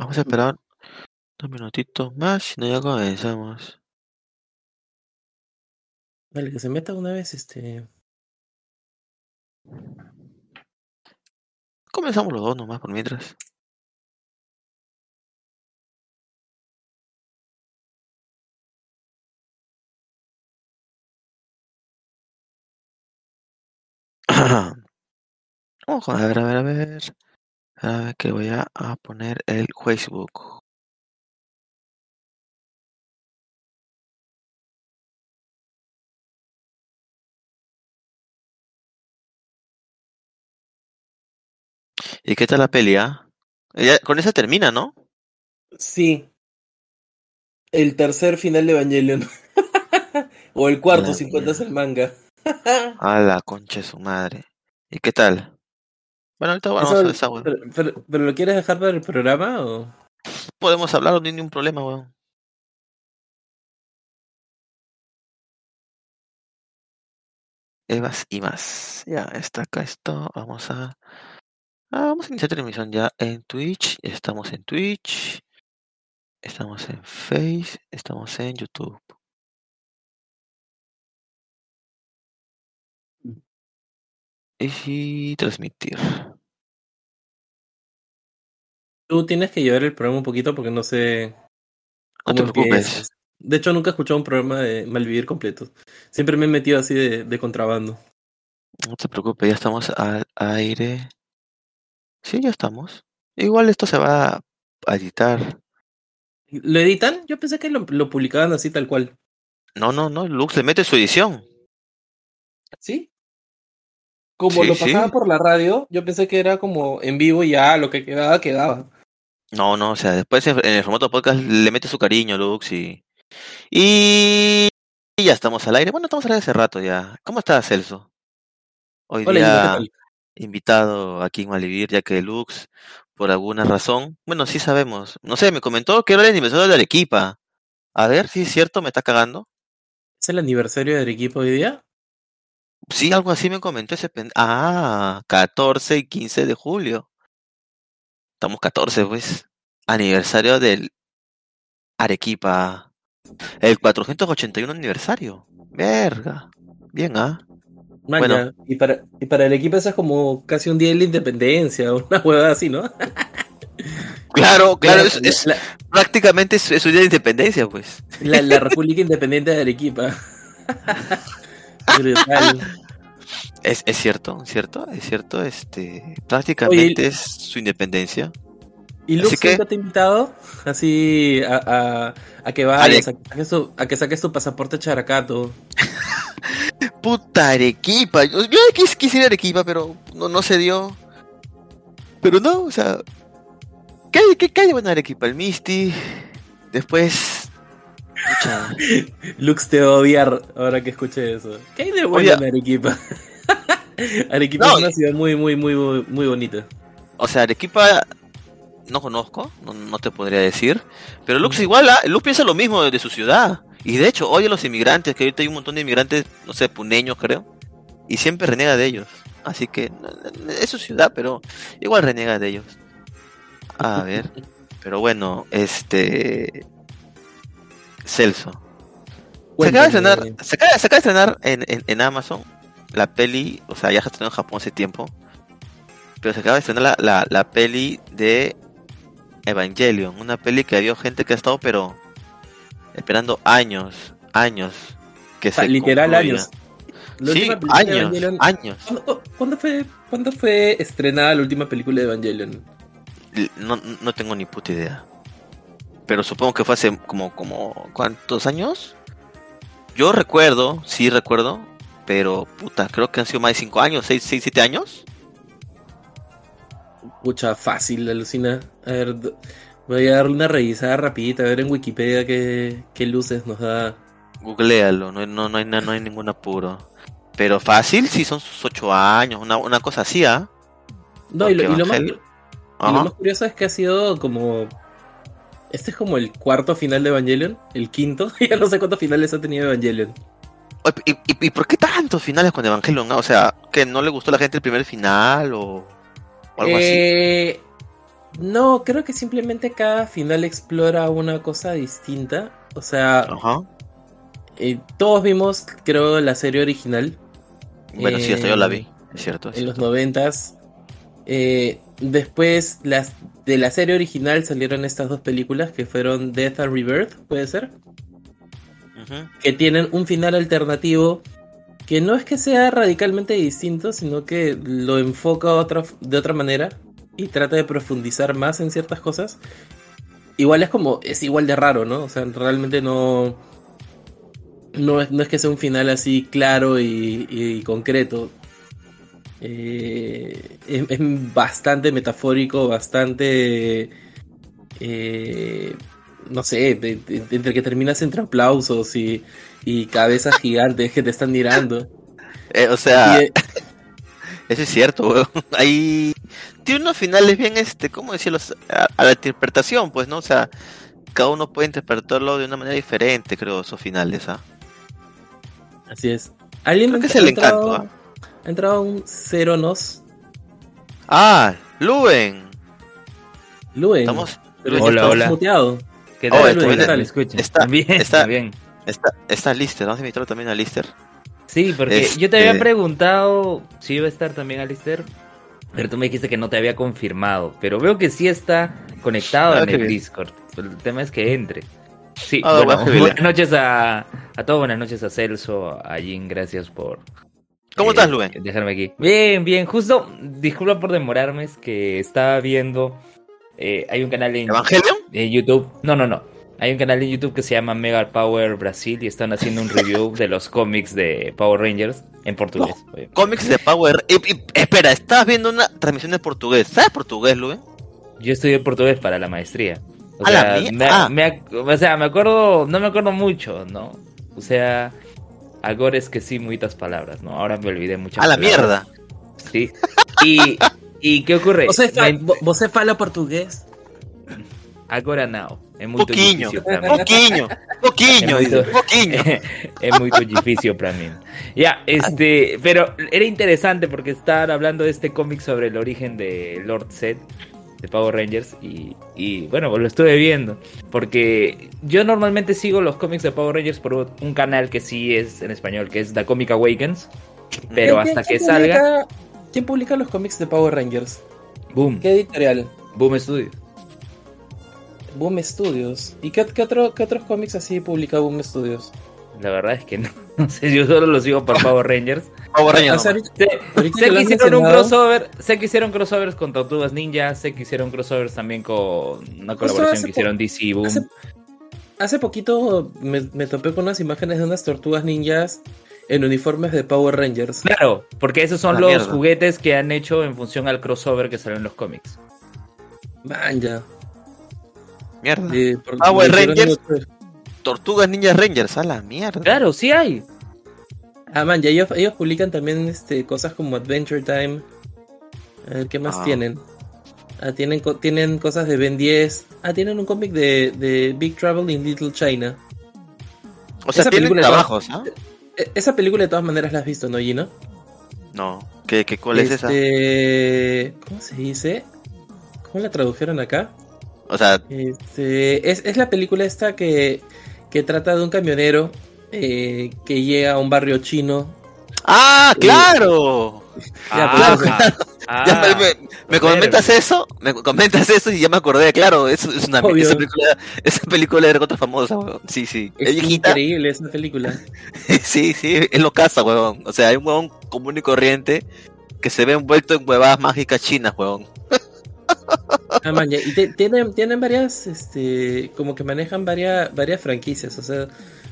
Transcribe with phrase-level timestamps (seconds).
[0.00, 0.56] Vamos a esperar
[1.38, 3.82] dos minutitos más y ya comenzamos.
[6.30, 7.86] Vale, que se meta una vez este.
[11.92, 13.36] Comenzamos los dos nomás por mientras.
[25.86, 27.02] Vamos a ver, a ver, a ver.
[27.82, 28.66] A ver que voy a,
[29.02, 30.60] poner el Facebook.
[42.22, 43.26] ¿Y qué tal la peli, ah?
[43.74, 44.94] Ya- Con esa termina, ¿no?
[45.78, 46.28] Sí.
[47.72, 49.26] El tercer final de Evangelion.
[50.54, 52.12] o el cuarto, La si cuentas el manga.
[52.98, 54.44] A la concha de su madre.
[54.90, 55.59] ¿Y qué tal?
[56.40, 57.44] Bueno, ahorita vamos Eso- a esa, weón.
[57.44, 59.94] pero, pero- pero lo quieres dejar para el programa o.?
[60.58, 62.12] Podemos hablar, no hay ningún problema, weón.
[67.88, 69.02] Evas y más.
[69.06, 70.30] Ya está acá esto.
[70.34, 70.96] Vamos a.
[71.92, 73.98] Ah, vamos a iniciar transmisión ya en Twitch.
[74.02, 75.40] Estamos en Twitch.
[76.42, 77.78] Estamos en Face.
[77.90, 78.98] Estamos en YouTube.
[84.60, 85.96] Y transmitir.
[89.08, 91.34] Tú tienes que llevar el programa un poquito porque no sé.
[92.26, 93.08] No te preocupes.
[93.38, 95.72] De hecho, nunca he escuchado un programa de Malvivir completo.
[96.10, 97.98] Siempre me he metido así de, de contrabando.
[98.86, 101.08] No te preocupes, ya estamos al aire.
[102.22, 103.06] Sí, ya estamos.
[103.36, 104.40] Igual esto se va
[104.86, 105.58] a editar.
[106.48, 107.26] ¿Lo editan?
[107.26, 109.16] Yo pensé que lo, lo publicaban así tal cual.
[109.74, 110.28] No, no, no.
[110.28, 111.42] Lux le mete su edición.
[112.78, 113.09] ¿Sí?
[114.40, 115.12] Como Sí, lo pasaba sí.
[115.12, 118.40] por la radio, yo pensé que era como en vivo y ya lo que quedaba,
[118.40, 118.88] quedaba.
[119.50, 123.04] No, no, o sea, después en el formato podcast le mete su cariño, Lux, y...
[123.70, 124.68] Y
[125.16, 125.90] y ya estamos al aire.
[125.90, 127.16] Bueno, estamos al aire hace rato ya.
[127.22, 128.10] ¿Cómo estás, Celso?
[129.06, 129.90] Hoy Hola, Gino, ¿qué día
[130.36, 132.68] invitado aquí en Malvivir, ya que Lux,
[133.14, 136.74] por alguna razón, bueno, sí sabemos, no sé, me comentó que era el aniversario de
[136.74, 137.38] Arequipa.
[137.92, 139.48] A ver, si es cierto, me está cagando.
[140.22, 141.82] ¿Es el aniversario de Arequipa hoy día?
[142.90, 144.30] Sí, algo así me comentó ese pen...
[144.34, 147.08] Ah, 14 y 15 de julio.
[148.34, 149.46] Estamos 14, pues.
[149.86, 150.90] Aniversario del
[151.98, 152.92] Arequipa.
[153.60, 155.46] El 481 aniversario.
[155.70, 156.50] Verga.
[156.92, 157.40] Bien, ¿ah?
[158.02, 158.52] Bueno.
[158.66, 161.94] Y para, y para el equipo eso es como casi un día de la independencia,
[161.94, 162.82] una huevada así, ¿no?
[164.32, 165.56] Claro, claro, La- es, es- la,
[165.90, 168.02] prácticamente es, es su día de independencia, pues.
[168.20, 170.14] la- la República Independiente de Arequipa.
[171.98, 172.79] Brutal.
[173.62, 178.32] Es, es cierto, cierto, es cierto, este, prácticamente es su independencia.
[179.06, 180.32] ¿Y Lux que- nunca te ha invitado
[180.64, 182.14] así a, a,
[182.44, 185.50] a que vayas, a, que saques tu- a que saques tu pasaporte characato?
[187.02, 190.96] Puta Arequipa, yo, yo quis- quisiera Arequipa, pero no, no se dio.
[192.20, 192.98] Pero no, o sea,
[194.12, 195.26] ¿qué, hay- qué, de bueno en Arequipa?
[195.26, 195.92] El Misty,
[196.72, 197.39] después,
[198.28, 198.74] pucha,
[199.38, 201.58] Lux te va a odiar ahora que escuche eso.
[201.76, 202.98] ¿Qué hay de bueno en Arequipa?
[204.30, 206.66] Arequipa No, es una ciudad muy, muy, muy, muy, muy bonita.
[207.16, 208.06] O sea, Arequipa
[208.88, 210.80] no conozco, no, no te podría decir.
[211.26, 213.60] Pero Lux igual, ah, Lux piensa lo mismo de su ciudad.
[213.84, 216.52] Y de hecho, oye a los inmigrantes, que ahorita hay un montón de inmigrantes, no
[216.52, 217.46] sé, puneños creo.
[218.08, 219.06] Y siempre reniega de ellos.
[219.44, 219.90] Así que
[220.60, 221.40] es su ciudad, pero
[221.80, 222.64] igual reniega de ellos.
[223.78, 224.30] A ver.
[224.82, 226.64] Pero bueno, este...
[228.10, 228.50] Celso.
[229.58, 232.42] Se acaba de estrenar, se acaba, se acaba de estrenar en, en, en Amazon
[232.92, 235.06] la peli, o sea, ya se estrenó en Japón hace tiempo,
[236.20, 238.56] pero se acaba de estrenar la, la, la peli de
[239.46, 241.94] Evangelion, una peli que había gente que ha estado, pero
[242.94, 244.72] esperando años, años
[245.40, 246.32] que sea, se literal concluya.
[246.34, 246.50] años.
[247.18, 248.78] La Sí, años, Evangelion- años.
[248.86, 252.64] ¿Cuándo, cuándo fue, ¿Cuándo fue estrenada la última película de Evangelion?
[253.58, 255.04] No, no tengo ni puta idea.
[256.10, 258.96] Pero supongo que fue hace como, como, ¿cuántos años?
[259.94, 261.60] Yo recuerdo, sí recuerdo,
[262.04, 265.04] pero puta, creo que han sido más de 5 años, 6, 6, 7 años.
[267.22, 268.58] Pucha, fácil, alucina.
[268.84, 269.14] A ver,
[269.86, 273.94] voy a darle una revisada rapidita, a ver en Wikipedia qué, qué luces nos da.
[274.40, 276.90] Googlealo, no, no, no, hay, no hay ningún apuro.
[277.36, 280.48] Pero fácil, sí, son sus 8 años, una, una cosa así, ¿ah?
[281.30, 284.18] No, y lo, Porque y lo más, y lo más curioso es que ha sido
[284.18, 284.66] como...
[285.72, 288.30] Este es como el cuarto final de Evangelion, el quinto.
[288.40, 290.14] ya no sé cuántos finales ha tenido Evangelion.
[291.04, 293.10] ¿Y, y, y por qué tantos finales con Evangelion?
[293.12, 293.16] ah?
[293.16, 295.86] O sea, ¿que no le gustó a la gente el primer final o,
[296.56, 297.02] o algo así?
[297.02, 297.60] Eh,
[298.38, 302.52] No, creo que simplemente cada final explora una cosa distinta.
[302.74, 303.60] O sea, Ajá.
[304.56, 307.18] eh, todos vimos, creo, la serie original.
[307.92, 308.88] Bueno, sí, hasta yo la vi.
[309.14, 309.50] Es cierto.
[309.50, 309.80] es en los cierto.
[309.80, 310.56] noventas.
[311.26, 313.12] Eh, después las,
[313.46, 317.70] de la serie original salieron estas dos películas que fueron Death and Rebirth, puede ser,
[319.42, 321.22] que tienen un final alternativo
[321.86, 326.68] que no es que sea radicalmente distinto, sino que lo enfoca otra, de otra manera
[327.16, 329.38] y trata de profundizar más en ciertas cosas.
[330.36, 332.04] Igual es como, es igual de raro, ¿no?
[332.04, 333.36] O sea, realmente no...
[334.72, 338.30] No es, no es que sea un final así claro y, y concreto.
[339.40, 340.98] Eh, es, es
[341.34, 343.90] bastante metafórico, bastante...
[344.80, 345.76] eh,
[346.30, 349.24] no sé, de- de- de- entre que terminas entre aplausos y,
[349.64, 351.88] y cabezas gigantes que te están mirando.
[352.52, 353.32] Eh, o sea, Y, eh,
[354.48, 355.28] eso es cierto, weón.
[355.58, 356.12] Ahí
[356.64, 358.38] tiene unos finales bien, este, ¿cómo decirlo?
[358.68, 360.18] A, a la interpretación, pues, ¿no?
[360.18, 360.50] O sea,
[361.12, 364.40] cada uno puede interpretarlo de una manera diferente, creo, esos finales, ¿ah?
[365.86, 366.32] así es.
[366.64, 367.88] ¿Alguien Creo que es el encanto,
[368.44, 370.02] Ha entrado un Cero Nos.
[371.08, 372.44] Ah, Luen.
[373.74, 374.00] Luen.
[374.02, 374.38] Estamos.
[374.62, 375.28] Pero Hola, hola.
[375.28, 375.78] muteado.
[376.20, 376.48] ¿Qué Oh, tal?
[376.48, 376.80] está ¿Cómo bien.
[376.80, 376.96] están?
[376.98, 377.40] ¿Me escuchan?
[377.40, 378.50] Está- bien, está- bien.
[378.86, 380.86] Está, está Lister, vamos a invitar también a Lister.
[381.46, 385.02] Sí, porque Este- yo te había preguntado si iba a estar también Alistair,
[385.74, 387.54] pero tú me dijiste que no te había confirmado.
[387.60, 389.88] Pero veo que sí está conectado Ah, en qué el bien.
[389.88, 390.30] Discord.
[390.56, 391.62] El tema es que entre.
[392.16, 394.00] Sí, Ah, bueno, qué buenas noches a,
[394.36, 397.00] a todos, buenas noches a Celso, a Jin, gracias por...
[397.76, 398.30] ¿Cómo eh, estás, Luen?
[398.42, 398.92] Dejarme aquí.
[398.98, 402.96] Bien, bien, justo, disculpa por demorarme, es que estaba viendo...
[403.58, 404.96] eh, hay un canal en, ¿Evangelion?
[405.12, 405.68] en YouTube.
[405.82, 406.22] No, no, no.
[406.58, 409.68] Hay un canal en YouTube que se llama Mega Power Brasil y están haciendo un
[409.70, 412.74] review de los cómics de Power Rangers en portugués.
[412.92, 413.08] oye.
[413.14, 414.04] Cómics de Power.
[414.08, 416.68] Y- y- espera, estás viendo una transmisión de portugués.
[416.68, 417.60] ¿Sabes portugués, Luen?
[418.20, 419.80] Yo estudié portugués para la maestría.
[420.18, 421.08] O la me, ah.
[421.08, 423.92] me o sea, me acuerdo, no me acuerdo mucho, ¿no?
[424.36, 424.92] O sea,
[425.62, 427.30] ahora es que sí, muchas palabras, ¿no?
[427.38, 428.58] Ahora me olvidé muchas A la palabras.
[428.58, 428.86] mierda.
[429.50, 429.70] Sí.
[430.24, 430.58] Y,
[431.00, 431.66] ¿y qué ocurre?
[431.66, 433.66] Você, fa Me- vo- você fala portugués?
[434.88, 435.58] Agora não.
[435.78, 436.50] É muito Poquinho.
[436.50, 436.88] difícil pra mim.
[436.88, 437.48] Poquinho.
[437.80, 438.72] Poquinho, É muito- dice.
[438.72, 439.40] Poquinho.
[439.80, 441.10] es muy difícil para mí.
[441.56, 446.60] Ya, este, pero era interesante porque estaban hablando de este cómic sobre el origen de
[446.66, 447.16] Lord Zed
[447.80, 450.58] de Power Rangers y, y, bueno, pues lo estuve viendo
[450.90, 455.40] porque yo normalmente sigo los cómics de Power Rangers por un canal que sí es
[455.42, 457.08] en español, que es The Comic Awakens,
[457.74, 459.06] pero ¿Quién- hasta que salga,
[459.52, 461.20] ¿Quién publica los cómics de Power Rangers?
[461.74, 462.68] boom, ¿Qué editorial?
[462.96, 463.50] boom Studios.
[465.16, 466.16] Boom Studios.
[466.22, 468.92] ¿Y qué, qué otro- qué otros cómics así publica Boom Studios?
[469.40, 472.24] La verdad es que no, no sé, yo solo lo sigo por Power Rangers.
[472.54, 473.30] Power Rangers O sea, nomás.
[473.30, 477.34] ahorita- Sé, ahorita sé que hicieron un crossover, sé que hicieron crossovers con Tortugas Ninja,
[477.34, 480.86] sé que hicieron crossovers también con una colaboración que hicieron DC y Boom.
[480.86, 481.06] hace-
[481.98, 485.60] Hace poquito me, me topé con unas imágenes de unas tortugas ninjas
[486.08, 487.60] en uniformes de Power Rangers.
[487.60, 489.04] Claro, porque esos son La los mierda.
[489.12, 492.18] juguetes que han hecho en función al crossover que salió en los cómics.
[493.22, 493.82] Man, ya.
[495.22, 495.54] Mierda.
[495.54, 496.78] Eh, por- Power Rangers.
[496.88, 497.04] mucho.
[497.62, 499.40] Tortugas Ninja Rangers, a la mierda.
[499.40, 500.22] Claro, sí hay.
[501.32, 504.62] Ah, man, ya ellos, ellos publican también este, cosas como Adventure Time.
[505.70, 506.24] A ver, ¿qué más Ah.
[506.24, 506.58] tienen?
[507.40, 509.46] Ah, tienen, co- tienen cosas de Ben 10.
[509.62, 512.56] Ah, tienen un cómic de, de Big Trouble in Little China.
[513.86, 514.88] O sea, esa tienen película de trabajos.
[515.56, 517.48] E- esa película de todas maneras la has visto, ¿no, Gino?
[518.34, 518.66] No.
[518.86, 519.68] ¿Qué, qué, ¿Cuál es esa?
[519.72, 521.84] Este, ¿Cómo se dice?
[522.70, 523.70] ¿Cómo la tradujeron acá?
[524.28, 527.20] O sea, Este, es, es la película esta que,
[527.70, 528.90] que trata de un camionero
[529.32, 531.46] eh, que llega a un barrio chino.
[532.04, 533.64] ¡Ah, claro!
[534.10, 534.70] Ya, Ah, pues,
[535.28, 539.26] ah, Ya me, me- me comentas eso, me comentas eso y ya me acordé, claro,
[539.28, 542.40] es, es una esa película, esa película era otra famosa, weón.
[542.46, 542.92] Sí, sí.
[542.98, 544.52] Es increíble esa película.
[545.22, 546.82] Sí, sí, es lo casa, weón.
[546.84, 548.66] O sea, hay un huevón común y corriente
[549.22, 551.46] que se ve envuelto en huevadas mágicas chinas, weón.
[553.04, 557.82] Ah, man, y te- tienen, tienen varias, este, como que manejan varias, varias franquicias, o
[557.82, 558.08] sea,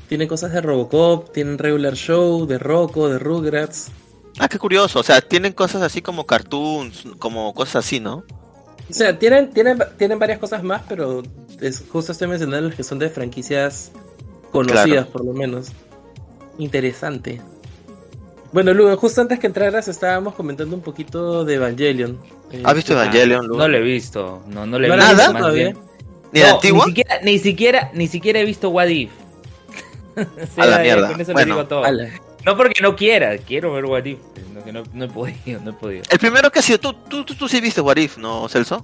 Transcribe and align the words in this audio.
tienen 0.07 0.27
cosas 0.27 0.51
de 0.53 0.61
Robocop, 0.61 1.31
tienen 1.33 1.57
Regular 1.57 1.93
Show, 1.93 2.47
de 2.47 2.57
Rocco, 2.57 3.09
de 3.09 3.19
Rugrats. 3.19 3.91
Ah, 4.39 4.47
qué 4.47 4.57
curioso. 4.57 4.99
O 4.99 5.03
sea, 5.03 5.21
tienen 5.21 5.53
cosas 5.53 5.81
así 5.83 6.01
como 6.01 6.25
cartoons, 6.25 7.03
como 7.19 7.53
cosas 7.53 7.85
así, 7.85 7.99
¿no? 7.99 8.23
O 8.89 8.93
sea, 8.93 9.19
tienen, 9.19 9.51
tienen, 9.51 9.77
tienen 9.97 10.17
varias 10.17 10.39
cosas 10.39 10.63
más, 10.63 10.81
pero 10.87 11.21
es, 11.61 11.83
justo 11.91 12.11
estoy 12.13 12.27
mencionando 12.29 12.69
las 12.69 12.75
que 12.77 12.83
son 12.83 12.97
de 12.97 13.09
franquicias 13.09 13.91
conocidas, 14.51 14.85
Claro. 14.85 15.09
por 15.11 15.25
lo 15.25 15.33
menos. 15.33 15.67
Interesante. 16.57 17.41
Bueno, 18.51 18.73
Lugo, 18.73 18.95
justo 18.97 19.21
antes 19.21 19.39
que 19.39 19.47
entraras 19.47 19.87
estábamos 19.87 20.33
comentando 20.33 20.75
un 20.75 20.81
poquito 20.81 21.45
de 21.45 21.55
Evangelion. 21.55 22.19
Eh, 22.51 22.63
¿Has 22.65 22.73
visto 22.73 22.93
ah, 22.97 23.03
Evangelion, 23.03 23.45
Lu? 23.47 23.57
No 23.57 23.67
lo 23.67 23.77
he 23.77 23.81
visto, 23.81 24.41
no, 24.47 24.65
no 24.65 24.79
lo 24.79 24.85
he 24.85 24.89
¿No 24.89 24.95
visto. 24.95 25.11
visto 25.15 25.33
más 25.33 25.41
todavía? 25.41 25.63
bien. 25.65 25.77
¿Ni 26.31 26.39
No, 26.41 26.47
antigua? 26.55 26.85
Ni 26.85 26.89
siquiera, 26.91 27.19
ni 27.23 27.39
siquiera, 27.39 27.91
ni 27.93 28.07
siquiera 28.07 28.39
he 28.39 28.45
visto 28.45 28.69
What 28.69 28.87
If. 28.87 29.11
A 30.57 30.65
la 30.65 30.79
mierda. 30.79 31.11
Con 31.11 31.21
eso 31.21 31.33
Bueno, 31.33 31.47
le 31.47 31.53
digo 31.61 31.67
todo. 31.67 31.83
Ala. 31.83 32.09
No 32.45 32.57
porque 32.57 32.81
no 32.81 32.95
quiera, 32.95 33.37
quiero 33.37 33.73
ver 33.73 33.85
What 33.85 34.05
If. 34.05 34.19
No, 34.53 34.63
que 34.63 34.71
no, 34.73 34.83
no 34.93 35.05
he 35.05 35.07
podido, 35.09 35.61
no 35.61 35.69
he 35.71 35.73
podido. 35.73 36.03
El 36.09 36.19
primero 36.19 36.51
que 36.51 36.59
ha 36.59 36.61
sido, 36.61 36.79
tú, 36.79 36.93
tú, 37.07 37.23
tú, 37.23 37.35
tú 37.35 37.47
sí 37.47 37.61
viste 37.61 37.81
What 37.81 37.97
If, 37.97 38.17
¿no, 38.17 38.47
Celso? 38.49 38.83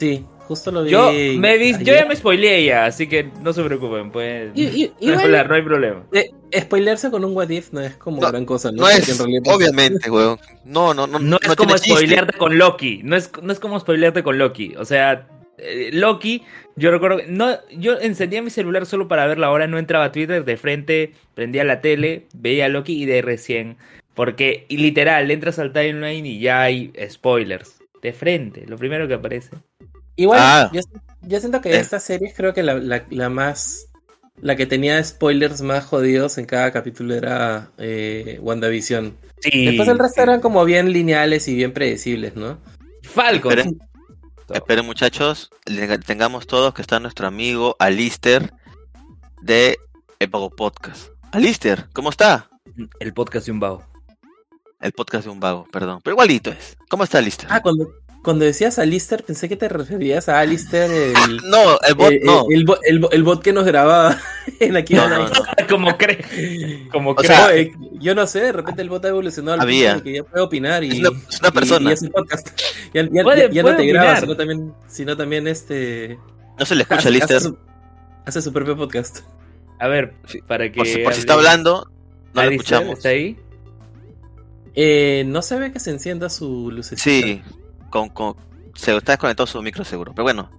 Sí, 0.00 0.24
justo 0.48 0.72
lo 0.72 0.82
vi. 0.82 0.90
Yo, 0.90 1.12
me 1.38 1.58
vi- 1.58 1.72
yo 1.84 1.94
ya 1.94 2.06
me 2.06 2.16
spoileé 2.16 2.64
ya, 2.64 2.86
así 2.86 3.06
que 3.06 3.30
no 3.42 3.52
se 3.52 3.62
preocupen, 3.62 4.10
pues. 4.10 4.50
Y- 4.54 4.64
y- 4.84 4.92
no, 5.06 5.12
igual- 5.22 5.46
no 5.48 5.54
hay 5.54 5.62
problema. 5.62 6.02
Eh, 6.12 6.30
spoilearse 6.62 7.10
con 7.10 7.24
un 7.24 7.36
what 7.36 7.50
if 7.50 7.70
no 7.72 7.80
es 7.80 7.94
como 7.96 8.20
No, 8.22 8.28
gran 8.28 8.44
cosa, 8.46 8.72
¿no? 8.72 8.88
Es, 8.88 9.08
en 9.08 9.18
realidad- 9.18 9.42
obviamente, 9.54 10.10
weón. 10.10 10.38
No, 10.64 10.94
no, 10.94 11.06
no. 11.06 11.18
No 11.18 11.38
es 11.40 11.54
como 11.56 11.74
chiste. 11.74 11.90
spoilearte 11.90 12.36
con 12.38 12.56
Loki. 12.58 13.02
No 13.04 13.14
es, 13.14 13.30
no 13.42 13.52
es 13.52 13.60
como 13.60 13.78
spoilearte 13.78 14.22
con 14.22 14.38
Loki. 14.38 14.74
O 14.76 14.84
sea, 14.86 15.28
eh, 15.58 15.90
Loki, 15.92 16.42
yo 16.76 16.90
recuerdo 16.90 17.18
que 17.18 17.26
no, 17.26 17.50
yo 17.76 17.98
encendía 18.00 18.40
mi 18.42 18.50
celular 18.50 18.86
solo 18.86 19.06
para 19.08 19.26
ver 19.26 19.38
la 19.38 19.50
hora, 19.50 19.66
no 19.66 19.78
entraba 19.78 20.06
a 20.06 20.12
Twitter, 20.12 20.44
de 20.44 20.56
frente, 20.56 21.12
prendía 21.34 21.64
la 21.64 21.80
tele, 21.80 22.26
veía 22.34 22.64
a 22.64 22.68
Loki 22.68 23.02
y 23.02 23.06
de 23.06 23.20
recién. 23.22 23.76
Porque, 24.14 24.64
y 24.68 24.78
literal, 24.78 25.30
entras 25.30 25.58
al 25.60 25.72
timeline 25.72 26.26
y 26.26 26.40
ya 26.40 26.62
hay 26.62 26.92
spoilers. 27.08 27.76
De 28.02 28.12
frente, 28.12 28.64
lo 28.66 28.76
primero 28.78 29.06
que 29.08 29.14
aparece. 29.14 29.50
Igual, 30.18 30.38
Ah. 30.42 30.70
yo, 30.72 30.80
yo 31.22 31.40
siento 31.40 31.60
que 31.62 31.70
Eh. 31.70 31.80
estas 31.80 32.02
series 32.02 32.34
creo 32.36 32.52
que 32.52 32.62
la, 32.62 32.74
la- 32.74 33.06
la 33.08 33.28
más. 33.30 33.86
La 34.40 34.54
que 34.54 34.66
tenía 34.66 35.02
spoilers 35.02 35.62
más 35.62 35.84
jodidos 35.84 36.38
en 36.38 36.46
cada 36.46 36.70
capítulo 36.70 37.12
era 37.14 37.70
eh, 37.76 38.38
WandaVision. 38.40 39.16
Sí. 39.40 39.66
Después 39.66 39.88
el 39.88 39.98
resto 39.98 40.22
eran 40.22 40.40
como 40.40 40.64
bien 40.64 40.92
lineales 40.92 41.48
y 41.48 41.56
bien 41.56 41.72
predecibles, 41.72 42.36
¿no? 42.36 42.58
Falcon. 43.02 43.50
Esperen, 43.58 43.78
esperen, 44.54 44.86
muchachos. 44.86 45.50
Tengamos 46.06 46.46
todos 46.46 46.72
que 46.72 46.82
está 46.82 47.00
nuestro 47.00 47.26
amigo 47.26 47.74
Alister 47.80 48.52
de 49.42 49.76
El 50.20 50.28
Vago 50.28 50.50
Podcast. 50.50 51.08
Alister, 51.32 51.86
¿cómo 51.92 52.10
está? 52.10 52.48
El 53.00 53.12
podcast 53.14 53.46
de 53.46 53.52
un 53.52 53.58
vago. 53.60 53.84
El 54.80 54.92
podcast 54.92 55.24
de 55.24 55.30
un 55.30 55.40
vago, 55.40 55.66
perdón. 55.72 56.00
Pero 56.04 56.14
igualito 56.14 56.50
es. 56.52 56.76
¿Cómo 56.88 57.02
está 57.02 57.18
Alister? 57.18 57.48
Ah, 57.50 57.60
cuando, 57.60 57.88
cuando 58.22 58.44
decías 58.44 58.78
Alistair, 58.78 59.22
pensé 59.24 59.48
que 59.48 59.56
te 59.56 59.68
referías 59.68 60.28
a 60.28 60.40
Alistair, 60.40 60.90
el, 60.90 61.36
no, 61.50 61.78
el 61.86 61.94
bot 61.94 62.12
el, 62.12 62.20
no. 62.24 62.44
el, 62.50 62.64
bo- 62.64 62.78
el 62.82 62.98
bo- 62.98 63.10
el 63.10 63.22
bot 63.22 63.42
que 63.42 63.52
nos 63.52 63.64
grababa 63.64 64.18
en 64.60 64.76
aquí. 64.76 64.94
No, 64.94 65.08
no, 65.08 65.28
no. 65.28 65.30
como 65.68 65.96
cree. 65.96 66.88
Como 66.92 67.10
O 67.10 67.14
cree. 67.14 67.28
sea, 67.28 67.46
Oye, 67.46 67.72
yo 68.00 68.14
no 68.14 68.26
sé, 68.26 68.40
de 68.40 68.52
repente 68.52 68.82
el 68.82 68.88
bot 68.90 69.04
ha 69.04 69.08
evolucionado 69.08 69.60
al 69.60 69.66
punto 69.68 70.02
que 70.02 70.12
ya 70.14 70.24
puede 70.24 70.42
opinar 70.44 70.84
y 70.84 70.90
Es 70.90 70.98
una- 71.00 71.18
es 71.28 71.40
una 71.40 71.48
y- 71.48 71.52
persona. 71.52 71.90
y 71.90 71.92
hace 71.94 72.10
podcast. 72.10 72.48
Ya, 72.92 73.08
ya- 73.10 73.22
Puede- 73.22 73.42
ya- 73.42 73.50
ya 73.50 73.62
no 73.62 73.76
te 73.76 73.86
graba, 73.86 74.10
opinar. 74.10 74.20
sino 74.20 74.36
también, 74.36 74.74
sino 74.88 75.16
también 75.16 75.46
este 75.48 76.18
No 76.58 76.66
se 76.66 76.74
le 76.74 76.82
escucha 76.82 76.98
hace, 76.98 77.08
Alister. 77.08 77.36
hace 77.36 77.46
su, 77.48 77.58
hace 78.26 78.42
su 78.42 78.52
propio 78.52 78.76
podcast. 78.76 79.20
A 79.78 79.86
ver, 79.88 80.14
para 80.48 80.70
que. 80.72 80.76
Por 80.78 80.86
si, 80.86 80.98
por 80.98 81.12
si 81.14 81.18
hable- 81.18 81.20
está 81.20 81.34
hablando, 81.34 81.84
no 82.34 82.42
lo 82.42 82.48
Alistair, 82.48 82.60
escuchamos. 82.60 82.98
¿Está 82.98 83.10
ahí? 83.10 83.36
Eh, 84.74 85.24
no 85.26 85.42
se 85.42 85.58
ve 85.58 85.72
que 85.72 85.80
se 85.80 85.90
encienda 85.90 86.28
su 86.28 86.70
lucecita. 86.70 87.02
Sí, 87.02 87.42
con, 87.90 88.08
con, 88.10 88.34
se 88.74 88.96
está 88.96 89.12
desconectado 89.12 89.46
su 89.46 89.60
micro 89.62 89.84
seguro. 89.84 90.12
Pero 90.14 90.24
bueno, 90.24 90.50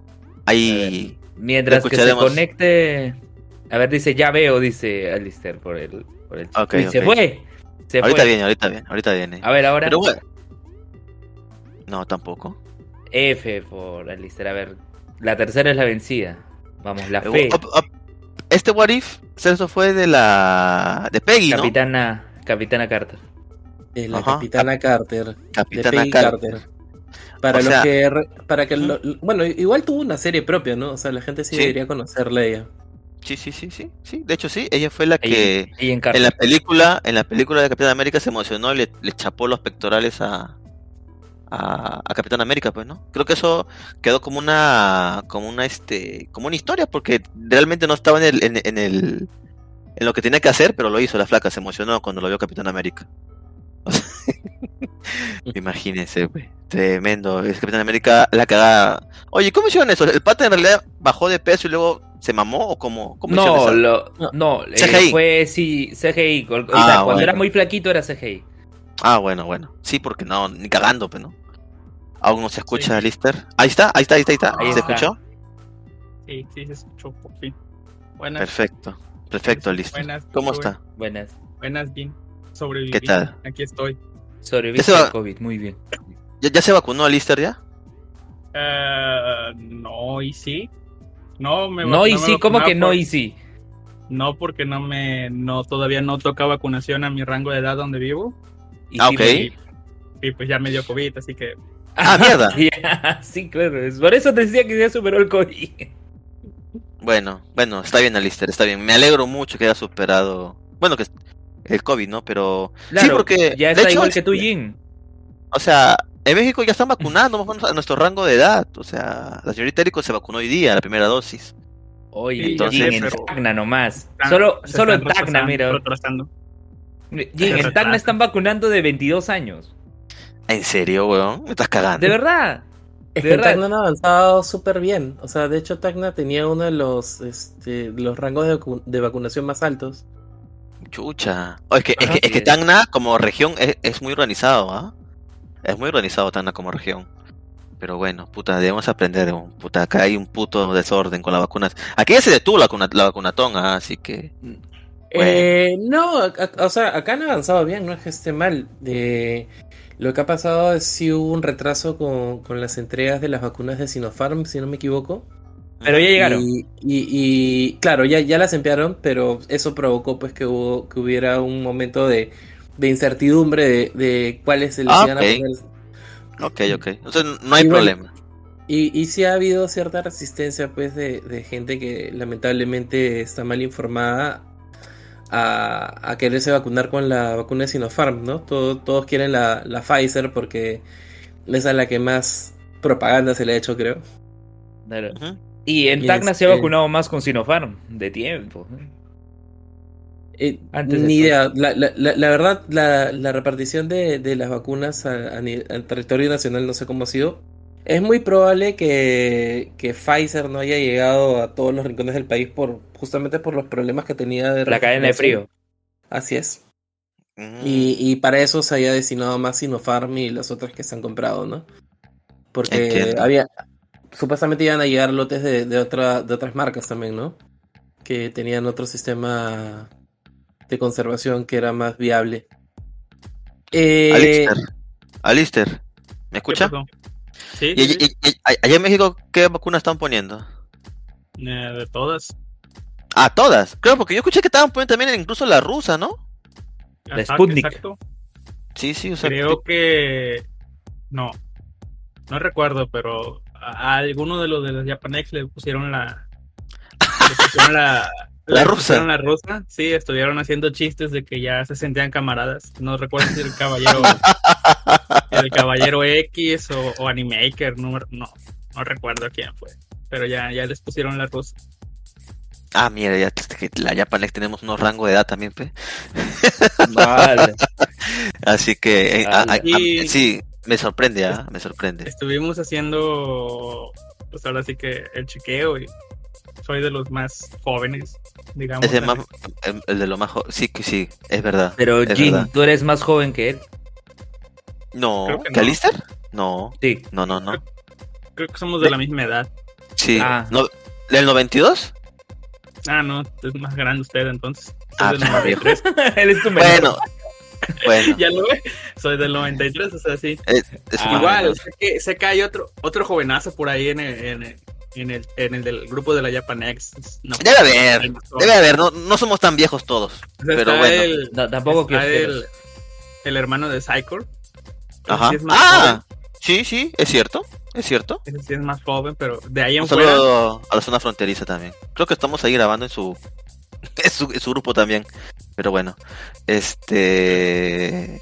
ahí. 0.46 1.18
Mientras 1.36 1.84
que 1.84 1.96
se 1.96 2.14
conecte. 2.14 3.14
A 3.70 3.78
ver, 3.78 3.88
dice, 3.88 4.14
ya 4.14 4.30
veo, 4.30 4.58
dice 4.60 5.12
Alistair 5.12 5.58
por 5.58 5.76
el. 5.76 6.04
Por 6.28 6.38
el 6.38 6.48
Ok, 6.56 6.74
Uy, 6.74 6.84
Se 6.90 7.02
fue. 7.02 7.42
Se 7.86 7.98
Ahorita 8.00 8.20
fue. 8.22 8.28
viene, 8.28 8.42
ahorita 8.44 8.68
viene, 8.68 8.86
ahorita 8.88 9.12
viene. 9.14 9.40
A 9.42 9.50
ver, 9.50 9.66
ahora. 9.66 9.86
Pero 9.86 9.98
bueno. 9.98 10.20
No, 11.86 12.06
tampoco. 12.06 12.56
F 13.10 13.62
por 13.62 14.08
Alistair. 14.10 14.48
A 14.48 14.52
ver, 14.52 14.76
la 15.20 15.36
tercera 15.36 15.70
es 15.70 15.76
la 15.76 15.84
vencida. 15.84 16.38
Vamos, 16.82 17.08
la 17.10 17.20
fe. 17.22 17.48
Op- 17.52 17.64
op- 17.64 17.84
Este 18.48 18.70
What 18.70 18.88
If, 18.90 19.18
Celso 19.36 19.66
fue 19.68 19.92
de 19.92 20.06
la. 20.06 21.08
de 21.12 21.20
Peggy, 21.20 21.50
¿no? 21.50 21.56
Capitana, 21.58 22.24
Capitana 22.44 22.88
Carter. 22.88 23.18
Eh, 23.94 24.08
la 24.08 24.18
Ajá. 24.18 24.34
Capitana 24.34 24.78
Carter. 24.78 25.26
De 25.36 25.50
Capitana 25.52 25.90
Peggy 25.90 26.10
Carter. 26.10 26.50
Carter. 26.52 26.70
Para 27.40 27.58
O 27.58 27.62
los 27.62 27.72
sea- 27.72 27.82
que. 27.82 28.10
Para 28.46 28.66
que 28.66 28.76
lo- 28.76 29.00
bueno, 29.20 29.44
igual 29.44 29.82
tuvo 29.82 30.00
una 30.00 30.16
serie 30.16 30.42
propia, 30.42 30.76
¿no? 30.76 30.92
O 30.92 30.96
sea, 30.96 31.10
la 31.12 31.20
gente 31.22 31.44
sí, 31.44 31.56
Sí. 31.56 31.60
debería 31.62 31.86
conocerla 31.86 32.40
a 32.40 32.44
ella. 32.44 32.66
Sí, 33.24 33.36
sí, 33.36 33.52
sí, 33.52 33.70
sí, 33.70 33.90
sí. 34.02 34.22
De 34.24 34.34
hecho, 34.34 34.48
sí. 34.48 34.66
Ella 34.70 34.88
fue 34.90 35.06
la 35.06 35.16
Ahí, 35.22 35.30
que. 35.30 35.72
ahí 35.78 35.90
en 35.90 36.22
la 36.22 36.30
película, 36.30 37.00
en 37.04 37.14
la 37.14 37.24
película 37.24 37.62
de 37.62 37.68
Capitán 37.68 37.90
América 37.92 38.18
se 38.20 38.30
emocionó 38.30 38.72
y 38.72 38.78
le, 38.78 38.92
le 39.02 39.12
chapó 39.12 39.46
los 39.46 39.60
pectorales 39.60 40.20
a, 40.20 40.56
a, 41.50 42.00
a 42.04 42.14
Capitán 42.14 42.40
América, 42.40 42.72
pues, 42.72 42.86
¿no? 42.86 43.02
Creo 43.12 43.24
que 43.24 43.32
eso 43.34 43.66
quedó 44.00 44.20
como 44.20 44.38
una, 44.38 45.24
como 45.28 45.48
una, 45.48 45.64
este, 45.66 46.28
como 46.32 46.46
una 46.46 46.56
historia, 46.56 46.86
porque 46.86 47.22
realmente 47.36 47.86
no 47.86 47.94
estaba 47.94 48.18
en 48.18 48.24
el, 48.36 48.44
en, 48.44 48.60
en 48.64 48.78
el, 48.78 49.28
en 49.96 50.06
lo 50.06 50.12
que 50.14 50.22
tenía 50.22 50.40
que 50.40 50.48
hacer, 50.48 50.74
pero 50.74 50.88
lo 50.90 51.00
hizo 51.00 51.18
la 51.18 51.26
flaca, 51.26 51.50
se 51.50 51.60
emocionó 51.60 52.00
cuando 52.00 52.20
lo 52.22 52.28
vio 52.28 52.38
Capitán 52.38 52.68
América. 52.68 53.06
Imagínense, 55.54 56.26
güey. 56.26 56.48
Tremendo. 56.68 57.42
Es 57.42 57.58
Capitán 57.58 57.80
América 57.80 58.28
la 58.32 58.46
cagada. 58.46 59.08
Oye, 59.30 59.52
¿cómo 59.52 59.68
hicieron 59.68 59.90
eso? 59.90 60.04
¿El 60.04 60.20
pata 60.22 60.44
en 60.46 60.52
realidad 60.52 60.84
bajó 61.00 61.28
de 61.28 61.38
peso 61.38 61.66
y 61.66 61.70
luego 61.70 62.00
se 62.20 62.32
mamó 62.32 62.68
o 62.68 62.78
cómo? 62.78 63.18
cómo 63.18 63.34
No, 63.34 63.70
lo, 63.72 64.12
No. 64.18 64.30
no, 64.32 64.64
eh, 64.64 64.74
CGI. 64.76 65.10
fue 65.10 65.46
sí, 65.46 65.90
CGI. 65.94 66.46
O 66.50 66.54
sea, 66.54 66.64
Ah, 66.72 66.86
cuando 66.96 67.04
bueno. 67.04 67.20
era 67.20 67.34
muy 67.34 67.50
flaquito 67.50 67.90
era 67.90 68.02
CGI. 68.02 68.44
Ah, 69.02 69.18
bueno, 69.18 69.46
bueno. 69.46 69.72
Sí, 69.82 69.98
porque 69.98 70.24
no, 70.24 70.48
ni 70.48 70.68
cagando, 70.68 71.08
pues, 71.08 71.22
¿no? 71.22 71.34
Aún 72.20 72.42
no 72.42 72.48
se 72.50 72.60
escucha, 72.60 72.98
Sí. 72.98 73.04
Lister. 73.04 73.46
Ahí 73.56 73.68
está, 73.68 73.90
ahí 73.94 74.02
está, 74.02 74.14
ahí 74.16 74.20
está, 74.20 74.32
ahí 74.32 74.34
está. 74.36 74.56
Ahí 74.58 74.72
¿Se 74.72 74.78
está. 74.80 74.92
escuchó? 74.94 75.18
Sí, 76.26 76.46
sí, 76.54 76.66
se 76.66 76.72
escuchó 76.74 77.10
por 77.12 77.32
fin. 77.40 77.54
Buenas. 78.18 78.40
Perfecto. 78.40 78.96
Perfecto, 79.30 79.72
Lister. 79.72 80.02
Buenas, 80.04 80.26
¿Cómo 80.32 80.52
está? 80.52 80.80
Buenas. 80.98 81.30
Buenas, 81.58 81.92
bien. 81.94 82.12
Sobreviví. 82.52 82.90
¿Qué 82.92 83.00
tal? 83.00 83.34
Aquí 83.44 83.62
estoy. 83.62 83.96
Sobreviviste 84.40 84.92
Ya 84.92 84.96
se 84.96 85.02
va- 85.02 85.06
al 85.06 85.12
COVID, 85.12 85.38
muy 85.40 85.58
bien. 85.58 85.76
¿Ya, 86.40 86.50
ya 86.50 86.62
se 86.62 86.72
vacunó 86.72 87.08
Lister 87.08 87.40
ya? 87.40 87.60
Eh, 88.54 89.52
no, 89.56 90.22
y 90.22 90.32
sí. 90.32 90.68
No, 91.38 91.70
me 91.70 91.84
No, 91.84 92.06
y 92.06 92.12
me 92.12 92.18
sí, 92.18 92.38
¿cómo 92.38 92.62
que 92.62 92.74
no 92.74 92.86
por- 92.88 92.94
y 92.94 93.04
sí? 93.04 93.34
No, 94.08 94.34
porque 94.34 94.64
no 94.64 94.80
me, 94.80 95.30
no, 95.30 95.62
todavía 95.64 96.02
no 96.02 96.18
toca 96.18 96.44
vacunación 96.46 97.04
a 97.04 97.10
mi 97.10 97.22
rango 97.24 97.50
de 97.52 97.58
edad 97.58 97.76
donde 97.76 97.98
vivo. 97.98 98.34
Y 98.90 98.98
Ah, 99.00 99.10
sí, 99.10 99.52
ok. 99.54 100.22
Y 100.22 100.32
pues 100.32 100.48
ya 100.48 100.58
me 100.58 100.70
dio 100.70 100.84
COVID, 100.84 101.16
así 101.18 101.34
que 101.34 101.54
Ah, 101.96 102.18
mierda. 102.20 102.50
Sí, 103.22 103.48
claro. 103.48 103.78
Por 104.00 104.14
eso 104.14 104.34
te 104.34 104.42
decía 104.46 104.66
que 104.66 104.78
ya 104.78 104.90
superó 104.90 105.18
el 105.18 105.28
COVID. 105.28 105.70
Bueno, 107.02 107.40
bueno, 107.54 107.80
está 107.80 108.00
bien, 108.00 108.20
Lister, 108.22 108.50
está 108.50 108.64
bien. 108.64 108.84
Me 108.84 108.92
alegro 108.92 109.26
mucho 109.26 109.56
que 109.58 109.64
haya 109.64 109.74
superado. 109.74 110.56
Bueno, 110.80 110.96
que 110.96 111.06
el 111.70 111.82
COVID, 111.82 112.08
¿no? 112.08 112.24
Pero. 112.24 112.72
Claro, 112.90 113.06
sí, 113.06 113.12
porque. 113.12 113.54
ya 113.58 113.68
de 113.68 113.72
está 113.74 113.82
hecho, 113.88 113.92
igual 113.98 114.12
que 114.12 114.22
tú, 114.22 114.32
Jin. 114.32 114.76
O 115.50 115.58
sea, 115.58 115.96
en 116.24 116.36
México 116.36 116.62
ya 116.62 116.72
están 116.72 116.88
vacunando 116.88 117.38
más 117.38 117.46
o 117.48 117.52
menos 117.54 117.70
a 117.70 117.72
nuestro 117.74 117.96
rango 117.96 118.24
de 118.24 118.34
edad. 118.34 118.66
O 118.76 118.84
sea, 118.84 119.40
la 119.44 119.52
señorita 119.52 119.82
Erico 119.82 120.02
se 120.02 120.12
vacunó 120.12 120.38
hoy 120.38 120.48
día, 120.48 120.74
la 120.74 120.80
primera 120.80 121.06
dosis. 121.06 121.54
Oye, 122.12 122.52
entonces- 122.52 122.80
Jin 122.82 122.92
en 122.94 123.00
pero- 123.10 123.24
Tacna 123.24 123.52
nomás. 123.54 123.96
están- 123.98 124.30
Solo, 124.30 124.60
solo 124.64 124.94
en 124.94 125.04
Tacna, 125.04 125.44
mira. 125.44 125.70
Jin, 127.10 127.56
en 127.58 127.72
Tacna 127.72 127.96
están 127.96 128.18
vacunando 128.18 128.68
de 128.68 128.82
22 128.82 129.28
años. 129.28 129.74
¿En 130.48 130.64
serio, 130.64 131.06
weón? 131.08 131.44
Me 131.44 131.50
estás 131.50 131.68
cagando. 131.68 132.04
De 132.04 132.10
verdad. 132.10 132.62
Es 133.14 133.24
De 133.24 133.30
que. 133.30 133.38
Tacna 133.38 133.66
han 133.66 133.72
avanzado 133.72 134.42
súper 134.44 134.80
bien. 134.80 135.16
O 135.20 135.26
sea, 135.28 135.48
de 135.48 135.58
hecho, 135.58 135.78
Tacna 135.80 136.14
tenía 136.14 136.46
uno 136.46 136.64
de 136.64 136.70
los, 136.70 137.20
este, 137.20 137.90
los 137.90 138.16
rangos 138.16 138.46
de, 138.46 138.58
vacu- 138.58 138.82
de 138.86 139.00
vacunación 139.00 139.44
más 139.44 139.62
altos. 139.64 140.04
Chucha. 140.90 141.58
Oh, 141.68 141.76
es 141.76 141.84
que, 141.84 141.94
es 141.98 142.10
que, 142.10 142.18
es 142.22 142.32
que 142.32 142.40
Tacna 142.40 142.86
como 142.90 143.16
región 143.18 143.54
es, 143.58 143.76
es 143.82 144.02
muy 144.02 144.12
organizado, 144.12 144.70
¿ah? 144.72 144.94
Es 145.62 145.78
muy 145.78 145.88
organizado 145.88 146.30
Tacna 146.32 146.52
como 146.52 146.70
región. 146.70 147.06
Pero 147.78 147.96
bueno, 147.96 148.26
puta, 148.26 148.58
debemos 148.58 148.88
aprender. 148.88 149.32
Puta, 149.58 149.82
acá 149.82 150.02
hay 150.02 150.16
un 150.16 150.26
puto 150.26 150.72
desorden 150.74 151.22
con 151.22 151.32
las 151.32 151.40
vacunas. 151.42 151.74
Aquí 151.96 152.12
ya 152.14 152.20
se 152.20 152.30
detuvo 152.30 152.58
la, 152.58 152.64
vacuna- 152.66 152.90
la 152.92 153.04
vacunatón, 153.04 153.56
¿ah? 153.56 153.76
así 153.76 153.96
que. 153.96 154.32
Eh, 155.10 155.76
no, 155.80 156.18
a- 156.18 156.26
a- 156.58 156.64
o 156.66 156.68
sea, 156.68 156.96
acá 156.96 157.14
han 157.14 157.22
avanzado 157.22 157.64
bien, 157.64 157.86
no 157.86 157.92
es 157.92 158.02
que 158.02 158.10
esté 158.10 158.32
mal. 158.32 158.68
Eh, 158.84 159.48
lo 159.98 160.12
que 160.14 160.20
ha 160.20 160.26
pasado 160.26 160.74
es 160.74 160.84
si 160.84 161.12
hubo 161.12 161.32
un 161.32 161.42
retraso 161.42 161.96
con, 161.98 162.42
con 162.42 162.60
las 162.60 162.78
entregas 162.78 163.20
de 163.20 163.28
las 163.28 163.40
vacunas 163.42 163.78
de 163.78 163.88
Sinopharm, 163.88 164.44
si 164.46 164.60
no 164.60 164.66
me 164.66 164.76
equivoco. 164.76 165.24
Pero 165.82 165.98
ya 165.98 166.08
llegaron. 166.08 166.42
Y, 166.42 166.66
y- 166.82 167.08
y, 167.72 167.78
claro, 167.80 168.04
ya, 168.04 168.20
ya 168.20 168.38
las 168.38 168.52
enviaron, 168.52 168.98
pero 169.00 169.40
eso 169.48 169.74
provocó 169.74 170.18
pues 170.18 170.32
que 170.32 170.46
hubo, 170.46 170.88
que 170.88 171.00
hubiera 171.00 171.40
un 171.40 171.62
momento 171.62 172.06
de, 172.08 172.30
de 172.76 172.88
incertidumbre 172.88 173.66
de, 173.68 173.92
de 173.94 174.42
cuáles 174.44 174.74
se 174.74 174.84
les 174.84 175.02
Ah, 175.02 175.02
iban 175.02 175.18
a 175.18 175.24
ok. 175.24 175.26
poner. 175.26 175.50
Ok, 176.40 176.60
ok. 176.74 176.86
Entonces 177.04 177.24
no 177.42 177.54
hay 177.56 177.64
Y 177.64 177.68
bueno, 177.68 177.94
problema. 177.94 178.12
Y, 178.68 178.98
y 179.00 179.06
sí 179.06 179.24
ha 179.24 179.34
habido 179.34 179.68
cierta 179.68 180.02
resistencia 180.02 180.74
pues 180.74 180.94
de, 180.94 181.20
de 181.22 181.44
gente 181.44 181.78
que 181.80 182.12
lamentablemente 182.12 183.20
está 183.22 183.44
mal 183.44 183.62
informada 183.62 184.44
a, 185.30 186.10
a 186.12 186.18
quererse 186.18 186.50
vacunar 186.52 186.90
con 186.90 187.08
la 187.08 187.36
vacuna 187.36 187.62
de 187.64 187.68
Sinopharm, 187.68 188.24
¿no? 188.24 188.42
Todo- 188.42 188.78
todos 188.82 189.06
quieren 189.06 189.32
la, 189.32 189.62
la 189.66 189.82
Pfizer 189.82 190.32
porque 190.34 190.82
esa 191.46 191.70
es 191.70 191.76
la 191.76 191.88
que 191.88 191.98
más 192.00 192.54
propaganda 192.82 193.34
se 193.34 193.46
le 193.46 193.54
ha 193.54 193.56
hecho, 193.56 193.76
creo. 193.76 194.02
Claro. 194.86 195.18
Y 195.64 195.88
en 195.88 196.04
Y 196.04 196.06
Tacna 196.06 196.34
se 196.34 196.46
ha 196.46 196.48
vacunado 196.48 196.88
más 196.88 197.08
con 197.08 197.20
Sinopharm, 197.22 197.76
de 197.88 198.10
tiempo. 198.10 198.66
Eh, 200.34 200.58
Antes 200.72 201.00
ni 201.00 201.16
idea. 201.16 201.52
La, 201.54 201.74
la- 201.74 201.92
la- 201.96 202.30
verdad, 202.30 202.62
la, 202.68 203.12
la 203.12 203.32
repartición 203.32 203.88
de, 203.88 204.18
de 204.18 204.36
las 204.36 204.48
vacunas 204.48 205.04
al 205.04 205.84
territorio 205.86 206.30
nacional 206.30 206.66
no 206.66 206.72
sé 206.74 206.86
cómo 206.86 207.04
ha 207.04 207.06
sido. 207.06 207.40
Es 207.84 208.00
muy 208.02 208.20
probable 208.20 208.76
que, 208.76 209.72
que 209.76 209.94
Pfizer 209.94 210.48
no 210.48 210.58
haya 210.58 210.78
llegado 210.78 211.42
a 211.42 211.54
todos 211.54 211.74
los 211.74 211.84
rincones 211.84 212.14
del 212.14 212.24
país 212.26 212.48
por 212.48 212.80
justamente 212.98 213.38
por 213.38 213.54
los 213.54 213.66
problemas 213.66 214.04
que 214.04 214.14
tenía 214.14 214.52
de 214.52 214.64
La 214.66 214.80
cadena 214.80 215.08
de 215.08 215.14
frío. 215.14 215.48
Así 216.08 216.36
es. 216.36 216.64
Mm. 217.36 217.60
Y, 217.64 217.96
y 217.98 218.16
para 218.16 218.40
eso 218.40 218.62
se 218.62 218.74
haya 218.74 218.92
destinado 218.92 219.38
más 219.38 219.58
Sinopharm 219.58 220.16
y 220.18 220.30
las 220.30 220.50
otras 220.50 220.72
que 220.72 220.82
se 220.84 220.94
han 220.94 221.02
comprado, 221.02 221.46
¿no? 221.46 221.64
Porque 222.52 222.86
Entiendo. 222.88 223.22
había 223.22 223.46
supuestamente 224.12 224.64
iban 224.64 224.80
a 224.80 224.86
llegar 224.86 225.12
lotes 225.12 225.42
de, 225.42 225.64
de, 225.66 225.78
otra, 225.78 226.22
de 226.22 226.34
otras 226.34 226.54
marcas 226.54 226.86
también, 226.88 227.16
¿no? 227.16 227.36
Que 228.04 228.30
tenían 228.30 228.66
otro 228.66 228.86
sistema 228.86 229.88
de 230.68 230.78
conservación 230.78 231.44
que 231.44 231.56
era 231.56 231.72
más 231.72 231.96
viable. 231.98 232.46
Eh, 233.72 234.12
Alister. 234.14 234.56
Alister. 235.22 235.68
¿Me 236.30 236.40
¿Qué 236.40 236.52
escucha? 236.52 236.70
Sí, 237.58 237.74
¿Y, 237.76 237.84
sí, 237.84 237.98
y- 238.00 238.04
y- 238.04 238.28
y- 238.30 238.36
allá 238.62 238.76
en 238.76 238.82
México 238.82 239.16
qué 239.32 239.48
vacuna 239.48 239.78
están 239.78 239.98
poniendo? 239.98 240.46
Eh, 241.38 241.44
de 241.44 241.86
todas. 241.90 242.28
Ah, 243.16 243.32
todas. 243.34 243.76
Claro, 243.76 243.98
porque 243.98 244.14
yo 244.14 244.18
escuché 244.20 244.40
que 244.40 244.48
estaban 244.48 244.70
poniendo 244.70 244.94
también 244.96 245.20
incluso 245.20 245.44
la 245.46 245.60
rusa, 245.60 245.98
¿no? 245.98 246.16
La 247.06 247.16
Ajá, 247.22 247.34
Sputnik. 247.34 247.64
Exacto. 247.66 247.98
Sí, 248.74 248.94
sí, 248.94 249.12
o 249.12 249.16
sea, 249.16 249.28
Creo 249.28 249.62
que. 249.62 250.44
No. 251.10 251.32
No 252.30 252.38
recuerdo, 252.38 252.88
pero 252.88 253.42
a, 253.60 253.96
alguno 253.96 254.40
de 254.40 254.48
los 254.48 254.64
de 254.64 254.72
los 254.72 254.86
Japanex 254.86 255.32
le 255.32 255.46
pusieron 255.46 255.90
la. 255.92 256.26
Le 257.28 257.34
pusieron 257.36 257.74
la. 257.74 258.08
La 258.46 258.62
le 258.62 258.64
rusa. 258.64 258.76
pusieron 258.78 259.06
la 259.08 259.16
rusa. 259.16 259.62
Sí, 259.68 259.92
estuvieron 259.92 260.36
haciendo 260.40 260.70
chistes 260.70 261.12
de 261.12 261.24
que 261.24 261.40
ya 261.40 261.64
se 261.64 261.76
sentían 261.76 262.10
camaradas. 262.10 262.72
No 262.80 262.96
recuerdo 262.96 263.28
si 263.32 263.42
el 263.42 263.54
caballero. 263.54 264.02
el 265.30 265.48
caballero 265.50 266.02
X 266.02 266.68
o, 266.72 266.94
o 266.98 267.06
Animaker. 267.06 267.78
No, 267.78 267.90
no, 268.10 268.26
no 268.74 268.84
recuerdo 268.84 269.28
quién 269.30 269.54
fue. 269.54 269.68
Pero 270.08 270.26
ya, 270.26 270.50
ya 270.50 270.66
les 270.66 270.80
pusieron 270.80 271.16
la 271.16 271.26
rusa. 271.26 271.54
Ah, 272.74 272.90
mira, 272.90 273.16
ya 273.18 273.30
la 273.76 273.94
Japanex 273.94 274.32
tenemos 274.32 274.64
unos 274.64 274.80
rangos 274.80 275.06
de 275.06 275.12
edad 275.14 275.26
también, 275.26 275.52
pe. 275.52 275.72
Vale. 276.88 277.54
Así 278.44 278.74
que 278.74 279.20
eh, 279.22 279.26
a- 279.28 279.42
a- 279.42 279.52
a- 279.52 279.60
Y- 279.62 280.08
sí, 280.08 280.40
me 280.66 280.76
sorprende, 280.78 281.24
¿ah? 281.26 281.46
Me 281.50 281.60
sorprende. 281.60 282.08
Estuvimos 282.08 282.58
haciendo. 282.58 283.90
Pues 284.30 284.44
ahora 284.46 284.62
sí 284.62 284.76
que 284.76 285.04
el 285.14 285.26
chequeo 285.26 285.78
y 285.78 285.86
soy 286.64 286.80
de 286.82 286.90
los 286.90 287.10
más 287.10 287.50
jóvenes, 287.64 288.16
digamos. 288.54 288.84
Es 288.84 288.92
el, 288.94 289.04
más, 289.04 289.18
el, 289.64 289.82
el 289.86 289.98
de 289.98 290.06
lo 290.06 290.16
más 290.18 290.30
jo- 290.30 290.44
Sí, 290.48 290.68
que 290.68 290.82
sí, 290.82 291.08
es 291.28 291.42
verdad. 291.42 291.74
Pero 291.76 292.02
Es 292.02 292.14
Jin, 292.14 292.32
verdad. 292.32 292.48
tú 292.52 292.62
eres 292.62 292.82
más 292.82 293.02
joven 293.02 293.32
que 293.32 293.50
él. 293.50 293.60
No, 294.92 295.26
que 295.44 295.52
¿que 295.52 295.62
no. 295.62 295.72
No, 296.32 296.72
Sí. 296.80 297.02
no, 297.12 297.26
no, 297.26 297.40
no. 297.40 297.52
Creo 298.34 298.48
que 298.48 298.58
somos 298.58 298.80
de 298.80 298.90
la 298.90 298.98
misma 298.98 299.24
edad. 299.24 299.48
Sí. 299.96 300.18
Ah. 300.20 300.46
No, 300.50 300.68
¿Del 301.10 301.26
92? 301.26 301.92
Ah, 302.88 303.02
no, 303.02 303.22
es 303.22 303.54
más 303.56 303.74
grande 303.74 304.02
usted 304.02 304.26
entonces. 304.28 304.74
Ah, 304.98 305.10
del 305.12 305.20
93. 305.20 305.82
él 306.16 306.30
es 306.30 306.42
tu 306.42 306.50
menor. 306.50 306.70
Bueno, 306.70 306.96
bueno. 307.84 308.16
ya 308.18 308.30
lo 308.30 308.42
ve. 308.48 308.62
Soy 309.00 309.16
del 309.16 309.32
93, 309.32 309.92
o 309.94 309.98
sea, 309.98 310.16
sí. 310.16 310.38
es- 310.46 310.64
es 310.90 311.00
Ah, 311.00 311.04
más 311.06 311.14
o 311.14 311.16
Igual, 311.18 311.54
sé 311.56 311.70
que, 311.78 312.00
sé 312.00 312.16
que 312.16 312.26
hay 312.26 312.42
otro, 312.42 312.70
otro 312.82 313.04
jovenazo 313.04 313.54
por 313.54 313.68
ahí 313.68 313.88
en 313.90 314.00
el, 314.00 314.24
en 314.24 314.42
el, 314.42 314.56
en 314.96 315.10
el, 315.10 315.26
en 315.36 315.54
el 315.54 315.64
del 315.64 315.86
grupo 315.86 316.14
de 316.14 316.22
la 316.22 316.32
Japanex. 316.32 316.92
No, 317.22 317.36
Debe 317.38 317.58
haber, 317.58 318.12
Debe 318.38 318.52
haber, 318.52 318.78
no, 318.78 318.90
no 318.90 319.16
somos 319.18 319.38
tan 319.40 319.56
viejos 319.56 319.84
todos. 319.84 320.12
O 320.12 320.16
sea, 320.16 320.26
pero 320.44 320.58
está 320.60 320.78
bueno. 320.78 321.02
El, 321.02 321.30
No, 321.32 321.48
tampoco 321.50 321.80
está 321.82 322.00
quiero 322.06 322.32
el, 322.32 322.44
el 323.24 323.36
hermano 323.36 323.68
de 323.68 323.80
Psychor. 323.80 324.26
Ajá. 325.08 325.30
sí 325.30 325.36
es 325.36 325.42
más 325.42 325.58
Ah, 325.60 326.04
sí, 326.40 326.64
sí, 326.64 326.92
es 326.98 327.08
cierto, 327.08 327.44
es 327.74 327.86
cierto. 327.86 328.20
ese 328.26 328.38
sí 328.42 328.54
es 328.54 328.60
más 328.60 328.82
joven, 328.82 329.14
pero 329.16 329.40
de 329.48 329.62
ahí 329.62 329.76
en 329.76 329.82
Un 329.84 329.88
fuera. 329.88 330.08
saludo 330.10 330.62
a 330.70 330.76
la 330.76 330.82
zona 330.82 331.00
fronteriza 331.00 331.44
también. 331.44 331.72
Creo 331.94 332.06
que 332.06 332.14
estamos 332.14 332.42
ahí 332.44 332.52
grabando 332.52 332.84
en 332.86 332.90
su, 332.90 333.16
en 334.04 334.10
su, 334.10 334.30
en 334.32 334.40
su 334.40 334.50
grupo 334.50 334.72
también. 334.74 335.04
Pero 335.56 335.70
bueno, 335.70 335.96
este. 336.46 338.20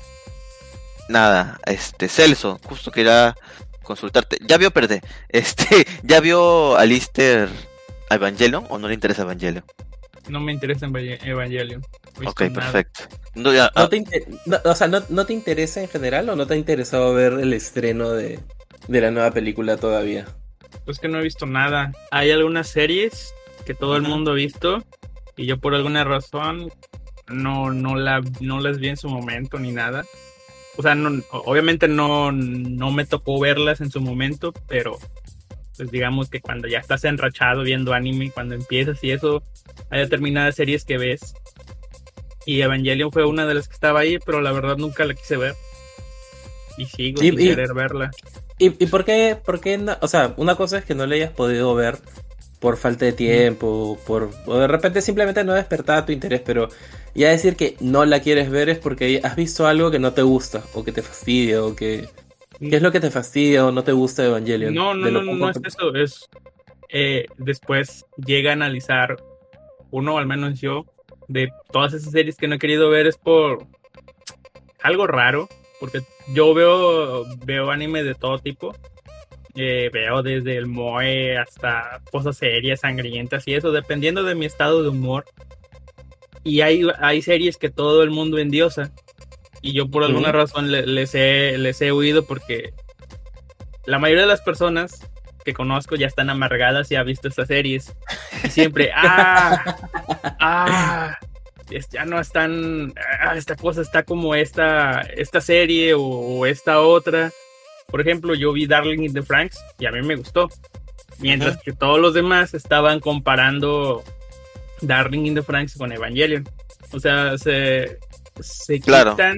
Nada, 1.09 1.59
este, 1.64 2.09
Celso, 2.09 2.59
justo 2.64 2.90
quería 2.90 3.35
consultarte. 3.83 4.38
¿Ya 4.47 4.59
vio, 4.59 4.71
perdé? 4.71 5.01
Este, 5.29 5.87
¿ya 6.03 6.21
vio 6.21 6.77
a 6.77 6.85
Lister 6.85 7.49
Evangelion 8.11 8.66
o 8.68 8.79
no 8.79 8.88
le 8.88 8.94
interesa 8.94 9.23
Evangelion? 9.23 9.64
No 10.29 10.40
me 10.40 10.53
interesa 10.53 10.87
Evangel- 10.87 11.18
Evangelion. 11.27 11.83
No 12.21 12.31
Ok, 12.31 12.42
perfecto. 12.53 13.01
No, 13.35 13.53
ya- 13.53 13.71
¿no 13.75 13.83
ah, 13.85 13.88
te 13.88 13.97
inter- 13.97 14.27
no, 14.44 14.59
o 14.64 14.75
sea, 14.75 14.88
¿no, 14.88 15.03
no 15.09 15.25
te 15.25 15.33
interesa 15.33 15.81
en 15.81 15.88
general 15.88 16.29
o 16.29 16.37
no 16.37 16.47
te 16.47 16.55
ha 16.55 16.57
interesado 16.57 17.14
ver 17.14 17.35
el 17.35 17.53
estreno 17.55 18.11
de, 18.11 18.38
de 18.88 19.01
la 19.01 19.11
nueva 19.11 19.31
película 19.31 19.77
todavía? 19.79 20.27
Pues 20.85 20.99
que 20.99 21.09
no 21.09 21.18
he 21.18 21.23
visto 21.23 21.47
nada. 21.47 21.92
Hay 22.11 22.31
algunas 22.31 22.68
series 22.68 23.33
que 23.64 23.73
todo 23.75 23.97
el 23.97 24.03
mundo 24.03 24.33
ha 24.33 24.35
visto 24.35 24.85
y 25.38 25.46
yo 25.46 25.59
por 25.59 25.74
alguna 25.74 26.05
razón 26.05 26.70
no, 27.29 27.70
no, 27.72 27.96
la, 27.96 28.20
no 28.40 28.61
las 28.61 28.79
vi 28.79 28.88
en 28.88 28.96
su 28.98 29.09
momento 29.09 29.59
ni 29.59 29.72
nada. 29.72 30.05
O 30.77 30.83
sea, 30.83 30.94
no, 30.94 31.22
obviamente 31.33 31.88
no, 31.88 32.31
no 32.33 32.90
me 32.92 33.07
tocó 33.07 33.40
verlas 33.40 33.81
en 33.81 33.90
su 33.90 34.01
momento, 34.01 34.53
pero 34.68 34.98
pues 35.77 35.90
digamos 35.90 36.29
que 36.31 36.40
cuando 36.40 36.68
ya 36.68 36.79
estás 36.79 37.05
enrachado 37.05 37.62
viendo 37.62 37.94
anime, 37.94 38.31
cuando 38.31 38.55
empiezas 38.55 39.03
y 39.03 39.11
eso, 39.12 39.42
hay 39.90 40.01
determinadas 40.01 40.55
series 40.57 40.85
que 40.85 40.98
ves. 40.98 41.35
Y 42.46 42.62
Evangelion 42.62 43.12
fue 43.12 43.24
una 43.27 43.46
de 43.46 43.55
las 43.55 43.68
que 43.68 43.74
estaba 43.74 44.01
ahí, 44.01 44.18
pero 44.24 44.40
la 44.40 44.53
verdad 44.53 44.77
nunca 44.77 45.05
la 45.05 45.14
quise 45.14 45.37
ver. 45.37 45.55
Y 46.79 46.87
sigo 46.87 47.22
Y- 47.22 47.31
sin 47.31 47.40
y- 47.40 47.48
querer 47.48 47.74
verla. 47.74 48.11
¿Y, 48.59 48.66
y 48.83 48.87
por 48.88 49.05
qué, 49.05 49.37
por 49.44 49.61
qué 49.61 49.79
no- 49.79 49.96
o 50.01 50.09
sea, 50.09 50.35
una 50.37 50.55
cosa 50.57 50.79
es 50.79 50.85
que 50.85 50.94
no 50.94 51.07
le 51.07 51.16
hayas 51.16 51.31
podido 51.33 51.74
ver 51.74 51.98
por 52.59 52.77
falta 52.77 53.05
de 53.05 53.12
tiempo, 53.12 53.99
por, 54.07 54.31
o 54.47 54.59
de 54.59 54.66
repente 54.66 55.01
simplemente 55.01 55.44
no 55.44 55.55
despertaba 55.55 56.05
tu 56.05 56.12
interés, 56.12 56.40
pero 56.40 56.68
ya 57.14 57.31
decir 57.31 57.57
que 57.57 57.77
no 57.81 58.05
la 58.05 58.21
quieres 58.21 58.51
ver 58.51 58.68
es 58.68 58.79
porque 58.79 59.21
has 59.23 59.37
visto 59.37 59.66
algo 59.66 59.90
que 59.90 59.99
no 59.99 60.12
te 60.12 60.23
gusta, 60.23 60.62
o 60.75 60.85
que 60.85 60.92
te 60.92 61.03
fastidia, 61.03 61.62
o 61.62 61.75
que... 61.75 62.09
¿Qué 62.59 62.75
es 62.75 62.83
lo 62.83 62.90
que 62.90 62.99
te 62.99 63.12
fastidia 63.12 63.64
o 63.64 63.71
no 63.71 63.85
te 63.85 63.92
gusta 63.92 64.23
de 64.23 64.29
Evangelion? 64.29 64.75
No, 64.75 64.92
no, 64.92 65.09
no, 65.11 65.23
no, 65.23 65.51
es 65.51 65.59
eso, 65.64 65.94
es 65.94 66.29
eh, 66.88 67.27
después 67.37 68.05
llega 68.16 68.51
a 68.51 68.55
analizar 68.55 69.16
uno, 69.90 70.18
al 70.18 70.27
menos 70.27 70.61
yo, 70.61 70.87
de 71.29 71.51
todas 71.71 71.92
esas 71.92 72.11
series 72.11 72.37
que 72.37 72.49
no 72.49 72.57
he 72.57 72.59
querido 72.59 72.90
ver 72.90 73.07
es 73.07 73.16
por 73.16 73.66
algo 74.83 75.07
raro, 75.07 75.49
porque 75.79 76.01
yo 76.35 76.55
veo, 76.55 77.25
veo 77.44 77.71
anime 77.71 78.03
de 78.03 78.14
todo 78.14 78.38
tipo, 78.38 78.75
eh, 79.59 79.90
veo 79.92 80.23
desde 80.23 80.57
el 80.57 80.66
moe 80.66 81.37
hasta 81.37 82.01
cosas 82.11 82.37
serias, 82.37 82.81
sangrientas 82.81 83.47
y 83.47 83.55
eso, 83.55 83.73
dependiendo 83.73 84.23
de 84.23 84.35
mi 84.35 84.47
estado 84.47 84.83
de 84.83 84.88
humor. 84.88 85.25
Y 86.44 86.61
hay, 86.62 86.83
hay 87.01 87.21
series 87.23 87.57
que 87.57 87.68
todo 87.68 88.03
el 88.03 88.11
mundo 88.11 88.38
endiosa. 88.38 88.90
Y 89.61 89.73
yo 89.73 89.90
por 89.90 90.05
alguna 90.05 90.31
razón 90.33 90.71
le- 90.71 90.87
les, 90.87 91.14
he, 91.14 91.59
les 91.59 91.81
he 91.83 91.92
huido 91.92 92.25
porque 92.25 92.73
la 93.87 93.99
mayoría 93.99 94.23
de 94.23 94.29
las 94.29 94.40
personas 94.40 95.07
que 95.44 95.53
conozco 95.53 95.97
ya 95.97 96.07
están 96.07 96.31
amargadas 96.31 96.90
y 96.92 96.97
han 96.97 97.07
visto 97.07 97.27
estas 97.29 97.49
series. 97.49 97.94
Y 98.44 98.49
siempre, 98.51 98.90
ah, 98.94 99.77
ah, 100.40 101.18
ya 101.90 102.05
no 102.05 102.21
están, 102.21 102.94
ah, 103.21 103.37
esta 103.37 103.57
cosa 103.57 103.83
está 103.83 104.03
como 104.05 104.35
esta, 104.35 105.01
esta 105.01 105.40
serie 105.40 105.94
o, 105.94 106.03
o 106.03 106.47
esta 106.47 106.81
otra. 106.81 107.33
Por 107.90 108.03
ejemplo, 108.03 108.35
yo 108.35 108.53
vi 108.53 108.66
Darling 108.66 109.03
in 109.05 109.14
the 109.14 109.22
Franks 109.22 109.59
y 109.79 109.87
a 109.87 109.90
mí 109.92 110.03
me 110.03 110.16
gustó. 110.16 110.48
Mientras 111.20 111.57
que 111.62 111.72
todos 111.72 111.98
los 111.98 112.12
demás 112.14 112.53
estaban 112.55 113.01
comparando 113.01 114.05
Darling 114.83 115.24
in 115.27 115.35
the 115.35 115.42
Franks 115.42 115.74
con 115.77 115.90
Evangelion. 115.92 116.46
O 116.92 117.01
sea, 117.01 117.37
se, 117.38 117.98
se 118.40 118.81
Claro. 118.81 119.12
quitan. 119.12 119.37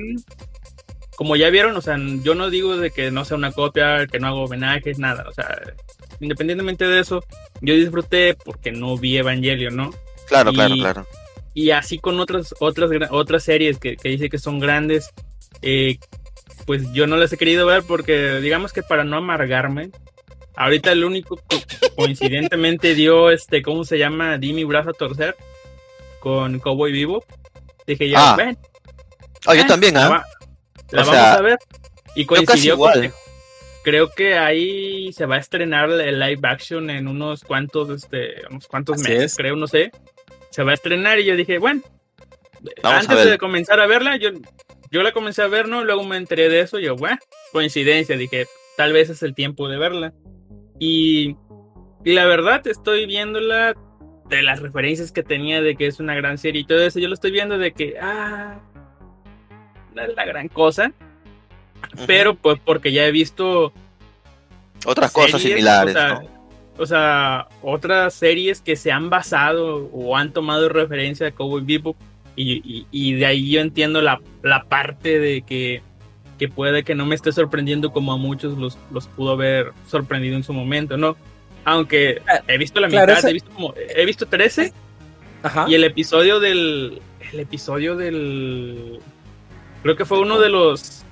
Como 1.16 1.36
ya 1.36 1.48
vieron, 1.50 1.76
o 1.76 1.80
sea, 1.80 1.96
yo 2.22 2.34
no 2.34 2.50
digo 2.50 2.76
de 2.76 2.90
que 2.90 3.10
no 3.10 3.24
sea 3.24 3.36
una 3.36 3.52
copia, 3.52 4.06
que 4.06 4.18
no 4.18 4.26
hago 4.28 4.44
homenajes, 4.44 4.98
nada. 4.98 5.26
O 5.28 5.32
sea, 5.32 5.60
independientemente 6.18 6.86
de 6.86 7.00
eso, 7.00 7.22
yo 7.60 7.74
disfruté 7.74 8.34
porque 8.34 8.72
no 8.72 8.96
vi 8.96 9.16
Evangelion, 9.18 9.76
¿no? 9.76 9.90
claro, 10.26 10.50
y- 10.50 10.54
claro, 10.54 10.74
claro. 10.76 11.06
Y 11.54 11.70
así 11.72 11.98
con 11.98 12.18
otras, 12.20 12.54
otras, 12.60 12.90
otras 13.10 13.42
series 13.42 13.78
que, 13.78 13.96
que 13.96 14.08
dice 14.10 14.28
que 14.30 14.38
son 14.38 14.60
grandes, 14.60 15.10
eh, 15.62 15.98
pues 16.70 16.92
yo 16.92 17.08
no 17.08 17.16
las 17.16 17.32
he 17.32 17.36
querido 17.36 17.66
ver 17.66 17.82
porque 17.82 18.34
digamos 18.40 18.72
que 18.72 18.84
para 18.84 19.02
no 19.02 19.16
amargarme, 19.16 19.90
ahorita 20.54 20.92
el 20.92 21.02
único 21.02 21.36
que 21.48 21.64
coincidentemente 21.96 22.94
dio 22.94 23.30
este, 23.32 23.60
¿cómo 23.60 23.82
se 23.82 23.98
llama? 23.98 24.38
Di 24.38 24.52
mi 24.52 24.62
brazo 24.62 24.90
a 24.90 24.92
torcer 24.92 25.34
con 26.20 26.60
Cowboy 26.60 26.92
Vivo. 26.92 27.24
Dije 27.88 28.08
ya, 28.08 28.34
Ah, 28.34 28.36
ven, 28.36 28.56
Oh, 29.48 29.52
yo 29.54 29.62
eh, 29.62 29.64
también, 29.66 29.94
la, 29.94 30.06
¿ah? 30.06 30.08
va- 30.10 30.24
la 30.92 31.00
vamos 31.02 31.14
sea, 31.16 31.34
a 31.34 31.40
ver. 31.42 31.58
Y 32.14 32.20
Yo 32.22 32.26
coincidió 32.28 32.76
porque 32.78 33.10
creo 33.82 34.08
que 34.10 34.38
ahí 34.38 35.12
se 35.12 35.26
va 35.26 35.34
a 35.36 35.40
estrenar 35.40 35.90
el 35.90 36.20
live 36.20 36.40
action 36.46 36.88
en 36.88 37.08
unos 37.08 37.42
cuantos, 37.42 37.90
este, 37.90 38.46
unos 38.48 38.68
cuantos 38.68 39.00
Así 39.00 39.08
meses, 39.10 39.32
es. 39.32 39.36
creo, 39.36 39.56
no 39.56 39.66
sé. 39.66 39.90
Se 40.50 40.62
va 40.62 40.70
a 40.70 40.74
estrenar 40.74 41.18
y 41.18 41.24
yo 41.24 41.34
dije, 41.34 41.58
bueno, 41.58 41.82
Vamos 42.80 43.08
antes 43.08 43.28
de 43.28 43.38
comenzar 43.38 43.80
a 43.80 43.86
verla, 43.88 44.16
yo, 44.18 44.28
yo 44.90 45.02
la 45.02 45.12
comencé 45.12 45.42
a 45.42 45.48
ver, 45.48 45.68
¿no? 45.68 45.84
Luego 45.84 46.04
me 46.04 46.16
enteré 46.16 46.48
de 46.48 46.60
eso, 46.60 46.78
y 46.78 46.84
yo, 46.84 46.96
bueno, 46.96 47.18
coincidencia, 47.52 48.16
dije, 48.16 48.46
tal 48.76 48.92
vez 48.92 49.10
es 49.10 49.22
el 49.22 49.34
tiempo 49.34 49.68
de 49.68 49.78
verla. 49.78 50.12
Y, 50.78 51.36
y 52.04 52.12
la 52.12 52.26
verdad, 52.26 52.66
estoy 52.66 53.06
viéndola 53.06 53.74
de 54.28 54.42
las 54.42 54.60
referencias 54.60 55.12
que 55.12 55.22
tenía 55.22 55.60
de 55.60 55.76
que 55.76 55.86
es 55.86 56.00
una 56.00 56.14
gran 56.14 56.38
serie 56.38 56.62
y 56.62 56.64
todo 56.64 56.82
eso. 56.82 56.98
Yo 56.98 57.08
lo 57.08 57.14
estoy 57.14 57.30
viendo 57.30 57.58
de 57.58 57.72
que, 57.72 57.96
ah, 58.00 58.60
no 59.94 60.02
es 60.02 60.14
la 60.14 60.24
gran 60.24 60.48
cosa. 60.48 60.92
Pero 62.06 62.34
pues 62.34 62.58
porque 62.64 62.92
ya 62.92 63.06
he 63.06 63.10
visto 63.10 63.72
Otras 64.84 65.12
cosas 65.12 65.40
series, 65.40 65.58
similares, 65.58 65.94
o 65.94 65.98
sea, 65.98 66.14
¿no? 66.14 66.40
O 66.78 66.86
sea, 66.86 67.48
otras 67.62 68.14
series 68.14 68.60
que 68.60 68.76
se 68.76 68.92
han 68.92 69.10
basado 69.10 69.88
o 69.92 70.16
han 70.16 70.32
tomado 70.32 70.68
referencia 70.68 71.26
de 71.26 71.32
Cowboy 71.32 71.62
Bebop 71.62 71.96
y, 72.36 72.52
y- 72.64 72.86
y 72.90 73.12
de 73.14 73.26
ahí 73.26 73.50
yo 73.50 73.60
entiendo 73.60 74.00
la, 74.02 74.20
la 74.42 74.64
parte 74.64 75.18
de 75.18 75.42
que, 75.42 75.82
que 76.38 76.48
puede 76.48 76.84
que 76.84 76.94
no 76.94 77.04
me 77.06 77.14
esté 77.14 77.32
sorprendiendo 77.32 77.92
como 77.92 78.12
a 78.12 78.16
muchos 78.16 78.56
los, 78.56 78.78
los 78.90 79.08
pudo 79.08 79.32
haber 79.32 79.72
sorprendido 79.86 80.36
en 80.36 80.42
su 80.44 80.52
momento, 80.52 80.96
¿no? 80.96 81.16
Aunque 81.64 82.22
he 82.48 82.56
visto 82.58 82.80
la 82.80 82.88
claro, 82.88 83.06
mitad, 83.08 83.18
ese- 83.18 83.30
he 83.30 83.32
visto, 83.34 83.50
como- 83.50 83.74
he 83.76 84.04
visto 84.06 84.26
13 84.26 84.72
Ajá. 85.42 85.66
y 85.68 85.74
el 85.74 85.84
episodio 85.84 86.40
del. 86.40 87.00
El 87.32 87.40
episodio 87.40 87.96
del. 87.96 88.98
Creo 89.82 89.96
que 89.96 90.04
fue 90.04 90.18
uno 90.20 90.40
de 90.40 90.48
los 90.48 91.04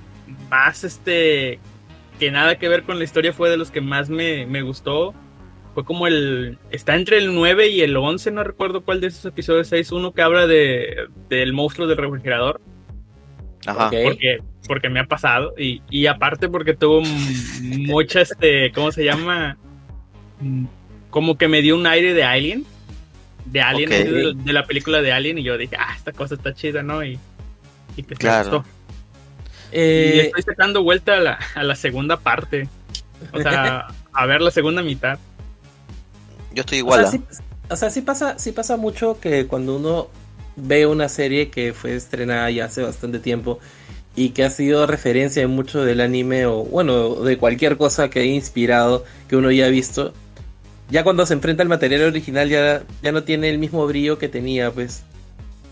más 0.49 0.83
este. 0.83 1.59
Que 2.19 2.31
nada 2.31 2.57
que 2.57 2.67
ver 2.67 2.83
con 2.83 2.97
la 2.97 3.03
historia 3.05 3.31
fue 3.31 3.49
de 3.49 3.57
los 3.57 3.71
que 3.71 3.79
más 3.81 4.09
me, 4.09 4.45
me 4.45 4.61
gustó. 4.61 5.13
Fue 5.79 5.85
como 5.85 6.07
el. 6.07 6.57
Está 6.71 6.95
entre 6.95 7.19
el 7.19 7.33
9 7.33 7.69
y 7.69 7.81
el 7.81 7.95
11, 7.95 8.31
no 8.31 8.43
recuerdo 8.43 8.81
cuál 8.81 8.99
de 8.99 9.07
esos 9.07 9.23
episodios 9.25 9.71
es. 9.71 9.91
Uno 9.93 10.11
que 10.11 10.21
habla 10.21 10.45
de, 10.45 11.07
del 11.29 11.53
monstruo 11.53 11.87
del 11.87 11.95
refrigerador. 11.97 12.59
Ajá. 13.65 13.89
Porque, 14.03 14.39
porque 14.67 14.89
me 14.89 14.99
ha 14.99 15.05
pasado. 15.05 15.53
Y, 15.57 15.81
y 15.89 16.07
aparte 16.07 16.49
porque 16.49 16.73
tuvo 16.73 17.01
mucha 17.61 18.19
este. 18.21 18.71
¿Cómo 18.73 18.91
se 18.91 19.05
llama? 19.05 19.57
Como 21.09 21.37
que 21.37 21.47
me 21.47 21.61
dio 21.61 21.75
un 21.75 21.87
aire 21.87 22.13
de 22.13 22.23
Alien. 22.23 22.65
De 23.45 23.61
Alien, 23.61 23.89
de, 23.89 24.33
de 24.35 24.53
la 24.53 24.65
película 24.65 25.01
de 25.01 25.11
Alien. 25.13 25.37
Y 25.37 25.43
yo 25.43 25.57
dije, 25.57 25.75
ah, 25.79 25.93
esta 25.95 26.11
cosa 26.11 26.35
está 26.35 26.53
chida, 26.53 26.83
¿no? 26.83 27.03
Y, 27.05 27.17
y 27.95 28.03
pues 28.03 28.11
me 28.11 28.15
Claro. 28.17 28.49
gustó. 28.51 28.69
Y 29.71 29.75
Eh, 29.77 30.21
estoy 30.25 30.41
sacando 30.43 30.83
vuelta 30.83 31.15
a 31.17 31.19
la, 31.19 31.39
a 31.55 31.63
la 31.63 31.75
segunda 31.75 32.17
parte. 32.17 32.67
O 33.31 33.39
sea, 33.41 33.87
a 34.13 34.25
ver 34.25 34.41
la 34.41 34.51
segunda 34.51 34.81
mitad. 34.81 35.19
Yo 36.53 36.61
estoy 36.61 36.79
o, 36.79 36.81
igual. 36.81 37.07
sea, 37.07 37.07
¿ah? 37.07 37.11
sí, 37.31 37.43
o 37.69 37.75
sea, 37.75 37.89
sí 37.89 38.01
pasa, 38.01 38.39
sí 38.39 38.51
pasa 38.51 38.77
mucho 38.77 39.19
que 39.19 39.45
cuando 39.47 39.75
uno 39.75 40.07
ve 40.55 40.85
una 40.85 41.07
serie 41.09 41.49
que 41.49 41.73
fue 41.73 41.95
estrenada 41.95 42.49
ya 42.51 42.65
hace 42.65 42.81
bastante 42.83 43.19
tiempo 43.19 43.59
y 44.15 44.29
que 44.31 44.43
ha 44.43 44.49
sido 44.49 44.85
referencia 44.87 45.41
en 45.43 45.51
mucho 45.51 45.83
del 45.83 46.01
anime 46.01 46.45
o 46.45 46.63
bueno, 46.65 47.15
de 47.15 47.37
cualquier 47.37 47.77
cosa 47.77 48.09
que 48.09 48.19
haya 48.19 48.31
inspirado 48.31 49.05
que 49.29 49.35
uno 49.37 49.51
ya 49.51 49.67
ha 49.67 49.69
visto, 49.69 50.13
ya 50.89 51.03
cuando 51.03 51.25
se 51.25 51.33
enfrenta 51.35 51.63
al 51.63 51.69
material 51.69 52.01
original 52.03 52.49
ya, 52.49 52.83
ya 53.03 53.11
no 53.11 53.23
tiene 53.23 53.49
el 53.49 53.59
mismo 53.59 53.85
brillo 53.87 54.17
que 54.17 54.27
tenía, 54.27 54.71
pues. 54.71 55.03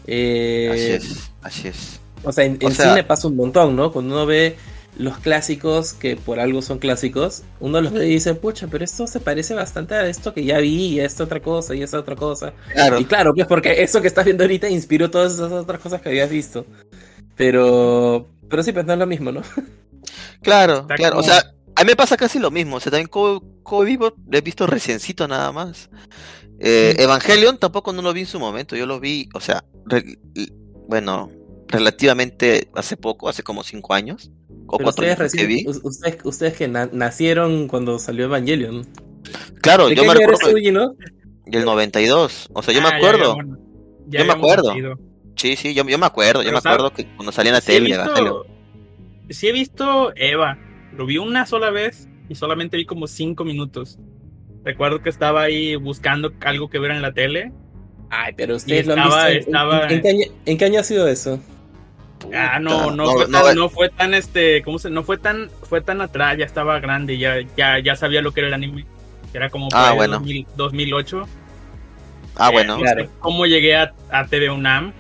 Eh, 0.06 0.70
Así 0.72 0.92
es, 1.12 1.32
así 1.42 1.68
es. 1.68 2.00
O 2.24 2.32
sea, 2.32 2.46
en, 2.46 2.58
O 2.63 2.68
en 2.70 2.76
sea- 2.76 2.90
cine 2.90 3.04
pasa 3.04 3.28
un 3.28 3.36
montón, 3.36 3.76
¿no? 3.76 3.92
Cuando 3.92 4.16
uno 4.16 4.26
ve 4.26 4.56
los 4.97 5.17
clásicos, 5.19 5.93
que 5.93 6.15
por 6.15 6.39
algo 6.39 6.62
son 6.62 6.79
clásicos, 6.79 7.43
uno 7.60 7.81
los 7.81 7.93
ve 7.93 8.07
y 8.07 8.12
dice, 8.13 8.33
pucha, 8.36 8.67
pero 8.67 8.83
esto 8.83 9.07
se 9.07 9.19
parece 9.19 9.53
bastante 9.53 9.95
a 9.95 10.07
esto 10.07 10.33
que 10.33 10.43
ya 10.43 10.57
vi, 10.60 10.88
y 10.95 10.99
a 10.99 11.05
esta 11.05 11.23
otra 11.23 11.41
cosa, 11.41 11.75
y 11.75 11.81
a 11.81 11.86
esta 11.86 11.99
otra 11.99 12.15
cosa. 12.15 12.53
Claro, 12.73 12.99
Y 12.99 13.05
claro, 13.05 13.33
pues 13.33 13.47
porque 13.47 13.81
eso 13.83 14.01
que 14.01 14.07
estás 14.07 14.25
viendo 14.25 14.43
ahorita 14.43 14.69
inspiró 14.69 15.10
todas 15.12 15.33
esas 15.36 15.51
otras 15.51 15.79
cosas 15.79 16.01
que 16.01 16.10
habías 16.10 16.29
visto. 16.29 16.65
Pero, 17.36 18.27
pero 18.49 18.63
sí, 18.63 18.71
pues 18.71 18.86
no 18.86 18.93
es 18.93 18.99
lo 18.99 19.07
mismo, 19.07 19.31
¿no? 19.31 19.41
claro, 20.41 20.81
Está 20.81 20.95
claro. 20.95 21.19
O 21.19 21.23
sea, 21.23 21.53
a 21.75 21.83
mí 21.83 21.88
me 21.88 21.95
pasa 21.95 22.17
casi 22.17 22.39
lo 22.39 22.51
mismo. 22.51 22.77
O 22.77 22.79
sea, 22.79 22.91
también 22.91 23.07
Cowboy 23.10 23.86
Bebop 23.86 24.17
lo 24.29 24.38
he 24.38 24.41
visto 24.41 24.65
reciencito 24.67 25.27
nada 25.27 25.51
más. 25.51 25.89
Eh, 26.60 26.95
Evangelion 26.97 27.60
tampoco 27.60 27.93
no 27.93 28.01
lo 28.01 28.13
vi 28.13 28.21
en 28.21 28.27
su 28.27 28.39
momento. 28.39 28.75
Yo 28.75 28.86
lo 28.88 28.99
vi, 28.99 29.29
o 29.33 29.39
sea, 29.39 29.63
re- 29.86 30.17
bueno, 30.88 31.29
relativamente 31.67 32.69
hace 32.73 32.97
poco, 32.97 33.29
hace 33.29 33.43
como 33.43 33.63
cinco 33.63 33.93
años. 33.93 34.31
O 34.67 34.77
Pero 34.77 34.84
cuatro 34.86 34.89
ustedes, 34.89 35.15
que 35.17 35.23
recién, 35.23 35.47
vi. 35.47 35.65
u- 35.67 35.88
ustedes, 35.88 36.17
ustedes 36.25 36.53
que 36.58 36.67
na- 36.67 36.89
nacieron 36.91 37.67
cuando 37.67 37.97
salió 37.99 38.25
Evangelion. 38.25 38.86
Claro, 39.62 39.88
¿De 39.88 39.95
yo 39.95 40.01
qué 40.03 40.08
me 40.10 40.13
recuerdo 40.15 40.51
tú, 40.51 40.58
Gino? 40.58 40.95
del 41.45 41.65
92. 41.65 42.49
O 42.53 42.62
sea, 42.62 42.73
yo 42.73 42.82
me 42.82 42.88
Ah, 42.88 42.91
ya 42.91 42.97
acuerdo. 42.97 43.38
ya 44.08 44.19
Yo 44.19 44.25
me 44.25 44.34
acuerdo. 44.34 44.73
Sí, 45.36 45.56
sí, 45.56 45.73
yo, 45.73 45.86
yo 45.88 45.97
me 45.97 46.06
acuerdo. 46.06 46.41
Yo 46.43 46.51
me 46.51 46.60
sabe- 46.62 46.75
acuerdo 46.75 46.93
que 46.93 47.06
cuando 47.15 47.32
salía 47.32 47.51
en 47.51 47.56
la 47.56 47.62
Sí 47.62 47.67
tele, 47.73 47.93
Evangelion. 47.95 48.34
visto, 48.43 48.53
sí 49.30 49.47
he 49.47 49.51
visto 49.53 50.12
Eva. 50.15 50.58
Lo 50.97 51.06
vi 51.06 51.17
una 51.17 51.45
sola 51.45 51.69
vez 51.69 52.10
y 52.27 52.36
solamente 52.36 52.75
vi 52.75 52.86
como 52.86 53.08
cinco 53.08 53.43
minutos. 53.45 53.99
Recuerdo 54.65 55.01
que 55.01 55.10
estaba 55.10 55.43
ahí 55.43 55.75
buscando 55.77 56.34
algo 56.41 56.69
que 56.69 56.80
ver 56.80 56.91
en 56.91 57.01
la 57.01 57.13
tele. 57.13 57.51
Ay, 58.10 58.34
pero 58.36 58.56
ustedes 58.56 58.86
lo 58.88 58.93
han 58.93 58.99
estaba- 58.99 59.27
visto. 59.30 59.49
¿En- 59.49 59.56
estaba- 59.56 59.86
¿En, 59.88 59.91
en 59.93 60.01
qué 60.01 60.10
año, 60.10 60.25
en 60.45 60.58
qué 60.58 60.65
año 60.65 60.80
ha 60.80 60.84
sido 60.84 61.08
eso? 61.08 61.39
Ah, 62.34 62.60
no, 62.60 62.84
Puta, 62.84 62.95
no, 62.95 63.06
fue 63.12 63.27
no, 63.27 63.43
tan, 63.43 63.56
no 63.58 63.69
fue 63.69 63.89
tan, 63.89 64.13
este, 64.13 64.62
¿cómo 64.63 64.80
se? 64.80 64.89
No 64.89 65.03
fue 65.03 65.17
tan, 65.17 65.49
fue 65.63 65.82
tan 65.82 66.01
atrás, 66.01 66.38
ya 66.38 66.45
estaba 66.45 66.80
grande, 66.80 67.17
ya, 67.17 67.36
ya, 67.56 67.80
ya 67.80 67.95
sabía 67.95 68.21
lo 68.21 68.32
que 68.32 68.39
era 68.41 68.47
el 68.47 68.53
anime. 68.53 68.86
Era 69.34 69.49
como 69.49 69.67
Ah, 69.73 69.91
bueno. 69.93 70.17
2000 70.17 70.47
2008. 70.56 71.27
Ah, 72.38 72.49
Eh, 72.49 72.53
bueno. 72.53 72.75
no 72.77 72.82
Claro. 72.84 73.03
sé 73.03 73.10
cómo 73.19 73.45
llegué 73.45 73.75
a, 73.75 73.93
a 74.10 74.25
TV 74.25 74.49
UNAM. 74.49 74.93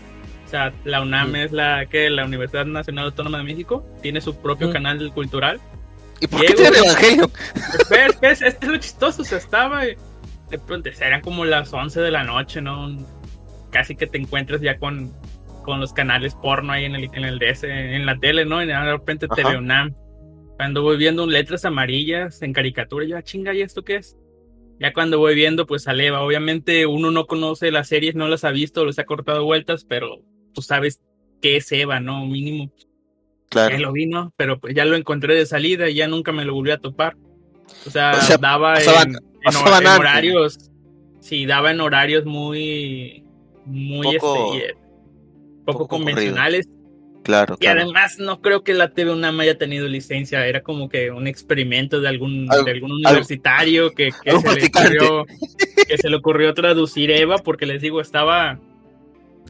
O 0.45 0.49
sea, 0.49 0.71
la 0.85 1.01
UNAM 1.01 1.31
Mm. 1.31 1.35
es 1.35 1.51
la 1.51 1.85
que 1.87 2.09
la 2.09 2.23
Universidad 2.25 2.65
Nacional 2.65 3.05
Autónoma 3.05 3.39
de 3.39 3.43
México 3.43 3.85
tiene 4.01 4.21
su 4.21 4.35
propio 4.37 4.69
Mm. 4.69 4.71
canal 4.73 5.11
cultural. 5.13 5.59
¿Y 6.19 6.27
por 6.27 6.41
qué 6.45 6.53
tiene 6.53 6.71
pero 7.89 8.13
es, 8.21 8.41
este 8.41 8.65
es 8.65 8.71
lo 8.71 8.77
chistoso, 8.77 9.21
o 9.21 9.25
sea, 9.25 9.37
estaba 9.37 9.85
y 9.85 9.95
de 10.49 10.57
pronto 10.59 10.89
eran 10.99 11.21
como 11.21 11.45
las 11.45 11.71
11 11.73 11.99
de 12.01 12.09
la 12.11 12.23
noche, 12.23 12.61
¿no? 12.61 12.95
Casi 13.71 13.95
que 13.95 14.07
te 14.07 14.17
encuentras 14.17 14.61
ya 14.61 14.79
con, 14.79 15.11
con 15.67 15.81
los 15.81 15.91
canales 15.91 16.33
porno 16.35 16.71
ahí 16.71 16.85
en 16.85 16.95
el, 16.95 17.09
en 17.13 17.25
el 17.25 17.39
DS, 17.39 17.63
en 17.65 18.05
la 18.05 18.17
tele, 18.17 18.45
¿no? 18.45 18.63
Y 18.63 18.67
de 18.67 18.79
repente 18.91 19.27
Ajá. 19.29 19.35
TV 19.35 19.57
UNAM. 19.57 19.93
Cuando 20.55 20.81
voy 20.81 20.95
viendo 20.97 21.27
letras 21.27 21.65
amarillas 21.65 22.41
en 22.41 22.53
caricatura, 22.53 23.05
yo, 23.05 23.17
"Ah, 23.17 23.21
chinga, 23.21 23.53
¿y 23.53 23.61
esto 23.61 23.83
qué 23.83 23.97
es? 23.97 24.17
Ya 24.79 24.93
cuando 24.93 25.19
voy 25.19 25.35
viendo, 25.35 25.65
pues 25.67 25.87
Aleva. 25.89 26.21
Obviamente 26.21 26.85
uno 26.85 27.11
no 27.11 27.25
conoce 27.27 27.69
las 27.69 27.89
series, 27.89 28.15
no 28.15 28.29
las 28.29 28.45
ha 28.45 28.51
visto, 28.51 28.85
les 28.85 28.97
ha 28.97 29.03
cortado 29.05 29.43
vueltas, 29.43 29.83
pero 29.83 30.21
tú 30.53 30.61
sabes 30.61 31.01
qué 31.41 31.57
es 31.57 31.69
Eva, 31.73 31.99
¿no? 31.99 32.25
Mínimo. 32.25 32.71
Claro. 33.49 33.75
Ya 33.75 33.81
lo 33.81 33.91
vi, 33.91 34.05
¿no? 34.07 34.33
Pero 34.37 34.59
pues 34.59 34.73
ya 34.73 34.85
lo 34.85 34.95
encontré 34.95 35.35
de 35.35 35.45
salida 35.45 35.89
y 35.89 35.95
ya 35.95 36.07
nunca 36.07 36.31
me 36.31 36.45
lo 36.45 36.53
volví 36.53 36.71
a 36.71 36.77
topar. 36.77 37.17
O 37.85 37.89
sea, 37.89 38.13
O 38.17 38.21
sea, 38.21 38.37
daba 38.37 38.75
pasaban- 38.75 39.09
en, 39.09 39.15
en 39.53 39.83
en 39.83 39.87
horarios. 39.99 40.71
Sí, 41.19 41.45
daba 41.45 41.71
en 41.71 41.81
horarios 41.81 42.25
muy. 42.25 43.25
Muy 43.65 44.17
Poco- 44.17 44.53
este, 44.55 44.77
poco, 45.73 45.79
poco 45.83 45.97
convencionales. 45.97 46.67
Claro, 47.23 47.55
Y 47.59 47.65
claro. 47.65 47.81
además 47.81 48.19
no 48.19 48.41
creo 48.41 48.63
que 48.63 48.73
la 48.73 48.93
TV 48.93 49.11
UNAM 49.11 49.39
haya 49.41 49.57
tenido 49.57 49.85
licencia. 49.87 50.47
Era 50.47 50.63
como 50.63 50.87
que 50.87 51.11
un 51.11 51.27
experimento 51.27 51.99
de 51.99 52.07
algún, 52.07 52.47
de 52.47 52.71
algún 52.71 52.91
universitario 52.93 53.91
que, 53.91 54.11
se 54.11 54.31
le 54.31 54.67
ocurrió, 54.67 55.25
que 55.87 55.97
se 55.97 56.09
le 56.09 56.15
ocurrió 56.15 56.53
traducir 56.53 57.11
Eva, 57.11 57.37
porque 57.39 57.65
les 57.65 57.81
digo, 57.81 57.99
estaba 57.99 58.59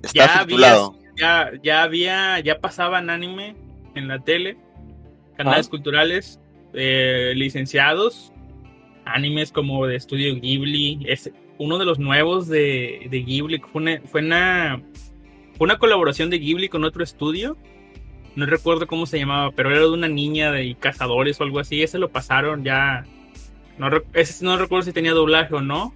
Está 0.03 0.25
ya 0.25 0.39
había, 0.39 0.75
ya, 1.17 1.51
ya 1.63 1.83
había, 1.83 2.39
ya 2.39 2.59
pasaban 2.59 3.09
anime 3.09 3.55
en 3.95 4.07
la 4.07 4.19
tele, 4.19 4.57
canales 5.35 5.67
Ah. 5.67 5.69
culturales 5.69 6.39
eh, 6.73 7.33
licenciados, 7.35 8.31
animes 9.05 9.51
como 9.51 9.85
de 9.87 9.95
estudio 9.95 10.35
Ghibli, 10.39 10.99
es 11.07 11.31
uno 11.57 11.77
de 11.77 11.85
los 11.85 11.97
nuevos 11.99 12.47
de, 12.47 13.07
de 13.09 13.19
Ghibli, 13.23 13.59
fue 13.59 13.81
una, 13.81 14.01
fue 14.05 14.21
una, 14.21 14.81
una 15.59 15.77
colaboración 15.77 16.29
de 16.29 16.39
Ghibli 16.39 16.69
con 16.69 16.83
otro 16.83 17.03
estudio, 17.03 17.57
no 18.35 18.45
recuerdo 18.45 18.87
cómo 18.87 19.05
se 19.05 19.17
llamaba, 19.17 19.51
pero 19.51 19.71
era 19.71 19.79
de 19.79 19.89
una 19.89 20.07
niña 20.07 20.51
de 20.51 20.75
cazadores 20.79 21.39
o 21.39 21.43
algo 21.43 21.59
así, 21.59 21.81
ese 21.81 21.97
lo 21.97 22.09
pasaron 22.09 22.63
ya, 22.63 23.05
no, 23.77 23.89
ese 24.13 24.45
no 24.45 24.57
recuerdo 24.57 24.85
si 24.85 24.93
tenía 24.93 25.13
doblaje 25.13 25.55
o 25.55 25.61
no, 25.61 25.93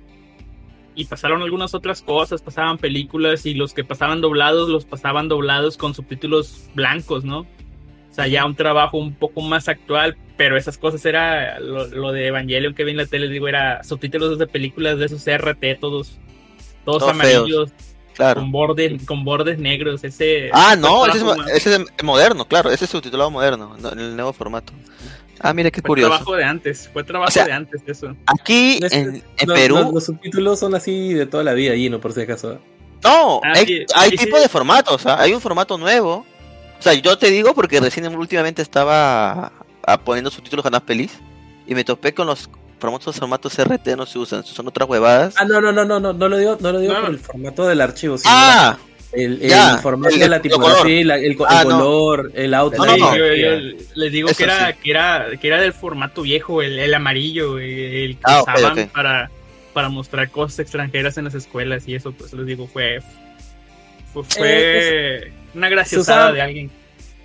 y 0.95 1.05
pasaron 1.05 1.41
algunas 1.41 1.73
otras 1.73 2.01
cosas, 2.01 2.41
pasaban 2.41 2.77
películas 2.77 3.45
y 3.45 3.53
los 3.53 3.73
que 3.73 3.83
pasaban 3.83 4.21
doblados 4.21 4.69
los 4.69 4.85
pasaban 4.85 5.27
doblados 5.27 5.77
con 5.77 5.93
subtítulos 5.93 6.69
blancos, 6.73 7.23
¿no? 7.23 7.39
O 7.39 8.13
sea, 8.13 8.27
ya 8.27 8.45
un 8.45 8.55
trabajo 8.55 8.97
un 8.97 9.13
poco 9.13 9.41
más 9.41 9.69
actual, 9.69 10.17
pero 10.35 10.57
esas 10.57 10.77
cosas 10.77 11.05
era 11.05 11.59
lo, 11.61 11.87
lo 11.87 12.11
de 12.11 12.27
Evangelion 12.27 12.73
que 12.73 12.83
vi 12.83 12.91
en 12.91 12.97
la 12.97 13.05
tele, 13.05 13.29
digo, 13.29 13.47
era 13.47 13.83
subtítulos 13.83 14.37
de 14.37 14.47
películas 14.47 14.99
de 14.99 15.05
esos 15.05 15.25
RT, 15.25 15.79
todos, 15.79 16.19
todos 16.83 16.99
Todos 16.99 17.09
amarillos, 17.09 17.71
Claro. 18.15 18.41
con 18.41 18.51
bordes, 18.51 19.03
con 19.05 19.23
bordes 19.23 19.57
negros, 19.57 20.03
ese 20.03 20.49
Ah, 20.53 20.75
no, 20.77 21.05
fue 21.05 21.09
ese 21.55 21.73
es, 21.75 21.77
ese 21.79 21.85
moderno, 22.03 22.45
claro, 22.45 22.69
ese 22.71 22.85
es 22.85 22.91
subtitulado 22.91 23.31
moderno, 23.31 23.75
no, 23.79 23.91
en 23.91 23.99
el 23.99 24.15
nuevo 24.15 24.33
formato. 24.33 24.73
Ah, 25.39 25.53
mira 25.53 25.71
qué 25.71 25.81
fue 25.81 25.87
curioso. 25.87 26.09
trabajo 26.09 26.35
de 26.35 26.43
antes, 26.43 26.89
fue 26.93 27.03
trabajo 27.03 27.29
O 27.29 27.31
sea, 27.31 27.45
de 27.45 27.53
antes 27.53 27.81
eso. 27.87 28.15
Aquí 28.27 28.79
en, 28.91 29.23
en 29.39 29.47
Perú, 29.47 29.75
Los, 29.75 29.93
los 29.93 30.05
subtítulos 30.05 30.59
son 30.59 30.75
así 30.75 31.13
de 31.13 31.25
toda 31.25 31.43
la 31.43 31.53
vida, 31.53 31.73
Gino, 31.73 31.99
por 31.99 32.13
si 32.13 32.21
acaso. 32.21 32.59
no, 33.03 33.41
Ah, 33.43 33.53
hay, 33.55 33.65
sí, 33.65 33.85
hay 33.95 34.09
sí, 34.11 34.17
tipo 34.17 34.37
sí. 34.37 34.43
de 34.43 34.49
formatos, 34.49 35.05
¿ah? 35.07 35.19
hay 35.19 35.33
un 35.33 35.41
formato 35.41 35.77
nuevo. 35.77 36.25
O 36.79 36.83
sea, 36.83 36.93
yo 36.93 37.17
te 37.17 37.29
digo 37.31 37.53
porque 37.55 37.79
recién 37.79 38.13
últimamente 38.15 38.61
estaba 38.61 39.51
ah, 39.87 39.97
poniendo 40.01 40.29
subtítulos 40.29 40.65
a 40.65 40.69
Nas 40.69 40.83
Feliz 40.85 41.13
y 41.65 41.73
me 41.75 41.83
topé 41.83 42.13
con 42.13 42.27
los 42.27 42.49
famosos 42.81 43.15
formatos 43.17 43.57
RT, 43.57 43.95
no 43.95 44.05
se 44.05 44.19
usan, 44.19 44.43
son 44.43 44.67
otras 44.67 44.89
huevadas. 44.89 45.35
Ah, 45.37 45.45
no, 45.45 45.61
no, 45.61 45.71
no, 45.71 45.85
no, 45.85 45.99
no, 45.99 46.11
no 46.13 46.27
lo 46.27 46.37
digo, 46.37 46.57
no 46.59 46.71
lo 46.73 46.79
digo 46.79 46.93
No. 46.93 47.01
por 47.01 47.09
el 47.11 47.19
formato 47.19 47.67
del 47.67 47.79
archivo, 47.79 48.17
sino 48.17 48.33
Ah, 48.33 48.77
el, 49.13 49.41
el 49.41 49.49
ya, 49.49 49.77
formato 49.77 50.13
el- 50.15 50.19
de 50.21 50.27
la 50.29 50.41
tipografía, 50.41 50.99
el, 51.01 51.11
el 51.11 51.37
Ah, 51.47 51.63
no. 51.63 51.77
color, 51.77 52.31
el 52.33 52.53
outline. 52.53 52.85
No, 52.87 52.97
no, 52.97 53.11
no. 53.11 53.17
yo, 53.17 53.25
yo 53.27 53.33
Yeah. 53.35 53.59
les 53.95 54.11
digo 54.11 54.29
Eso 54.29 54.37
que 54.37 54.43
era, 54.43 54.71
sí. 54.71 54.77
que 54.83 54.89
era 54.91 55.25
que 55.39 55.47
era 55.47 55.61
del 55.61 55.73
formato 55.73 56.23
viejo, 56.23 56.61
el, 56.61 56.79
el 56.79 56.93
amarillo, 56.93 57.59
el 57.59 58.15
que 58.15 58.19
Ah, 58.23 58.41
usaban 58.43 58.87
para 58.89 59.29
para 59.73 59.87
mostrar 59.87 60.29
cosas 60.31 60.59
extranjeras 60.59 61.17
en 61.17 61.23
las 61.25 61.33
escuelas 61.33 61.87
y 61.87 61.95
eso, 61.95 62.11
pues 62.11 62.33
les 62.33 62.45
digo, 62.45 62.67
fue 62.67 62.99
fue, 64.13 64.23
fue 64.23 65.31
una 65.55 65.69
graciosada 65.69 66.31
de 66.31 66.41
alguien. 66.41 66.71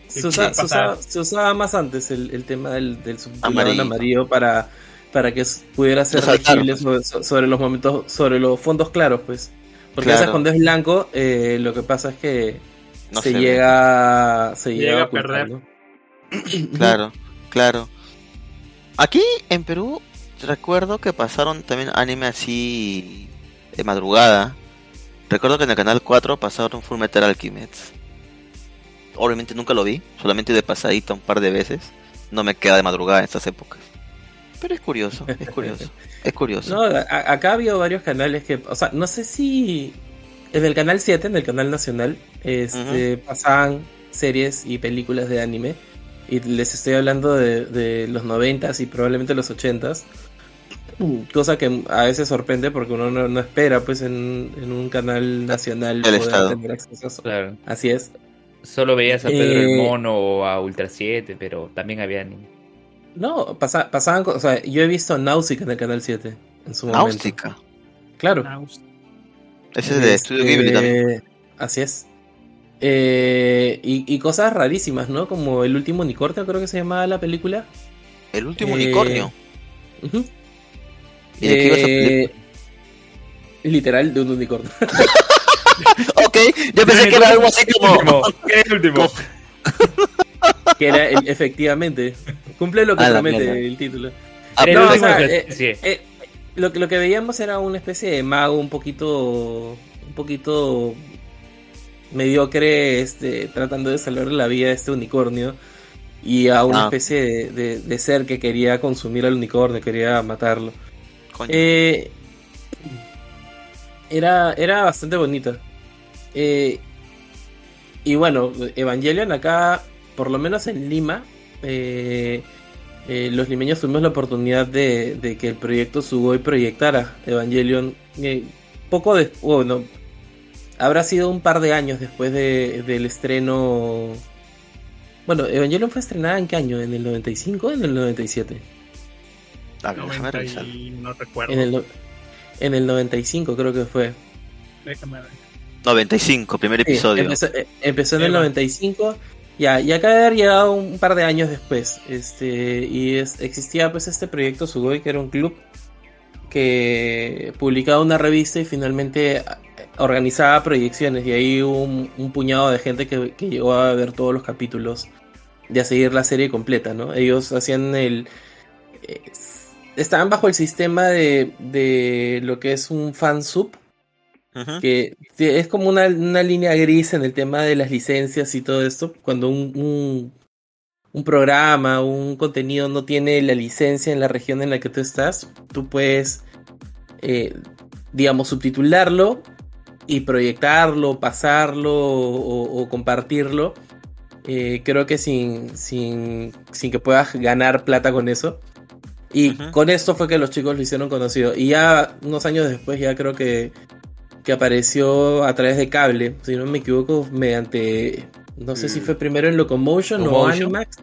Se, 0.09 0.25
usa- 0.29 0.51
usaba, 0.53 0.97
se 0.97 1.19
usaba 1.19 1.53
más 1.55 1.75
antes 1.75 2.11
el, 2.12 2.31
el 2.33 2.45
tema 2.45 2.71
del, 2.71 3.03
del 3.03 3.16
Amarillo. 3.42 3.83
amarillo 3.83 4.27
para, 4.29 4.69
para 5.12 5.33
que 5.33 5.45
pudiera 5.75 6.05
ser 6.05 6.27
legible 6.27 6.77
sobre, 6.77 7.03
so- 7.05 7.23
sobre 7.23 7.47
los 7.47 7.59
momentos, 7.61 8.11
sobre 8.12 8.38
los 8.38 8.59
fondos 8.61 8.90
claros, 8.90 9.21
pues. 9.27 9.51
Porque 9.95 10.11
a 10.11 10.12
Claro. 10.12 10.21
veces 10.21 10.31
cuando 10.31 10.51
es 10.51 10.59
blanco, 10.59 11.09
eh, 11.14 11.57
lo 11.61 11.73
que 11.73 11.83
pasa 11.83 12.11
es 12.11 12.16
que 12.16 12.61
no 13.11 13.23
se, 13.23 13.33
llega, 13.33 14.55
se 14.57 14.75
Llega 14.75 14.92
llega, 14.92 15.03
a 15.05 15.11
perder. 15.11 15.53
Claro, 16.77 17.12
claro. 17.51 17.88
Aquí 18.97 19.23
en 19.49 19.64
Perú 19.64 20.03
recuerdo 20.47 20.99
que 20.99 21.12
pasaron 21.12 21.62
también 21.62 21.90
anime 21.95 22.27
así 22.27 23.29
de 23.77 23.85
madrugada. 23.85 24.55
Recuerdo 25.31 25.57
que 25.59 25.64
en 25.64 25.71
el 25.71 25.77
canal 25.77 26.03
4 26.03 26.37
pasaron 26.37 26.83
Full 26.83 26.99
Metal 26.99 27.25
Alchemist. 27.25 27.95
Obviamente 29.16 29.55
nunca 29.55 29.73
lo 29.73 29.83
vi, 29.85 30.03
solamente 30.21 30.53
de 30.53 30.62
pasadita 30.62 31.14
un 31.14 31.21
par 31.21 31.40
de 31.40 31.51
veces. 31.51 31.81
No 32.31 32.45
me 32.45 32.55
queda 32.55 32.77
de 32.77 32.83
madrugada 32.83 33.21
en 33.21 33.25
estas 33.25 33.47
épocas. 33.47 33.79
Pero 34.61 34.75
es 34.75 34.81
curioso, 34.81 35.27
es 35.29 35.51
curioso, 35.51 35.90
es 36.25 36.33
curioso. 36.33 36.75
No, 36.75 36.83
a- 36.83 37.33
acá 37.33 37.53
había 37.53 37.75
varios 37.75 38.03
canales 38.03 38.45
que, 38.45 38.61
o 38.69 38.75
sea, 38.75 38.90
no 38.92 39.07
sé 39.07 39.25
si 39.25 39.92
en 40.53 40.64
el 40.64 40.75
canal 40.75 40.99
7, 41.01 41.27
en 41.27 41.37
el 41.37 41.42
canal 41.45 41.71
nacional, 41.71 42.16
este, 42.42 43.19
pasaban 43.19 43.81
series 44.11 44.64
y 44.66 44.79
películas 44.79 45.29
de 45.29 45.42
anime. 45.42 45.75
Y 46.29 46.40
les 46.40 46.75
estoy 46.75 46.95
hablando 46.95 47.35
de, 47.35 47.66
de 47.66 48.09
los 48.09 48.25
90s 48.25 48.81
y 48.81 48.87
probablemente 48.87 49.35
los 49.35 49.51
80s. 49.51 50.03
Cosa 51.33 51.59
que 51.59 51.83
a 51.90 52.05
veces 52.05 52.27
sorprende 52.29 52.71
porque 52.71 52.95
uno 52.95 53.11
no, 53.11 53.29
no 53.29 53.40
espera, 53.40 53.81
pues, 53.81 54.01
en, 54.01 54.51
en 54.57 54.73
un 54.73 54.88
canal 54.88 55.45
nacional 55.47 56.03
El 56.07 56.14
Estado. 56.14 56.49
tener 56.51 56.73
acceso 56.73 57.05
a 57.05 57.09
eso. 57.09 57.23
Claro. 57.23 57.57
Así 57.66 57.90
es. 57.90 58.11
Solo 58.62 58.97
veías 58.97 59.25
a 59.25 59.29
Pedro 59.29 59.61
el 59.61 59.69
Eh, 59.69 59.77
Mono 59.77 60.16
o 60.16 60.45
a 60.47 60.59
Ultra 60.61 60.88
7, 60.88 61.37
pero 61.38 61.71
también 61.75 62.01
había 62.01 62.23
anime. 62.23 62.47
No, 63.16 63.59
pasa- 63.59 63.90
pasaban, 63.90 64.24
o 64.26 64.38
sea, 64.38 64.62
yo 64.62 64.83
he 64.83 64.87
visto 64.87 65.16
Nausicaa 65.18 65.64
en 65.64 65.70
el 65.70 65.76
canal 65.76 66.02
7 66.02 66.37
en 66.66 66.74
su 66.74 66.87
momento. 66.87 67.09
Náustica. 67.09 67.57
Claro. 68.18 68.44
Ese 69.74 69.94
es 69.94 70.00
de 70.00 70.14
Este, 70.14 70.14
Estudio 70.14 70.44
Ghibli 70.44 70.72
también. 70.72 71.24
Así 71.59 71.81
es. 71.81 72.07
Eh, 72.81 73.81
y, 73.83 74.05
y 74.07 74.18
cosas 74.18 74.52
rarísimas, 74.52 75.09
¿no? 75.09 75.29
Como 75.29 75.64
El 75.64 75.76
último 75.76 76.02
unicornio, 76.02 76.44
creo 76.46 76.61
que 76.61 76.66
se 76.68 76.76
llamaba 76.79 77.07
la 77.07 77.18
película. 77.20 77.64
El 78.33 78.46
último 78.46 78.72
eh, 78.76 78.85
unicornio. 78.85 79.33
Ujú. 80.02 80.24
¿Y 81.40 81.48
de 81.48 81.55
qué 81.55 82.22
Eh, 82.24 82.31
literal, 83.64 84.12
de 84.14 84.20
un 84.20 84.31
unicornio. 84.31 84.70
Ok, 86.14 86.38
yo 86.74 86.87
pensé 86.87 87.09
que 87.11 87.16
era 87.16 87.29
algo 87.29 87.44
así 87.46 87.66
como. 87.70 87.92
Último, 87.92 88.22
¿Qué 88.46 88.61
es 88.61 88.66
el 88.66 88.72
último? 88.74 89.07
que 90.78 90.88
era, 90.88 91.09
el- 91.09 91.28
efectivamente, 91.28 92.14
cumple 92.59 92.85
lo 92.87 92.96
que 92.96 93.04
promete 93.04 93.66
el 93.66 93.76
título. 93.76 94.11
Ah, 94.56 94.64
no, 94.66 94.88
o 94.90 94.94
sea, 94.96 95.20
eh. 95.20 95.46
Eh, 95.82 96.00
lo, 96.56 96.72
que- 96.72 96.78
lo 96.78 96.88
que 96.88 96.98
veíamos 96.98 97.38
era 97.40 97.59
una 97.59 97.76
especie 97.78 98.11
de 98.11 98.22
mago 98.22 98.54
un 98.59 98.68
poquito. 98.68 99.76
Un 100.06 100.12
poquito. 100.14 100.94
mediocre, 102.12 103.00
este, 103.00 103.48
tratando 103.48 103.90
de 103.90 103.98
salvar 103.98 104.28
la 104.28 104.46
vida 104.46 104.68
de 104.68 104.74
este 104.74 104.90
unicornio. 104.92 105.54
Y 106.22 106.48
a 106.48 106.64
una 106.64 106.82
Ah. 106.82 106.85
especie 106.85 107.20
de, 107.22 107.50
de- 107.50 107.78
de 107.80 107.98
ser 107.98 108.24
que 108.26 108.38
quería 108.38 108.80
consumir 108.80 109.26
al 109.26 109.35
unicornio, 109.35 109.80
quería 109.80 110.22
matarlo. 110.22 110.72
coño. 111.32 111.50
Eh, 111.52 112.11
era, 114.11 114.52
era 114.54 114.82
bastante 114.85 115.16
bonita. 115.16 115.59
Eh, 116.35 116.78
y 118.04 118.14
bueno, 118.14 118.52
Evangelion 118.76 119.32
acá, 119.32 119.82
por 120.16 120.31
lo 120.31 120.38
menos 120.38 120.66
en 120.66 120.88
Lima, 120.88 121.24
eh, 121.62 122.42
eh, 123.09 123.31
los 123.33 123.48
limeños 123.48 123.81
tuvimos 123.81 124.02
la 124.02 124.09
oportunidad 124.09 124.66
de, 124.66 125.14
de 125.14 125.37
que 125.37 125.48
el 125.48 125.55
proyecto 125.55 126.02
Sugoi 126.02 126.38
proyectara 126.38 127.16
Evangelion 127.26 127.94
eh, 128.20 128.42
poco 128.90 129.14
después, 129.14 129.40
bueno, 129.42 129.85
habrá 130.79 131.02
sido 131.05 131.31
un 131.31 131.40
par 131.40 131.61
de 131.61 131.72
años 131.72 132.00
después 132.00 132.33
de- 132.33 132.83
del 132.87 133.07
estreno. 133.07 134.09
Bueno, 135.26 135.46
Evangelion 135.46 135.90
fue 135.90 136.00
estrenada 136.00 136.38
en 136.38 136.46
qué 136.46 136.57
año? 136.57 136.81
¿En 136.81 136.94
el 136.94 137.02
95 137.02 137.66
o 137.68 137.72
en 137.72 137.85
el 137.85 137.94
97? 137.94 138.61
A 139.83 139.92
ver, 139.92 139.96
déjame 140.05 140.18
90 140.18 140.31
revisar. 140.38 140.64
no 140.64 141.12
recuerdo. 141.12 141.52
En 141.52 141.59
el, 141.61 141.70
no- 141.72 141.85
en 142.61 142.74
el 142.74 142.87
95 142.87 143.57
creo 143.57 143.72
que 143.72 143.85
fue. 143.85 144.12
Déjame 144.85 145.20
ver. 145.20 145.31
95, 145.85 146.59
primer 146.59 146.81
Sí, 146.85 146.92
episodio. 146.92 147.22
empezó, 147.24 147.46
empezó 147.83 148.16
en 148.16 148.22
el 148.22 148.31
Eva. 148.31 148.38
95. 148.40 149.16
Ya, 149.59 149.81
y 149.81 149.92
acá 149.92 150.11
de 150.11 150.19
haber 150.19 150.35
llegado 150.35 150.73
un 150.73 150.99
par 150.99 151.14
de 151.14 151.25
años 151.25 151.49
después. 151.49 152.01
Este, 152.09 152.85
y 152.85 153.16
existía 153.16 153.90
pues 153.90 154.07
este 154.09 154.29
proyecto 154.29 154.66
Sugoi, 154.66 155.01
que 155.01 155.11
era 155.11 155.21
un 155.21 155.31
club 155.31 155.55
que 156.51 157.53
publicaba 157.59 158.01
una 158.01 158.19
revista 158.19 158.61
y 158.61 158.64
finalmente 158.64 159.38
eh, 159.38 159.45
organizaba 159.99 160.62
proyecciones. 160.62 161.27
Y 161.27 161.33
ahí 161.33 161.62
hubo 161.62 161.83
un, 161.85 162.33
puñado 162.33 162.71
de 162.71 162.79
gente 162.79 163.07
que, 163.07 163.33
que 163.33 163.49
llegó 163.49 163.73
a 163.73 163.95
ver 163.95 164.12
todos 164.12 164.35
los 164.35 164.42
capítulos 164.42 165.09
y 165.69 165.79
a 165.79 165.85
seguir 165.85 166.12
la 166.12 166.25
serie 166.25 166.51
completa, 166.51 166.95
¿no? 166.95 167.14
Ellos 167.14 167.53
hacían 167.53 167.95
el. 167.95 168.29
eh, 169.03 169.23
estaban 169.97 170.29
bajo 170.29 170.49
el 170.49 170.55
sistema 170.55 171.07
de, 171.09 171.53
de 171.59 172.40
lo 172.42 172.61
que 172.61 172.73
es 172.73 172.90
un 172.90 173.14
fansub, 173.14 173.71
Que 174.81 175.16
que 175.37 175.59
es 175.59 175.69
como 175.69 175.88
una, 175.88 176.07
una 176.07 176.42
línea 176.42 176.75
gris 176.75 177.14
en 177.14 177.23
el 177.25 177.33
tema 177.35 177.62
de 177.62 177.77
las 177.77 177.90
licencias 177.90 178.55
y 178.55 178.62
todo 178.62 178.85
esto. 178.87 179.12
Cuando 179.23 179.49
un, 179.49 179.73
un, 179.77 180.33
un 181.12 181.25
programa, 181.25 182.03
un 182.03 182.37
contenido 182.37 182.88
no 182.88 183.05
tiene 183.05 183.40
la 183.42 183.55
licencia 183.55 184.12
en 184.12 184.21
la 184.21 184.29
región 184.29 184.62
en 184.62 184.71
la 184.71 184.81
que 184.81 184.88
tú 184.90 185.01
estás, 185.01 185.51
tú 185.73 185.88
puedes, 185.88 186.45
eh, 187.23 187.55
digamos, 188.12 188.49
subtitularlo 188.49 189.42
y 190.07 190.21
proyectarlo, 190.21 191.21
pasarlo 191.21 191.92
o, 191.95 192.83
o 192.83 192.88
compartirlo. 192.88 193.75
eh, 194.47 194.83
creo 194.85 195.07
que 195.07 195.19
sin, 195.19 195.77
sin, 195.77 196.53
sin 196.73 196.90
que 196.90 197.01
puedas 197.01 197.35
ganar 197.35 197.85
plata 197.85 198.12
con 198.12 198.29
eso. 198.29 198.61
Y 199.33 199.51
Ujú. 199.51 199.71
con 199.73 199.90
esto 199.90 200.14
fue 200.14 200.29
que 200.29 200.38
los 200.38 200.51
chicos 200.51 200.77
lo 200.77 200.83
hicieron 200.83 201.09
conocido. 201.09 201.55
Y 201.57 201.69
ya 201.69 202.16
unos 202.23 202.47
años 202.47 202.69
después, 202.69 203.01
ya 203.01 203.14
creo 203.16 203.35
que 203.35 203.73
que 204.46 204.52
apareció 204.52 205.44
a 205.44 205.54
través 205.54 205.76
de 205.76 205.88
cable, 205.90 206.37
si 206.42 206.54
no 206.56 206.64
me 206.66 206.78
equivoco, 206.78 207.28
mediante, 207.32 208.28
no 208.56 208.76
sé 208.76 208.88
si 208.88 209.00
Mm. 209.00 209.02
fue 209.02 209.14
primero 209.16 209.48
en 209.48 209.56
Locomotion, 209.56 210.26
o. 210.28 210.46
Animax. 210.46 210.98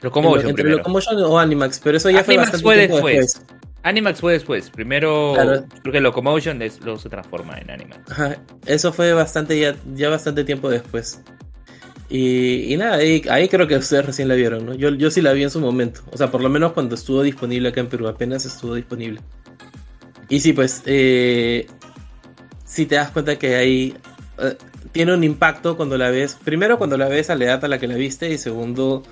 Locomotion 0.00 0.42
En- 0.44 0.48
entre. 0.50 0.70
Locomotion 0.70 1.16
o 1.24 1.38
Animax, 1.38 1.80
pero 1.82 1.96
eso 1.96 2.08
ya 2.08 2.22
fue 2.22 2.34
Animax 2.34 2.52
bastante 2.52 2.62
fue 2.62 2.76
tiempo 2.76 2.94
después. 2.96 3.16
después. 3.34 3.46
Animax 3.82 4.20
fue 4.20 4.32
después. 4.34 4.70
Primero, 4.70 5.32
Claro. 5.34 5.64
creo 5.82 5.92
que 5.92 6.00
Locomotion 6.00 6.62
es- 6.62 6.80
luego 6.82 6.98
se 6.98 7.08
transforma 7.10 7.58
en 7.58 7.70
Animax. 7.70 8.10
Ajá, 8.12 8.36
Eso 8.64 8.92
fue 8.92 9.12
bastante 9.12 9.58
ya, 9.58 9.74
ya 9.94 10.08
bastante 10.08 10.44
tiempo 10.44 10.70
después. 10.70 11.20
Y, 12.08 12.72
y 12.72 12.76
nada, 12.76 12.96
ahí, 12.96 13.22
ahí 13.28 13.48
creo 13.48 13.66
que 13.66 13.76
ustedes 13.76 14.06
recién 14.06 14.28
la 14.28 14.34
vieron, 14.36 14.64
¿no? 14.66 14.74
Yo, 14.74 14.90
yo 14.90 15.10
sí 15.10 15.20
la 15.20 15.32
vi 15.32 15.42
en 15.42 15.50
su 15.50 15.58
momento. 15.60 16.00
O 16.12 16.16
sea, 16.16 16.30
por 16.30 16.40
lo 16.42 16.48
menos 16.48 16.72
cuando 16.72 16.94
estuvo 16.94 17.22
disponible 17.22 17.70
acá 17.70 17.80
en 17.80 17.88
Perú, 17.88 18.06
apenas 18.06 18.44
estuvo 18.46 18.74
disponible. 18.74 19.20
Y 20.28 20.40
sí, 20.40 20.52
pues, 20.52 20.82
eh, 20.86 21.66
si 22.74 22.86
te 22.86 22.96
das 22.96 23.10
cuenta 23.10 23.36
que 23.38 23.54
ahí 23.54 23.96
eh, 24.38 24.56
tiene 24.92 25.14
un 25.14 25.22
impacto 25.22 25.76
cuando 25.76 25.96
la 25.96 26.10
ves. 26.10 26.36
Primero, 26.42 26.76
cuando 26.78 26.96
la 26.96 27.08
ves 27.08 27.30
a 27.30 27.36
la 27.36 27.44
edad 27.44 27.64
a 27.64 27.68
la 27.68 27.78
que 27.78 27.86
la 27.86 27.94
viste. 27.94 28.30
Y 28.32 28.38
segundo, 28.38 29.02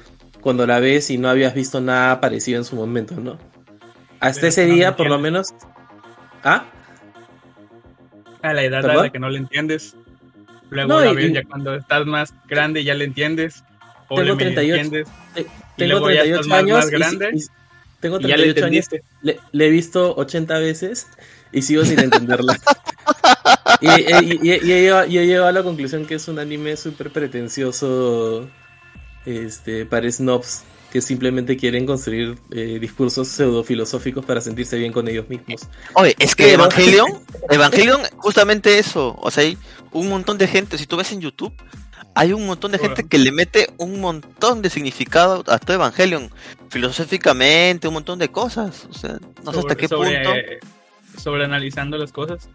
cuando 0.40 0.66
la 0.66 0.80
ves 0.80 1.10
y 1.10 1.18
no 1.18 1.28
habías 1.28 1.54
visto 1.54 1.80
nada 1.80 2.20
parecido 2.20 2.58
en 2.58 2.64
su 2.64 2.74
momento, 2.76 3.14
¿no? 3.14 3.38
Hasta 4.20 4.40
Pero 4.42 4.48
ese 4.48 4.62
no 4.62 4.68
lo 4.70 4.74
día, 4.74 4.96
por 4.96 5.08
lo 5.08 5.18
menos. 5.18 5.48
¿Ah? 6.42 6.64
A 8.42 8.52
la 8.52 8.62
edad 8.64 8.84
a 8.84 8.94
la 8.94 9.10
que 9.10 9.18
no 9.20 9.28
le 9.30 9.38
entiendes. 9.38 9.94
Luego 10.70 10.88
No, 10.88 11.00
la 11.00 11.12
ves 11.12 11.30
y- 11.30 11.32
ya 11.34 11.44
cuando 11.44 11.74
estás 11.76 12.06
más 12.06 12.34
grande 12.48 12.82
ya 12.82 12.94
le 12.94 13.04
entiendes. 13.04 13.62
O 14.08 14.16
Tengo 14.16 14.30
le 14.30 14.34
medio 14.46 14.54
38. 14.54 14.74
entiendes. 14.82 15.08
Te- 15.34 15.40
Y 15.42 15.44
Tengo 15.76 15.90
luego 15.92 16.10
ya 16.10 16.20
38 16.22 16.40
estás 16.40 16.48
más- 16.48 16.58
años. 16.58 16.76
más 16.78 16.86
si- 16.86 16.90
grande, 17.16 17.30
y- 17.38 17.46
tengo 18.00 18.20
Y 18.20 18.22
ya 18.26 18.36
le 18.36 18.52
38 18.54 18.66
años. 18.66 19.40
le 19.52 19.66
he 19.66 19.70
visto 19.70 20.14
80 20.16 20.58
veces 20.58 21.06
y 21.52 21.62
sigo 21.62 21.84
sin 21.84 21.98
entenderla. 22.00 22.58
y, 23.80 23.88
y- 23.88 24.38
y- 24.42 24.48
y 24.48 24.52
he 24.52 24.60
llegado, 24.60 25.06
y 25.06 25.18
he 25.18 25.26
llegado 25.26 25.46
a 25.48 25.52
la 25.52 25.62
conclusión 25.62 26.06
que 26.06 26.14
es 26.14 26.28
un 26.28 26.38
anime 26.38 26.76
súper 26.76 27.10
pretencioso 27.10 28.48
este, 29.26 29.86
para 29.86 30.10
snobs. 30.10 30.62
que 30.92 31.00
simplemente 31.00 31.56
quieren 31.56 31.86
construir 31.86 32.36
eh, 32.50 32.78
discursos 32.78 33.26
pseudofilosóficos 33.28 34.24
para 34.26 34.42
sentirse 34.42 34.76
bien 34.76 34.92
con 34.92 35.08
ellos 35.08 35.26
mismos. 35.28 35.62
Oye, 35.94 36.14
es 36.18 36.34
que 36.36 36.44
Pero- 36.44 36.64
Evangelion, 36.64 37.06
Evangelion, 37.50 38.00
justamente 38.18 38.78
eso. 38.78 39.16
O 39.22 39.30
sea, 39.30 39.42
hay 39.44 39.56
un 39.92 40.08
montón 40.10 40.36
de 40.36 40.46
gente. 40.48 40.76
Si 40.76 40.86
tú 40.86 40.96
ves 40.98 41.10
en 41.12 41.22
YouTube, 41.22 41.52
hay 42.14 42.34
un 42.34 42.44
montón 42.44 42.72
de 42.72 42.78
gente 42.78 43.08
que 43.08 43.16
le 43.16 43.32
mete 43.32 43.68
un 43.78 44.02
montón 44.02 44.60
de 44.60 44.68
significado 44.68 45.42
a 45.46 45.58
todo 45.58 45.74
Evangelion. 45.76 46.30
Filosóficamente, 46.68 47.88
un 47.88 47.94
montón 47.94 48.18
de 48.18 48.28
cosas. 48.28 48.86
O 48.90 48.92
sea, 48.92 49.16
no 49.44 49.52
sé 49.54 49.60
hasta 49.60 49.74
qué 49.76 49.88
punto. 49.88 50.30
Sobre 51.18 51.44
analizando 51.44 51.96
las 51.98 52.12
cosas. 52.12 52.48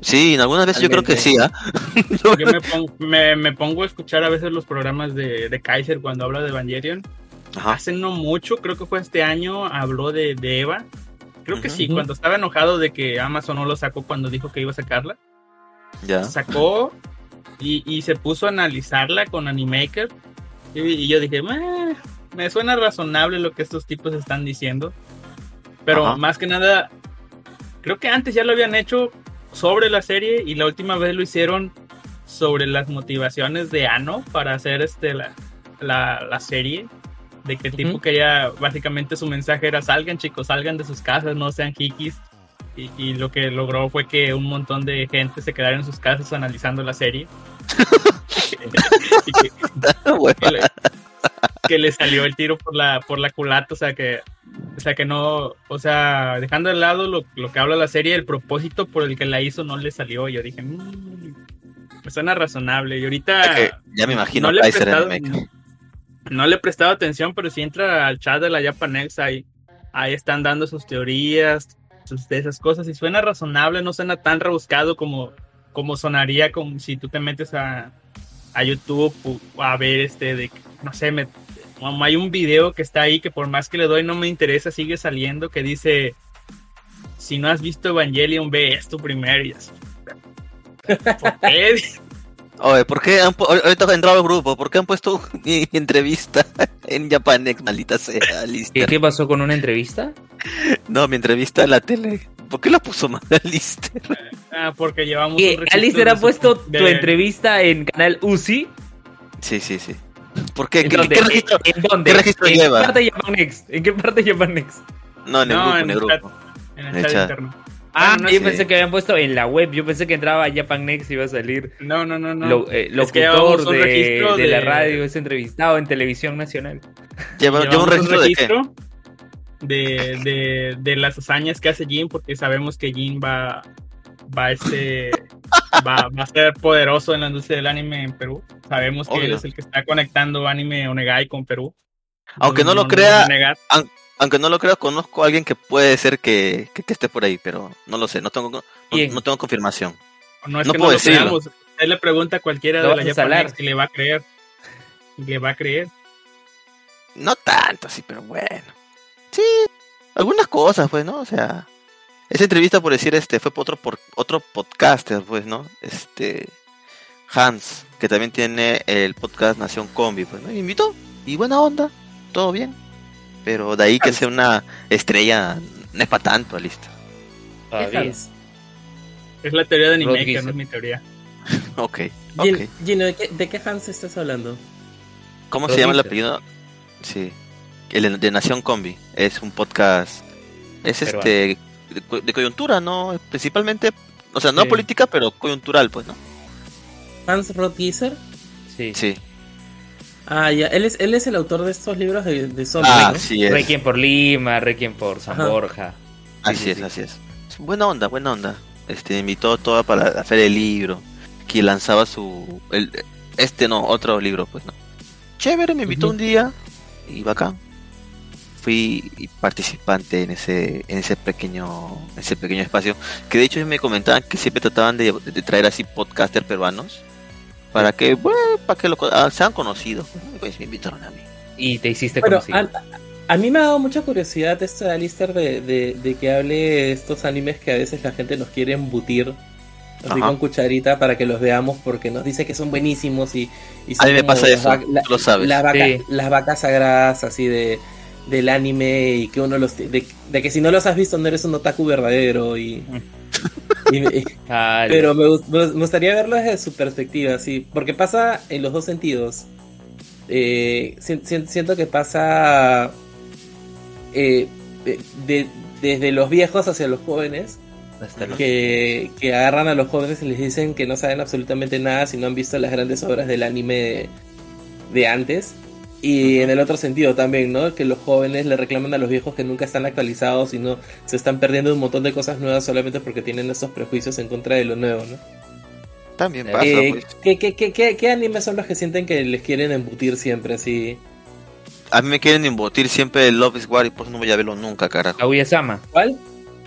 Sí, 0.00 0.34
en 0.34 0.40
algunas 0.40 0.66
veces 0.66 0.82
yo 0.82 0.88
creo 0.88 1.02
que 1.02 1.16
sí, 1.16 1.36
¿ah? 1.38 1.50
Yo 2.24 2.46
me 2.46 2.60
pongo, 2.60 2.94
me, 2.98 3.36
me 3.36 3.52
pongo 3.52 3.82
a 3.82 3.86
escuchar 3.86 4.24
a 4.24 4.30
veces 4.30 4.50
los 4.50 4.64
programas 4.64 5.14
de, 5.14 5.48
de 5.50 5.60
Kaiser 5.60 6.00
cuando 6.00 6.24
habla 6.24 6.40
de 6.40 6.48
Evangelion. 6.48 7.02
Ajá. 7.56 7.72
Hace 7.72 7.92
no 7.92 8.10
mucho, 8.12 8.56
creo 8.56 8.76
que 8.76 8.86
fue 8.86 9.00
este 9.00 9.22
año, 9.22 9.66
habló 9.66 10.10
de, 10.12 10.34
de 10.34 10.60
Eva. 10.60 10.84
Creo 11.44 11.60
que 11.60 11.68
Ujú. 11.68 11.76
sí, 11.76 11.88
cuando 11.88 12.12
estaba 12.12 12.36
enojado 12.36 12.78
de 12.78 12.92
que 12.92 13.20
Amazon 13.20 13.56
no 13.56 13.64
lo 13.64 13.76
sacó 13.76 14.02
cuando 14.02 14.30
dijo 14.30 14.50
que 14.50 14.60
iba 14.60 14.70
a 14.70 14.74
sacarla. 14.74 15.16
Ya. 16.06 16.24
Sacó 16.24 16.92
y, 17.58 17.82
y 17.84 18.02
se 18.02 18.16
puso 18.16 18.46
a 18.46 18.50
analizarla 18.50 19.26
con 19.26 19.48
Animaker. 19.48 20.08
Y, 20.74 20.80
y 20.80 21.08
yo 21.08 21.20
dije, 21.20 21.42
"Meh, 21.42 21.96
me 22.36 22.48
suena 22.48 22.76
razonable 22.76 23.38
lo 23.38 23.52
que 23.52 23.62
estos 23.62 23.84
tipos 23.86 24.14
están 24.14 24.44
diciendo. 24.44 24.92
Pero 25.84 26.06
Ajá. 26.06 26.16
más 26.16 26.38
que 26.38 26.46
nada, 26.46 26.90
creo 27.80 27.98
que 27.98 28.08
antes 28.08 28.34
ya 28.34 28.44
lo 28.44 28.52
habían 28.52 28.74
hecho 28.74 29.10
sobre 29.52 29.90
la 29.90 30.02
serie 30.02 30.42
y 30.46 30.54
la 30.54 30.66
última 30.66 30.96
vez 30.96 31.14
lo 31.14 31.22
hicieron 31.22 31.72
sobre 32.26 32.66
las 32.66 32.88
motivaciones 32.88 33.70
de 33.70 33.86
Ano 33.86 34.24
para 34.32 34.54
hacer 34.54 34.82
este 34.82 35.14
la, 35.14 35.34
la, 35.80 36.20
la 36.28 36.40
serie. 36.40 36.86
De 37.44 37.56
que 37.56 37.68
el 37.68 37.74
tipo 37.74 37.90
Ujú. 37.90 38.00
quería, 38.00 38.50
básicamente 38.60 39.16
su 39.16 39.26
mensaje 39.26 39.66
era 39.66 39.80
salgan 39.80 40.18
chicos, 40.18 40.48
salgan 40.48 40.76
de 40.76 40.84
sus 40.84 41.00
casas, 41.00 41.34
no 41.36 41.50
sean 41.52 41.72
hikis. 41.76 42.20
Y, 42.76 42.90
y 42.98 43.14
lo 43.14 43.30
que 43.32 43.50
logró 43.50 43.88
fue 43.88 44.06
que 44.06 44.34
un 44.34 44.44
montón 44.44 44.84
de 44.84 45.08
gente 45.10 45.40
se 45.42 45.52
quedara 45.52 45.76
en 45.76 45.84
sus 45.84 45.98
casas 45.98 46.32
analizando 46.32 46.82
la 46.82 46.92
serie. 46.92 47.26
y 49.26 49.32
que, 49.32 49.50
Bueno, 50.04 50.36
que 50.38 50.60
que 51.68 51.78
le 51.78 51.92
salió 51.92 52.24
el 52.24 52.36
tiro 52.36 52.56
por 52.58 52.74
la, 52.74 53.00
por 53.06 53.18
la 53.18 53.30
culata, 53.30 53.74
o 53.74 53.76
sea 53.76 53.94
que, 53.94 54.20
o 54.76 54.80
sea 54.80 54.94
que 54.94 55.04
no, 55.04 55.54
o 55.68 55.78
sea, 55.78 56.40
dejando 56.40 56.68
de 56.68 56.76
lado 56.76 57.06
lo, 57.06 57.24
lo 57.36 57.52
que 57.52 57.58
habla 57.58 57.76
la 57.76 57.88
serie, 57.88 58.14
el 58.14 58.24
propósito 58.24 58.86
por 58.86 59.04
el 59.04 59.16
que 59.16 59.24
la 59.24 59.40
hizo 59.40 59.62
no 59.64 59.76
le 59.76 59.90
salió. 59.90 60.28
Yo 60.28 60.42
dije, 60.42 60.62
"Mm, 60.62 61.34
me 62.04 62.10
suena 62.10 62.34
razonable. 62.34 62.98
Y 62.98 63.04
ahorita 63.04 63.80
ya 63.94 64.06
me 64.06 64.14
imagino 64.14 64.48
no 64.48 64.52
le, 64.52 64.60
he 64.60 64.72
prestado, 64.72 65.06
Animaker. 65.06 65.48
no 66.30 66.46
le 66.46 66.56
he 66.56 66.58
prestado 66.58 66.90
atención, 66.90 67.34
pero 67.34 67.50
si 67.50 67.62
entra 67.62 68.06
al 68.06 68.18
chat 68.18 68.40
de 68.40 68.50
la 68.50 68.62
Japanex, 68.62 69.18
ahí, 69.18 69.44
ahí 69.92 70.14
están 70.14 70.42
dando 70.42 70.66
sus 70.66 70.86
teorías, 70.86 71.76
sus, 72.04 72.28
de 72.28 72.38
esas 72.38 72.58
cosas, 72.58 72.88
y 72.88 72.94
suena 72.94 73.20
razonable, 73.20 73.82
no 73.82 73.92
suena 73.92 74.16
tan 74.16 74.40
rebuscado 74.40 74.96
como, 74.96 75.32
como 75.72 75.96
sonaría 75.96 76.52
como 76.52 76.78
si 76.78 76.96
tú 76.96 77.08
te 77.08 77.20
metes 77.20 77.54
a, 77.54 77.92
a 78.54 78.64
YouTube 78.64 79.14
a 79.58 79.76
ver 79.76 80.00
este 80.00 80.34
de, 80.34 80.50
no 80.82 80.92
sé, 80.92 81.10
me, 81.12 81.26
como 81.78 82.02
hay 82.04 82.16
un 82.16 82.30
video 82.30 82.72
que 82.72 82.82
está 82.82 83.02
ahí 83.02 83.20
que 83.20 83.30
por 83.30 83.46
más 83.48 83.68
que 83.68 83.78
le 83.78 83.84
doy 83.86 84.02
no 84.02 84.14
me 84.14 84.28
interesa, 84.28 84.70
sigue 84.70 84.96
saliendo, 84.96 85.48
que 85.48 85.62
dice, 85.62 86.14
si 87.18 87.38
no 87.38 87.48
has 87.48 87.60
visto 87.62 87.88
Evangelion, 87.90 88.50
ve 88.50 88.74
esto 88.74 88.96
primero 88.98 89.44
y 89.44 89.52
así. 89.52 89.70
¿Por 90.86 91.40
qué? 91.40 91.76
Oye, 92.62 92.84
¿por 92.84 93.00
qué 93.00 93.22
han 93.22 93.34
ahorita 93.38 93.90
he 93.90 93.94
entrado 93.94 94.18
al 94.18 94.22
grupo? 94.22 94.54
¿Por 94.54 94.68
qué 94.70 94.76
han 94.76 94.84
puesto 94.86 95.22
mi 95.44 95.66
entrevista 95.72 96.44
en 96.86 97.08
Japanex, 97.08 97.62
maldita 97.62 97.96
sea, 97.96 98.20
¿Qué, 98.20 98.46
Lister? 98.46 98.86
qué 98.86 99.00
pasó 99.00 99.26
con 99.26 99.40
una 99.40 99.54
entrevista? 99.54 100.12
No, 100.88 101.08
mi 101.08 101.16
entrevista 101.16 101.64
en 101.64 101.70
la 101.70 101.80
tele. 101.80 102.28
¿Por 102.50 102.60
qué 102.60 102.68
la 102.68 102.78
puso 102.80 103.08
mal 103.08 103.22
Lister? 103.44 104.02
Ah, 104.52 104.74
porque 104.76 105.06
llevamos 105.06 105.38
¿Qué? 105.40 105.56
un 105.58 105.66
¿Alistair 105.70 106.08
ha 106.10 106.16
puesto 106.16 106.54
de- 106.54 106.78
tu 106.80 106.86
entrevista 106.86 107.62
en 107.62 107.86
canal 107.86 108.18
UCI? 108.20 108.68
Sí, 109.40 109.60
sí, 109.60 109.78
sí. 109.78 109.94
¿Por 110.54 110.68
qué? 110.68 110.80
¿En 110.80 110.88
¿Qué, 110.88 110.96
dónde? 110.96 111.14
qué 111.16 111.22
registro? 111.22 111.58
¿En 111.64 111.82
dónde? 111.82 112.10
qué 112.12 112.16
registro 112.18 112.46
¿En 112.46 112.54
lleva? 112.54 112.80
qué 112.80 112.84
parte 112.86 113.00
de 113.00 113.10
Japanex? 113.10 113.64
¿En 113.68 113.82
qué 113.82 113.92
parte 113.92 114.22
de 114.22 114.32
Japanex? 114.32 114.82
No, 115.26 115.42
en 115.42 115.50
el 115.50 115.56
No, 115.56 115.62
grupo, 115.64 115.78
en 115.78 115.90
el 115.90 115.96
grupo. 116.00 116.32
En 116.76 116.86
el 116.86 116.90
En 116.90 116.96
el 116.96 117.02
chat 117.02 117.12
chat. 117.12 117.22
interno. 117.30 117.54
Ah, 117.92 118.10
Bueno, 118.10 118.22
no 118.24 118.30
yo 118.30 118.38
sé. 118.38 118.44
pensé 118.44 118.66
que 118.68 118.74
habían 118.74 118.90
puesto 118.92 119.16
en 119.16 119.34
la 119.34 119.46
web. 119.46 119.72
Yo 119.72 119.84
pensé 119.84 120.06
que 120.06 120.14
entraba 120.14 120.44
a 120.44 120.52
Japanex 120.52 121.10
y 121.10 121.14
iba 121.14 121.24
a 121.24 121.28
salir 121.28 121.72
No, 121.80 122.06
no, 122.06 122.18
no, 122.18 122.34
no. 122.34 122.46
lo, 122.46 122.70
eh, 122.70 122.90
Es 122.94 123.10
que 123.12 123.20
llevamos 123.20 123.50
locutor 123.50 123.66
un 123.68 123.78
de, 123.78 123.82
registro 123.84 124.36
de 124.36 124.46
la 124.46 124.60
radio, 124.60 125.04
es 125.04 125.16
entrevistado 125.16 125.76
en 125.76 125.86
televisión 125.86 126.36
nacional. 126.36 126.80
Lleva, 127.38 127.62
lleva 127.64 127.82
un 127.82 127.88
registro 127.90 128.20
de 128.20 128.32
qué? 128.34 128.48
de, 129.60 130.18
de, 130.24 130.76
de 130.78 130.96
las 130.96 131.18
hazañas 131.18 131.60
que 131.60 131.68
hace 131.68 131.84
Jin, 131.84 132.08
porque 132.08 132.36
sabemos 132.36 132.78
que 132.78 132.92
Jin 132.92 133.20
va, 133.22 133.62
va, 134.36 134.52
este, 134.52 135.10
va, 135.86 136.08
va 136.08 136.22
a 136.22 136.26
ser 136.26 136.54
poderoso 136.54 137.14
en 137.14 137.20
la 137.20 137.26
industria 137.28 137.56
del 137.56 137.66
anime 137.66 138.04
en 138.04 138.12
Perú. 138.12 138.42
Sabemos 138.68 139.08
que 139.08 139.24
él 139.24 139.32
es 139.32 139.44
el 139.44 139.54
que 139.54 139.60
está 139.60 139.84
conectando 139.84 140.46
anime 140.46 140.88
Onegai 140.88 141.26
con 141.28 141.44
Perú. 141.44 141.74
Aunque 142.36 142.64
no 142.64 142.74
lo 142.74 142.86
crea. 142.86 143.26
Aunque 144.18 144.38
no 144.38 144.50
lo 144.50 144.58
creo, 144.58 144.78
conozco 144.78 145.22
a 145.22 145.26
alguien 145.26 145.46
que 145.46 145.54
puede 145.54 145.96
ser 145.96 146.18
que, 146.18 146.68
que, 146.74 146.82
que 146.82 146.92
esté 146.92 147.08
por 147.08 147.24
ahí, 147.24 147.38
pero 147.42 147.70
no 147.86 147.96
lo 147.96 148.06
sé, 148.06 148.20
no 148.20 148.28
tengo, 148.28 148.50
no, 148.50 148.62
no 148.90 149.20
tengo 149.22 149.38
confirmación. 149.38 149.96
No 150.46 150.60
es 150.60 150.66
no 150.66 150.74
que 150.74 150.78
puedo 150.78 150.90
no 150.90 150.92
lo 150.92 150.98
decirlo. 150.98 151.18
creamos. 151.20 151.46
Usted 151.46 151.86
le 151.86 151.96
pregunta 151.96 152.36
a 152.36 152.40
cualquiera 152.40 152.82
de 152.82 152.96
la. 152.96 153.14
Japanex 153.14 153.58
y 153.58 153.62
le 153.62 153.72
va 153.72 153.84
a 153.84 153.88
creer. 153.88 154.22
Le 155.16 155.38
va 155.38 155.50
a 155.50 155.54
creer. 155.54 155.88
No 157.14 157.34
tanto, 157.34 157.88
sí, 157.88 158.04
pero 158.06 158.20
bueno. 158.20 158.74
Sí, 159.30 159.42
algunas 160.14 160.46
cosas, 160.48 160.90
pues, 160.90 161.04
¿no? 161.04 161.20
O 161.20 161.24
sea, 161.24 161.66
esa 162.30 162.44
entrevista, 162.44 162.80
por 162.80 162.92
decir, 162.92 163.14
este, 163.14 163.38
fue 163.40 163.50
por 163.50 163.62
otro, 163.62 163.76
por 163.76 163.98
otro 164.14 164.40
podcaster, 164.40 165.20
pues, 165.22 165.44
¿no? 165.46 165.66
Este, 165.82 166.48
Hans, 167.32 167.84
que 167.98 168.08
también 168.08 168.30
tiene 168.30 168.82
el 168.86 169.14
podcast 169.14 169.58
Nación 169.58 169.88
Combi, 169.88 170.24
pues, 170.24 170.42
¿no? 170.42 170.48
Y 170.50 170.54
me 170.54 170.58
invitó, 170.60 170.94
y 171.26 171.36
buena 171.36 171.60
onda, 171.60 171.90
todo 172.32 172.52
bien. 172.52 172.74
Pero 173.44 173.74
de 173.76 173.84
ahí 173.84 173.98
que 173.98 174.12
sea 174.12 174.28
una 174.28 174.64
estrella, 174.90 175.58
no 175.92 176.02
es 176.02 176.08
para 176.08 176.22
tanto, 176.22 176.58
listo. 176.58 176.88
Es 179.42 179.52
la 179.52 179.64
teoría 179.64 179.88
de 179.88 179.94
Animaker, 179.94 180.24
Gieser. 180.24 180.44
no 180.44 180.50
es 180.50 180.56
mi 180.56 180.66
teoría. 180.66 181.02
Ok, 181.76 181.98
Gin- 182.36 182.64
ok. 182.64 182.70
Gino, 182.84 183.04
¿de 183.06 183.14
qué, 183.14 183.28
de 183.28 183.48
qué 183.48 183.60
Hans 183.64 183.88
estás 183.88 184.16
hablando? 184.18 184.56
¿Cómo 185.48 185.68
se 185.68 185.78
llama 185.78 185.94
el 185.94 186.00
apellido? 186.00 186.40
Sí. 187.02 187.32
El 187.90 188.20
de- 188.20 188.30
Nación 188.30 188.60
Combi. 188.62 188.96
Es 189.16 189.40
un 189.42 189.50
podcast. 189.50 190.22
Es 190.84 190.98
Peruano. 190.98 191.18
este. 191.20 191.58
De 191.90 192.32
coyuntura, 192.32 192.80
¿no? 192.80 193.18
Principalmente. 193.30 193.90
O 194.32 194.40
sea, 194.40 194.52
no 194.52 194.62
Sí. 194.62 194.68
política, 194.68 195.06
pero 195.06 195.30
coyuntural, 195.32 195.90
pues, 195.90 196.06
¿no? 196.06 196.14
Hans 197.26 197.54
Rothgieser. 197.54 198.16
Sí. 198.76 198.92
Sí. 198.94 199.16
Ah, 200.26 200.52
ya, 200.52 200.68
él 200.68 200.84
es, 200.84 200.96
él 201.00 201.14
es 201.14 201.26
el 201.26 201.34
autor 201.34 201.64
de 201.64 201.72
estos 201.72 201.96
libros 201.98 202.24
de, 202.24 202.46
de 202.46 202.66
zombies, 202.66 202.94
Ah, 202.94 203.10
¿no? 203.12 203.18
sí 203.18 203.44
es. 203.44 203.50
Requiem 203.50 203.82
por 203.82 203.98
Lima, 203.98 204.60
Requiem 204.60 204.94
por 204.94 205.20
San 205.20 205.34
Ajá. 205.40 205.48
Borja. 205.48 205.94
Así 206.42 206.64
sí, 206.64 206.70
es, 206.70 206.76
sí. 206.78 206.82
así 206.84 207.00
es. 207.00 207.16
Buena 207.58 207.86
onda, 207.88 208.06
buena 208.06 208.32
onda. 208.32 208.54
Este, 208.88 209.14
me 209.14 209.20
invitó 209.20 209.58
toda 209.58 209.82
para 209.82 210.12
la 210.14 210.24
feria 210.24 210.44
del 210.44 210.54
libro. 210.54 211.02
Que 211.48 211.62
lanzaba 211.62 212.06
su. 212.06 212.60
El, 212.70 212.90
este 213.36 213.66
no, 213.66 213.84
otro 213.84 214.20
libro, 214.20 214.46
pues, 214.46 214.64
¿no? 214.64 214.72
Chévere, 215.38 215.74
me 215.74 215.82
invitó 215.82 216.08
un 216.08 216.16
día. 216.16 216.52
Y 217.08 217.22
bacán. 217.24 217.58
Fui 218.60 219.10
participante 219.40 220.22
en 220.22 220.30
ese 220.32 220.84
en 220.88 220.98
ese 220.98 221.16
pequeño 221.16 221.98
en 222.14 222.18
ese 222.20 222.36
pequeño 222.36 222.62
espacio 222.62 222.94
que 223.30 223.38
de 223.38 223.44
hecho 223.44 223.64
me 223.66 223.78
comentaban 223.78 224.22
que 224.28 224.36
siempre 224.36 224.60
trataban 224.60 224.96
de, 224.98 225.12
de 225.12 225.42
traer 225.42 225.64
así 225.66 225.82
podcasters 225.84 226.44
peruanos 226.46 227.00
para 227.72 227.92
que 227.92 228.14
bueno, 228.14 228.38
para 228.66 228.78
que 228.78 228.88
lo, 228.88 228.96
co- 228.96 229.08
ah, 229.10 229.30
sean 229.30 229.52
conocidos 229.52 230.06
pues 230.40 230.58
me 230.58 230.66
invitaron 230.66 231.02
a 231.04 231.10
mí 231.10 231.20
Y 231.56 231.78
te 231.78 231.88
hiciste 231.88 232.20
Bueno, 232.20 232.40
conocido. 232.40 232.58
a, 233.28 233.32
a 233.32 233.36
mí 233.38 233.50
me 233.50 233.60
ha 233.60 233.62
dado 233.62 233.78
mucha 233.78 234.02
curiosidad 234.02 234.62
esto 234.62 234.84
de 234.84 234.90
Alistair 234.92 235.32
de, 235.32 235.60
de, 235.62 235.96
de 236.02 236.14
que 236.16 236.30
hable 236.34 236.54
de 236.56 236.92
estos 236.92 237.24
animes 237.24 237.60
que 237.60 237.72
a 237.72 237.76
veces 237.78 238.02
la 238.02 238.12
gente 238.12 238.36
nos 238.36 238.48
quiere 238.48 238.74
embutir 238.74 239.32
así 240.00 240.08
Ajá. 240.10 240.20
con 240.26 240.36
cucharita 240.36 240.98
para 240.98 241.16
que 241.16 241.24
los 241.26 241.40
veamos 241.40 241.78
porque 241.84 242.10
nos 242.10 242.24
dice 242.24 242.44
que 242.44 242.54
son 242.54 242.70
buenísimos 242.70 243.34
y, 243.34 243.48
y 243.86 243.94
a 243.98 244.04
mí 244.06 244.12
me 244.12 244.24
pasa 244.24 244.48
eso 244.48 244.68
la- 244.88 245.02
tú 245.02 245.12
lo 245.12 245.18
sabes 245.18 245.48
las 245.48 245.62
vacas, 245.62 245.88
Sí. 245.88 245.98
las 246.08 246.28
vacas 246.30 246.60
sagradas 246.60 247.22
así 247.24 247.46
de 247.46 247.78
del 248.28 248.48
anime 248.48 249.14
y 249.16 249.28
que 249.28 249.40
uno 249.40 249.58
los 249.58 249.76
de, 249.76 250.04
de 250.30 250.42
que 250.42 250.50
si 250.50 250.60
no 250.60 250.70
los 250.70 250.86
has 250.86 250.96
visto 250.96 251.18
no 251.18 251.26
eres 251.28 251.44
un 251.44 251.54
otaku 251.54 251.84
verdadero 251.84 252.56
y, 252.56 252.82
y- 253.92 254.18
y- 254.18 254.24
pero 254.88 255.14
me, 255.14 255.24
gust- 255.26 255.48
me 255.48 255.80
gustaría 255.80 256.14
verlo 256.14 256.36
desde 256.36 256.58
su 256.58 256.72
perspectiva, 256.72 257.38
sí, 257.38 257.66
porque 257.72 257.94
pasa 257.94 258.40
en 258.48 258.62
los 258.62 258.72
dos 258.72 258.84
sentidos. 258.84 259.44
Eh, 260.28 260.96
si- 261.00 261.20
si- 261.24 261.46
siento 261.46 261.74
que 261.76 261.86
pasa 261.86 262.90
eh, 264.14 264.46
de- 264.84 264.98
de- 265.26 265.46
desde 265.82 266.12
los 266.12 266.28
viejos 266.30 266.68
hacia 266.68 266.86
los 266.88 267.00
jóvenes, 267.00 267.58
hasta 268.00 268.26
que, 268.28 269.10
que 269.20 269.34
agarran 269.34 269.68
a 269.68 269.74
los 269.74 269.88
jóvenes 269.88 270.22
y 270.22 270.26
les 270.28 270.38
dicen 270.38 270.74
que 270.74 270.86
no 270.86 270.96
saben 270.96 271.20
absolutamente 271.20 271.78
nada 271.78 272.06
si 272.06 272.16
no 272.16 272.26
han 272.28 272.34
visto 272.34 272.58
las 272.58 272.70
grandes 272.70 273.02
obras 273.02 273.26
del 273.26 273.42
anime 273.42 273.74
de, 273.74 274.08
de 274.94 275.06
antes. 275.06 275.52
Y 276.02 276.40
en 276.40 276.48
el 276.48 276.58
otro 276.60 276.76
sentido 276.78 277.14
también, 277.14 277.52
¿no? 277.52 277.74
Que 277.74 277.84
los 277.84 277.98
jóvenes 277.98 278.46
le 278.46 278.56
reclaman 278.56 278.94
a 278.94 278.98
los 278.98 279.10
viejos 279.10 279.34
que 279.34 279.44
nunca 279.44 279.66
están 279.66 279.84
actualizados 279.84 280.54
y 280.54 280.58
no 280.58 280.78
se 281.04 281.16
están 281.16 281.38
perdiendo 281.40 281.74
un 281.74 281.80
montón 281.80 282.02
de 282.02 282.12
cosas 282.12 282.38
nuevas 282.38 282.64
solamente 282.64 283.00
porque 283.00 283.20
tienen 283.20 283.50
esos 283.50 283.70
prejuicios 283.70 284.18
en 284.18 284.28
contra 284.28 284.56
de 284.56 284.64
lo 284.64 284.76
nuevo, 284.76 285.04
¿no? 285.04 285.18
También 286.16 286.48
Eh, 286.48 286.52
pasa, 286.52 286.64
Eh, 286.66 286.88
pues. 286.92 287.06
¿qué, 287.22 287.38
qué, 287.38 287.54
qué, 287.54 287.72
qué, 287.72 287.96
qué 287.96 288.10
animes 288.10 288.44
son 288.44 288.56
los 288.56 288.66
que 288.66 288.74
sienten 288.74 289.04
que 289.06 289.22
les 289.24 289.42
quieren 289.42 289.72
embutir 289.72 290.16
siempre 290.16 290.54
así? 290.54 290.96
A 291.90 292.00
mí 292.02 292.08
me 292.08 292.20
quieren 292.20 292.44
embotir 292.46 292.88
siempre 292.88 293.26
el 293.28 293.38
Love 293.38 293.56
is 293.56 293.66
War 293.68 293.84
y 293.84 293.90
por 293.90 294.06
eso 294.06 294.12
no 294.12 294.18
voy 294.18 294.30
a 294.30 294.36
verlo 294.36 294.54
nunca, 294.54 294.88
carajo. 294.88 295.18
Kaguya-sama. 295.18 295.80
¿Cuál? 295.90 296.16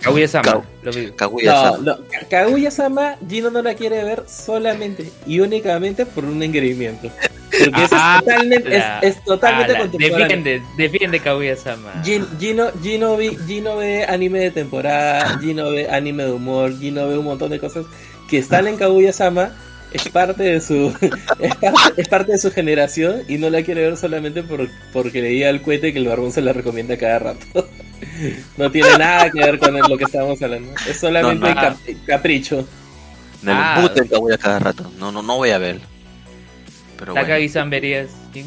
Kaguya-sama. 0.04 0.44
Kau- 0.44 0.64
Lo 0.82 0.92
vi. 0.92 1.10
Kaguya 1.12 1.52
No, 1.52 1.62
sama. 1.62 1.78
no. 1.78 1.96
Ka- 2.08 2.26
Kaguya-sama, 2.28 3.16
Gino 3.28 3.50
no 3.50 3.62
la 3.62 3.74
quiere 3.74 4.04
ver 4.04 4.24
solamente 4.28 5.10
y 5.26 5.40
únicamente 5.40 6.06
por 6.06 6.24
un 6.24 6.42
engreimiento. 6.42 7.10
Porque 7.50 7.84
eso 7.84 7.94
Ah, 7.96 8.16
es 8.18 8.24
totalmente, 8.24 8.68
es, 8.76 8.78
la- 8.82 8.98
es 9.00 9.24
totalmente 9.24 9.78
contemporáneo. 9.78 10.18
Defiende, 10.26 10.62
defiende 10.76 11.20
Kaguya-sama. 11.20 12.02
Gin- 12.04 12.26
Gino, 12.40 12.70
Gino, 12.82 13.16
vi- 13.16 13.38
Gino 13.46 13.76
ve 13.76 14.04
anime 14.04 14.40
de 14.40 14.50
temporada, 14.50 15.38
Gino 15.40 15.70
ve 15.70 15.88
anime 15.88 16.24
de 16.24 16.32
humor, 16.32 16.76
Gino 16.78 17.06
ve 17.08 17.16
un 17.16 17.24
montón 17.24 17.50
de 17.50 17.60
cosas 17.60 17.86
que 18.28 18.38
están 18.38 18.66
en 18.66 18.76
Kaguya-sama, 18.82 19.52
es 19.94 20.08
parte 20.10 20.42
de 20.42 20.60
su 20.60 20.94
es 21.40 21.54
parte, 21.56 22.02
es 22.02 22.08
parte 22.08 22.32
de 22.32 22.38
su 22.38 22.50
generación 22.52 23.22
y 23.28 23.38
no 23.38 23.48
la 23.50 23.62
quiere 23.62 23.82
ver 23.88 23.96
solamente 23.96 24.42
por, 24.42 24.68
porque 24.92 25.22
leía 25.22 25.48
el 25.50 25.62
cohete 25.62 25.92
que 25.92 25.98
el 26.00 26.08
barbón 26.08 26.32
se 26.32 26.42
la 26.42 26.52
recomienda 26.52 26.96
cada 26.98 27.18
rato. 27.18 27.46
No 28.56 28.70
tiene 28.70 28.96
nada 28.98 29.28
que 29.30 29.38
ver 29.40 29.58
con 29.58 29.74
lo 29.76 29.96
que 29.96 30.04
estábamos 30.04 30.40
hablando. 30.42 30.72
Es 30.88 31.00
solamente 31.00 31.40
No, 31.48 31.54
no. 31.54 31.60
cap- 31.60 31.76
capricho. 32.06 32.66
Me 33.42 33.50
Ah. 33.52 33.74
embuten 33.78 34.06
Kaguya 34.06 34.36
cada 34.38 34.58
rato. 34.60 34.92
No, 34.98 35.10
no, 35.10 35.22
no 35.22 35.36
voy 35.36 35.50
a 35.50 35.58
verlo. 35.58 35.80
Pero 36.98 37.12
bueno. 37.12 37.26
Takagi-san 37.26 37.70
verías. 37.70 38.10
¿quién? 38.32 38.46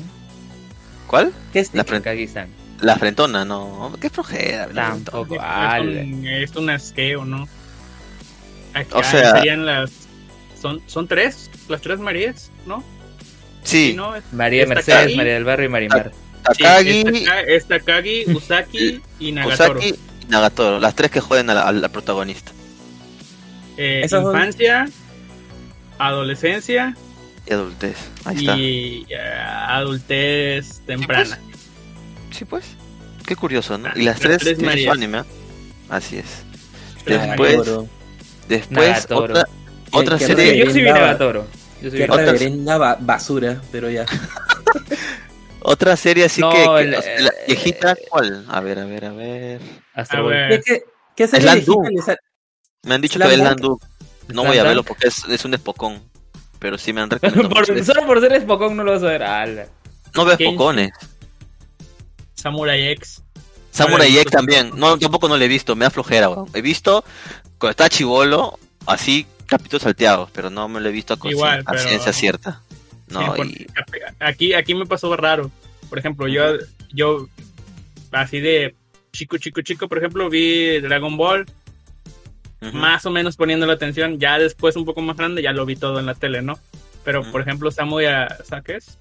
¿Cuál? 1.07 1.33
¿Qué 1.51 1.59
es? 1.59 1.73
La, 1.73 1.83
Takagi-san. 1.83 2.47
la 2.79 2.95
frentona, 2.97 3.43
no. 3.45 3.93
Qué 3.99 4.09
flojera. 4.09 4.67
la 4.67 4.89
Tampoco. 4.89 5.35
frentona. 5.35 5.77
Es 5.79 5.83
un, 6.07 6.27
es 6.27 6.55
un 6.55 6.69
asqueo, 6.69 7.25
¿no? 7.25 7.47
Acá 8.73 8.97
O 8.99 9.03
sea- 9.03 9.35
serían 9.37 9.65
las. 9.65 9.91
Son, 10.61 10.81
son 10.87 11.07
tres, 11.07 11.49
las 11.67 11.81
tres 11.81 11.99
Marías, 11.99 12.51
¿no? 12.65 12.83
Sí, 13.63 13.93
¿no? 13.95 14.15
Es- 14.15 14.23
María 14.31 14.63
Está 14.63 14.75
Mercedes, 14.75 14.97
Takagi. 14.99 15.15
María 15.17 15.33
del 15.33 15.43
Barrio 15.43 15.65
y 15.65 15.69
Marimar. 15.69 16.11
sí, 16.55 16.63
Takagi, 16.63 16.89
es 17.01 17.05
Taka- 17.25 17.41
es 17.41 17.67
Takagi, 17.67 18.25
Usaki 18.33 19.01
y 19.19 19.31
Nagatoro. 19.31 19.79
Osaki 19.79 19.95
y 20.21 20.25
Nagatoro. 20.29 20.79
Las 20.79 20.95
tres 20.95 21.11
que 21.11 21.19
juegan 21.19 21.49
a 21.49 21.53
la, 21.53 21.61
a 21.63 21.71
la 21.71 21.89
protagonista. 21.89 22.51
Eh, 23.77 24.05
son- 24.09 24.23
infancia, 24.25 24.87
adolescencia 25.99 26.95
Y 27.47 27.53
adultez. 27.53 27.97
Ahí 28.25 28.37
está. 28.37 28.57
y 28.57 29.05
eh, 29.09 29.17
adultez 29.67 30.81
temprana. 30.85 31.39
Sí, 32.31 32.45
pues. 32.45 32.65
Qué 33.25 33.35
curioso, 33.35 33.77
¿no? 33.77 33.89
Ah, 33.89 33.93
Y 33.95 34.03
las 34.03 34.15
las 34.15 34.19
tres, 34.19 34.37
tres 34.39 34.61
Marías. 34.61 34.93
anime. 34.93 35.23
Así 35.89 36.17
es. 36.17 36.43
Después, 37.05 37.57
Nagatoro. 37.57 37.87
después 38.49 38.87
Nagatoro. 38.89 39.33
otra, 39.33 39.45
otra 39.91 40.19
serie. 40.19 40.57
yo 40.57 40.71
sí 40.71 40.81
vi. 40.81 40.85
Nagatoro. 40.89 41.47
Yo 41.81 41.91
sí 41.91 41.97
vi 41.97 42.03
Otra- 42.03 42.97
basura, 42.99 43.61
pero 43.71 43.89
ya. 43.89 44.05
Otra 45.61 45.95
serie 45.97 46.25
así 46.25 46.39
No, 46.41 46.51
que, 46.51 46.63
que- 46.63 46.79
el- 46.81 46.93
eh, 46.93 47.29
viejita, 47.47 47.95
¿cuál? 48.09 48.45
A 48.49 48.59
ver, 48.61 48.79
a 48.79 48.85
ver, 48.85 49.05
a 49.05 49.11
ver. 49.11 49.59
Astro 49.93 50.19
A 50.19 50.21
Boy. 50.23 50.33
ver. 50.33 50.49
¿Qué, 50.63 50.73
qué, 50.75 50.83
qué 51.15 51.27
serie 51.27 51.55
viejita 51.55 52.15
Me 52.83 52.95
han 52.95 53.01
dicho 53.01 53.15
Slam 53.17 53.29
que 53.29 53.35
es. 53.35 53.41
Landu. 53.41 53.79
No 54.29 54.43
voy 54.45 54.57
a 54.57 54.63
verlo 54.63 54.83
porque 54.83 55.07
es, 55.07 55.23
es 55.29 55.45
un 55.45 55.53
espocón. 55.53 56.01
Pero 56.59 56.77
sí 56.77 56.93
me 56.93 57.01
han 57.01 57.09
recomendado. 57.11 57.49
Por- 57.49 57.83
solo 57.85 58.05
por 58.05 58.19
ser 58.21 58.41
Spokon 58.41 58.75
no 58.77 58.83
lo 58.83 58.93
vas 58.93 59.03
a 59.03 59.07
ver. 59.07 59.23
Ala. 59.23 59.67
No 60.15 60.25
veo 60.25 60.33
espocones. 60.39 60.91
Samurai 62.33 62.88
X. 62.89 63.21
Samurai 63.71 64.15
X 64.17 64.31
también. 64.31 64.71
No, 64.75 64.97
tampoco 64.97 65.27
no 65.27 65.38
le 65.38 65.45
he 65.45 65.47
visto. 65.49 65.75
Me 65.75 65.85
da 65.85 65.91
flojera, 65.91 66.29
weón. 66.29 66.49
He 66.53 66.61
visto 66.61 67.03
cuando 67.57 67.71
estaba 67.71 67.89
chivolo, 67.89 68.57
así, 68.85 69.25
capítulos 69.47 69.83
salteados. 69.83 70.29
Pero 70.31 70.49
no 70.49 70.67
me 70.67 70.79
lo 70.79 70.89
he 70.89 70.91
visto 70.91 71.13
a, 71.13 71.29
Igual, 71.29 71.65
ciencia 71.77 72.13
cierta. 72.13 72.61
No, 73.07 73.35
Sí, 73.35 73.41
y- 73.61 73.67
aquí, 74.19 74.53
aquí 74.53 74.75
me 74.75 74.85
pasó 74.85 75.15
raro. 75.15 75.49
Por 75.89 75.97
ejemplo, 75.97 76.27
yo, 76.27 76.57
yo 76.93 77.27
así 78.11 78.39
de 78.39 78.75
chico, 79.11 79.37
chico, 79.37 79.61
chico, 79.61 79.87
por 79.87 79.97
ejemplo, 79.97 80.29
vi 80.29 80.79
Dragon 80.79 81.15
Ball, 81.17 81.45
más 82.73 83.05
o 83.05 83.11
menos 83.11 83.35
poniendo 83.35 83.65
la 83.65 83.73
atención. 83.73 84.19
Ya 84.19 84.37
después, 84.37 84.75
un 84.75 84.85
poco 84.85 85.01
más 85.01 85.17
grande, 85.17 85.41
ya 85.41 85.53
lo 85.53 85.65
vi 85.65 85.75
todo 85.75 85.99
en 85.99 86.05
la 86.05 86.15
tele, 86.15 86.41
¿no? 86.41 86.59
Pero, 87.03 87.23
por 87.31 87.41
ejemplo, 87.41 87.71
Samurai, 87.71 88.27
¿sabes? 88.43 88.97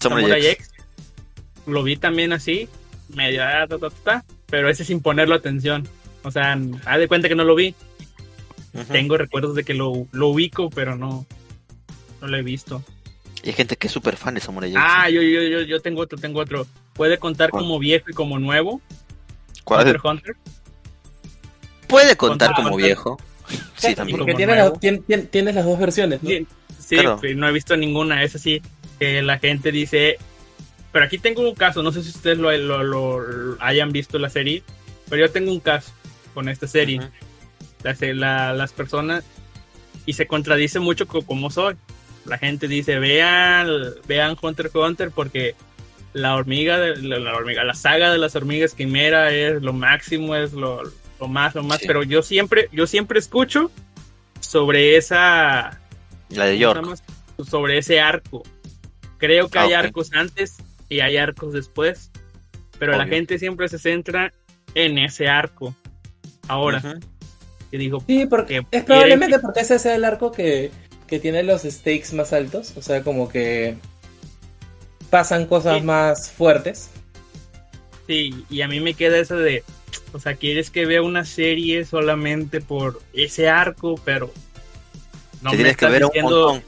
Samurai 0.00 0.24
Samurai 0.24 0.46
X. 0.46 0.68
X. 0.68 0.84
Lo 1.66 1.82
vi 1.82 1.96
también 1.96 2.32
así, 2.32 2.68
medio, 3.08 3.42
ah, 3.44 3.66
ta, 3.68 3.78
ta, 3.78 3.90
ta, 3.90 4.24
pero 4.46 4.68
ese 4.68 4.84
sin 4.84 5.00
ponerlo 5.00 5.34
atención. 5.34 5.88
O 6.22 6.30
sea, 6.30 6.58
haz 6.86 6.98
de 6.98 7.08
cuenta 7.08 7.28
que 7.28 7.34
no 7.34 7.44
lo 7.44 7.54
vi. 7.54 7.74
Tengo 8.90 9.16
recuerdos 9.18 9.54
de 9.54 9.64
que 9.64 9.74
lo, 9.74 10.06
lo 10.12 10.28
ubico, 10.28 10.70
pero 10.70 10.96
no, 10.96 11.26
no 12.20 12.26
lo 12.26 12.36
he 12.36 12.42
visto. 12.42 12.82
Y 13.42 13.48
hay 13.48 13.54
gente 13.54 13.76
que 13.76 13.88
es 13.88 13.92
súper 13.92 14.16
fan 14.16 14.34
de 14.34 14.40
Samurai. 14.40 14.72
Ah, 14.76 15.10
yo, 15.10 15.20
yo, 15.20 15.42
yo, 15.42 15.60
yo 15.62 15.80
tengo 15.80 16.00
otro, 16.00 16.18
tengo 16.18 16.40
otro. 16.40 16.66
Puede 16.94 17.18
contar 17.18 17.50
¿Cuál? 17.50 17.64
como 17.64 17.78
viejo 17.78 18.08
y 18.10 18.14
como 18.14 18.38
nuevo. 18.38 18.80
¿Cuál? 19.64 19.86
Hunter 19.86 20.00
Hunter. 20.02 20.36
Puede 21.86 22.16
contar 22.16 22.54
como 22.54 22.76
viejo. 22.76 23.18
Sí, 23.48 23.58
Sí, 23.88 23.94
también. 23.94 24.18
porque 24.18 24.32
Como 24.32 24.36
tiene 24.38 24.54
nuevo. 24.54 24.70
las, 24.70 24.80
tien- 24.80 25.04
tien- 25.06 25.28
tienes 25.28 25.54
las 25.54 25.64
dos 25.64 25.78
versiones, 25.78 26.22
¿no? 26.22 26.28
Sí, 26.30 26.46
sí, 26.78 26.96
Claro. 26.96 27.20
no 27.36 27.48
he 27.48 27.52
visto 27.52 27.76
ninguna. 27.76 28.22
Es 28.22 28.34
así 28.34 28.62
que 28.98 29.20
la 29.22 29.38
gente 29.38 29.72
dice. 29.72 30.16
Pero 30.92 31.04
aquí 31.04 31.18
tengo 31.18 31.42
un 31.46 31.54
caso. 31.54 31.82
No 31.82 31.92
sé 31.92 32.02
si 32.02 32.10
ustedes 32.10 32.38
lo, 32.38 32.56
lo- 32.56 32.82
lo- 32.82 33.20
lo 33.20 33.56
hayan 33.60 33.90
visto 33.92 34.18
la 34.18 34.30
serie. 34.30 34.62
Pero 35.10 35.26
yo 35.26 35.32
tengo 35.32 35.50
un 35.52 35.60
caso 35.60 35.92
con 36.32 36.48
esta 36.48 36.66
serie. 36.66 37.00
Las, 37.84 38.00
la- 38.00 38.52
las 38.52 38.72
personas. 38.72 39.24
Y 40.06 40.14
se 40.14 40.26
contradice 40.26 40.80
mucho 40.80 41.06
con 41.06 41.22
cómo 41.22 41.50
soy. 41.50 41.76
La 42.24 42.38
gente 42.38 42.68
dice: 42.68 42.98
vean, 42.98 43.68
vean 44.06 44.36
Hunter 44.40 44.66
x 44.66 44.74
Hunter 44.76 45.10
porque 45.10 45.54
la 46.12 46.34
hormiga, 46.34 46.78
de, 46.78 46.96
la, 47.02 47.18
la 47.18 47.34
hormiga, 47.34 47.64
la 47.64 47.74
saga 47.74 48.10
de 48.12 48.18
las 48.18 48.34
hormigas 48.36 48.74
quimera 48.74 49.32
es 49.32 49.62
lo 49.62 49.72
máximo, 49.72 50.34
es 50.36 50.52
lo, 50.52 50.82
lo 51.20 51.28
más, 51.28 51.54
lo 51.54 51.62
más. 51.62 51.78
Sí. 51.80 51.86
Pero 51.86 52.02
yo 52.02 52.22
siempre, 52.22 52.68
yo 52.72 52.86
siempre 52.86 53.18
escucho 53.18 53.70
sobre 54.40 54.96
esa 54.96 55.80
La 56.30 56.44
de 56.46 56.52
¿cómo 56.64 56.94
York. 56.94 56.98
sobre 57.48 57.78
ese 57.78 58.00
arco. 58.00 58.42
Creo 59.18 59.48
que 59.48 59.58
Ah, 59.58 59.62
hay 59.62 59.72
arcos 59.72 60.12
antes 60.12 60.56
y 60.88 61.00
hay 61.00 61.16
arcos 61.16 61.52
después, 61.52 62.10
pero 62.78 62.96
la 62.96 63.06
gente 63.06 63.38
siempre 63.38 63.68
se 63.68 63.78
centra 63.78 64.32
en 64.74 64.98
ese 64.98 65.28
arco. 65.28 65.74
Ahora. 66.48 66.82
Que 67.72 67.78
digo, 67.78 68.04
Sí, 68.06 68.26
porque 68.26 68.64
Que 68.70 68.76
es 68.78 68.84
probablemente 68.84 69.40
porque 69.40 69.60
ese 69.60 69.78
sea 69.80 69.96
el 69.96 70.04
arco 70.04 70.30
que, 70.30 70.70
que 71.08 71.18
tiene 71.18 71.42
los 71.42 71.62
stakes 71.62 72.12
más 72.12 72.32
altos, 72.32 72.74
o 72.76 72.82
sea, 72.82 73.02
como 73.02 73.28
que 73.28 73.74
pasan 75.10 75.46
cosas 75.46 75.78
Sí. 75.78 75.82
más 75.84 76.30
fuertes. 76.30 76.90
sí, 78.06 78.44
y 78.50 78.60
a 78.62 78.68
mí 78.68 78.80
me 78.80 78.94
queda 78.94 79.18
eso 79.18 79.36
de, 79.36 79.62
o 80.12 80.18
sea, 80.20 80.34
quieres 80.34 80.70
que 80.70 80.86
vea 80.86 81.02
una 81.02 81.24
serie 81.24 81.84
solamente 81.84 82.60
por 82.60 83.00
ese 83.14 83.48
arco, 83.48 83.94
pero 84.04 84.30
no 85.40 85.50
Te 85.50 85.56
me 85.56 85.62
tienes 85.62 85.76
que 85.76 85.86
ver 85.86 86.04
un 86.04 86.10
montón. 86.22 86.62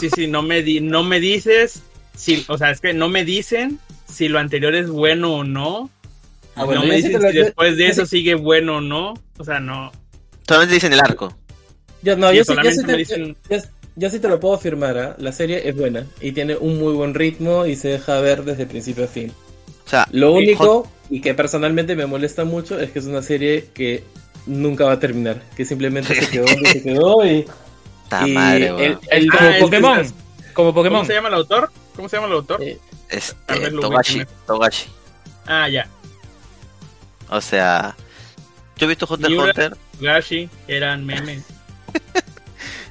Sí, 0.00 0.08
sí, 0.14 0.26
no 0.26 0.42
me, 0.42 0.62
di- 0.62 0.80
no 0.80 1.02
me 1.04 1.20
dices, 1.20 1.82
si, 2.14 2.44
o 2.48 2.58
sea, 2.58 2.70
es 2.70 2.80
que 2.80 2.92
no 2.92 3.08
me 3.08 3.24
dicen 3.24 3.78
si 4.12 4.28
lo 4.28 4.38
anterior 4.38 4.74
es 4.74 4.88
bueno 4.90 5.34
o 5.36 5.44
no. 5.44 5.90
Ah, 6.56 6.64
bueno, 6.64 6.82
no 6.82 6.86
me 6.88 7.00
lo- 7.00 7.20
si 7.30 7.32
después 7.38 7.76
de 7.76 7.86
eso 7.88 8.04
sigue 8.06 8.34
bueno 8.34 8.76
o 8.76 8.80
no. 8.80 9.14
O 9.38 9.44
sea, 9.44 9.60
no. 9.60 9.90
Solamente 10.46 10.74
dicen 10.74 10.92
el 10.92 11.00
arco. 11.00 11.34
Yo, 12.02 12.16
no, 12.16 12.30
Sí, 12.30 12.36
yo, 12.36 12.44
sí, 12.44 12.54
yo, 12.62 12.70
sí 12.70 12.82
te, 12.84 12.96
dicen- 12.96 13.36
yo- 13.48 13.56
yo 13.96 14.10
sí 14.10 14.18
te 14.18 14.28
lo 14.28 14.40
puedo 14.40 14.54
afirmar, 14.54 14.98
¿ah? 14.98 15.14
la 15.18 15.32
serie 15.32 15.68
es 15.68 15.74
buena 15.76 16.04
y 16.20 16.32
tiene 16.32 16.56
un 16.56 16.78
muy 16.78 16.92
buen 16.92 17.14
ritmo 17.14 17.64
y 17.64 17.76
se 17.76 17.88
deja 17.88 18.20
ver 18.20 18.44
desde 18.44 18.66
principio 18.66 19.04
a 19.04 19.08
fin. 19.08 19.32
O 19.86 19.88
sea, 19.88 20.06
Lo 20.10 20.32
Hot- 20.32 20.38
único 20.42 20.90
y 21.10 21.20
que 21.20 21.34
personalmente 21.34 21.94
me 21.96 22.06
molesta 22.06 22.44
mucho 22.44 22.78
es 22.80 22.90
que 22.90 22.98
es 22.98 23.04
una 23.06 23.22
serie 23.22 23.68
que 23.72 24.02
nunca 24.46 24.84
va 24.84 24.92
a 24.92 24.98
terminar, 25.00 25.40
que 25.56 25.64
simplemente 25.64 26.14
se 26.14 26.28
quedó 26.30 26.44
donde 26.46 26.70
se 26.72 26.82
quedó 26.82 27.24
y, 27.26 27.46
ta 28.08 28.26
y 28.28 28.32
madre, 28.32 28.66
el- 29.10 29.30
Como 29.30 29.40
Ah, 29.48 29.56
es 29.56 29.62
Pokémon. 29.62 30.12
¿Cómo 30.54 31.04
se 31.04 31.14
llama 31.14 31.28
el 31.28 31.34
autor? 31.34 31.70
¿Cómo 31.96 32.08
se 32.08 32.16
llama 32.16 32.26
el 32.28 32.32
autor? 32.34 32.62
Eh, 32.62 32.78
Este, 33.08 33.70
Togashi. 33.70 34.22
Togashi. 34.46 34.86
Ah, 35.46 35.68
ya. 35.68 35.88
O 37.30 37.40
sea, 37.40 37.94
yo 38.76 38.86
he 38.86 38.88
visto 38.88 39.06
Hunter 39.08 39.30
x. 39.32 39.42
Hunter. 39.42 39.76
Gashi 40.04 40.48
eran 40.68 41.04
memes. 41.04 41.42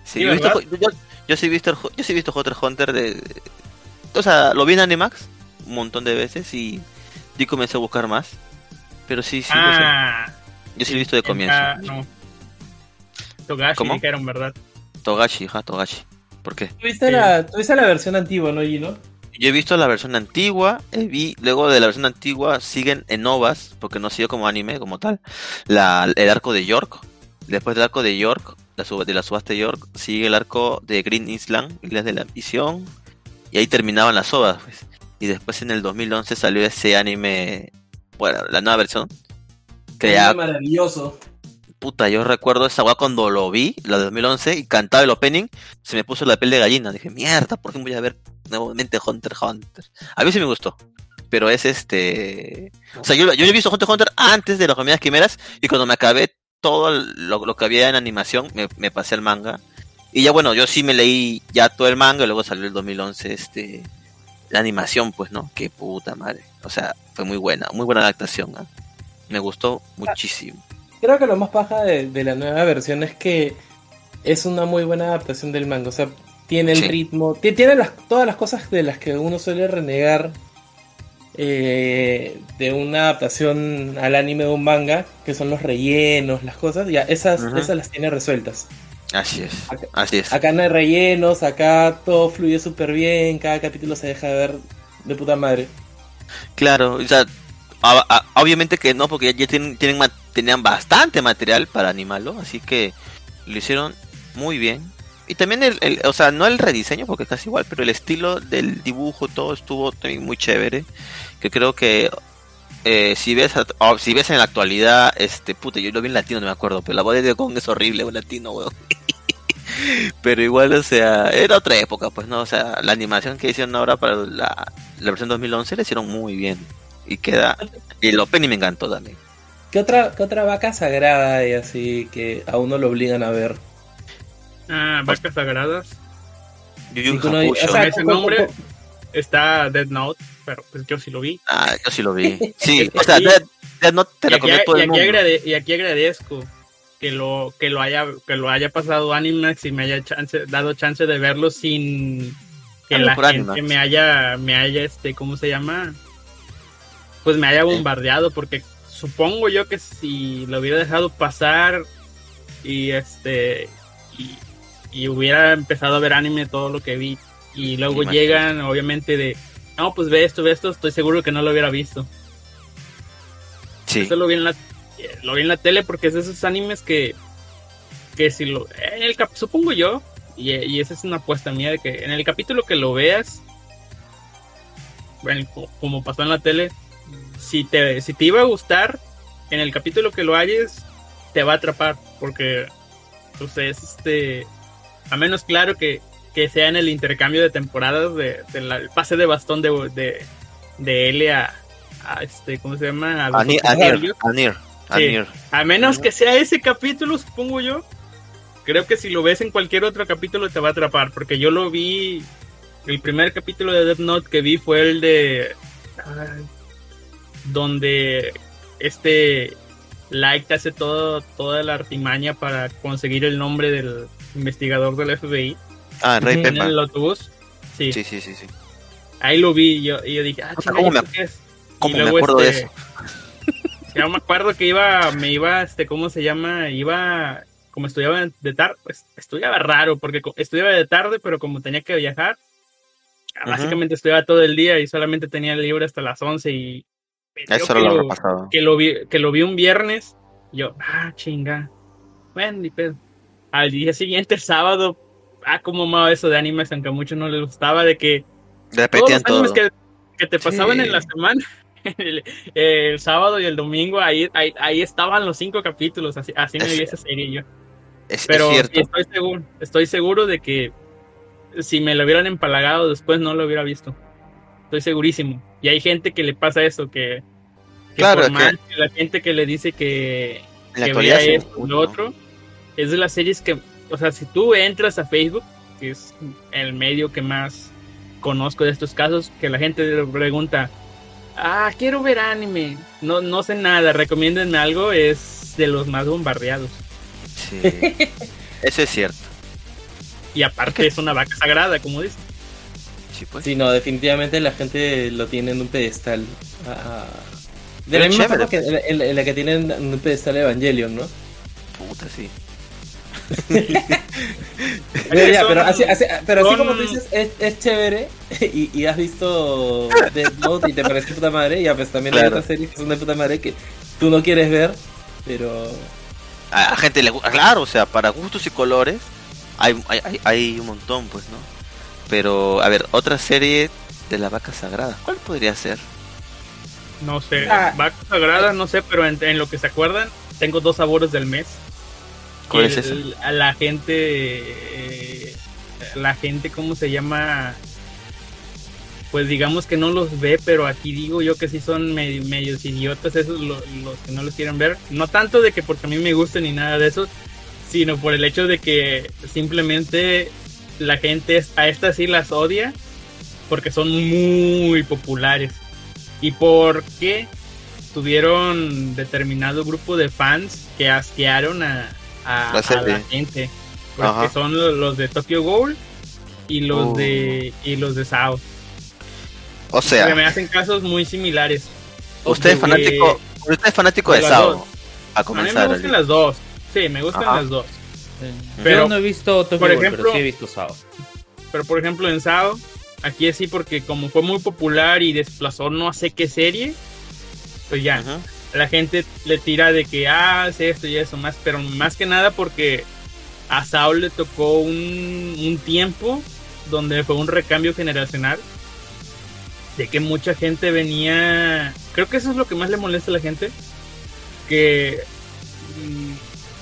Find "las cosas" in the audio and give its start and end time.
78.26-78.72, 86.44-86.88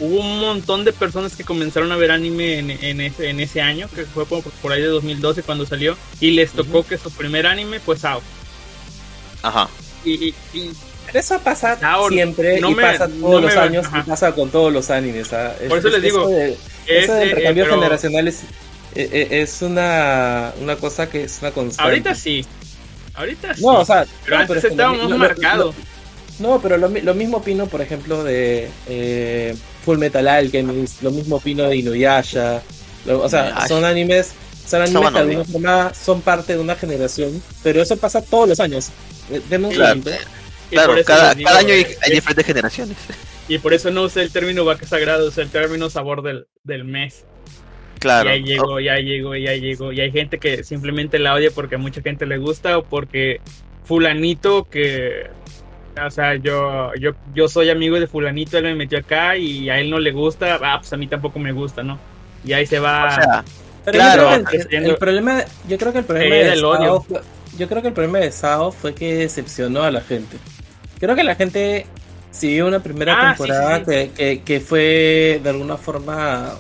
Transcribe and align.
hubo 0.02 0.20
un 0.20 0.40
montón 0.40 0.84
de 0.84 0.92
personas 0.92 1.36
que 1.36 1.44
comenzaron 1.46 1.92
a 1.92 1.96
ver 1.96 2.12
anime 2.12 2.58
en, 2.60 2.72
en 2.72 3.00
ese, 3.02 3.30
en 3.30 3.40
ese 3.40 3.62
año, 3.62 3.88
que 3.96 4.04
fue 4.06 4.26
por, 4.26 4.44
por 4.44 4.72
ahí 4.74 4.82
de 4.82 4.88
2012 4.88 5.44
cuando 5.44 5.66
salió, 5.66 5.96
y 6.20 6.32
les 6.32 6.52
tocó 6.52 6.86
que 6.86 6.98
su 6.98 7.10
primer 7.12 7.46
anime 7.48 7.80
fue 7.80 7.98
Sao. 7.98 8.22
Ajá. 9.44 9.70
Y, 10.04 10.12
y- 10.30 10.36
y 10.54 10.72
eso 11.14 11.40
pasa 11.40 11.78
Ahora, 11.82 12.14
siempre 12.14 12.60
no 12.62 12.70
y 12.72 12.76
me- 12.76 12.82
pasa 12.84 13.08
no 13.08 13.28
todos 13.28 13.42
me- 13.42 13.48
los 13.48 13.58
años 13.58 13.86
ajá. 13.86 14.00
y 14.00 14.10
pasa 14.10 14.32
con 14.34 14.50
todos 14.50 14.72
los 14.74 14.90
animes. 14.90 15.32
¿ah? 15.34 15.54
Por 15.68 15.78
eso 15.80 15.90
les 15.90 16.02
digo, 16.02 16.28
de- 16.28 16.52
es, 16.54 17.04
eso 17.04 17.14
del 17.16 17.30
eh, 17.32 17.52
pero- 17.54 17.76
generacional 17.76 18.28
es, 18.28 18.42
eh, 18.96 19.10
eh, 19.12 19.28
es 19.42 19.62
una, 19.62 20.54
una 20.62 20.76
cosa 20.78 21.10
que 21.10 21.24
es 21.24 21.40
una 21.42 21.52
constante. 21.52 21.90
Ahorita 21.90 22.16
sí. 22.16 22.46
Ahorita 23.14 23.54
sí. 23.56 23.62
No, 23.62 23.80
o 23.80 23.86
sea, 23.86 24.06
pero 24.24 24.38
no, 24.38 24.42
antes 24.44 24.58
es 24.58 24.62
que 24.64 24.68
estaba 24.70 24.92
lo- 24.94 24.98
más 24.98 25.04
lo- 25.10 25.18
lo- 25.18 25.18
marcado. 25.20 25.74
No, 26.40 26.60
pero 26.62 26.78
lo 26.78 27.14
mismo 27.14 27.38
opino, 27.38 27.68
por 27.68 27.82
ejemplo, 27.82 28.24
de 28.24 28.70
eh, 28.88 29.56
Full 29.86 29.98
Metal 29.98 30.28
Alchemist, 30.28 31.02
lo 31.02 31.12
mismo 31.12 31.38
opino 31.38 31.64
de 31.64 31.78
Inuyasha. 31.78 32.62
lo- 33.06 33.22
o 33.24 33.30
sea, 33.30 33.68
son 33.68 33.84
animes, 33.84 34.32
son 34.68 34.82
animes 34.82 34.96
Estaban 35.02 35.14
que 35.14 35.20
de 35.20 35.20
alguna 35.26 35.42
obvio. 35.42 35.54
forma 35.54 35.94
son 35.94 36.22
parte 36.22 36.54
de 36.54 36.60
una 36.60 36.76
generación, 36.76 37.42
pero 37.64 37.82
eso 37.82 37.98
pasa 37.98 38.22
todos 38.22 38.48
los 38.48 38.60
años. 38.60 38.90
Eh, 39.32 39.42
un 39.58 39.70
Claro, 39.72 39.88
segundo. 39.88 40.12
Y 40.70 40.74
claro 40.76 40.90
por 40.90 41.00
eso 41.00 41.08
cada, 41.08 41.32
año 41.32 41.48
hay, 41.50 41.82
eh, 41.82 41.98
hay 42.02 42.10
es- 42.10 42.12
diferentes 42.16 42.46
generaciones. 42.46 42.98
Y 43.48 43.58
por 43.58 43.74
eso 43.74 43.92
no 43.92 44.04
usé 44.04 44.22
el 44.22 44.32
término 44.32 44.64
vaca 44.64 44.86
sagrada, 44.88 45.26
usé 45.28 45.42
el 45.42 45.50
término 45.50 45.90
sabor 45.90 46.22
del, 46.22 46.48
del 46.64 46.86
mes. 46.86 47.26
Claro. 48.00 48.30
Y 48.30 48.34
ahí 48.34 48.44
llegó, 48.44 48.80
ya 48.80 48.96
llegó, 48.98 49.36
ya 49.36 49.54
llegó. 49.54 49.92
Y 49.92 50.00
hay 50.00 50.12
gente 50.12 50.38
que 50.40 50.64
simplemente 50.64 51.20
la 51.20 51.34
odia 51.34 51.52
porque 51.54 51.76
a 51.76 51.78
mucha 51.78 52.02
gente 52.02 52.26
le 52.26 52.38
gusta 52.38 52.78
o 52.78 52.84
porque 52.84 53.42
fulanito 53.84 54.64
que... 54.70 55.28
O 56.06 56.10
sea, 56.10 56.36
yo, 56.36 56.92
yo, 56.96 57.12
yo 57.34 57.48
soy 57.48 57.70
amigo 57.70 58.00
de 58.00 58.08
fulanito, 58.08 58.58
él 58.58 58.64
me 58.66 58.76
metió 58.76 59.00
acá 59.00 59.36
y 59.38 59.70
a 59.70 59.80
él 59.80 59.90
no 59.90 60.00
le 60.00 60.12
gusta, 60.12 60.60
ah, 60.62 60.78
pues 60.80 60.92
a 60.94 60.98
mí 60.98 61.08
tampoco 61.08 61.40
me 61.40 61.52
gusta, 61.52 61.84
¿no? 61.84 62.00
Y 62.46 62.54
ahí 62.54 62.66
se 62.66 62.80
va... 62.80 63.08
O 63.08 63.12
sea, 63.16 63.46
Pero 63.86 63.98
Claro. 63.98 64.22
yo 64.38 64.44
creo 64.46 64.68
que 64.70 64.78
el, 64.78 64.96
problema, 64.98 65.44
yo 65.68 65.78
creo 65.78 65.92
que 65.92 66.00
el 66.00 66.06
problema 66.06 66.36
de 66.36 66.54
el 66.54 66.60
Sao 66.60 66.70
odio. 66.70 67.02
fue- 67.02 67.22
yo 67.58 67.68
creo 67.68 67.82
que 67.82 67.88
el 67.90 67.94
problema 67.94 68.20
de 68.20 68.32
Sao 68.32 68.72
fue 68.72 68.94
que 68.96 69.16
decepcionó 69.16 69.84
a 69.84 69.92
la 69.92 70.02
gente. 70.02 70.38
Creo 71.00 71.16
que 71.16 71.24
la 71.24 71.36
gente 71.36 71.86
siguió 72.32 72.68
una 72.68 72.80
primera 72.82 73.14
Ah, 73.18 73.36
temporada 73.36 73.78
sí, 73.80 73.84
sí. 73.86 73.92
Que, 73.92 74.12
que, 74.16 74.42
que 74.44 74.60
fue 74.62 75.40
de 75.44 75.50
alguna 75.50 75.78
forma 75.78 76.54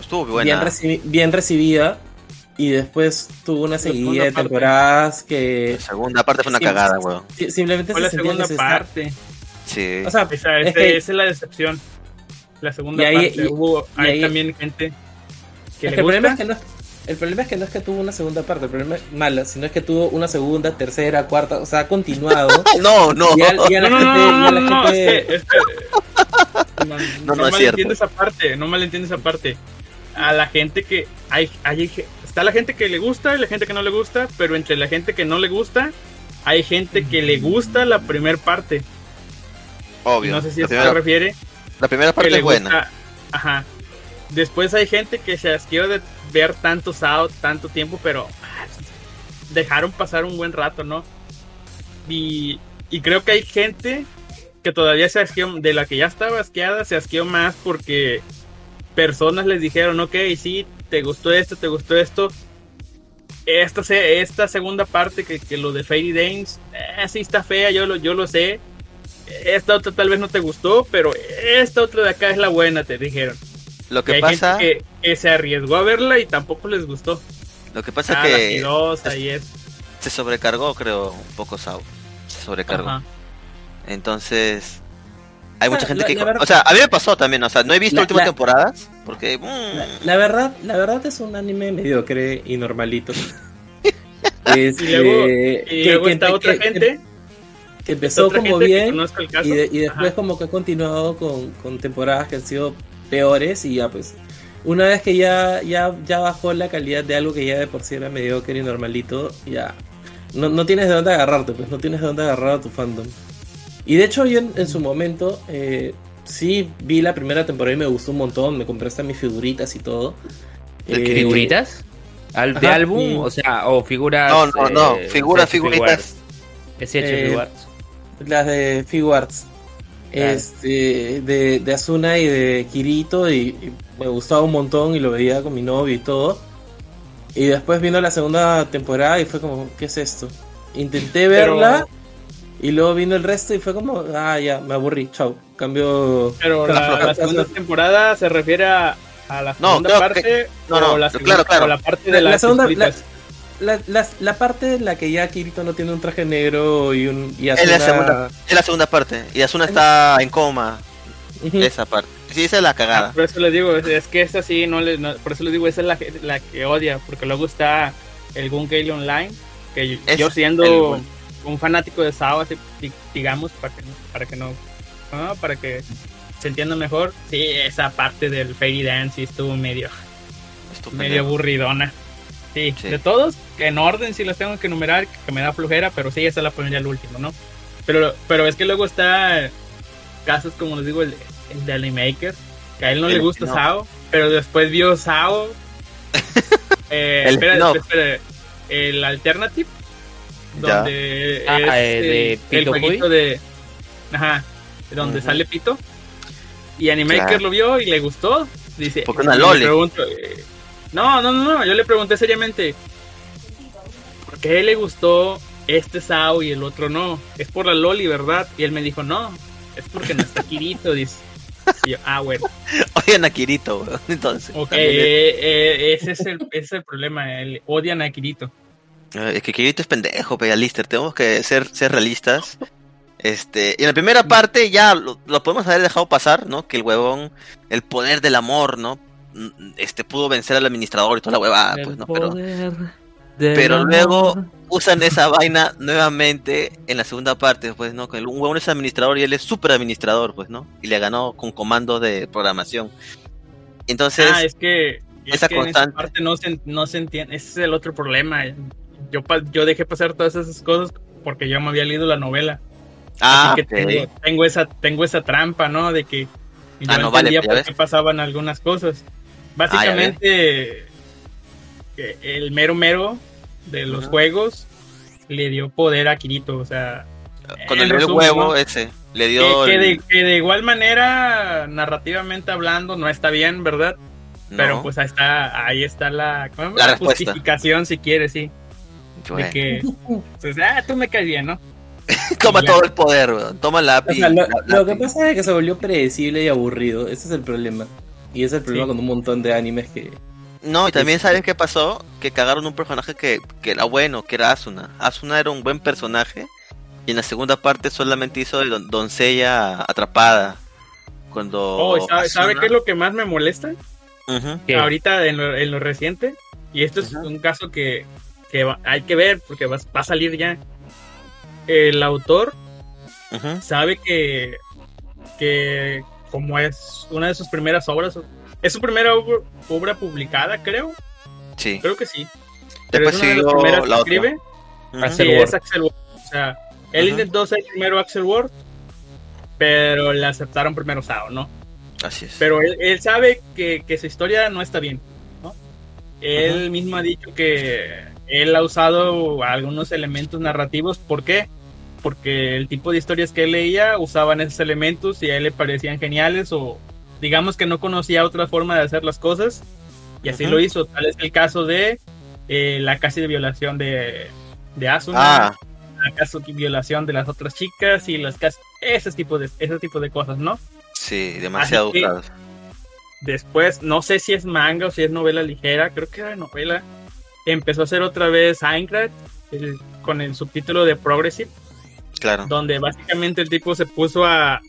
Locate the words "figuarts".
127.28-127.66, 128.86-129.46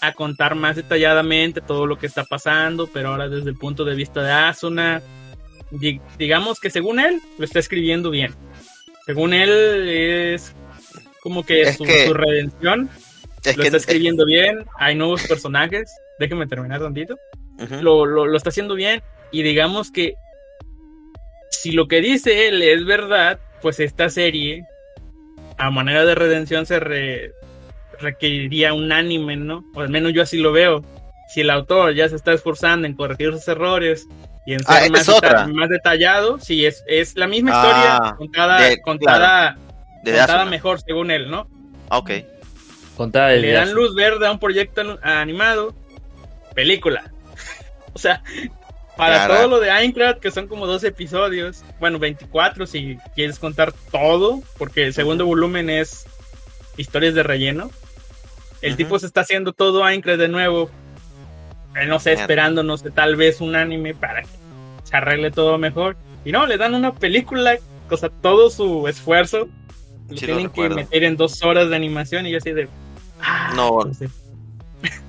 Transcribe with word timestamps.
a 0.00 0.12
contar 0.12 0.54
más 0.54 0.76
detalladamente 0.76 1.60
todo 1.60 1.86
lo 1.86 1.98
que 1.98 2.06
está 2.06 2.24
pasando, 2.24 2.86
pero 2.92 3.10
ahora 3.10 3.28
desde 3.28 3.50
el 3.50 3.56
punto 3.56 3.84
de 3.84 3.94
vista 3.94 4.22
de 4.22 4.32
Asuna. 4.32 5.02
Di- 5.70 6.00
digamos 6.16 6.60
que 6.60 6.70
según 6.70 7.00
él, 7.00 7.20
lo 7.38 7.44
está 7.44 7.58
escribiendo 7.58 8.10
bien. 8.10 8.34
Según 9.04 9.34
él, 9.34 9.50
es 9.88 10.54
como 11.20 11.44
que, 11.44 11.62
Es 11.62 11.76
su, 11.76 11.84
que- 11.84 12.06
su 12.06 12.14
redención 12.14 12.88
Es 13.44 13.56
lo 13.56 13.62
que 13.62 13.68
está 13.68 13.76
escribiendo 13.78 14.24
bien. 14.26 14.64
Hay 14.78 14.94
nuevos 14.94 15.26
personajes. 15.26 15.90
Déjenme 16.20 16.46
terminar 16.46 16.80
tantito 16.80 17.16
Ujú. 17.58 17.82
lo, 17.82 18.06
lo, 18.06 18.26
lo 18.26 18.36
está 18.36 18.50
haciendo 18.50 18.74
bien 18.74 19.02
y 19.32 19.42
digamos 19.42 19.90
que 19.90 20.14
si 21.50 21.72
lo 21.72 21.88
que 21.88 22.00
dice 22.00 22.48
él 22.48 22.62
es 22.62 22.84
verdad, 22.84 23.38
pues 23.62 23.80
esta 23.80 24.08
serie 24.10 24.64
a 25.58 25.70
manera 25.70 26.04
de 26.04 26.14
redención 26.14 26.66
se 26.66 26.78
re- 26.80 27.32
requeriría 28.00 28.74
un 28.74 28.92
anime, 28.92 29.36
¿no? 29.36 29.64
O 29.74 29.80
al 29.80 29.88
menos 29.88 30.12
yo 30.12 30.22
así 30.22 30.36
lo 30.38 30.52
veo. 30.52 30.84
Si 31.32 31.40
el 31.40 31.50
autor 31.50 31.94
ya 31.94 32.08
se 32.08 32.16
está 32.16 32.32
esforzando 32.32 32.86
en 32.86 32.94
corregir 32.94 33.32
sus 33.32 33.48
errores 33.48 34.06
y 34.46 34.52
en 34.52 34.60
ser 34.62 34.84
Ah, 34.84 34.88
más, 34.90 35.06
deta- 35.06 35.46
más 35.48 35.68
detallado, 35.70 36.38
sí, 36.38 36.66
es, 36.66 36.84
es 36.86 37.16
la 37.16 37.26
misma 37.26 37.50
historia 37.52 37.96
Ah, 37.96 38.14
contada, 38.16 38.60
de- 38.60 38.80
contada, 38.82 39.58
De 40.04 40.12
contada 40.12 40.44
mejor 40.44 40.80
según 40.80 41.10
él, 41.10 41.30
¿no? 41.30 41.48
Ok. 41.88 42.10
Contada 42.96 43.30
Le 43.32 43.52
dan 43.52 43.72
luz 43.72 43.94
verde 43.94 44.26
a 44.26 44.30
un 44.32 44.38
proyecto 44.38 44.98
animado, 45.02 45.74
película. 46.54 47.10
o 47.94 47.98
sea, 47.98 48.22
para 48.96 49.18
Carajo. 49.18 49.34
todo 49.40 49.48
lo 49.48 49.60
de 49.60 49.70
Aincrad, 49.70 50.18
que 50.18 50.30
son 50.30 50.46
como 50.48 50.66
12 50.66 50.88
episodios, 50.88 51.62
bueno, 51.80 51.98
24 51.98 52.66
si 52.66 52.98
quieres 53.14 53.38
contar 53.38 53.72
todo, 53.90 54.42
porque 54.58 54.84
el 54.86 54.94
segundo 54.94 55.26
volumen 55.26 55.68
es 55.70 56.06
historias 56.76 57.14
de 57.14 57.22
relleno. 57.22 57.70
El 58.62 58.70
Ujú. 58.72 58.76
tipo 58.78 58.98
se 58.98 59.06
está 59.06 59.20
haciendo 59.20 59.52
todo 59.52 59.84
Aincrad 59.84 60.18
de 60.18 60.28
nuevo, 60.28 60.70
no 61.86 62.00
sé, 62.00 62.14
esperando, 62.14 62.62
no 62.62 62.76
sé, 62.78 62.90
tal 62.90 63.16
vez 63.16 63.40
un 63.40 63.54
anime 63.54 63.94
para 63.94 64.22
que 64.22 64.28
se 64.84 64.96
arregle 64.96 65.30
todo 65.30 65.58
mejor. 65.58 65.96
Y 66.24 66.32
no, 66.32 66.46
le 66.46 66.56
dan 66.56 66.74
una 66.74 66.92
película, 66.94 67.56
o 67.90 67.96
sea, 67.96 68.08
todo 68.08 68.50
su 68.50 68.88
esfuerzo. 68.88 69.48
Lo 70.08 70.16
Sí, 70.16 70.26
lo 70.26 70.36
tienen 70.36 70.50
que 70.50 70.68
meter 70.70 71.04
en 71.04 71.16
dos 71.16 71.42
horas 71.42 71.68
de 71.68 71.76
animación 71.76 72.26
y 72.26 72.30
yo 72.30 72.38
así 72.38 72.52
de... 72.52 72.68
ah, 73.20 73.52
No. 73.54 73.80
no 73.84 73.92
sé. 73.92 74.08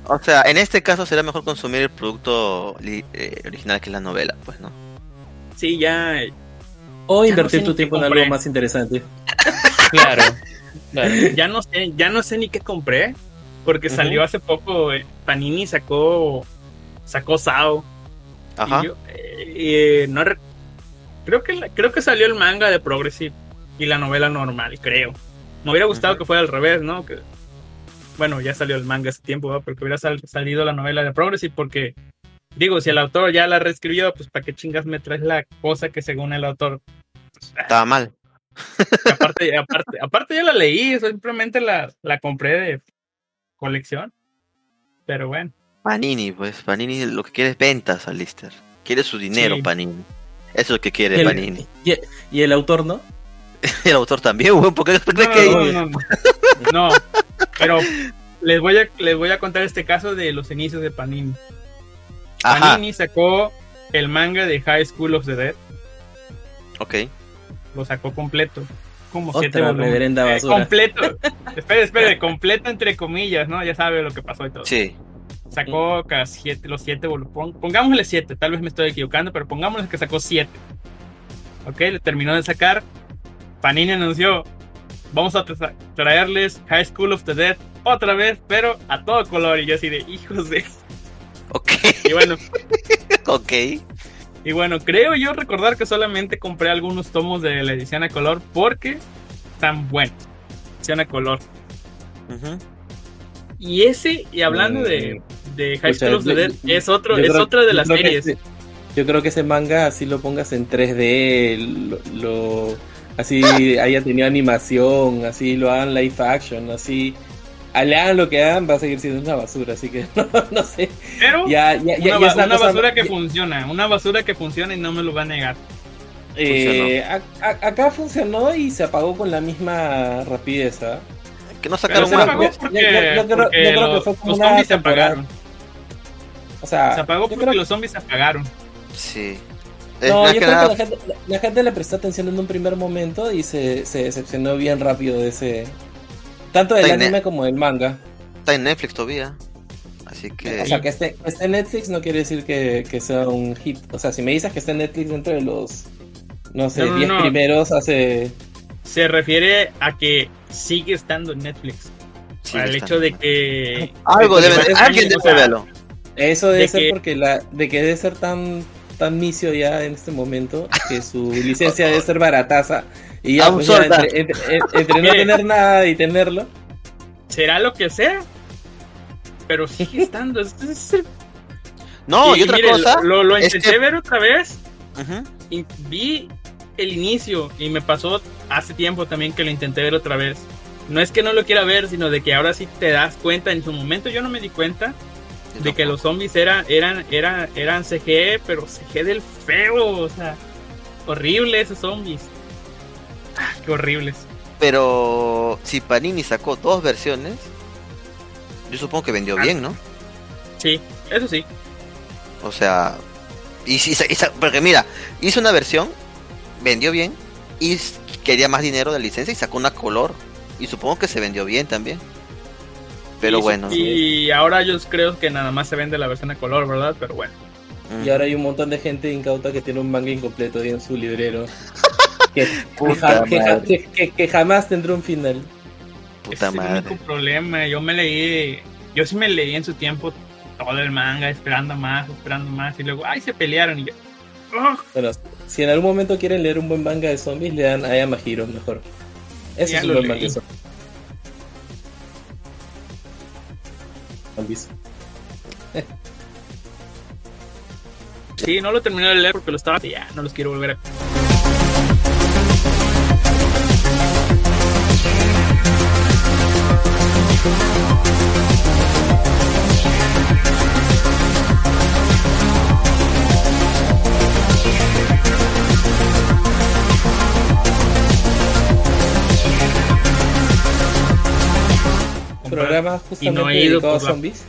O 0.06 0.18
sea, 0.20 0.42
en 0.44 0.58
este 0.58 0.82
caso 0.82 1.06
será 1.06 1.22
mejor 1.24 1.44
consumir 1.44 1.82
el 1.84 1.90
producto 1.90 2.76
eh, 2.84 3.42
original 3.46 3.82
que 3.82 3.90
la 3.90 4.00
novela, 4.00 4.36
pues, 4.46 4.60
¿no? 4.60 4.72
Sí, 5.56 5.78
ya. 5.78 6.16
O 7.08 7.24
Ya 7.24 7.30
invertir 7.32 7.60
no 7.62 7.66
sé 7.66 7.72
tu 7.72 7.76
tiempo 7.76 7.98
en 7.98 8.04
algo 8.06 8.26
más 8.28 8.46
interesante. 8.46 9.04
Claro. 9.92 10.22
claro. 10.92 11.14
Ya 11.36 11.48
no 11.48 11.62
sé, 11.62 11.94
ya 11.96 12.10
no 12.10 12.22
sé 12.22 12.38
ni 12.38 12.50
qué 12.50 12.60
compré. 12.60 13.16
Porque 13.64 13.90
salió 13.90 14.24
hace 14.24 14.40
poco. 14.40 14.92
eh, 14.94 15.06
Panini 15.26 15.66
sacó. 15.68 16.46
Sacó 17.06 17.38
Sao. 17.38 17.84
Ajá. 18.58 18.82
Y 18.82 18.86
yo, 18.88 18.94
eh, 19.10 19.54
eh, 20.04 20.06
no 20.10 20.24
re- 20.24 20.38
creo 21.26 21.44
que 21.44 21.54
la- 21.54 21.70
creo 21.70 21.92
que 21.92 22.02
salió 22.02 22.26
el 22.26 22.36
manga 22.36 22.70
de 22.70 22.80
Progressive 22.80 23.34
y 23.80 23.86
la 23.86 23.98
novela 23.98 24.30
normal, 24.30 24.78
creo. 24.82 25.14
Me 25.64 25.72
hubiera 25.72 25.86
gustado 25.86 26.18
que 26.18 26.26
fuera 26.26 26.42
al 26.42 26.48
revés, 26.48 26.82
¿no? 26.82 27.06
Que, 27.06 27.20
bueno, 28.18 28.42
ya 28.42 28.54
salió 28.54 28.76
el 28.76 28.84
manga 28.84 29.10
hace 29.10 29.22
tiempo, 29.22 29.50
¿verdad? 29.50 29.64
pero 29.66 29.78
que 29.78 29.84
hubiera 29.84 29.98
sal- 29.98 30.22
salido 30.26 30.66
la 30.66 30.74
novela 30.74 31.04
de 31.04 31.14
Progressive 31.14 31.54
porque 31.56 31.94
digo, 32.56 32.82
si 32.82 32.90
el 32.90 32.98
autor 32.98 33.32
ya 33.32 33.48
la 33.48 33.60
reescribió, 33.60 34.14
pues 34.14 34.30
para 34.30 34.44
qué 34.44 34.54
chingas 34.54 34.86
me 34.86 35.00
traes 35.00 35.22
la 35.22 35.44
cosa 35.62 35.90
que 35.90 36.02
según 36.02 36.34
el 36.34 36.44
autor 36.44 36.82
pues, 37.34 37.54
Estaba 37.58 37.86
mal. 37.86 38.12
aparte, 39.12 39.56
aparte, 39.58 39.98
aparte 40.02 40.36
ya 40.36 40.44
la 40.44 40.54
leí, 40.54 41.00
simplemente 41.00 41.62
la, 41.62 41.92
la 42.02 42.18
compré 42.20 42.60
de 42.60 42.82
colección. 43.58 44.12
Pero 45.06 45.28
bueno, 45.28 45.52
Panini, 45.84 46.32
pues, 46.32 46.64
Panini 46.64 47.06
lo 47.06 47.24
que 47.24 47.32
quiere 47.32 47.52
es 47.52 47.58
ventas 47.58 48.08
al 48.08 48.18
Lister. 48.18 48.52
Quiere 48.84 49.04
su 49.04 49.18
dinero, 49.18 49.56
Sí. 49.56 49.62
Panini. 49.62 49.94
Eso 50.54 50.62
es 50.62 50.70
lo 50.72 50.82
que 50.82 50.92
quiere 50.92 51.18
Y 51.18 51.20
el, 51.20 51.26
Panini. 51.26 51.68
y, 51.86 51.94
y 52.32 52.42
el 52.42 52.52
autor, 52.52 52.86
¿no? 52.86 53.00
El 53.86 53.94
autor 53.96 54.22
también, 54.22 54.54
weón, 54.54 54.74
porque 54.76 54.94
no, 54.94 55.00
que 55.00 55.50
no, 55.52 55.66
no, 55.66 55.86
no, 55.86 56.02
no. 56.72 56.90
pero 57.60 57.80
les 58.42 58.60
voy 58.60 58.78
a 58.78 58.88
les 59.00 59.16
voy 59.16 59.32
a 59.32 59.40
contar 59.40 59.64
este 59.64 59.86
caso 59.86 60.16
de 60.16 60.32
los 60.34 60.52
inicios 60.52 60.82
de 60.82 60.92
Panini. 60.92 61.34
Ajá, 62.44 62.72
Panini 62.74 62.94
sacó 62.94 63.52
el 63.94 64.08
manga 64.10 64.46
de 64.46 64.62
High 64.62 64.86
School 64.86 65.16
of 65.16 65.26
the 65.26 65.36
Dead, 65.36 65.56
ok. 66.80 66.96
lo 67.76 67.86
sacó 67.86 68.14
completo, 68.14 68.64
como 69.12 69.32
siete 69.34 69.58
Otra 69.60 69.68
volúmenes. 69.72 69.88
reverenda 69.94 70.28
Eh, 70.30 70.34
basura. 70.34 70.56
completo. 70.58 71.18
espere, 71.56 71.82
espere, 71.84 72.20
completo 72.20 72.70
entre 72.70 72.96
comillas, 72.96 73.48
¿no? 73.48 73.64
Ya 73.64 73.74
sabe 73.76 74.02
lo 74.04 74.12
que 74.12 74.22
pasó 74.22 74.46
y 74.46 74.52
todo. 74.52 74.66
Sí. 74.66 74.96
Sacó 75.50 76.04
casi 76.04 76.42
siete, 76.42 76.68
los 76.68 76.82
siete 76.82 77.08
volúmenes. 77.08 77.56
Pongámosle 77.62 78.04
siete, 78.04 78.36
tal 78.36 78.52
vez 78.52 78.62
me 78.62 78.68
estoy 78.68 78.90
equivocando, 78.90 79.32
pero 79.32 79.48
pongámosle 79.48 79.88
que 79.88 79.98
sacó 79.98 80.20
siete. 80.20 80.52
Ok, 81.66 81.80
le 81.80 82.00
terminó 82.00 82.36
de 82.36 82.44
sacar. 82.44 82.84
Panini 83.62 83.94
anunció: 83.94 84.44
Vamos 85.18 85.36
a 85.36 85.44
tra- 85.44 85.74
traerles 85.96 86.62
High 86.70 86.86
School 86.86 87.12
of 87.12 87.24
the 87.24 87.34
Dead 87.34 87.58
otra 87.84 88.14
vez, 88.14 88.38
pero 88.48 88.78
a 88.88 89.04
todo 89.04 89.26
color. 89.26 89.60
Y 89.60 89.66
yo 89.66 89.76
así 89.76 89.90
de 89.90 89.98
hijos 90.08 90.50
de. 90.50 90.64
Ok, 91.52 91.72
Y 92.08 92.14
bueno, 92.14 92.36
ok. 93.26 93.52
y 94.46 94.52
bueno, 94.52 94.80
creo 94.80 95.16
yo 95.16 95.34
recordar 95.34 95.76
que 95.78 95.86
solamente 95.86 96.38
compré 96.40 96.70
algunos 96.70 97.08
tomos 97.08 97.42
de 97.42 97.64
la 97.64 97.74
edición 97.74 98.04
a 98.04 98.10
color 98.10 98.42
porque 98.54 98.98
están 99.54 99.90
buenos. 99.90 100.14
Edición 100.80 101.00
a 101.00 101.06
color. 101.08 101.40
Y 103.60 103.84
ese, 103.84 104.26
y 104.32 104.42
hablando 104.42 104.82
de, 104.84 105.22
de 105.56 105.80
High 105.80 105.94
School 105.96 106.14
of 106.16 106.26
the 106.26 106.36
Dead, 106.36 106.52
es, 106.68 106.90
otro, 106.90 107.18
es 107.18 107.30
creo- 107.32 107.42
otra 107.44 107.66
de 107.66 107.74
las 107.74 107.88
series. 107.88 108.28
ese- 108.28 108.38
yo 108.96 109.06
creo 109.06 109.22
que 109.22 109.30
ese 109.30 109.44
manga, 109.44 109.88
así 109.88 110.06
lo 110.06 110.20
pongas 110.20 110.54
en 110.54 110.68
3D, 110.70 111.58
lo, 111.90 112.00
lo- 112.14 112.78
así 113.18 113.78
haya 113.78 114.02
tenido 114.02 114.28
animación, 114.28 115.26
así 115.26 115.58
lo 115.58 115.72
hagan 115.72 115.94
live 115.94 116.14
action, 116.20 116.70
así 116.72 117.16
le 117.76 117.96
hagan 117.96 118.18
lo 118.18 118.28
que 118.30 118.44
hagan, 118.44 118.68
va 118.70 118.76
a 118.76 118.80
seguir 118.80 119.00
siendo 119.00 119.22
una 119.22 119.36
basura, 119.36 119.74
así 119.74 119.90
que 119.90 120.06
no, 120.16 120.28
no 120.52 120.64
sé. 120.64 120.90
Pero 121.20 121.48
Ya, 121.48 121.76
ya, 121.76 121.98
ya, 121.98 122.18
una, 122.18 122.34
ya 122.48 122.58
basura 122.58 122.94
que 122.94 123.02
ya- 123.04 123.08
funciona, 123.08 123.68
una 123.70 123.88
basura 123.88 124.24
que 124.24 124.34
funciona 124.36 124.74
y 124.74 124.80
no 124.80 124.92
me 124.92 125.04
lo 125.04 125.14
va 125.14 125.22
a 125.24 125.26
negar. 125.26 125.56
eh, 126.36 127.04
a- 127.04 127.22
a- 127.46 127.68
acá 127.68 127.90
funcionó 127.92 128.54
y 128.56 128.70
se 128.72 128.84
apagó 128.84 129.16
con 129.18 129.30
la 129.32 129.42
misma 129.42 130.24
rapidez, 130.24 130.82
¿ah? 130.84 131.00
Que 131.62 131.70
no 131.70 131.78
sacaron 131.78 132.08
se 132.10 132.16
más, 132.16 132.26
apagó 132.28 132.44
yo- 132.44 132.50
porque, 132.60 132.76
yo- 132.82 132.82
yo 132.82 132.90
creo- 132.90 133.16
yo 133.16 133.26
porque 133.26 133.50
creo 133.52 133.74
que 133.88 133.94
los, 133.94 134.04
fue 134.04 134.16
como 134.16 134.30
los 134.32 134.38
una 134.40 134.48
zombies 134.50 134.68
se 134.68 134.74
apagaron. 134.76 135.28
O 136.62 136.68
sea, 136.68 136.96
Se 136.96 137.02
apagó 137.02 137.28
porque 137.30 137.44
creo- 137.46 137.54
los 137.56 137.68
zombies 137.68 137.92
se 137.92 137.98
apagaron. 137.98 138.44
Sí. 138.96 139.38
Es 140.02 140.10
No, 140.12 140.28
yo 140.28 140.34
que 140.34 140.40
creo 140.40 140.52
nada- 140.52 140.64
que 140.64 140.84
la 140.84 140.86
gente, 140.90 140.98
la, 141.08 141.16
la 141.28 141.40
gente 141.40 141.64
le 141.64 141.72
prestó 141.72 141.96
atención 141.96 142.28
en 142.28 142.38
un 142.40 142.46
primer 142.48 142.76
momento 142.76 143.32
y 143.32 143.42
se, 143.44 143.86
se 143.86 144.04
decepcionó 144.04 144.56
bien 144.58 144.80
rápido 144.80 145.20
de 145.20 145.30
ese. 145.30 145.66
Tanto 146.52 146.76
del 146.76 146.90
anime 146.92 147.22
como 147.22 147.46
del 147.46 147.56
manga. 147.56 147.98
está 148.40 148.54
en 148.56 148.64
Netflix 148.64 148.94
todavía. 148.94 149.36
Así 150.06 150.30
que. 150.32 150.62
O 150.62 150.66
sea, 150.66 150.82
que 150.82 150.90
esté, 150.90 151.16
que 151.16 151.30
esté 151.30 151.46
en 151.46 151.52
Netflix 151.52 151.90
no 151.90 152.02
quiere 152.02 152.20
decir 152.20 152.44
que, 152.46 152.86
que 152.90 153.02
sea 153.02 153.28
un 153.28 153.56
hit. 153.56 153.78
O 153.92 154.00
sea, 154.00 154.12
si 154.12 154.22
me 154.22 154.32
dices 154.32 154.52
que 154.54 154.60
está 154.60 154.72
en 154.72 154.78
Netflix 154.80 155.10
dentro 155.10 155.34
de 155.34 155.42
los, 155.42 155.86
no 156.54 156.70
sé, 156.70 156.82
No, 156.86 156.92
no, 156.92 156.96
10 156.98 157.08
no. 157.10 157.22
primeros 157.22 157.72
hace... 157.72 158.32
Se 158.84 159.08
refiere 159.10 159.72
a 159.82 159.98
que 159.98 160.30
sigue 160.50 160.94
estando 160.94 161.34
en 161.34 161.40
Netflix. 161.40 161.90
sí, 162.44 162.58
está. 162.58 162.66
hecho 162.72 163.00
de 163.02 163.12
que. 163.12 163.92
Algo 164.06 164.40
de 164.40 164.48
que 164.50 164.54
debe. 164.60 164.74
Alguien 164.76 165.10
debe 165.10 165.34
verlo. 165.34 165.68
Eso 166.16 166.48
debe 166.48 166.62
De 166.62 166.68
ser 166.70 166.82
que- 166.84 166.90
porque 166.92 167.16
la, 167.18 167.40
de 167.52 167.68
que 167.68 167.82
debe 167.84 167.98
ser 167.98 168.16
tan 168.16 168.64
tan 168.98 169.20
misio 169.20 169.54
ya 169.54 169.84
en 169.84 169.94
este 169.94 170.12
momento 170.12 170.68
que 170.90 171.02
su 171.02 171.32
licencia 171.32 171.88
debe 171.88 172.02
ser 172.02 172.20
barataza 172.20 172.84
y 173.24 173.38
ya, 173.38 173.52
pues, 173.52 173.68
ya 173.68 173.78
entre, 173.78 174.20
entre- 174.22 174.56
entre- 174.56 174.80
entre 174.82 175.02
no 175.02 175.12
tener 175.12 175.46
nada 175.46 175.86
y 175.86 175.96
tenerlo 175.96 176.48
Será 177.30 177.60
lo 177.60 177.74
que 177.74 177.90
sea. 177.90 178.22
Pero 179.48 179.68
sigue 179.68 180.04
estando. 180.04 180.40
es- 180.42 180.56
es- 180.64 180.94
es- 180.94 181.06
No, 182.08 182.36
y, 182.36 182.40
y 182.40 182.44
otra 182.44 182.56
mire, 182.58 182.70
cosa. 182.72 183.02
Lo, 183.02 183.24
lo 183.24 183.38
es 183.38 183.46
intenté 183.46 183.72
que- 183.72 183.78
ver 183.80 183.96
otra 183.96 184.20
vez. 184.20 184.58
Ujú. 185.00 185.24
y 185.52 185.64
vi 185.90 186.28
el 186.78 186.92
inicio 186.94 187.52
y 187.60 187.70
me 187.70 187.82
pasó 187.82 188.20
hace 188.50 188.74
tiempo 188.74 189.06
también 189.06 189.32
que 189.34 189.44
lo 189.44 189.52
intenté 189.52 189.82
ver 189.84 189.94
otra 189.94 190.16
vez. 190.18 190.38
No 190.90 191.02
es 191.02 191.12
que 191.12 191.22
no 191.22 191.34
lo 191.34 191.46
quiera 191.46 191.64
ver, 191.66 191.88
sino 191.88 192.10
de 192.10 192.22
que 192.22 192.34
ahora 192.34 192.54
sí 192.54 192.68
te 192.80 192.90
das 192.92 193.16
cuenta. 193.16 193.52
En 193.52 193.64
su 193.64 193.72
momento 193.74 194.10
yo 194.10 194.22
no 194.24 194.30
me 194.30 194.40
di 194.40 194.50
cuenta 194.50 194.94
de 195.64 195.74
que 195.74 195.86
los 195.86 196.02
zombies 196.02 196.36
eran, 196.36 196.66
eran, 196.70 197.06
eran, 197.12 197.50
eran 197.56 197.84
CG, 197.84 198.40
pero 198.46 198.66
CG 198.68 199.04
del 199.04 199.22
feo, 199.22 200.00
o 200.00 200.10
sea, 200.10 200.36
horrible 201.06 201.62
esos 201.62 201.80
zombies. 201.80 202.22
Ah, 203.38 203.54
qué 203.66 203.72
horribles. 203.72 204.16
Pero 204.60 205.60
si 205.64 205.82
Panini 205.82 206.24
sacó 206.24 206.56
dos 206.56 206.82
versiones, 206.82 207.36
yo 208.72 208.78
supongo 208.78 209.04
que 209.04 209.12
vendió 209.12 209.36
Ah. 209.38 209.44
bien, 209.44 209.62
¿no? 209.62 209.76
Sí, 210.58 210.80
eso 211.12 211.28
sí. 211.28 211.46
O 212.44 212.52
sea, 212.52 212.98
y 213.66 213.80
si, 213.80 213.96
porque 214.40 214.62
mira, 214.62 214.86
hizo 215.22 215.40
una 215.40 215.52
versión, 215.52 215.90
vendió 216.64 216.92
bien 216.92 217.14
y 217.60 217.78
quería 218.24 218.48
más 218.48 218.62
dinero 218.62 218.92
de 218.92 219.00
licencia 219.00 219.32
y 219.32 219.36
sacó 219.36 219.58
una 219.58 219.72
color 219.72 220.14
y 220.60 220.68
supongo 220.68 220.98
que 221.00 221.08
se 221.08 221.20
vendió 221.20 221.46
bien 221.46 221.68
también. 221.68 222.00
Pero 223.22 223.40
Y- 223.40 223.42
bueno, 223.42 223.70
Y 223.74 224.32
ahora 224.32 224.62
yo 224.62 224.78
creo 224.90 225.18
que 225.20 225.30
nada 225.30 225.52
más 225.52 225.68
se 225.68 225.76
vende 225.76 225.98
la 225.98 226.08
versión 226.08 226.30
a 226.32 226.36
color, 226.36 226.68
¿verdad? 226.68 226.96
Pero 227.00 227.16
bueno. 227.16 227.34
mm, 227.90 228.06
y 228.06 228.10
ahora 228.10 228.26
hay 228.26 228.36
un 228.36 228.44
montón 228.44 228.70
de 228.70 228.78
gente 228.80 229.12
incauta 229.12 229.52
que 229.52 229.62
tiene 229.62 229.80
un 229.80 229.90
manga 229.90 230.10
incompleto 230.12 230.60
ahí 230.60 230.70
en 230.70 230.82
su 230.82 230.96
librero 230.98 231.46
que, 232.36 232.44
que 232.46 232.50
Puta 232.78 233.08
ja- 233.20 233.24
que 233.24 233.40
ja- 233.40 233.46
madre. 233.56 233.66
que- 233.68 233.84
que- 233.92 234.10
que 234.12 234.28
jamás 234.28 234.68
tendrá 234.70 234.94
un 234.94 235.02
final 235.04 235.42
puta 236.24 236.36
Ese 236.36 236.46
es 236.48 236.52
el 236.54 236.58
madre. 236.58 236.88
único 236.90 237.06
problema. 237.06 237.68
Yo 237.68 237.80
me 237.82 237.94
leí, 237.94 238.60
yo 238.94 239.06
sí 239.06 239.16
me 239.16 239.30
leí 239.30 239.56
en 239.56 239.64
su 239.64 239.74
tiempo 239.74 240.14
todo 240.58 240.78
el 240.80 240.92
manga, 240.92 241.30
esperando 241.30 241.76
más, 241.76 242.10
esperando 242.10 242.50
más, 242.52 242.78
y 242.80 242.84
luego, 242.84 243.04
ay, 243.06 243.22
se 243.22 243.34
pelearon 243.34 243.80
y 243.80 243.86
yo. 243.86 243.94
bueno 244.94 245.12
si 245.48 245.64
en 245.64 245.70
algún 245.70 245.86
momento 245.90 246.18
quieren 246.18 246.42
leer 246.44 246.58
un 246.60 246.68
buen 246.70 246.84
manga 246.84 247.10
de 247.10 247.18
zombies 247.18 247.54
le 247.54 247.64
dan 247.64 247.84
a 247.86 247.96
Yamahiro 247.96 248.48
mejor 248.48 248.82
ese 249.58 249.74
Ya 249.74 249.78
es 249.80 249.84
un 249.84 249.90
lo 249.90 249.94
buen 249.96 250.08
manga 250.08 250.22
de 250.24 250.30
zombies 250.30 250.56
Piece. 254.46 254.68
Sí, 258.38 258.62
no 258.62 258.72
lo 258.72 258.82
terminé 258.82 259.10
de 259.10 259.16
leer 259.16 259.34
porque 259.34 259.52
lo 259.52 259.58
estaba. 259.58 259.80
Ya, 259.80 260.08
no 260.16 260.22
los 260.22 260.34
quiero 260.34 260.52
volver 260.52 260.72
a. 260.72 260.78
Programa 282.96 283.02
Y 283.22 283.26
no 283.26 283.42
justamente 283.42 283.54
he 283.54 283.66
ido 283.66 283.72
dedicado 283.80 283.96
a 283.96 284.00
zombies. 284.00 284.44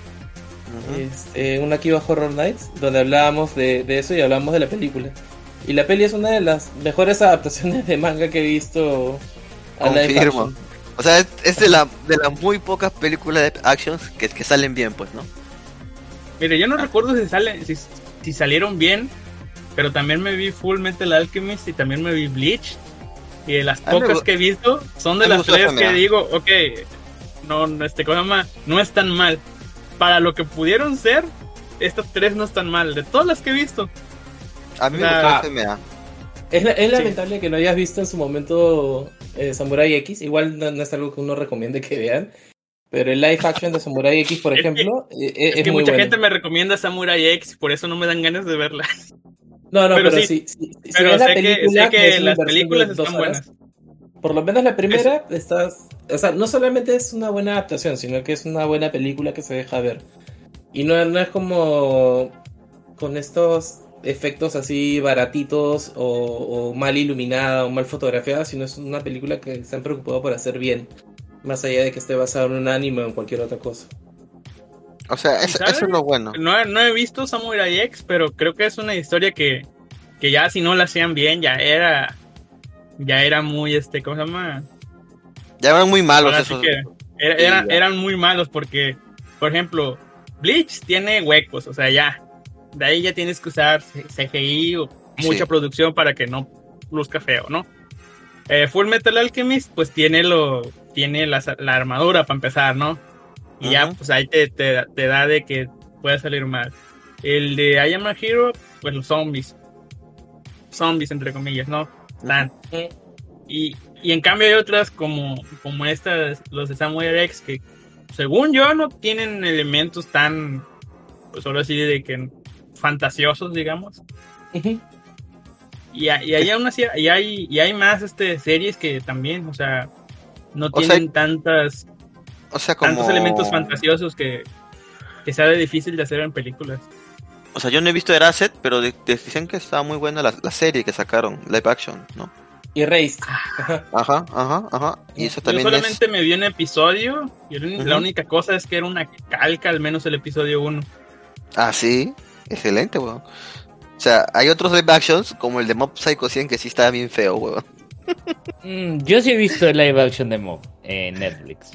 Ujú. 0.90 1.00
Este, 1.00 1.58
un 1.60 1.72
Akiba 1.72 2.02
Horror 2.06 2.32
Nights, 2.32 2.70
donde 2.80 3.00
hablábamos 3.00 3.54
de, 3.54 3.84
de 3.84 3.98
eso 3.98 4.14
y 4.14 4.20
hablábamos 4.20 4.52
de 4.54 4.60
la 4.60 4.66
película. 4.68 5.10
Y 5.66 5.72
la 5.72 5.86
peli 5.86 6.04
es 6.04 6.12
una 6.12 6.30
de 6.30 6.40
las 6.40 6.70
mejores 6.82 7.22
adaptaciones 7.22 7.86
de 7.86 7.96
manga 7.96 8.28
que 8.28 8.40
he 8.40 8.46
visto 8.46 9.18
a 9.80 9.88
Confirmo. 9.88 10.52
O 10.96 11.02
sea, 11.02 11.18
es, 11.18 11.28
es 11.44 11.56
de, 11.58 11.68
la, 11.68 11.86
de 12.08 12.16
las 12.16 12.40
muy 12.40 12.58
pocas 12.58 12.90
películas 12.90 13.52
de 13.52 13.60
actions 13.62 14.10
que, 14.18 14.28
que 14.28 14.42
salen 14.42 14.74
bien, 14.74 14.92
pues, 14.92 15.14
¿no? 15.14 15.24
Mire, 16.40 16.58
yo 16.58 16.66
no 16.66 16.76
recuerdo 16.76 17.16
si 17.16 17.28
salen, 17.28 17.64
si, 17.64 17.76
si 18.22 18.32
salieron 18.32 18.78
bien, 18.78 19.08
pero 19.76 19.92
también 19.92 20.20
me 20.20 20.34
vi 20.34 20.50
Full 20.50 20.80
Metal 20.80 21.12
Alchemist 21.12 21.68
y 21.68 21.72
también 21.72 22.02
me 22.02 22.12
vi 22.12 22.26
Bleach. 22.26 22.76
Y 23.46 23.52
de 23.52 23.64
las 23.64 23.80
A 23.86 23.92
pocas 23.92 24.22
que 24.22 24.32
he 24.32 24.36
visto, 24.36 24.82
son 24.98 25.20
de 25.20 25.26
a 25.26 25.28
las 25.28 25.46
tres 25.46 25.72
que 25.72 25.92
digo, 25.92 26.28
ok, 26.32 26.50
no, 27.46 27.66
no, 27.66 27.84
este, 27.84 28.04
¿cómo 28.04 28.16
se 28.16 28.22
llama? 28.22 28.46
No 28.66 28.80
es 28.80 28.90
tan 28.90 29.08
mal. 29.10 29.38
Para 29.98 30.20
lo 30.20 30.34
que 30.34 30.44
pudieron 30.44 30.96
ser, 30.96 31.24
estas 31.80 32.12
tres 32.12 32.34
no 32.36 32.44
están 32.44 32.68
mal. 32.70 32.94
De 32.94 33.02
todas 33.02 33.26
las 33.26 33.40
que 33.40 33.50
he 33.50 33.52
visto. 33.54 33.88
A 34.80 34.90
mí 34.90 34.98
me 34.98 35.04
gustó 35.04 35.40
FMA. 35.48 35.78
Es, 36.50 36.62
la- 36.64 36.70
es 36.72 36.86
Sí. 36.90 36.96
lamentable 36.96 37.40
que 37.40 37.50
no 37.50 37.56
hayas 37.56 37.76
visto 37.76 38.00
en 38.00 38.06
su 38.06 38.16
momento 38.16 39.10
eh, 39.36 39.52
Samurai 39.54 39.92
X. 39.94 40.22
Igual 40.22 40.58
no, 40.58 40.70
no 40.70 40.82
es 40.82 40.92
algo 40.92 41.14
que 41.14 41.20
uno 41.20 41.34
recomiende 41.34 41.80
que 41.80 41.98
vean. 41.98 42.30
Pero 42.90 43.12
el 43.12 43.20
live 43.20 43.38
action 43.42 43.70
de 43.72 43.80
Samurai 43.80 44.18
X, 44.20 44.40
por 44.40 44.52
Es 44.56 44.62
que- 44.62 44.68
ejemplo, 44.68 45.08
eh, 45.10 45.26
eh, 45.26 45.32
Es, 45.50 45.56
es, 45.56 45.64
que 45.64 45.72
muy 45.72 45.82
mucha 45.82 45.92
bueno. 45.92 46.04
gente 46.04 46.16
me 46.16 46.30
recomienda 46.30 46.76
Samurai 46.76 47.26
X, 47.26 47.56
por 47.56 47.70
eso 47.72 47.86
no 47.88 47.96
me 47.96 48.06
dan 48.06 48.22
ganas 48.22 48.46
de 48.46 48.56
verla. 48.56 48.88
No, 49.70 49.86
no, 49.88 49.96
pero 49.96 50.10
pero, 50.10 50.22
sí. 50.22 50.44
sí. 50.46 50.72
si 50.82 51.02
ves 51.04 51.18
la 51.20 51.26
sé 51.26 51.34
que, 51.34 51.42
sé 51.42 51.54
película, 51.58 51.90
que 51.90 52.20
las 52.20 52.38
películas 52.38 52.88
dos 52.96 53.06
están 53.08 53.20
horas, 53.20 53.44
buenas. 53.46 53.67
Por 54.20 54.34
lo 54.34 54.42
menos 54.42 54.64
la 54.64 54.76
primera, 54.76 55.24
estás. 55.30 55.86
O 56.12 56.18
sea, 56.18 56.32
no 56.32 56.46
solamente 56.46 56.96
es 56.96 57.12
una 57.12 57.30
buena 57.30 57.52
adaptación, 57.52 57.96
sino 57.96 58.22
que 58.24 58.32
es 58.32 58.44
una 58.46 58.64
buena 58.66 58.90
película 58.90 59.32
que 59.32 59.42
se 59.42 59.54
deja 59.54 59.80
ver. 59.80 60.00
Y 60.72 60.84
no, 60.84 61.02
no 61.04 61.18
es 61.20 61.28
como. 61.28 62.30
con 62.96 63.16
estos 63.16 63.80
efectos 64.02 64.54
así 64.56 65.00
baratitos 65.00 65.92
o, 65.96 66.04
o 66.70 66.74
mal 66.74 66.96
iluminada 66.96 67.64
o 67.64 67.70
mal 67.70 67.84
fotografiada, 67.84 68.44
sino 68.44 68.64
es 68.64 68.76
una 68.78 69.00
película 69.00 69.40
que 69.40 69.64
se 69.64 69.76
han 69.76 69.82
preocupado 69.82 70.20
por 70.22 70.32
hacer 70.32 70.58
bien. 70.58 70.88
Más 71.44 71.64
allá 71.64 71.84
de 71.84 71.92
que 71.92 71.98
esté 72.00 72.14
basado 72.16 72.46
en 72.46 72.52
un 72.54 72.68
anime 72.68 73.02
o 73.02 73.06
en 73.06 73.12
cualquier 73.12 73.40
otra 73.40 73.58
cosa. 73.58 73.86
O 75.08 75.16
sea, 75.16 75.42
es- 75.42 75.54
eso 75.60 75.84
es 75.84 75.90
lo 75.90 76.02
bueno. 76.02 76.32
No, 76.38 76.58
he- 76.58 76.66
no 76.66 76.80
he 76.80 76.92
visto 76.92 77.26
Samurai 77.26 77.78
X, 77.80 78.04
pero 78.06 78.32
creo 78.32 78.54
que 78.54 78.66
es 78.66 78.76
una 78.78 78.94
historia 78.94 79.30
que, 79.32 79.62
que 80.20 80.30
ya 80.30 80.50
si 80.50 80.60
no 80.60 80.74
la 80.74 80.84
hacían 80.84 81.14
bien, 81.14 81.40
ya 81.40 81.54
era. 81.54 82.16
Ya 82.98 83.22
era 83.24 83.42
muy, 83.42 83.74
este, 83.76 84.02
¿cómo 84.02 84.16
se 84.16 84.24
llama? 84.26 84.62
Ya 85.60 85.70
eran 85.70 85.88
muy 85.88 86.02
malos 86.02 86.32
Ahora 86.32 86.44
sí 86.44 86.54
que 86.60 86.82
era- 87.18 87.64
eran 87.68 87.96
muy 87.96 88.16
malos 88.16 88.48
porque, 88.48 88.96
por 89.38 89.50
ejemplo, 89.52 89.98
Bleach 90.40 90.80
tiene 90.80 91.20
huecos, 91.22 91.66
o 91.66 91.74
sea, 91.74 91.90
ya. 91.90 92.22
De 92.74 92.84
ahí 92.84 93.02
ya 93.02 93.12
tienes 93.12 93.40
que 93.40 93.48
usar 93.48 93.82
CGI 93.82 94.76
o 94.76 94.88
mucha 95.18 95.38
Sí. 95.38 95.44
producción 95.46 95.94
para 95.94 96.14
que 96.14 96.26
no 96.26 96.48
luzca 96.92 97.18
feo, 97.20 97.46
¿no? 97.48 97.66
Eh, 98.48 98.66
Full 98.68 98.86
Metal 98.86 99.16
Alchemist, 99.16 99.70
pues 99.74 99.90
tiene 99.90 100.22
lo 100.22 100.62
tiene 100.94 101.26
la, 101.26 101.42
la 101.58 101.74
armadura 101.76 102.24
para 102.24 102.36
empezar, 102.36 102.76
¿no? 102.76 102.98
Y 103.60 103.70
ya, 103.70 103.90
pues 103.90 104.10
ahí 104.10 104.26
te, 104.26 104.48
te, 104.48 104.84
te 104.94 105.06
da 105.06 105.26
de 105.26 105.44
que 105.44 105.68
puede 106.02 106.18
salir 106.18 106.46
mal. 106.46 106.72
El 107.22 107.56
de 107.56 107.72
I 107.88 107.94
Am 107.94 108.06
a 108.06 108.12
Hero, 108.12 108.52
pues 108.80 108.94
los 108.94 109.06
zombies. 109.06 109.56
Zombies, 110.70 111.10
entre 111.10 111.32
comillas, 111.32 111.66
¿no? 111.68 111.88
Tan. 112.26 112.52
Y, 113.48 113.74
y 114.02 114.12
en 114.12 114.20
cambio 114.20 114.46
hay 114.48 114.54
otras 114.54 114.90
como, 114.90 115.36
como 115.62 115.86
estas, 115.86 116.42
los 116.50 116.68
de 116.68 116.76
Samuel 116.76 117.18
X, 117.20 117.40
que 117.40 117.62
según 118.14 118.52
yo 118.52 118.74
no 118.74 118.88
tienen 118.88 119.44
elementos 119.44 120.06
tan, 120.08 120.64
pues 121.32 121.46
ahora 121.46 121.64
sí, 121.64 121.76
de 121.76 122.02
que 122.02 122.28
fantasiosos, 122.74 123.54
digamos. 123.54 124.02
Y, 125.92 126.08
hay- 126.10 126.30
y 126.30 126.34
hay 126.34 126.50
aún 126.50 126.66
así, 126.66 126.84
y 126.96 127.08
hay, 127.08 127.46
y 127.50 127.58
hay 127.60 127.72
más 127.72 128.02
este, 128.02 128.38
series 128.38 128.76
que 128.76 129.00
también, 129.00 129.46
o 129.48 129.54
sea, 129.54 129.88
no 130.54 130.66
O 130.66 130.80
sea, 130.80 130.88
tienen 130.88 131.12
tantas, 131.12 131.86
O 132.50 132.58
sea, 132.58 132.74
como. 132.74 132.90
tantos 132.92 133.08
elementos 133.08 133.50
fantasiosos 133.50 134.14
que, 134.14 134.42
que 135.24 135.32
sea 135.32 135.46
de 135.46 135.56
difícil 135.56 135.96
de 135.96 136.02
hacer 136.02 136.20
en 136.20 136.32
películas. 136.32 136.80
O 137.54 137.60
sea, 137.60 137.70
yo 137.70 137.80
no 137.80 137.88
he 137.88 137.92
visto 137.92 138.14
Erased, 138.14 138.52
pero 138.62 138.80
de- 138.80 138.92
de- 139.06 139.16
dicen 139.16 139.46
que 139.48 139.56
estaba 139.56 139.82
muy 139.82 139.96
buena 139.96 140.22
la, 140.22 140.32
la 140.42 140.50
serie 140.50 140.84
que 140.84 140.92
sacaron, 140.92 141.40
live 141.48 141.62
action, 141.70 142.06
¿no? 142.14 142.30
Y 142.74 142.82
Erased. 142.82 143.20
Ajá. 143.26 143.84
Ajá, 143.92 144.24
ajá, 144.32 144.68
ajá. 144.70 144.98
Y 145.16 145.26
eso 145.26 145.40
Yo 145.40 145.44
también 145.46 145.64
solamente 145.64 146.06
me 146.08 146.20
vi 146.22 146.32
un 146.34 146.44
episodio 146.44 147.30
y 147.50 147.58
la 147.58 147.96
única 147.96 148.24
cosa 148.24 148.54
es 148.54 148.66
que 148.66 148.76
era 148.76 148.86
una 148.86 149.10
calca, 149.30 149.70
al 149.70 149.80
menos 149.80 150.04
el 150.06 150.14
episodio 150.14 150.60
1. 150.60 150.80
es. 150.80 150.86
Ah, 151.56 151.72
sí. 151.72 152.12
Excelente, 152.48 152.98
weón. 152.98 153.18
O 153.18 154.00
sea, 154.00 154.26
hay 154.32 154.48
otros 154.48 154.70
live 154.72 154.92
actions, 154.92 155.34
como 155.38 155.58
el 155.60 155.66
de 155.66 155.74
Mob 155.74 155.90
Psycho 155.98 156.28
100, 156.28 156.46
que 156.48 156.56
sí 156.58 156.68
estaba 156.68 156.90
bien 156.90 157.10
feo, 157.10 157.36
weón. 157.36 157.64
Mm, 158.62 158.98
yo 159.04 159.20
sí 159.20 159.32
he 159.32 159.36
visto 159.36 159.66
el 159.66 159.76
live 159.76 160.00
action 160.00 160.28
de 160.30 160.38
Mob 160.38 160.60
en 160.82 161.18
Netflix. 161.18 161.72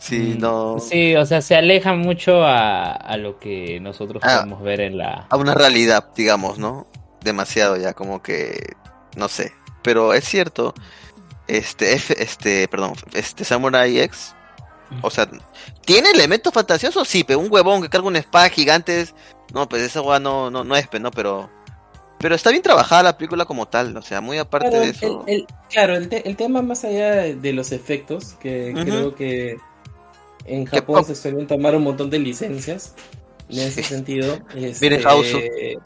Sí, 0.00 0.34
Mm, 0.36 0.40
no. 0.40 0.78
Sí, 0.78 1.14
o 1.16 1.24
sea, 1.26 1.40
se 1.42 1.54
aleja 1.56 1.94
mucho 1.94 2.44
a, 2.44 2.92
a 2.92 3.16
lo 3.16 3.38
que 3.38 3.78
nosotros 3.80 4.22
Ah. 4.24 4.38
podemos 4.40 4.62
ver 4.62 4.80
en 4.80 4.98
la... 4.98 5.26
A 5.30 5.36
una 5.36 5.54
realidad, 5.54 6.08
digamos, 6.16 6.58
¿no? 6.58 6.86
Demasiado 7.22 7.76
ya, 7.76 7.92
como 7.92 8.22
que. 8.22 8.74
No 9.16 9.28
sé. 9.28 9.52
Pero 9.82 10.12
es 10.14 10.24
cierto. 10.24 10.74
Este, 11.48 11.92
F, 11.94 12.14
este, 12.22 12.68
perdón, 12.68 12.94
este 13.12 13.44
Samurai 13.44 13.98
X. 14.00 14.34
O 15.02 15.10
sea, 15.10 15.28
¿tiene 15.84 16.10
elementos 16.10 16.52
fantasiosos? 16.52 17.08
Sí, 17.08 17.24
pero 17.24 17.40
un 17.40 17.48
huevón 17.50 17.82
que 17.82 17.88
carga 17.88 18.06
una 18.06 18.18
espada 18.20 18.48
gigante. 18.48 19.06
No, 19.52 19.68
pues 19.68 19.82
esa 19.82 20.00
hueá 20.00 20.20
no, 20.20 20.50
no, 20.50 20.62
no 20.64 20.76
es, 20.76 20.86
pe, 20.88 21.00
¿no? 21.00 21.10
Pero. 21.10 21.50
Pero 22.18 22.34
está 22.34 22.50
bien 22.50 22.62
trabajada 22.62 23.02
la 23.02 23.18
película 23.18 23.44
como 23.44 23.66
tal, 23.66 23.96
o 23.96 24.02
sea, 24.02 24.20
muy 24.20 24.38
aparte 24.38 24.70
Claro, 24.70 24.84
de 24.84 24.90
eso. 24.90 25.24
el- 25.26 25.34
el- 25.34 25.46
claro, 25.70 25.96
el, 25.96 26.08
te- 26.08 26.26
el 26.28 26.36
tema 26.36 26.62
más 26.62 26.84
allá 26.84 27.12
de, 27.14 27.52
los 27.52 27.72
efectos, 27.72 28.34
que 28.40 28.74
creo 28.74 29.14
que 29.14 29.56
en 30.46 30.64
Japón 30.64 31.04
se 31.04 31.14
suelen 31.14 31.46
tomar 31.46 31.76
un 31.76 31.82
montón 31.84 32.08
de 32.08 32.18
licencias 32.18 32.94
en 33.48 33.58
ese 33.58 33.82
Sí. 33.82 33.94
sentido. 33.94 34.38
Este, 34.54 35.78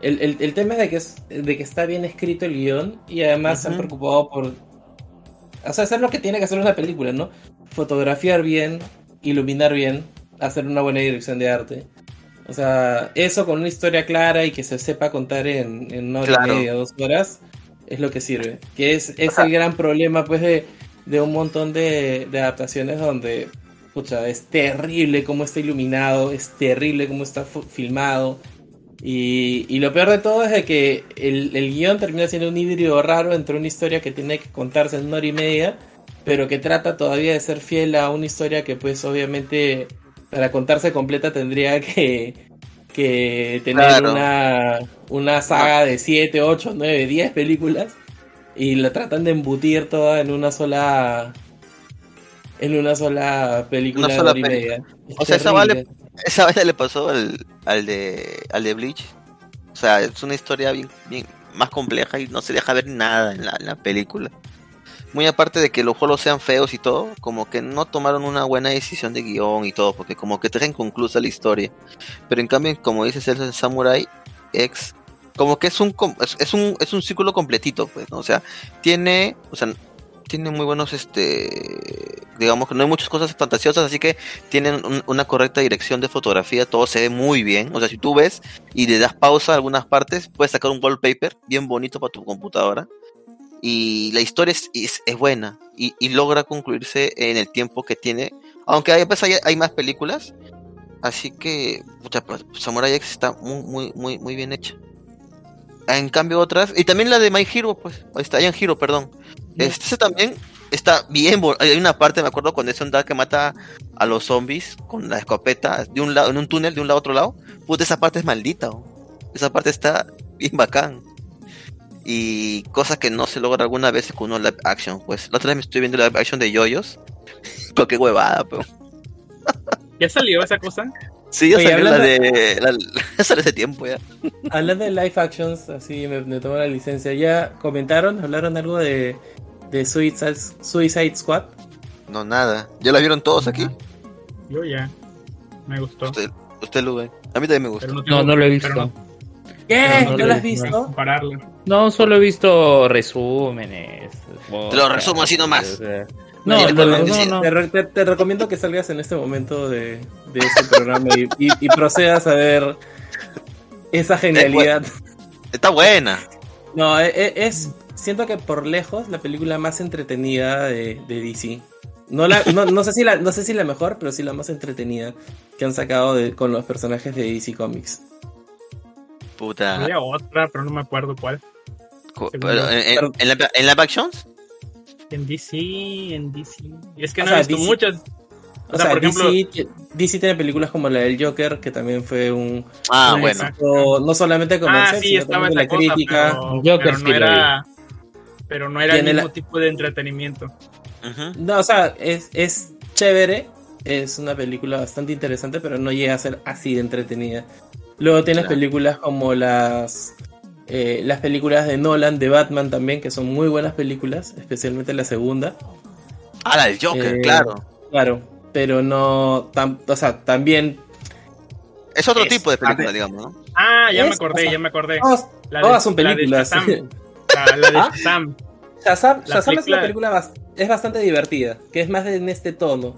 el, 0.00 0.54
tema 0.54 0.74
es 0.74 0.80
de 0.80 0.88
que, 0.88 0.96
es 0.96 1.16
de 1.28 1.56
que 1.56 1.62
está 1.62 1.86
bien 1.86 2.04
escrito 2.04 2.44
el 2.46 2.54
guion 2.54 3.00
y 3.08 3.22
además 3.22 3.62
se 3.62 3.68
han 3.68 3.76
preocupado 3.76 4.28
por 4.30 4.52
o 5.66 5.72
sea, 5.72 5.84
hacer 5.84 6.00
lo 6.00 6.10
que 6.10 6.18
tiene 6.18 6.38
que 6.38 6.44
hacer 6.44 6.58
una 6.58 6.74
película, 6.74 7.12
¿no? 7.12 7.30
Fotografiar 7.70 8.42
bien, 8.42 8.80
iluminar 9.22 9.72
bien, 9.72 10.04
hacer 10.40 10.66
una 10.66 10.82
buena 10.82 11.00
dirección 11.00 11.38
de 11.38 11.50
arte. 11.50 11.86
O 12.46 12.52
sea, 12.52 13.12
eso 13.14 13.46
con 13.46 13.58
una 13.60 13.68
historia 13.68 14.04
clara 14.06 14.44
y 14.44 14.52
que 14.52 14.64
se 14.64 14.78
sepa 14.78 15.10
contar 15.10 15.46
en, 15.46 15.92
en 15.92 16.08
una 16.10 16.20
hora 16.22 16.36
Claro. 16.36 16.42
y 16.42 16.42
media, 16.42 16.74
dos 16.74 16.90
horas, 16.98 17.40
es 17.86 18.00
lo 18.00 18.10
que 18.10 18.20
sirve. 18.20 18.60
Que 18.74 18.94
es, 18.94 19.14
es 19.18 19.38
el 19.38 19.50
gran 19.50 19.76
problema, 19.76 20.24
pues, 20.26 20.40
de, 20.42 20.68
de 21.06 21.20
un 21.20 21.32
montón 21.32 21.72
de, 21.72 22.26
de 22.30 22.40
adaptaciones 22.40 22.98
donde, 23.00 23.56
pucha, 23.92 24.28
es 24.28 24.50
terrible 24.50 25.24
cómo 25.24 25.44
está 25.44 25.60
iluminado, 25.60 26.32
es 26.32 26.56
terrible 26.58 27.08
cómo 27.08 27.22
está 27.24 27.44
filmado. 27.46 28.42
Y, 29.00 29.66
y 29.68 29.80
lo 29.80 29.92
peor 29.92 30.08
de 30.10 30.18
todo 30.18 30.44
es 30.44 30.50
de 30.50 30.64
que 30.64 31.12
el, 31.16 31.54
el 31.56 31.70
guion 31.70 31.98
termina 31.98 32.26
siendo 32.28 32.48
un 32.48 32.56
híbrido 32.56 33.02
raro 33.02 33.34
entre 33.34 33.56
una 33.56 33.66
historia 33.66 34.00
que 34.00 34.12
tiene 34.12 34.38
que 34.38 34.50
contarse 34.50 34.96
en 34.96 35.06
una 35.06 35.18
hora 35.18 35.26
y 35.26 35.32
media, 35.32 35.78
pero 36.24 36.48
que 36.48 36.58
trata 36.58 36.96
todavía 36.96 37.32
de 37.34 37.40
ser 37.40 37.60
fiel 37.60 37.94
a 37.96 38.10
una 38.10 38.26
historia 38.26 38.64
que 38.64 38.76
pues 38.76 39.04
obviamente 39.04 39.88
para 40.34 40.50
contarse 40.50 40.92
completa 40.92 41.32
tendría 41.32 41.80
que, 41.80 42.34
que 42.92 43.62
tener 43.64 43.86
Claro. 43.86 44.12
una, 44.12 44.78
una 45.10 45.40
saga 45.42 45.84
de 45.84 45.98
7, 45.98 46.42
8, 46.42 46.72
9, 46.74 47.06
10 47.06 47.30
películas 47.32 47.94
y 48.56 48.74
la 48.74 48.92
tratan 48.92 49.24
de 49.24 49.30
embutir 49.30 49.88
toda 49.88 50.20
en 50.20 50.30
una 50.32 50.50
sola 50.52 51.32
en 52.60 52.78
una 52.78 52.94
sola 52.96 53.66
película 53.70 54.06
Una 54.06 54.14
de 54.14 54.20
hora 54.20 54.38
y 54.38 54.42
media. 54.42 54.76
Es 55.08 55.16
O 55.18 55.24
sea, 55.24 55.36
esa 55.36 55.52
vale- 55.52 55.86
Esa 56.24 56.44
vaina 56.44 56.64
le 56.64 56.74
pasó 56.74 57.08
al, 57.08 57.36
al 57.64 57.86
de 57.86 58.40
al 58.52 58.62
de 58.64 58.74
Bleach. 58.74 59.04
O 59.72 59.76
sea, 59.76 60.00
es 60.00 60.22
una 60.22 60.34
historia 60.34 60.70
bien, 60.72 60.88
bien 61.10 61.26
más 61.54 61.70
compleja 61.70 62.18
y 62.20 62.28
no 62.28 62.40
se 62.42 62.52
deja 62.52 62.72
ver 62.72 62.86
nada 62.86 63.34
en 63.34 63.44
la, 63.44 63.56
en 63.58 63.66
la 63.66 63.74
película. 63.76 64.30
Muy 65.14 65.26
aparte 65.26 65.60
de 65.60 65.70
que 65.70 65.82
los 65.84 65.96
juegos 65.96 66.20
sean 66.20 66.40
feos 66.40 66.74
y 66.74 66.78
todo, 66.78 67.08
como 67.20 67.48
que 67.48 67.62
no 67.62 67.86
tomaron 67.86 68.24
una 68.24 68.44
buena 68.44 68.68
decisión 68.70 69.14
de 69.14 69.22
guion 69.22 69.64
y 69.64 69.72
todo, 69.72 69.94
porque 69.94 70.16
como 70.16 70.40
que 70.40 70.50
te 70.50 70.58
deja 70.58 70.68
inconclusa 70.70 71.20
la 71.20 71.28
historia. 71.28 71.70
Pero 72.28 72.40
en 72.40 72.46
cambio, 72.48 72.76
como 72.82 73.04
dices, 73.06 73.26
el 73.28 73.52
Samurai 73.54 74.06
X, 74.52 74.94
como 75.36 75.58
que 75.58 75.68
es 75.68 75.80
un, 75.80 75.94
es, 76.38 76.52
un, 76.54 76.76
es 76.80 76.92
un 76.92 77.00
círculo 77.02 77.32
completito, 77.32 77.86
pues, 77.88 78.10
¿no? 78.10 78.18
O 78.18 78.22
sea, 78.22 78.42
tiene, 78.82 79.36
o 79.50 79.56
sea, 79.56 79.72
tiene 80.28 80.50
muy 80.50 80.64
buenos, 80.64 80.92
este, 80.92 81.48
digamos 82.38 82.68
que 82.68 82.74
no 82.74 82.82
hay 82.82 82.88
muchas 82.88 83.08
cosas 83.08 83.34
fantasiosas, 83.36 83.84
así 83.84 83.98
que 83.98 84.16
tienen 84.48 84.84
un- 84.84 85.02
una 85.06 85.24
correcta 85.26 85.60
dirección 85.60 86.00
de 86.00 86.08
fotografía, 86.08 86.66
todo 86.66 86.86
se 86.86 87.00
ve 87.00 87.08
muy 87.10 87.42
bien. 87.42 87.70
O 87.74 87.80
sea, 87.80 87.88
si 87.88 87.98
tú 87.98 88.14
ves 88.14 88.42
y 88.72 88.86
le 88.86 88.98
das 88.98 89.14
pausa 89.14 89.52
a 89.52 89.54
algunas 89.56 89.86
partes, 89.86 90.28
puedes 90.28 90.52
sacar 90.52 90.70
un 90.70 90.80
wallpaper 90.82 91.36
bien 91.46 91.68
bonito 91.68 92.00
para 92.00 92.10
tu 92.10 92.24
computadora. 92.24 92.88
Y 93.66 94.12
la 94.12 94.20
historia 94.20 94.52
es, 94.52 94.70
es, 94.74 95.00
es 95.06 95.16
buena 95.16 95.58
y, 95.74 95.94
y 95.98 96.10
logra 96.10 96.44
concluirse 96.44 97.14
en 97.16 97.38
el 97.38 97.48
tiempo 97.48 97.82
que 97.82 97.96
tiene. 97.96 98.30
Aunque 98.66 98.92
hay, 98.92 99.06
pues, 99.06 99.22
hay, 99.22 99.36
hay 99.42 99.56
más 99.56 99.70
películas. 99.70 100.34
Así 101.00 101.30
que 101.30 101.82
pucha, 102.02 102.22
pues, 102.22 102.44
Samurai 102.58 102.92
X 102.92 103.12
está 103.12 103.32
muy, 103.32 103.62
muy, 103.62 103.92
muy, 103.94 104.18
muy 104.18 104.36
bien 104.36 104.52
hecha. 104.52 104.74
En 105.88 106.10
cambio 106.10 106.40
otras, 106.40 106.74
y 106.76 106.84
también 106.84 107.08
la 107.08 107.18
de 107.18 107.30
My 107.30 107.48
Hero, 107.50 107.74
pues, 107.74 108.04
ahí 108.14 108.20
está, 108.20 108.38
Ian 108.38 108.54
Hero, 108.58 108.76
perdón. 108.76 109.10
Este 109.56 109.96
también 109.96 110.34
está 110.70 111.06
bien, 111.08 111.40
hay 111.58 111.74
una 111.78 111.96
parte, 111.96 112.20
me 112.20 112.28
acuerdo, 112.28 112.52
cuando 112.52 112.70
es 112.70 112.80
un 112.82 112.90
que 112.90 113.14
mata 113.14 113.54
a 113.96 114.04
los 114.04 114.24
zombies 114.24 114.76
con 114.88 115.08
la 115.08 115.16
escopeta 115.16 115.86
de 115.86 116.02
un 116.02 116.12
lado, 116.12 116.28
en 116.28 116.36
un 116.36 116.48
túnel 116.48 116.74
de 116.74 116.82
un 116.82 116.86
lado 116.86 116.98
a 116.98 117.00
otro 117.00 117.14
lado. 117.14 117.34
Puta, 117.66 117.82
esa 117.82 117.98
parte 117.98 118.18
es 118.18 118.26
maldita, 118.26 118.68
oh. 118.68 118.84
esa 119.34 119.50
parte 119.50 119.70
está 119.70 120.06
bien 120.36 120.54
bacán. 120.54 121.02
Y 122.04 122.62
cosas 122.64 122.98
que 122.98 123.10
no 123.10 123.26
se 123.26 123.40
logra 123.40 123.62
alguna 123.64 123.90
vez 123.90 124.12
con 124.12 124.30
uno 124.30 124.38
live 124.38 124.58
action, 124.64 125.00
pues. 125.00 125.30
La 125.32 125.38
otra 125.38 125.48
vez 125.48 125.56
me 125.56 125.60
estoy 125.62 125.80
viendo 125.80 125.96
la 125.96 126.08
live 126.08 126.20
action 126.20 126.38
de 126.38 126.52
Yoyos. 126.52 126.98
Con 127.74 127.86
qué 127.86 127.96
huevada, 127.96 128.44
pero. 128.44 128.62
¿Ya 130.00 130.08
salió 130.08 130.42
esa 130.42 130.58
cosa? 130.58 130.84
Sí, 131.30 131.50
ya 131.50 131.56
Oye, 131.56 131.68
salió 131.68 131.84
la 131.84 131.98
de. 131.98 132.60
La, 132.60 133.24
sale 133.24 133.40
hace 133.40 133.52
tiempo 133.52 133.86
ya. 133.86 133.98
Hablando 134.50 134.84
de 134.84 134.90
live 134.90 135.12
actions, 135.16 135.68
así 135.70 136.06
me, 136.06 136.20
me 136.20 136.40
tomo 136.40 136.56
la 136.56 136.66
licencia. 136.66 137.12
¿Ya 137.14 137.52
comentaron? 137.54 138.22
¿Hablaron 138.22 138.56
algo 138.56 138.78
de, 138.78 139.16
de 139.70 139.84
Suicide, 139.84 140.36
Suicide 140.60 141.16
Squad? 141.16 141.44
No, 142.08 142.24
nada. 142.24 142.68
¿Ya 142.80 142.92
la 142.92 143.00
vieron 143.00 143.20
todos 143.22 143.48
aquí? 143.48 143.66
Yo 144.50 144.62
ya. 144.62 144.88
Me 145.66 145.80
gustó. 145.80 146.06
Usted, 146.06 146.30
usted 146.62 146.82
lo 146.82 146.96
ve. 146.96 147.10
A 147.32 147.40
mí 147.40 147.46
también 147.46 147.62
me 147.62 147.68
gusta. 147.70 147.88
No, 147.88 148.22
no 148.22 148.36
lo 148.36 148.44
he 148.44 148.50
visto. 148.50 148.92
¿Qué? 149.66 150.04
No, 150.04 150.10
no 150.12 150.18
¿No, 150.18 150.26
lo 150.26 150.34
has 150.34 150.42
visto. 150.42 150.66
no 150.66 150.70
visto? 150.70 150.84
compararlo. 150.84 151.53
No, 151.66 151.90
solo 151.90 152.16
he 152.16 152.18
visto 152.18 152.88
resúmenes. 152.88 154.12
Te 154.70 154.76
lo 154.76 154.88
resumo 154.88 155.22
así 155.22 155.36
nomás. 155.36 155.64
o 155.74 155.76
sea, 155.78 156.06
No, 156.44 156.56
No, 156.68 157.24
no. 157.26 157.40
Te, 157.40 157.50
re- 157.50 157.68
te- 157.68 157.84
te 157.84 158.04
recomiendo 158.04 158.48
que 158.48 158.56
salgas 158.56 158.90
en 158.90 159.00
este 159.00 159.16
momento 159.16 159.68
de, 159.70 159.98
de 160.32 160.40
este 160.40 160.64
programa 160.64 161.08
y, 161.16 161.22
y- 161.46 161.52
y 161.60 161.68
procedas 161.68 162.26
a 162.26 162.34
ver 162.34 162.76
esa 163.92 164.18
genialidad. 164.18 164.82
Está 165.52 165.70
buena. 165.70 166.18
No, 166.74 167.00
e- 167.00 167.06
e- 167.08 167.46
es, 167.46 167.70
siento 167.94 168.26
que 168.26 168.36
por 168.36 168.66
lejos 168.66 169.08
la 169.08 169.18
película 169.18 169.56
más 169.58 169.80
entretenida 169.80 170.64
de, 170.64 171.00
de 171.08 171.20
DC. 171.22 171.62
No, 172.10 172.28
la, 172.28 172.42
no, 172.52 172.66
no 172.66 172.84
sé 172.84 172.92
si 172.92 173.04
la, 173.04 173.16
no 173.16 173.32
sé 173.32 173.42
si 173.44 173.54
la 173.54 173.64
mejor, 173.64 173.96
pero 173.98 174.12
sí 174.12 174.22
la 174.22 174.34
más 174.34 174.50
entretenida 174.50 175.14
que 175.58 175.64
han 175.64 175.72
sacado 175.72 176.14
de- 176.14 176.34
con 176.34 176.52
los 176.52 176.64
personajes 176.66 177.14
de 177.14 177.22
DC 177.32 177.54
Comics. 177.54 178.02
Puta. 179.44 179.76
Había 179.84 180.00
otra, 180.00 180.48
pero 180.48 180.64
no 180.64 180.70
me 180.70 180.80
acuerdo 180.80 181.14
cuál. 181.20 181.40
Pero 182.40 182.70
¿En, 182.70 182.98
en, 183.04 183.12
en 183.18 183.28
la, 183.28 183.50
en 183.54 183.66
live 183.66 183.82
actions? 183.82 184.26
En 185.10 185.26
DC, 185.26 185.56
en 186.14 186.32
DC. 186.32 186.64
Es 186.96 187.12
que 187.12 187.22
O 187.22 187.24
no 187.24 187.30
sea, 187.30 187.40
he 187.40 187.40
visto 187.40 187.56
DC 187.56 187.66
muchas. 187.66 187.96
O, 187.96 188.74
O 188.74 188.76
sea, 188.76 188.86
sea, 188.86 188.90
por 188.94 189.04
ejemplo- 189.04 189.30
DC, 189.30 189.44
ti- 189.52 189.68
DC 189.94 190.18
tiene 190.18 190.34
películas 190.36 190.70
como 190.70 190.88
la 190.88 191.00
del 191.00 191.22
Joker, 191.22 191.60
que 191.60 191.70
también 191.70 192.02
fue 192.02 192.32
un, 192.32 192.64
Ah, 192.90 193.12
un 193.14 193.20
bueno. 193.20 193.42
éxito 193.44 194.00
no 194.00 194.14
solamente 194.14 194.54
Ah, 194.54 194.60
comercial, 194.60 195.00
sí, 195.02 195.08
sino 195.08 195.20
estaba 195.22 195.50
la 195.50 195.66
cosa, 195.68 195.76
crítica. 195.94 196.30
pero, 196.32 196.50
Joker 196.64 196.78
pero 196.82 196.96
sí 196.98 197.04
no 197.04 197.14
era, 197.14 197.66
pero 198.48 198.68
no 198.70 198.80
era 198.80 198.96
el 198.96 199.04
mismo 199.04 199.22
la- 199.22 199.32
tipo 199.32 199.58
de 199.58 199.68
entretenimiento. 199.68 200.50
No, 201.36 201.58
o 201.58 201.62
sea, 201.62 201.94
es, 202.00 202.30
es 202.32 202.72
chévere, 202.94 203.48
es 203.84 204.18
una 204.18 204.34
película 204.34 204.78
bastante 204.78 205.12
interesante, 205.12 205.60
pero 205.60 205.76
no 205.78 205.92
llega 205.92 206.14
a 206.14 206.18
ser 206.18 206.40
así 206.46 206.74
de 206.74 206.80
entretenida. 206.80 207.44
Luego 207.98 208.24
tienes 208.24 208.44
Claro. 208.44 208.56
películas 208.56 208.98
como 208.98 209.34
las 209.34 210.14
eh, 210.66 211.02
las 211.04 211.20
películas 211.20 211.66
de 211.66 211.76
Nolan, 211.76 212.18
de 212.18 212.28
Batman 212.30 212.70
también, 212.70 213.00
que 213.02 213.10
son 213.10 213.26
muy 213.26 213.48
buenas 213.48 213.74
películas, 213.74 214.34
especialmente 214.38 214.94
la 214.94 215.04
segunda. 215.04 215.54
Ah, 216.44 216.56
la 216.56 216.66
del 216.66 216.78
Joker, 216.80 217.16
Eh, 217.16 217.20
claro. 217.20 217.62
Claro, 217.90 218.20
pero 218.52 218.82
no, 218.82 219.50
tam- 219.52 219.78
o 219.86 219.94
sea, 219.96 220.24
también 220.24 220.80
Es 221.94 222.08
otro 222.08 222.22
es- 222.24 222.28
tipo 222.30 222.50
de 222.50 222.56
película, 222.58 222.90
digamos, 222.92 223.22
¿no? 223.26 223.42
Ah, 223.54 223.92
ya 223.92 224.02
Es- 224.04 224.08
me 224.08 224.14
acordé, 224.14 224.40
o 224.40 224.42
sea, 224.44 224.52
ya 224.52 224.58
me 224.58 224.68
acordé. 224.68 224.98
todas, 225.00 225.26
La 225.50 225.60
todas 225.60 225.82
son 225.84 225.94
la 225.96 226.08
de 226.10 226.14
películas. 226.16 226.50
Shazam. 226.50 226.66
La, 227.34 227.56
la 227.56 227.70
de 227.70 227.78
¿Ah? 227.78 227.90
Shazam. 227.94 228.34
Shazam, 228.84 229.20
La 229.26 229.34
Shazam 229.36 229.38
es 229.54 229.64
película- 229.64 229.76
una 229.76 229.82
película 229.82 230.10
bas- 230.10 230.30
es 230.56 230.68
bastante 230.68 230.98
divertida, 231.00 231.58
que 231.72 231.80
es 231.82 231.88
más 231.88 232.06
en 232.06 232.28
este 232.28 232.52
tono, 232.52 232.94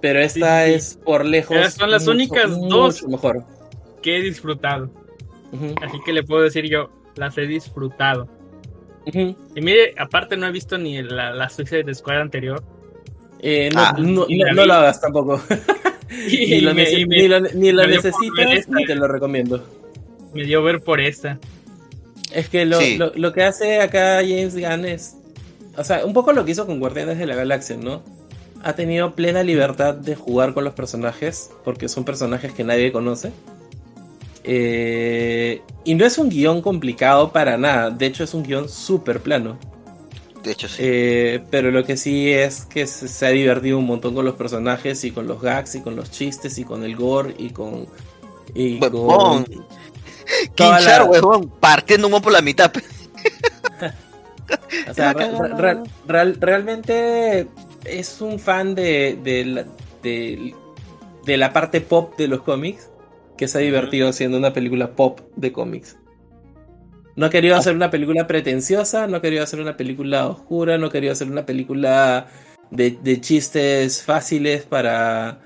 pero 0.00 0.18
esta 0.20 0.64
Sí, 0.66 0.72
sí, 0.72 0.72
sí. 0.72 0.74
es 0.76 0.98
por 1.04 1.24
lejos. 1.26 1.74
Son 1.74 1.90
las 1.90 2.02
mucho, 2.02 2.12
únicas 2.12 2.50
mucho 2.50 2.76
dos. 2.76 3.02
mejor. 3.08 3.44
Que 4.02 4.18
he 4.18 4.22
disfrutado. 4.22 4.90
Así 5.82 5.98
que 6.04 6.12
le 6.12 6.22
puedo 6.22 6.42
decir 6.42 6.64
yo, 6.68 6.88
las 7.16 7.36
he 7.38 7.42
disfrutado. 7.46 8.28
Y 9.04 9.60
mire, 9.60 9.94
aparte 9.98 10.36
no 10.36 10.46
he 10.46 10.52
visto 10.52 10.78
ni 10.78 11.02
la, 11.02 11.32
la 11.32 11.48
Suicide 11.48 11.92
Squad 11.94 12.20
anterior. 12.20 12.62
Eh, 13.40 13.68
no, 13.74 13.80
Ah, 13.80 13.94
no, 13.98 14.26
lo 14.66 14.72
hagas 14.74 15.00
tampoco. 15.00 15.40
Y, 16.28 16.36
ni, 16.46 16.60
lo 16.60 16.74
me, 16.74 16.84
nece- 16.84 16.98
y 17.00 17.06
me- 17.06 17.16
ni 17.54 17.72
lo, 17.72 17.82
lo 17.82 17.88
necesitas 17.88 18.52
esta. 18.52 18.74
ni 18.76 18.84
te 18.84 18.94
lo 18.94 19.08
recomiendo. 19.08 19.64
me 20.34 20.44
dio 20.44 20.62
ver 20.62 20.82
por 20.82 21.00
esta. 21.00 21.38
Es 22.32 22.50
que 22.50 22.66
lo, 22.66 22.78
Sí. 22.80 22.98
lo, 22.98 23.12
lo 23.14 23.32
que 23.32 23.42
hace 23.44 23.80
acá 23.80 24.16
James 24.18 24.54
Gunn 24.54 24.84
es. 24.84 25.16
O 25.76 25.82
sea, 25.82 26.04
un 26.04 26.12
poco 26.12 26.34
lo 26.34 26.44
que 26.44 26.50
hizo 26.52 26.66
con 26.66 26.80
Guardianes 26.80 27.16
de 27.18 27.24
la 27.26 27.34
Galaxia, 27.34 27.76
¿no? 27.78 28.02
Ha 28.62 28.74
tenido 28.74 29.14
plena 29.14 29.42
libertad 29.42 29.94
de 29.94 30.14
jugar 30.14 30.52
con 30.52 30.64
los 30.64 30.74
personajes, 30.74 31.50
porque 31.64 31.88
son 31.88 32.04
personajes 32.04 32.52
que 32.52 32.62
nadie 32.62 32.92
conoce. 32.92 33.32
Eh, 34.44 35.62
y 35.84 35.94
no 35.94 36.04
es 36.04 36.18
un 36.18 36.28
guion 36.28 36.62
complicado 36.62 37.32
para 37.32 37.56
nada, 37.56 37.90
de 37.90 38.06
hecho 38.06 38.24
es 38.24 38.34
un 38.34 38.42
guion 38.42 38.68
súper 38.68 39.20
plano. 39.20 39.58
De 40.42 40.52
hecho, 40.52 40.66
sí. 40.68 40.76
Eh, 40.84 41.44
pero 41.50 41.70
lo 41.70 41.84
que 41.84 41.96
sí 41.96 42.30
es 42.32 42.64
que 42.64 42.86
se, 42.88 43.06
se 43.06 43.26
ha 43.26 43.30
divertido 43.30 43.78
un 43.78 43.86
montón 43.86 44.14
con 44.14 44.24
los 44.24 44.34
personajes 44.34 45.04
y 45.04 45.12
con 45.12 45.28
los 45.28 45.40
gags 45.40 45.76
y 45.76 45.80
con 45.82 45.94
los 45.94 46.10
chistes 46.10 46.58
y 46.58 46.64
con 46.64 46.82
el 46.82 46.96
gore 46.96 47.34
y 47.38 47.50
con... 47.50 47.86
Y 48.54 48.80
Huevón. 48.80 49.44
con 49.44 49.66
Quinchar, 50.56 51.02
la- 51.02 51.04
huevón. 51.04 51.48
Partiendo 51.60 52.08
un 52.08 52.20
por 52.20 52.32
la 52.32 52.42
mitad. 52.42 52.72
O 54.90 54.94
sea, 54.94 55.12
re- 55.14 55.78
re- 56.06 56.32
realmente 56.34 57.46
es 57.84 58.20
un 58.20 58.38
fan 58.38 58.74
de, 58.74 59.18
de, 59.22 59.44
la, 59.46 59.64
de, 60.02 60.54
de 61.24 61.36
la 61.38 61.52
parte 61.54 61.80
pop 61.80 62.16
de 62.18 62.28
los 62.28 62.42
cómics 62.42 62.88
que 63.42 63.48
se 63.48 63.58
ha 63.58 63.60
divertido 63.60 64.08
haciendo 64.08 64.38
una 64.38 64.52
película 64.52 64.94
pop 64.94 65.18
de 65.34 65.50
cómics. 65.50 65.98
No 67.16 67.26
ha 67.26 67.30
querido 67.30 67.56
hacer 67.56 67.74
una 67.74 67.90
película 67.90 68.28
pretenciosa, 68.28 69.08
no 69.08 69.16
ha 69.16 69.20
querido 69.20 69.42
hacer 69.42 69.60
una 69.60 69.76
película 69.76 70.28
oscura, 70.28 70.78
no 70.78 70.86
ha 70.86 70.92
querido 70.92 71.12
hacer 71.12 71.26
una 71.26 71.44
película 71.44 72.28
de, 72.70 72.92
de 73.02 73.20
chistes 73.20 74.04
fáciles 74.04 74.62
para. 74.62 75.40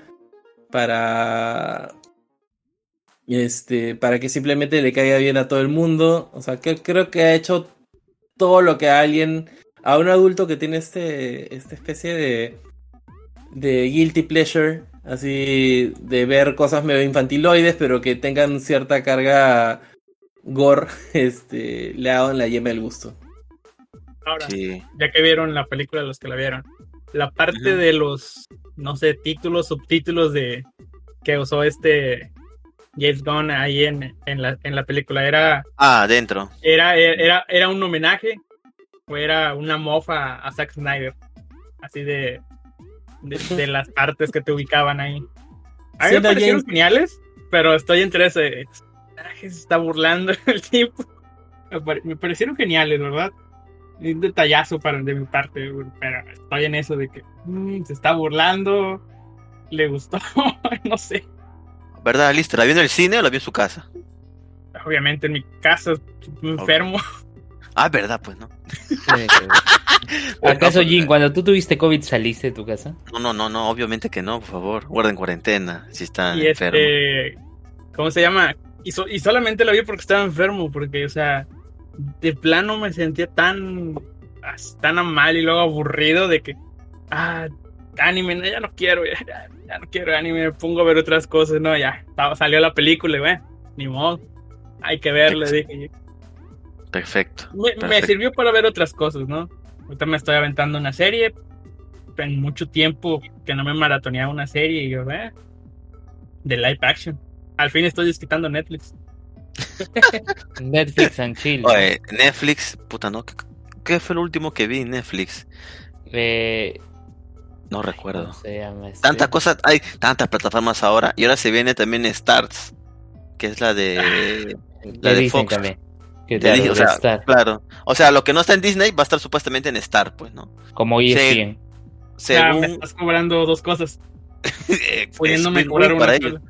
para. 0.69 1.89
Este. 3.25 3.95
para 3.95 4.19
que 4.19 4.29
simplemente 4.29 4.79
le 4.83 4.93
caiga 4.93 5.17
bien 5.17 5.37
a 5.37 5.47
todo 5.47 5.59
el 5.59 5.69
mundo. 5.69 6.29
O 6.33 6.43
sea, 6.43 6.57
que 6.57 6.75
creo 6.75 7.09
que 7.09 7.23
ha 7.23 7.33
hecho 7.33 7.67
todo 8.37 8.61
lo 8.61 8.77
que 8.77 8.89
a 8.89 8.99
alguien. 8.99 9.49
a 9.81 9.97
un 9.97 10.07
adulto 10.07 10.45
que 10.45 10.55
tiene 10.55 10.77
este. 10.77 11.55
esta 11.55 11.73
especie 11.73 12.13
de. 12.13 12.57
de 13.55 13.89
guilty 13.89 14.21
pleasure. 14.21 14.83
Así 15.07 15.93
de 16.01 16.25
ver 16.25 16.55
cosas 16.55 16.83
medio 16.83 17.01
infantiloides, 17.01 17.75
pero 17.75 18.01
que 18.01 18.15
tengan 18.15 18.59
cierta 18.59 19.03
carga 19.03 19.81
gore, 20.43 20.87
este, 21.13 21.93
le 21.95 22.11
ha 22.11 22.15
dado 22.15 22.31
en 22.31 22.37
la 22.37 22.47
yema 22.47 22.69
del 22.69 22.81
gusto. 22.81 23.13
Ahora, 24.25 24.47
Sí. 24.49 24.83
ya 24.99 25.09
que 25.11 25.21
vieron 25.21 25.53
la 25.53 25.65
película, 25.65 26.01
los 26.01 26.19
que 26.19 26.27
la 26.27 26.35
vieron, 26.35 26.63
la 27.13 27.31
parte 27.31 27.75
de 27.77 27.93
los, 27.93 28.45
no 28.75 28.97
sé, 28.97 29.13
títulos, 29.13 29.69
subtítulos 29.69 30.33
de 30.33 30.63
que 31.23 31.37
usó 31.39 31.63
este 31.63 32.31
James 32.97 33.23
Gunn 33.23 33.51
ahí 33.51 33.85
en, 33.85 34.13
en, 34.25 34.41
la, 34.41 34.57
en 34.63 34.75
la 34.75 34.83
película, 34.83 35.25
¿era, 35.25 35.63
Ah, 35.77 36.01
adentro. 36.03 36.49
era, 36.61 36.97
era, 36.97 37.45
era 37.47 37.69
un 37.69 37.81
homenaje 37.81 38.35
o 39.07 39.15
era 39.15 39.53
una 39.55 39.77
mofa 39.77 40.35
a 40.35 40.51
Zack 40.51 40.73
Snyder? 40.73 41.13
Así 41.81 42.01
de, 42.03 42.41
de, 43.29 43.37
de 43.55 43.67
las 43.67 43.89
partes 43.89 44.31
que 44.31 44.41
te 44.41 44.51
ubicaban 44.51 44.99
ahí. 44.99 45.23
A 45.99 46.07
mí 46.09 46.13
me 46.15 46.21
parecieron 46.21 46.61
James- 46.61 46.65
geniales, 46.65 47.21
pero 47.51 47.73
estoy 47.75 48.01
entre 48.01 48.25
ese. 48.27 48.65
"Ah, 49.17 49.23
Se 49.39 49.47
está 49.47 49.77
burlando 49.77 50.33
el 50.45 50.61
tipo. 50.61 51.05
Me 51.71 51.81
pare- 51.81 52.01
Me 52.03 52.15
parecieron 52.15 52.55
geniales, 52.55 52.99
¿verdad? 52.99 53.31
un 53.99 54.21
detallazo 54.21 54.79
para, 54.79 55.01
de 55.01 55.15
mi 55.15 55.25
parte, 55.25 55.71
pero 55.99 56.29
estoy 56.31 56.65
en 56.65 56.75
eso 56.75 56.95
de 56.95 57.09
que 57.09 57.23
mm, 57.45 57.83
se 57.83 57.93
está 57.93 58.11
burlando, 58.13 59.01
le 59.71 59.87
gustó, 59.87 60.19
no 60.83 60.97
sé. 60.99 61.25
¿Verdad, 62.03 62.31
Lister? 62.35 62.59
¿La 62.59 62.65
vio 62.65 62.73
en 62.75 62.79
el 62.81 62.89
cine 62.89 63.17
o 63.17 63.21
la 63.23 63.29
vio 63.31 63.37
en 63.37 63.41
su 63.43 63.51
casa? 63.51 63.89
Obviamente 64.85 65.25
en 65.25 65.33
mi 65.33 65.43
casa, 65.61 65.93
enfermo. 66.43 66.99
Ah, 67.79 67.89
verdad, 67.89 68.19
pues 68.23 68.37
no. 68.37 68.49
¿Acaso, 70.43 70.81
Jin, 70.81 71.05
cuando 71.05 71.31
tú 71.31 71.43
tuviste 71.43 71.77
COVID 71.77 72.01
saliste 72.01 72.47
de 72.47 72.53
tu 72.53 72.65
casa? 72.65 72.95
No, 73.13 73.19
no, 73.19 73.33
no, 73.33 73.49
no, 73.49 73.69
obviamente 73.69 74.09
que 74.09 74.21
no, 74.21 74.39
por 74.39 74.49
favor. 74.49 74.87
Guarden 74.87 75.15
cuarentena 75.15 75.87
si 75.91 76.05
están 76.05 76.39
Y 76.39 76.47
enfermos. 76.47 76.81
este, 76.81 77.37
¿cómo 77.95 78.09
se 78.11 78.21
llama? 78.21 78.55
Y, 78.83 78.91
so- 78.91 79.07
y 79.07 79.19
solamente 79.19 79.63
la 79.63 79.73
vi 79.73 79.81
porque 79.83 80.01
estaba 80.01 80.23
enfermo, 80.23 80.71
porque, 80.71 81.05
o 81.05 81.09
sea, 81.09 81.45
de 82.21 82.33
plano 82.33 82.77
me 82.77 82.91
sentía 82.93 83.27
tan, 83.27 83.95
tan 84.81 85.05
mal 85.05 85.35
y 85.37 85.41
luego 85.41 85.59
aburrido 85.59 86.27
de 86.27 86.41
que, 86.41 86.55
ah, 87.11 87.47
anime, 87.99 88.35
no, 88.35 88.45
ya 88.45 88.59
no 88.59 88.69
quiero, 88.75 89.03
ya, 89.67 89.77
no 89.79 89.87
quiero 89.91 90.15
anime, 90.15 90.45
me 90.45 90.51
pongo 90.51 90.81
a 90.81 90.85
ver 90.85 90.97
otras 90.97 91.27
cosas, 91.27 91.61
no, 91.61 91.77
ya, 91.77 92.05
salió 92.35 92.59
la 92.59 92.73
película 92.73 93.17
y, 93.17 93.19
bueno, 93.19 93.47
ni 93.75 93.87
modo, 93.87 94.19
hay 94.81 94.99
que 94.99 95.11
verla, 95.11 95.45
dije. 95.51 95.91
Perfecto. 96.97 97.49
Me, 97.87 98.01
sirvió 98.01 98.31
para 98.31 98.51
ver 98.51 98.65
otras 98.65 98.91
cosas, 98.91 99.27
¿no? 99.27 99.47
Ahorita 99.83 100.07
me 100.07 100.17
estoy 100.17 100.35
aventando 100.35 100.79
una 100.79 100.91
serie, 100.91 101.33
en 102.17 102.41
mucho 102.41 102.67
tiempo 102.67 103.21
que 103.45 103.53
no 103.53 103.63
me 103.63 103.75
maratoneaba 103.75 104.31
una 104.31 104.47
serie 104.47 104.83
y 104.83 104.89
yo, 104.89 105.03
eh, 105.11 105.31
de 106.43 106.57
live 106.57 106.79
action. 106.81 107.19
Al 107.57 107.69
fin 107.69 107.85
estoy 107.85 108.07
desquitando 108.07 108.49
Netflix. 108.49 108.95
Netflix 110.61 111.19
and 111.19 111.37
chill. 111.37 111.63
Oye, 111.67 112.01
Netflix, 112.11 112.75
puta, 112.87 113.11
¿no? 113.11 113.23
¿Qué, 113.23 113.35
qué 113.83 113.99
fue 113.99 114.15
lo 114.15 114.23
último 114.23 114.51
que 114.51 114.65
vi 114.65 114.79
en 114.79 114.89
Netflix? 114.89 115.47
Eh, 116.11 116.79
No 117.69 117.83
recuerdo. 117.83 118.23
¿Cómo 118.23 118.33
se 118.33 118.57
llama 118.57 118.89
este? 118.89 119.01
Tantas 119.01 119.27
cosas, 119.27 119.57
hay 119.61 119.81
tantas 119.99 120.27
plataformas 120.29 120.81
ahora. 120.81 121.13
Y 121.15 121.25
ahora 121.25 121.37
se 121.37 121.51
viene 121.51 121.75
también 121.75 122.11
Starts, 122.11 122.73
que 123.37 123.47
es 123.47 123.61
la 123.61 123.75
de. 123.75 124.57
la 125.01 125.11
de 125.13 125.19
Disney 125.19 125.29
Fox. 125.29 125.53
también. 125.53 125.86
Que 126.27 126.35
de 126.35 126.39
claro, 126.41 126.55
Disney, 126.55 126.69
o 126.71 126.75
sea, 126.75 126.87
Star, 126.95 127.23
Claro. 127.25 127.63
O 127.85 127.95
sea, 127.95 128.11
lo 128.11 128.23
que 128.23 128.33
no 128.33 128.41
está 128.41 128.53
en 128.53 128.61
Disney 128.61 128.91
va 128.91 129.01
a 129.01 129.03
estar 129.03 129.19
supuestamente 129.19 129.69
en 129.69 129.77
Star, 129.77 130.15
pues, 130.15 130.33
¿no? 130.33 130.51
como 130.73 130.99
ESPN. 131.01 131.57
Ya 131.57 131.57
me 131.57 132.17
Según. 132.17 132.63
estás 132.65 132.93
cobrando 132.93 133.45
dos 133.45 133.61
cosas, 133.61 133.99
es 134.67 135.07
pudiéndome 135.17 135.61
win-win 135.61 135.69
cobrar 135.69 135.91
una 135.93 135.99
para 135.99 136.15
ellos. 136.15 136.41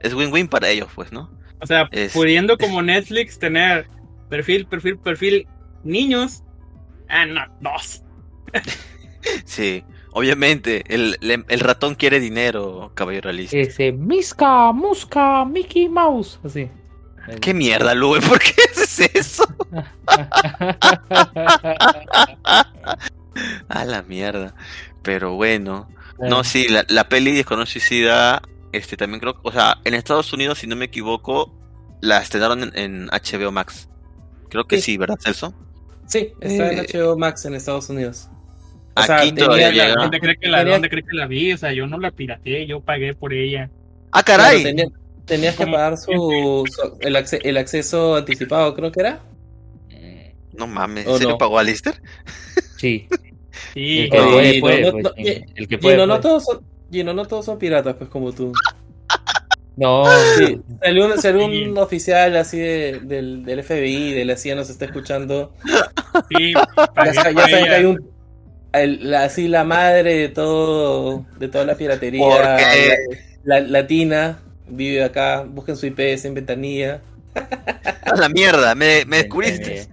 Es 0.00 0.14
win-win 0.14 0.48
para 0.48 0.68
ellos, 0.68 0.88
pues, 0.94 1.12
¿no? 1.12 1.30
O 1.60 1.66
sea, 1.66 1.88
Es- 1.92 2.12
pudiendo 2.12 2.56
como 2.58 2.82
Netflix 2.82 3.38
tener 3.38 3.86
perfil, 4.28 4.66
perfil, 4.66 4.98
perfil 4.98 5.46
niños. 5.84 6.42
Ah, 7.08 7.26
no, 7.26 7.40
dos. 7.60 8.02
Sí. 9.44 9.84
Obviamente, 10.12 10.82
el, 10.92 11.16
el 11.20 11.60
ratón 11.60 11.94
quiere 11.94 12.18
dinero, 12.18 12.90
caballero 12.94 13.30
Alice. 13.30 13.58
Ese 13.60 13.92
Miska, 13.92 14.72
Muska, 14.72 15.44
Mickey 15.44 15.88
Mouse. 15.88 16.40
Así. 16.42 16.68
¿Qué 17.40 17.54
mierda, 17.54 17.94
Lube? 17.94 18.20
¿Por 18.20 18.40
qué 18.40 18.54
haces 18.72 19.10
eso? 19.14 19.44
A 23.68 23.84
la 23.84 24.02
mierda. 24.02 24.54
Pero 25.02 25.34
bueno. 25.34 25.88
No, 26.18 26.44
sí, 26.44 26.68
la, 26.68 26.84
la 26.88 27.08
peli 27.08 27.32
de 27.32 27.40
Escuadrón 27.40 27.66
Suicida, 27.66 28.42
este 28.72 28.96
también 28.98 29.20
creo, 29.20 29.38
o 29.42 29.50
sea, 29.52 29.78
en 29.84 29.94
Estados 29.94 30.30
Unidos, 30.34 30.58
si 30.58 30.66
no 30.66 30.76
me 30.76 30.84
equivoco, 30.84 31.50
la 32.02 32.18
estrenaron 32.20 32.62
en, 32.62 32.78
en 32.78 33.06
HBO 33.08 33.50
Max. 33.52 33.88
Creo 34.50 34.66
que 34.66 34.76
Sí. 34.76 34.82
sí, 34.82 34.96
¿verdad, 34.98 35.16
Celso? 35.18 35.54
Sí, 36.06 36.32
está 36.40 36.72
en 36.72 36.78
Eh, 36.80 36.86
HBO 36.92 37.16
Max 37.16 37.46
en 37.46 37.54
Estados 37.54 37.88
Unidos. 37.88 38.28
O 38.96 39.00
Aquí 39.00 39.06
sea, 39.06 39.20
tenía 39.20 39.44
todavía 39.46 39.88
la-. 39.88 39.94
¿Dónde 39.94 40.20
cree 40.20 40.36
que 40.36 40.48
la, 40.48 40.62
dónde 40.64 40.90
cree 40.90 41.02
que 41.04 41.16
la 41.16 41.26
vi? 41.26 41.52
O 41.54 41.58
sea, 41.58 41.72
yo 41.72 41.86
no 41.86 41.96
la 41.98 42.10
pirateé, 42.10 42.66
yo 42.66 42.80
pagué 42.80 43.14
por 43.14 43.32
ella. 43.32 43.70
¡Ah, 44.12 44.22
caray! 44.22 44.62
tenía- 44.62 44.86
tenías 45.30 45.56
que 45.56 45.64
pagar 45.66 45.96
su, 45.96 46.64
su- 46.70 46.96
el, 47.00 47.16
acce- 47.16 47.40
el 47.42 47.56
acceso 47.56 48.16
anticipado, 48.16 48.74
creo 48.74 48.92
que 48.92 49.00
era. 49.00 49.20
No 50.52 50.66
mames, 50.66 51.06
¿O 51.06 51.12
¿en 51.12 51.16
serio 51.18 51.30
no? 51.30 51.38
pagó 51.38 51.58
Alistair? 51.58 52.02
Sí. 52.76 53.08
Sí, 53.74 54.00
El 54.00 54.10
que 54.10 54.18
puede, 54.18 54.54
no, 54.54 54.60
puede, 54.60 54.82
no, 54.82 54.90
pues, 54.92 55.04
no, 55.04 55.10
el- 55.16 56.04
Gino, 56.06 56.20
todos 56.20 56.44
son, 56.44 56.60
Gino, 56.90 57.14
no 57.14 57.24
todos 57.26 57.44
son 57.46 57.58
piratas, 57.58 57.94
pues 57.96 58.10
como 58.10 58.32
tú. 58.32 58.52
No, 59.76 60.04
Sí, 60.36 60.60
salió 60.82 61.06
un, 61.06 61.18
salió 61.22 61.44
un 61.46 61.52
Sí. 61.52 61.72
oficial 61.76 62.36
así 62.36 62.58
de- 62.58 63.00
del, 63.02 63.44
del 63.44 63.60
FBI, 63.62 64.12
de 64.12 64.24
la 64.26 64.36
CIA, 64.36 64.54
nos 64.56 64.68
está 64.68 64.84
escuchando. 64.84 65.54
sí, 66.28 66.52
Ya, 67.04 67.14
saben 67.14 67.64
que 67.64 67.70
hay 67.70 67.84
un. 67.84 68.10
el- 68.72 69.10
la- 69.10 69.24
así 69.24 69.48
la 69.48 69.64
madre 69.64 70.14
de 70.16 70.28
todo, 70.28 71.24
de 71.38 71.48
toda 71.48 71.64
la 71.64 71.76
piratería 71.76 72.22
Porque- 72.22 72.96
la, 73.44 73.60
la- 73.60 73.66
latina 73.68 74.38
vive 74.70 75.04
acá, 75.04 75.44
busquen 75.46 75.76
su 75.76 75.86
IPS 75.86 76.24
en 76.26 76.34
ventanilla. 76.34 77.00
¡A 78.02 78.16
la 78.16 78.28
mierda! 78.28 78.74
Me, 78.74 79.04
me 79.06 79.18
descubriste. 79.18 79.88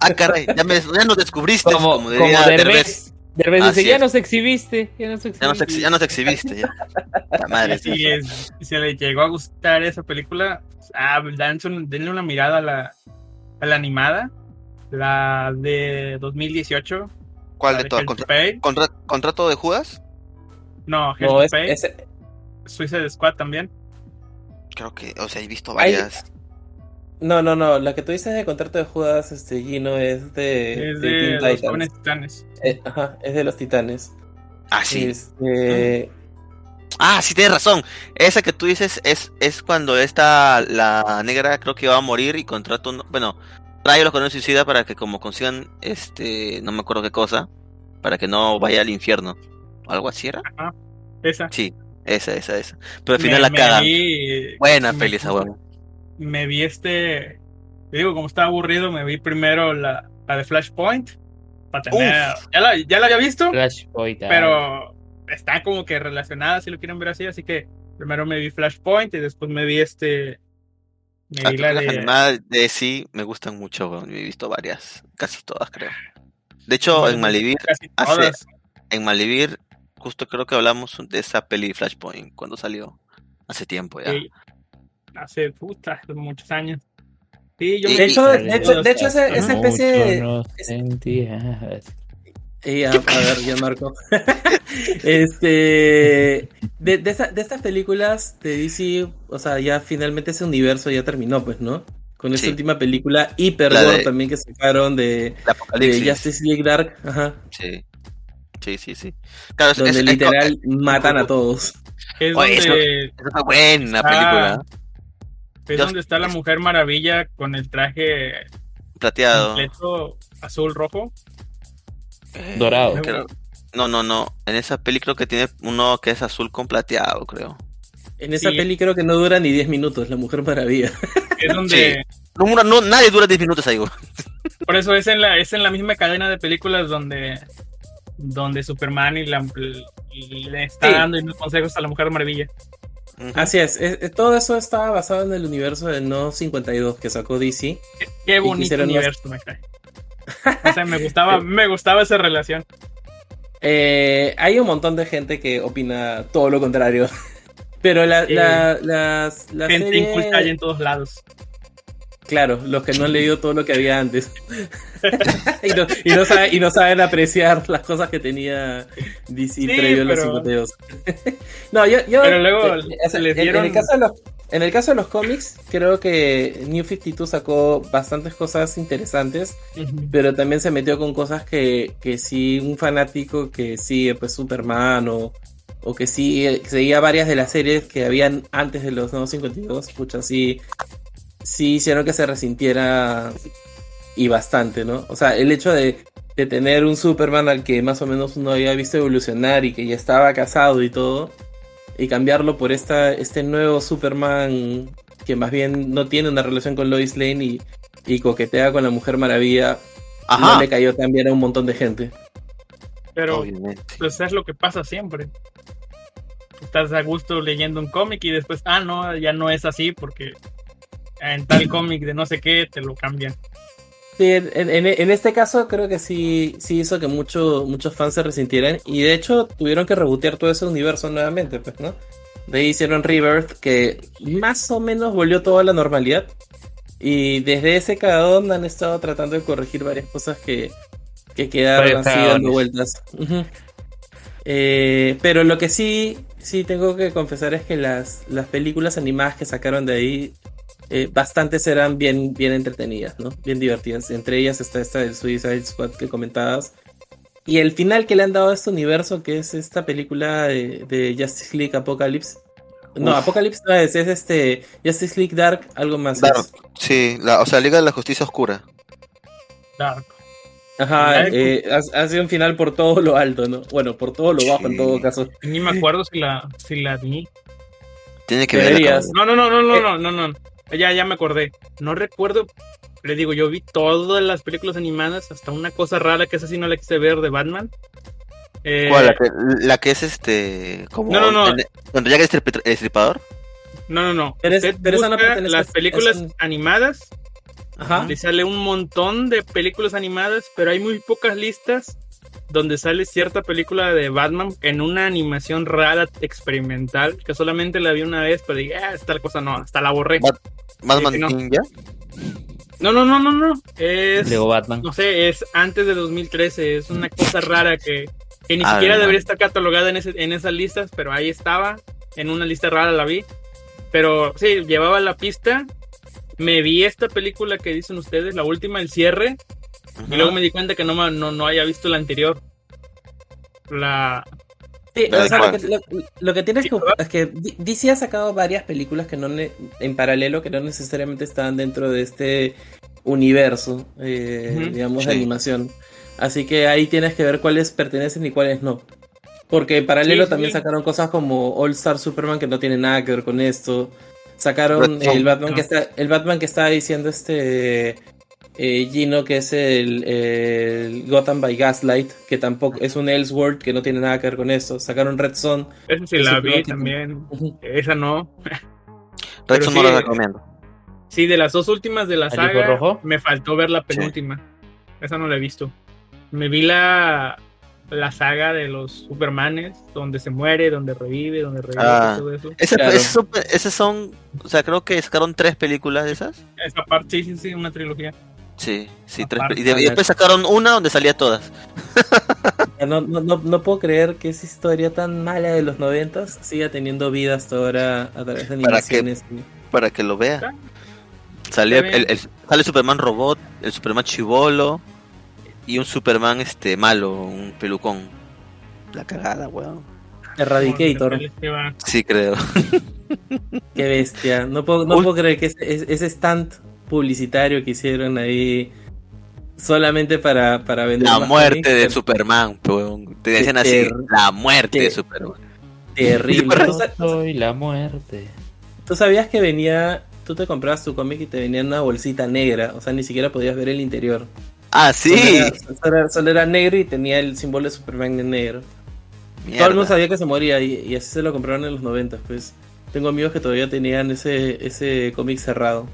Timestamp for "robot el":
402.98-403.72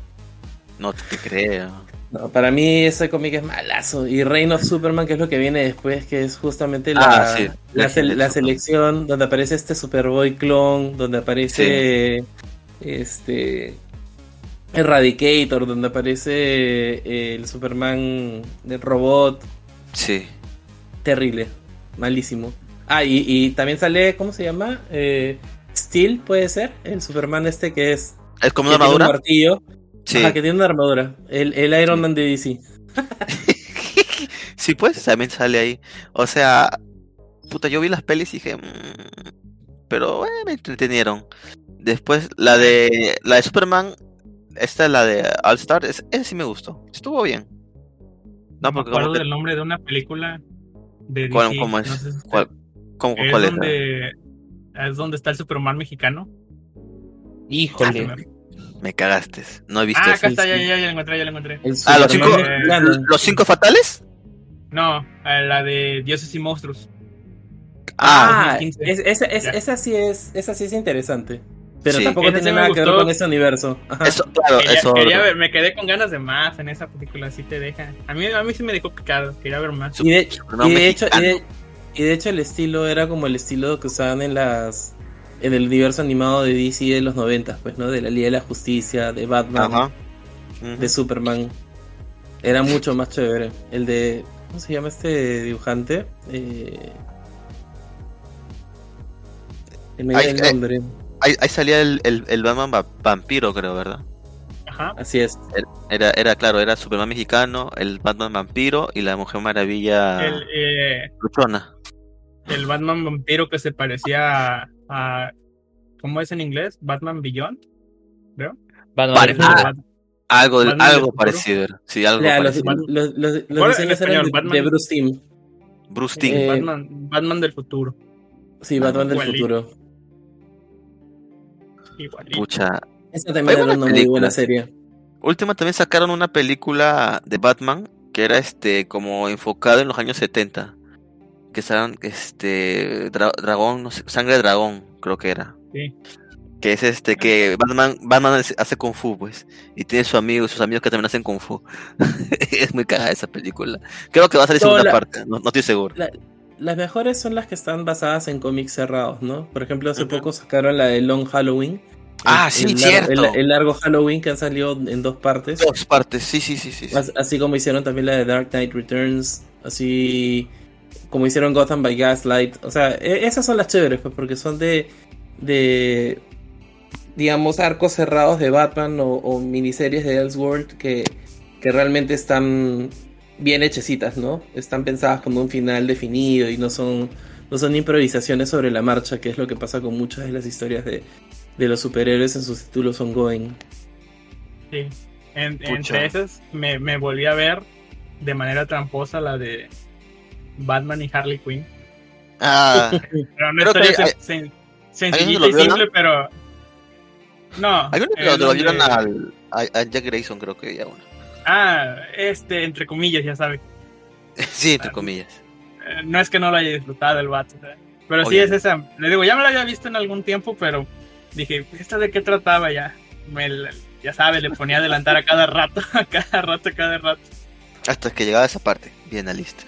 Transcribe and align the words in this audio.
No 0.79 0.93
te 0.93 1.17
creo. 1.19 1.71
No, 2.11 2.29
para 2.29 2.51
mí 2.51 2.85
ese 2.85 3.09
cómic 3.09 3.35
es 3.35 3.43
malazo. 3.43 4.07
Y 4.07 4.23
Reign 4.23 4.53
of 4.53 4.63
Superman, 4.63 5.07
que 5.07 5.15
es 5.15 5.19
lo 5.19 5.29
que 5.31 5.39
viene 5.39 5.65
después, 5.65 6.05
que 6.05 6.23
es 6.23 6.37
justamente 6.37 6.93
la, 6.93 7.01
Ah, 7.23 7.37
sí. 7.37 7.49
la, 7.73 7.89
sele- 7.89 8.29
selección, 8.31 9.07
donde 9.07 9.25
aparece 9.25 9.55
este 9.55 9.75
Superboy 9.75 10.35
clon, 10.37 10.97
donde 10.99 11.19
aparece 11.19 12.23
este 12.83 13.75
Eradicator, 14.75 15.67
donde 15.67 15.89
aparece 15.89 16.33
eh, 16.35 17.35
el 17.37 17.47
Superman 17.47 18.43
del 18.65 18.81
robot. 18.81 19.41
Sí. 19.93 20.27
Terrible, 21.03 21.47
malísimo. 21.99 22.53
Ah, 22.87 23.05
y, 23.05 23.25
y 23.27 23.51
también 23.51 23.79
sale, 23.79 24.17
¿cómo 24.17 24.33
se 24.33 24.45
llama? 24.45 24.81
Eh, 24.91 25.39
Steel, 25.75 26.21
puede 26.21 26.49
ser, 26.51 26.73
el 26.85 27.01
Superman 27.01 27.47
este 27.47 27.73
que 27.73 27.93
es... 27.93 28.15
¿Es 28.43 28.53
como 28.53 28.69
una 28.69 28.77
un 28.77 28.83
armadura? 28.83 29.07
martillo. 29.09 29.63
Sí. 30.05 30.19
Ajá, 30.19 30.33
que 30.33 30.43
tiene 30.43 30.57
una 30.57 30.65
armadura. 30.67 31.17
El, 31.29 31.53
el 31.55 31.81
Iron 31.83 32.01
Man 32.01 32.15
de 32.15 32.23
DC. 32.23 32.59
Sí, 34.57 34.75
pues 34.77 35.03
también 35.05 35.29
sale 35.31 35.59
ahí. 35.59 35.81
O 36.13 36.25
sea, 36.27 36.71
puta, 37.51 37.67
yo 37.67 37.81
vi 37.81 37.89
las 37.89 38.03
pelis 38.05 38.33
y 38.33 38.37
dije, 38.37 38.57
"Mm", 38.57 38.61
pero 39.89 40.19
bueno, 40.19 40.35
me 40.47 40.53
entretenieron. 40.53 41.27
Después 41.81 42.29
la 42.37 42.57
de 42.59 43.17
la 43.25 43.37
de 43.37 43.43
Superman, 43.43 43.95
esta 44.55 44.89
la 44.89 45.05
de 45.05 45.29
All 45.43 45.57
Star, 45.57 45.85
es, 45.85 46.05
esa 46.13 46.23
sí 46.23 46.37
me 46.37 46.45
gustó. 46.45 46.85
Estuvo 46.93 47.23
bien. 47.25 47.49
No, 48.61 48.71
me 48.71 48.73
porque 48.75 48.91
acuerdo 48.91 49.09
como 49.09 49.19
del 49.19 49.31
nombre 49.31 49.57
de 49.57 49.63
una 49.63 49.79
película 49.79 50.41
de 51.09 51.29
¿Cuál- 51.29 51.49
DC, 51.49 51.61
cómo 51.61 51.79
es? 51.81 51.89
no 51.89 51.97
sé 51.97 52.13
si 52.13 52.29
¿Cuál, 52.29 52.49
cómo- 52.99 53.17
es 53.19 53.31
cuál 53.33 53.45
es? 53.45 53.51
donde 53.51 54.13
es 54.89 54.97
donde 54.97 55.17
está 55.17 55.31
el 55.31 55.37
Superman 55.37 55.77
mexicano. 55.77 56.29
Híjole. 57.49 58.29
Ah, 58.83 58.85
Me 58.85 58.93
cagaste. 58.95 59.45
No 59.69 59.83
he 59.83 59.87
visto 59.87 60.03
Ah, 60.05 60.15
acá 60.15 60.27
está, 60.27 60.45
ya, 60.45 60.57
ya, 60.57 60.77
ya 60.77 60.87
lo 60.87 60.91
encontré, 60.91 61.19
ya 61.19 61.25
lo 61.25 61.31
encontré. 61.31 61.61
Ah, 61.87 61.99
los 61.99 62.11
cinco, 62.13 62.29
los 63.09 63.21
cinco 63.21 63.45
fatales. 63.45 64.03
No, 64.71 65.01
eh, 65.25 65.43
la 65.47 65.63
de 65.63 66.03
Dioses 66.05 66.35
y 66.35 66.39
Monstruos. 66.39 66.89
Ah, 67.99 68.57
2015. 68.61 68.91
es- 68.91 68.99
esa, 69.07 69.25
es- 69.27 69.45
Ya. 69.45 69.51
esa 69.51 69.77
sí 69.77 69.95
es, 69.95 70.31
esa 70.35 70.55
sí 70.55 70.65
es 70.65 70.73
interesante. 70.73 71.41
Pero 71.85 71.99
Sí. 71.99 72.05
tampoco 72.05 72.29
Esa 72.29 72.39
tiene 72.39 72.53
nada 72.53 72.69
que 72.73 72.81
ver 72.81 72.95
con 72.95 73.11
ese 73.11 73.25
universo. 73.25 73.77
Ajá. 73.89 74.05
Eso, 74.07 74.25
claro, 74.33 74.59
Quería, 74.59 74.73
eso. 74.79 74.95
quería 74.95 75.19
ver- 75.19 75.37
me 75.37 75.51
quedé 75.51 75.75
con 75.75 75.87
ganas 75.87 76.11
de 76.13 76.19
más 76.21 76.59
en 76.61 76.69
esa 76.69 76.87
película, 76.87 77.27
así 77.27 77.43
te 77.43 77.59
deja. 77.59 77.93
A 78.07 78.15
mí, 78.15 78.27
a 78.27 78.43
mí 78.45 78.55
sí 78.55 78.63
me 78.63 78.73
dejó 78.73 78.91
picado, 78.91 79.35
quería 79.43 79.59
ver 79.59 79.73
más. 79.73 79.99
Y 80.01 80.11
de, 80.11 80.29
y 80.65 80.75
de 80.75 80.89
hecho, 80.89 81.07
y 81.07 81.21
mexicano. 81.21 81.21
de, 81.23 81.43
y 81.95 82.03
de 82.05 82.13
hecho 82.13 82.29
el 82.31 82.39
estilo 82.39 82.87
era 82.87 83.09
como 83.09 83.27
el 83.27 83.35
estilo 83.35 83.81
que 83.81 83.89
usaban 83.89 84.23
en 84.23 84.35
las 84.35 84.95
en 85.43 85.53
el 85.55 85.67
universo 85.67 86.03
animado 86.03 86.43
de 86.45 86.55
DC 86.55 86.85
de 86.87 87.01
los 87.01 87.15
90, 87.15 87.59
pues, 87.63 87.77
¿no? 87.79 87.91
De 87.91 88.01
la 88.01 88.11
Liga 88.11 88.27
de 88.27 88.31
la 88.33 88.41
Justicia, 88.41 89.13
de 89.13 89.27
Batman, 89.27 89.73
Ajá. 89.75 89.91
De 90.79 90.89
Superman. 90.89 91.49
Era 92.43 92.63
mucho 92.63 92.95
más 92.95 93.09
chévere. 93.11 93.51
El 93.71 93.85
de 93.87 94.25
¿cómo 94.49 94.61
se 94.61 94.73
llama 94.73 94.89
este 94.89 95.43
dibujante? 95.43 96.07
Eh, 96.31 96.93
el 99.99 100.07
medio 100.07 100.19
Ahí- 100.21 100.27
del 100.33 100.45
eh, 100.45 100.53
nombre. 100.53 100.81
Ahí, 101.21 101.35
ahí 101.41 101.49
salía 101.49 101.81
el, 101.81 102.01
el, 102.05 102.25
el 102.29 102.43
Batman 102.43 102.71
va- 102.75 102.87
vampiro, 103.03 103.55
creo, 103.55 103.75
¿verdad? 103.75 104.01
Ajá. 104.67 104.93
Así 104.97 105.21
es. 105.21 105.39
Era, 105.91 106.11
era 106.13 106.35
claro, 106.35 106.59
era 106.61 106.75
Superman 106.77 107.09
mexicano, 107.11 107.71
el 107.77 107.99
Batman 108.01 108.33
vampiro 108.33 108.89
y 108.95 109.03
la 109.03 109.17
Mujer 109.17 109.41
Maravilla 109.41 110.25
El, 110.27 110.43
eh, 110.55 111.11
luchona. 111.21 111.75
el 112.49 112.67
Batman 112.67 113.05
vampiro 113.05 113.49
que 113.49 113.59
se 113.59 113.73
parecía 113.73 114.63
a, 114.63 114.69
a- 114.93 115.33
¿Cómo 116.01 116.21
es 116.21 116.33
en 116.33 116.41
inglés? 116.41 116.79
Batman 116.81 117.23
Beyond. 117.23 117.59
Batman 118.95 119.27
del 119.27 119.37
futuro. 119.37 119.55
ah, 119.59 119.73
Algo, 120.29 120.59
Batman 120.59 120.81
algo 120.81 121.13
parecido. 121.13 121.67
Sí, 121.87 122.05
algo 122.05 122.23
Ya, 122.25 122.41
los, 122.41 122.61
parecido. 122.63 122.75
los, 122.89 123.15
los, 123.17 123.35
los 123.49 123.59
¿Cuál 123.59 123.71
en 123.71 123.89
diseños 123.89 124.01
eran 124.01 124.25
de, 124.27 124.31
Batman. 124.31 124.53
de 124.53 124.63
Bruce 124.63 124.89
Timm. 124.89 125.21
Bruce 125.91 126.19
Timm. 126.21 126.35
Eh, 126.35 126.47
Batman, 126.49 126.89
Batman 127.09 127.41
del 127.41 127.53
futuro. 127.53 127.95
Sí, 128.63 128.79
Batman 128.79 129.09
del 129.09 129.17
igualito. 129.19 129.37
futuro. 129.39 129.71
Igualito. 131.99 132.39
Pucha. 132.39 132.81
Esa 133.13 133.33
también 133.33 133.59
era 133.61 133.75
una 133.75 133.87
muy 133.87 134.07
buena 134.07 134.31
serie. 134.31 134.73
Última 135.21 135.55
también 135.55 135.75
sacaron 135.75 136.11
una 136.11 136.29
película 136.33 137.23
de 137.25 137.39
Batman 137.39 137.89
que 138.13 138.25
era 138.25 138.39
este 138.39 138.89
como 138.89 139.29
enfocada 139.29 139.83
en 139.83 139.89
los 139.89 139.99
años 139.99 140.17
70. 140.17 140.75
Que 141.53 141.61
estaban 141.61 141.97
este 142.03 143.11
dra- 143.13 143.33
dragón, 143.41 143.83
no 143.83 143.91
sé, 143.91 144.03
sangre 144.07 144.35
de 144.35 144.39
dragón, 144.43 144.85
creo 145.01 145.19
que 145.19 145.31
era. 145.31 145.55
Sí. 145.73 145.95
Que 146.61 146.73
es 146.75 146.83
este 146.85 147.17
que 147.17 147.57
Batman, 147.59 147.97
Batman 148.03 148.43
hace- 148.57 148.77
kung 148.77 148.95
fu, 148.95 149.19
pues, 149.19 149.47
y 149.77 149.85
tiene 149.85 150.05
sus 150.05 150.15
amigos, 150.15 150.51
sus 150.53 150.61
amigos 150.61 150.81
que 150.83 150.91
también 150.91 151.07
hacen 151.07 151.23
kung 151.23 151.41
fu. 151.41 151.63
es 152.51 152.73
muy 152.75 152.85
cagada 152.85 153.11
esa 153.11 153.27
película. 153.27 153.81
Creo 154.13 154.29
que 154.29 154.39
va 154.39 154.45
a 154.45 154.47
salir 154.47 154.63
No, 154.63 154.69
segunda 154.69 154.85
la- 154.85 154.93
parte, 154.93 155.21
no, 155.27 155.39
no 155.41 155.47
estoy 155.49 155.63
seguro. 155.63 155.95
Las 156.59 156.77
mejores 156.77 157.21
son 157.21 157.35
las 157.35 157.49
que 157.49 157.57
están 157.57 157.85
basadas 157.85 158.29
en 158.29 158.39
cómics 158.39 158.73
cerrados, 158.75 159.21
¿no? 159.21 159.49
Por 159.51 159.65
ejemplo, 159.65 159.91
hace 159.91 160.07
poco 160.07 160.33
sacaron 160.33 160.77
la 160.79 160.87
de 160.87 161.01
Long 161.01 161.25
Halloween. 161.27 161.81
Ah, 162.25 162.47
El- 162.47 162.53
sí, 162.53 162.65
el 162.65 162.75
largo- 162.77 162.87
cierto. 163.07 163.13
El, 163.35 163.41
el 163.41 163.49
largo 163.49 163.75
Halloween 163.75 164.21
que 164.21 164.31
han 164.31 164.37
salido 164.37 164.73
en 164.87 165.03
dos 165.03 165.17
partes. 165.17 165.59
Dos 165.59 165.85
partes, 165.85 166.23
sí, 166.23 166.41
sí, 166.41 166.57
sí, 166.57 166.71
sí. 166.71 166.89
sí. 166.89 166.95
As- 166.97 167.13
Así 167.17 167.39
como 167.41 167.57
hicieron 167.57 167.83
también 167.83 168.07
la 168.07 168.13
de 168.17 168.25
Dark 168.25 168.51
Knight 168.51 168.73
Returns. 168.73 169.43
Así 169.65 170.49
como 171.11 171.27
hicieron 171.27 171.53
Gotham 171.55 171.83
by 171.83 171.97
Gaslight. 171.97 172.65
O 172.65 172.71
sea, 172.71 172.93
e- 172.95 173.27
esas 173.27 173.45
son 173.47 173.57
las 173.57 173.67
chéveres, 173.69 174.01
pues, 174.01 174.15
porque 174.15 174.37
son 174.37 174.59
de. 174.59 174.89
de 175.41 176.19
digamos, 177.17 177.61
arcos 177.61 177.93
cerrados 177.93 178.39
de 178.41 178.49
Batman 178.51 178.99
o, 179.01 179.15
o 179.17 179.39
miniseries 179.39 180.05
de 180.05 180.17
Elseworld 180.17 180.79
que, 180.79 181.05
que 181.61 181.71
realmente 181.71 182.15
están 182.15 182.89
bien 183.39 183.63
hechecitas, 183.63 184.17
¿no? 184.17 184.43
Están 184.55 184.83
pensadas 184.85 185.21
con 185.21 185.37
un 185.37 185.51
final 185.51 185.87
definido 185.87 186.49
y 186.49 186.57
no 186.57 186.71
son, 186.71 187.11
no 187.51 187.59
son 187.59 187.77
improvisaciones 187.77 188.49
sobre 188.49 188.71
la 188.71 188.81
marcha, 188.81 189.21
que 189.21 189.29
es 189.29 189.37
lo 189.37 189.47
que 189.47 189.57
pasa 189.57 189.83
con 189.83 189.99
muchas 189.99 190.25
de 190.25 190.33
las 190.33 190.47
historias 190.47 190.87
de, 190.87 191.03
de 191.59 191.69
los 191.69 191.81
superhéroes 191.81 192.35
en 192.37 192.43
sus 192.43 192.63
títulos 192.65 192.99
ongoing. 193.03 193.55
Sí. 194.71 194.87
En- 195.35 195.59
entre 195.63 196.07
esas 196.07 196.43
me, 196.53 196.79
me 196.79 196.97
volví 196.97 197.27
a 197.27 197.35
ver 197.35 197.63
de 198.23 198.35
manera 198.35 198.65
tramposa 198.67 199.21
la 199.21 199.37
de 199.37 199.69
Batman 200.59 201.03
y 201.03 201.11
Harley 201.13 201.39
Quinn. 201.39 201.67
Ah, 202.41 202.91
Era 203.39 203.51
una 203.51 203.63
que 203.65 203.69
historia 203.81 203.91
hay- 203.91 204.13
sen- 204.13 204.17
sen- 204.21 204.53
¿Alguien 205.15 205.41
sencillita 205.41 205.49
y 205.49 205.53
simple, 205.65 205.87
pero. 205.93 206.29
No. 207.59 207.89
hay 207.93 208.01
uno 208.01 208.11
que 208.17 208.25
lo, 208.25 208.31
lo 208.33 208.47
donde- 208.47 208.63
vieron 208.63 208.81
al, 208.83 209.35
a, 209.51 209.61
a 209.61 209.83
Jack 209.85 210.05
Grayson, 210.05 210.39
creo 210.39 210.57
que 210.57 210.75
ya 210.75 210.87
uno. 210.87 210.97
Ah, 211.45 211.97
este, 212.17 212.65
entre 212.65 212.87
comillas, 212.87 213.25
ya 213.25 213.37
sabe. 213.37 213.61
sí, 214.37 214.75
entre 214.75 214.91
comillas. 214.91 215.29
Eh, 215.87 216.03
No 216.05 216.21
es 216.21 216.31
que 216.31 216.39
no 216.39 216.51
lo 216.51 216.57
haya 216.57 216.71
disfrutado 216.71 217.19
el 217.21 217.29
vato. 217.29 217.55
¿sabes? 217.61 217.77
Pero 218.09 218.25
sí 218.27 218.39
es 218.39 218.51
esa. 218.51 218.83
Le 218.99 219.09
digo, 219.09 219.25
ya 219.25 219.37
me 219.37 219.43
la 219.43 219.49
había 219.49 219.65
visto 219.65 219.89
en 219.89 219.97
algún 219.97 220.23
tiempo, 220.23 220.57
pero 220.57 220.87
dije, 221.35 221.65
¿esta 221.79 221.99
de 221.99 222.11
qué 222.11 222.21
trataba 222.21 222.71
ya? 222.73 222.95
Me 223.31 223.49
ya 224.03 224.13
sabe, 224.13 224.41
le 224.41 224.51
ponía 224.51 224.77
a 224.77 224.81
adelantar 224.81 225.17
a 225.17 225.23
cada 225.25 225.47
rato, 225.47 225.81
a 225.93 226.05
cada 226.05 226.43
rato, 226.43 226.69
a 226.69 226.73
cada 226.73 226.99
rato. 226.99 227.21
Hasta 227.87 228.11
que 228.13 228.25
llegaba 228.25 228.45
esa 228.45 228.59
parte, 228.59 228.93
bien 229.11 229.29
a 229.29 229.33
lista. 229.33 229.65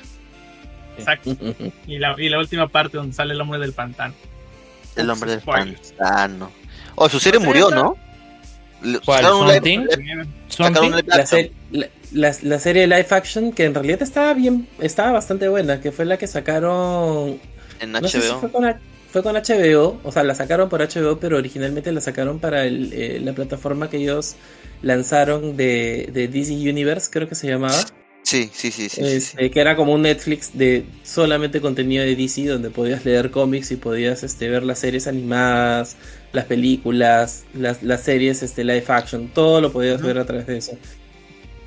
Exacto. 0.99 1.37
Y 1.87 1.99
la, 1.99 2.15
y 2.19 2.29
la 2.29 2.39
última 2.39 2.69
parte 2.69 2.97
donde 2.97 3.15
sale 3.15 3.35
el 3.35 3.41
hombre 3.41 3.59
del 3.59 3.73
pantano. 3.73 4.15
El 4.97 5.11
hombre 5.11 5.33
del 5.33 5.41
Spoilers. 5.41 5.93
pantano. 5.93 6.51
Oh, 6.95 7.09
su 7.09 7.19
serie 7.19 7.39
No 7.41 7.45
sé, 7.45 7.47
murió, 7.49 7.67
esa- 7.69 7.77
¿no? 7.77 7.97
¿Cuál? 9.05 9.25
¿Something? 9.25 10.91
la, 11.07 11.15
action 11.17 11.27
se- 11.27 11.53
la, 11.73 11.87
la- 12.13 12.37
la 12.43 12.59
serie 12.59 12.87
live 12.87 13.07
action 13.11 13.53
que 13.53 13.65
en 13.65 13.75
realidad 13.75 14.03
estaba 14.03 14.35
bien, 14.35 14.69
estaba 14.79 15.13
bastante 15.13 15.49
buena, 15.49 15.81
que 15.81 15.91
fue 15.91 16.05
la 16.05 16.17
que 16.19 16.27
sacaron, 16.27 17.41
en 17.81 17.93
no 17.93 18.07
sé 18.07 18.21
si 18.21 18.29
HBO. 18.29 18.41
fue 18.41 18.51
con, 18.53 18.65
H- 18.67 18.79
fue 19.11 19.23
con 19.23 19.35
HBO, 19.37 20.01
o 20.05 20.13
sea, 20.13 20.23
la 20.23 20.35
sacaron 20.35 20.69
por 20.69 20.81
HBO, 20.83 21.19
pero 21.19 21.39
originalmente 21.39 21.91
la 21.93 22.01
sacaron 22.03 22.39
para 22.41 22.65
el, 22.67 22.93
eh, 22.93 23.21
la 23.23 23.33
plataforma 23.33 23.89
que 23.89 23.97
ellos 23.97 24.37
lanzaron 24.83 25.57
de, 25.57 26.11
de 26.13 26.29
DC 26.29 26.53
Universe, 26.53 27.09
creo 27.11 27.27
que 27.29 27.35
se 27.35 27.49
llamaba, 27.49 27.75
Sí, 28.25 28.51
sí, 28.55 28.71
sí, 28.71 28.89
sí. 28.89 29.01
este, 29.05 29.51
que 29.51 29.61
era 29.61 29.77
como 29.77 29.93
un 29.93 30.03
Netflix 30.03 30.57
de 30.57 30.85
solamente 31.03 31.61
contenido 31.61 32.03
de 32.03 32.17
DC, 32.17 32.47
donde 32.47 32.71
podías 32.71 33.05
leer 33.05 33.31
cómics 33.31 33.71
y 33.71 33.77
podías 33.77 34.23
este, 34.23 34.49
ver 34.49 34.63
las 34.65 34.79
series 34.79 35.07
animadas, 35.07 35.97
las 36.33 36.47
películas, 36.47 37.45
las, 37.55 37.83
las 37.83 38.03
series 38.03 38.43
este, 38.43 38.65
live 38.65 38.85
action, 38.89 39.29
todo 39.29 39.61
lo 39.61 39.71
podías 39.71 40.01
ver 40.01 40.19
a 40.19 40.25
través 40.25 40.47
de 40.47 40.57
eso. 40.57 40.73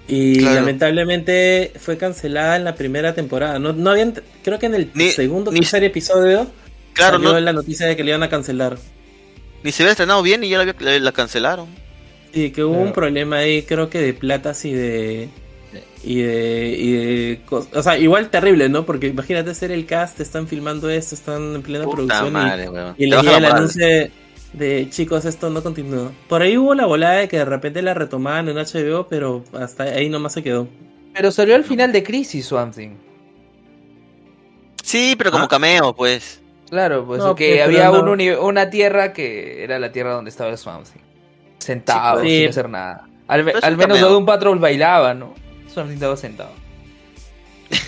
Y 0.07 0.39
Claro. 0.39 0.55
lamentablemente 0.55 1.73
fue 1.79 1.97
cancelada 1.97 2.55
en 2.55 2.63
la 2.63 2.73
primera 2.75 3.13
temporada. 3.13 3.59
No, 3.59 3.73
no 3.73 3.91
habían, 3.91 4.13
creo 4.43 4.57
que 4.57 4.65
en 4.65 4.73
el 4.75 4.89
Ni- 4.95 5.11
segundo 5.11 5.51
o 5.51 5.53
ni- 5.53 5.59
tercer 5.59 5.83
episodio 5.83 6.47
Claro, 6.93 7.17
salió 7.17 7.33
no, 7.33 7.39
la 7.39 7.53
noticia 7.53 7.85
de 7.85 7.95
que 7.95 8.03
le 8.03 8.11
iban 8.11 8.23
a 8.23 8.29
cancelar. 8.29 8.77
ni 9.63 9.71
se 9.71 9.83
había 9.83 9.91
estrenado 9.91 10.23
bien 10.23 10.43
y 10.43 10.49
ya 10.49 10.57
la, 10.57 10.63
había- 10.63 10.75
la- 10.79 10.97
la 10.99 11.11
cancelaron. 11.11 11.67
Sí, 12.33 12.49
que 12.51 12.63
hubo 12.63 12.79
un 12.79 12.93
problema 12.93 13.37
ahí, 13.37 13.61
creo 13.63 13.89
que 13.91 13.99
de 13.99 14.13
platas 14.13 14.65
y 14.65 14.71
de. 14.73 15.29
Y 16.03 16.21
de. 16.21 16.67
Y 16.77 16.91
de 16.93 17.41
o 17.49 17.83
sea, 17.83 17.97
igual 17.97 18.29
terrible, 18.29 18.69
¿no? 18.69 18.85
Porque 18.85 19.07
imagínate 19.07 19.53
ser 19.53 19.71
el 19.71 19.85
cast, 19.85 20.19
están 20.19 20.47
filmando 20.47 20.89
esto, 20.89 21.15
están 21.15 21.55
en 21.55 21.61
plena 21.61 21.85
Puta 21.85 21.95
producción 21.97 22.27
y- 22.27 22.31
madre, 22.31 22.63
y, 22.97 23.09
Te 23.09 23.15
le 23.15 23.21
llega 23.21 23.37
el 23.37 23.45
anuncio 23.45 23.85
de, 23.85 24.11
de, 24.53 24.89
chicos, 24.89 25.25
esto 25.25 25.49
no 25.49 25.61
continúa. 25.63 26.11
Por 26.29 26.41
ahí 26.41 26.57
hubo 26.57 26.73
la 26.75 26.85
volada 26.85 27.15
de 27.15 27.27
que 27.27 27.37
de 27.37 27.45
repente 27.45 27.81
la 27.81 27.93
retomaban 27.93 28.47
en 28.49 28.57
HBO, 28.57 29.07
pero 29.07 29.43
hasta 29.53 29.83
ahí 29.83 30.09
nomás 30.09 30.33
se 30.33 30.43
quedó. 30.43 30.67
Pero 31.13 31.31
salió 31.31 31.55
al 31.55 31.63
final 31.63 31.91
de 31.91 32.03
Crisis 32.03 32.45
Swamp 32.45 32.75
Thing. 32.75 32.91
Sí, 34.83 35.15
pero 35.17 35.31
como 35.31 35.45
Ah. 35.45 35.49
cameo, 35.49 35.93
pues. 35.95 36.41
Claro, 36.69 37.05
pues 37.05 37.19
No, 37.19 37.33
que 37.35 37.61
había 37.63 37.89
no. 37.89 38.01
un 38.01 38.09
uni- 38.09 38.29
una 38.31 38.69
tierra 38.69 39.13
que 39.13 39.63
era 39.63 39.79
la 39.79 39.91
tierra 39.91 40.13
donde 40.13 40.29
estaba 40.29 40.49
el 40.49 40.57
Swamp 40.57 40.85
Thing. 40.85 41.01
Sentado, 41.59 42.21
Sí, 42.21 42.27
sin 42.29 42.39
pues. 42.45 42.49
hacer 42.57 42.69
nada. 42.69 43.07
Al, 43.27 43.39
al 43.39 43.45
menos 43.45 43.61
cameo. 43.77 43.97
lo 44.01 44.09
de 44.11 44.15
un 44.15 44.25
patrol 44.25 44.59
bailaba, 44.59 45.13
¿no? 45.13 45.33
Sentado. 46.17 46.51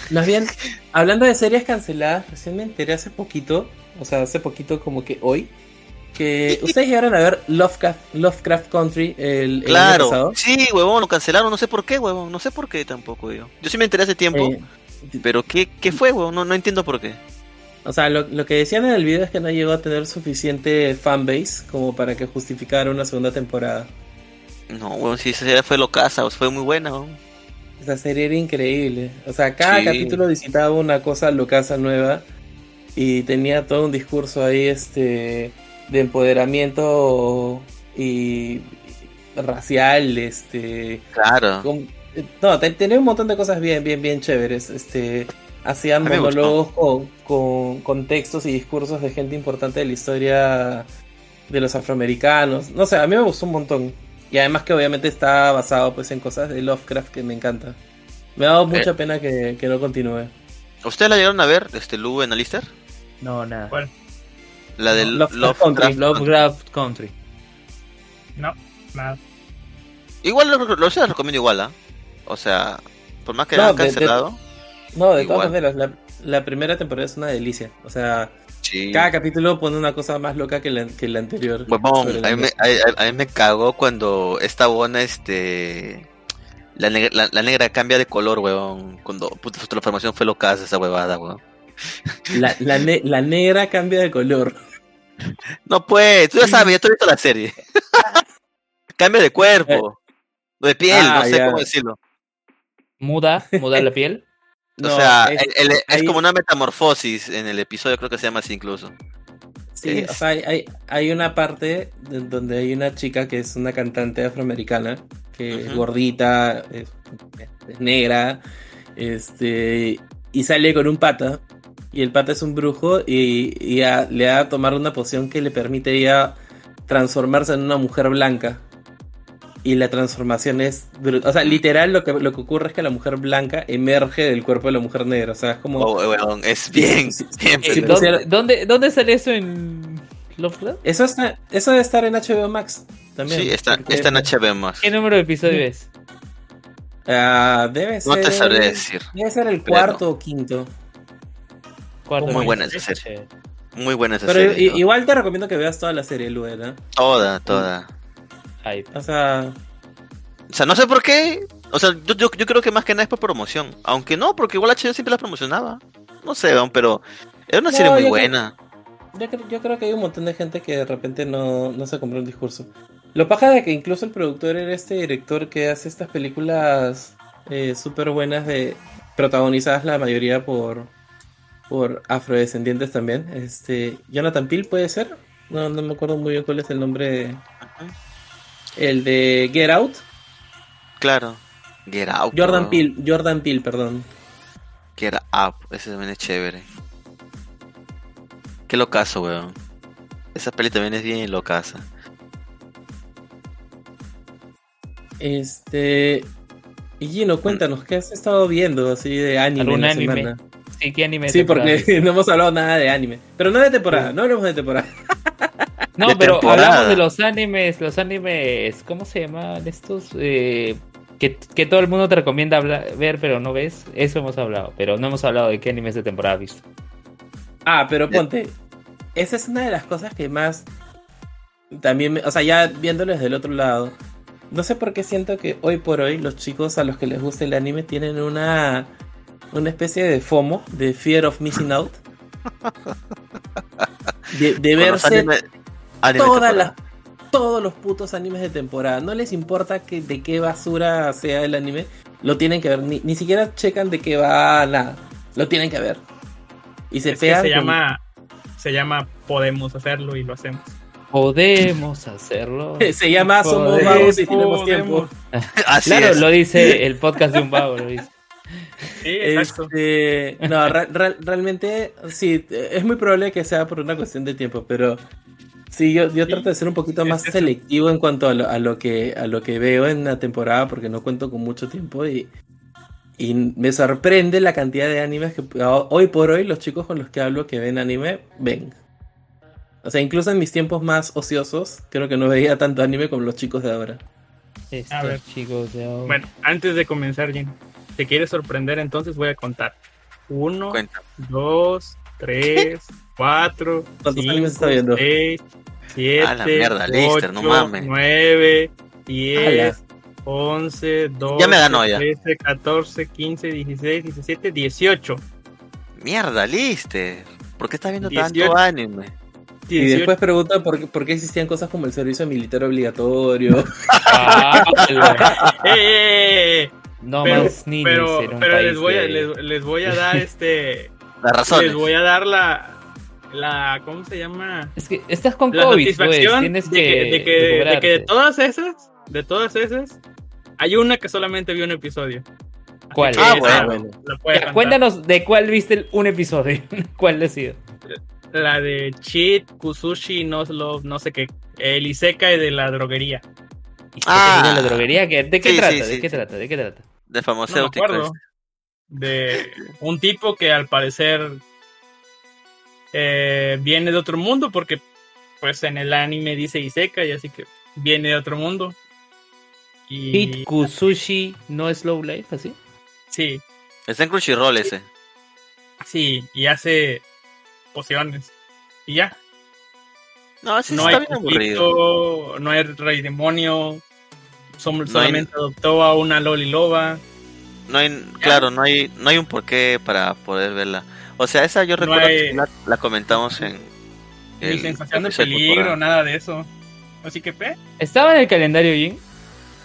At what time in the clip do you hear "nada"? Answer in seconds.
63.45-63.69, 68.93-69.17, 162.93-163.03, 212.51-212.77, 254.65-254.95, 395.79-396.03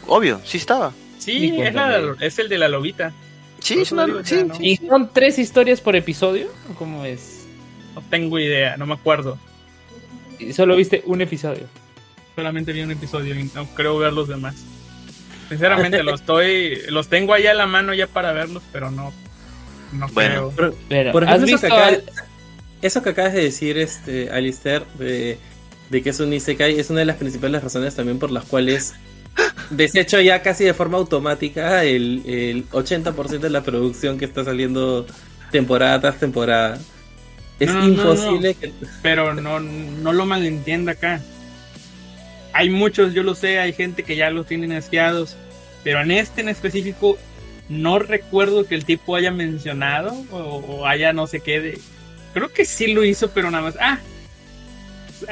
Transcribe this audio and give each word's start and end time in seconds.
Obvio, 0.08 0.40
sí 0.44 0.58
estaba. 0.58 0.92
Sí, 1.18 1.54
es, 1.60 1.72
la, 1.72 2.16
es 2.20 2.38
el 2.40 2.48
de 2.48 2.58
la 2.58 2.68
lobita. 2.68 3.12
Sí, 3.60 3.80
es 3.80 3.92
una. 3.92 4.06
sí, 4.24 4.34
ya, 4.36 4.44
¿no? 4.44 4.54
sí. 4.56 4.66
¿Y 4.66 4.76
son 4.88 5.10
tres 5.12 5.38
historias 5.38 5.80
por 5.80 5.94
episodio? 5.94 6.48
¿O 6.70 6.74
¿Cómo 6.74 7.04
es? 7.04 7.46
No 7.94 8.02
tengo 8.10 8.38
idea, 8.40 8.76
no 8.76 8.84
me 8.86 8.94
acuerdo. 8.94 9.38
¿Y 10.40 10.52
solo 10.52 10.74
viste 10.74 11.02
un 11.06 11.20
episodio? 11.22 11.68
Solamente 12.34 12.72
vi 12.72 12.80
un 12.82 12.90
episodio 12.90 13.38
y 13.38 13.44
no 13.54 13.64
creo 13.76 13.96
ver 13.96 14.12
los 14.12 14.26
demás. 14.26 14.56
Sinceramente, 15.48 16.02
los 16.02 16.20
estoy, 16.20 16.80
los 16.88 17.06
tengo 17.08 17.32
ahí 17.32 17.46
a 17.46 17.54
la 17.54 17.66
mano 17.66 17.94
ya 17.94 18.08
para 18.08 18.32
verlos, 18.32 18.62
pero 18.72 18.90
no, 18.90 19.12
no 19.94 20.08
Bueno. 20.08 20.50
creo. 20.50 20.70
Por, 20.70 20.74
Pero, 20.88 21.12
por 21.12 21.24
¿has 21.24 21.30
ejemplo, 21.42 21.56
eso 21.56 21.60
que, 21.60 21.66
visto 21.66 21.74
acaba- 21.74 21.86
al- 21.88 22.04
eso 22.82 23.02
que 23.02 23.10
acabas 23.10 23.32
de 23.32 23.42
decir, 23.42 23.78
este, 23.78 24.30
Alistair, 24.30 24.82
de, 24.98 25.38
de 25.90 26.02
que 26.02 26.10
es 26.10 26.20
un 26.20 26.32
Isekai, 26.32 26.78
es 26.78 26.90
una 26.90 27.00
de 27.00 27.06
las 27.06 27.16
principales 27.16 27.62
razones 27.62 27.94
también 27.94 28.18
por 28.18 28.30
las 28.30 28.44
cuales 28.44 28.94
desecho 29.70 30.20
ya 30.20 30.42
casi 30.42 30.64
de 30.64 30.74
forma 30.74 30.98
automática 30.98 31.84
el, 31.84 32.22
el 32.26 32.68
80% 32.70 33.38
de 33.40 33.50
la 33.50 33.62
producción 33.62 34.18
que 34.18 34.24
está 34.26 34.44
saliendo 34.44 35.06
temporada 35.50 36.00
tras 36.00 36.18
temporada. 36.20 36.78
Es 37.60 37.68
No, 37.72 37.74
no, 37.74 37.80
no, 37.80 37.88
imposible 37.88 38.54
que... 38.54 38.72
Pero 39.02 39.32
no, 39.34 39.60
no 39.60 40.12
lo 40.12 40.26
malentienda 40.26 40.92
acá. 40.92 41.20
Hay 42.52 42.70
muchos, 42.70 43.14
yo 43.14 43.22
lo 43.22 43.34
sé, 43.34 43.58
hay 43.58 43.72
gente 43.72 44.02
que 44.04 44.16
ya 44.16 44.30
los 44.30 44.46
tienen 44.46 44.72
asqueados, 44.72 45.36
pero 45.82 46.00
en 46.02 46.10
este 46.12 46.40
en 46.40 46.48
específico 46.48 47.18
no 47.68 47.98
recuerdo 47.98 48.66
que 48.66 48.74
el 48.74 48.84
tipo 48.84 49.16
haya 49.16 49.30
mencionado 49.30 50.12
o, 50.30 50.86
haya 50.86 51.12
no 51.12 51.26
sé 51.26 51.40
qué 51.40 51.60
de... 51.60 51.80
Creo 52.32 52.52
que 52.52 52.64
sí 52.64 52.92
lo 52.92 53.04
hizo, 53.04 53.30
pero 53.30 53.50
nada 53.50 53.64
más... 53.64 53.76
Ah, 53.80 53.98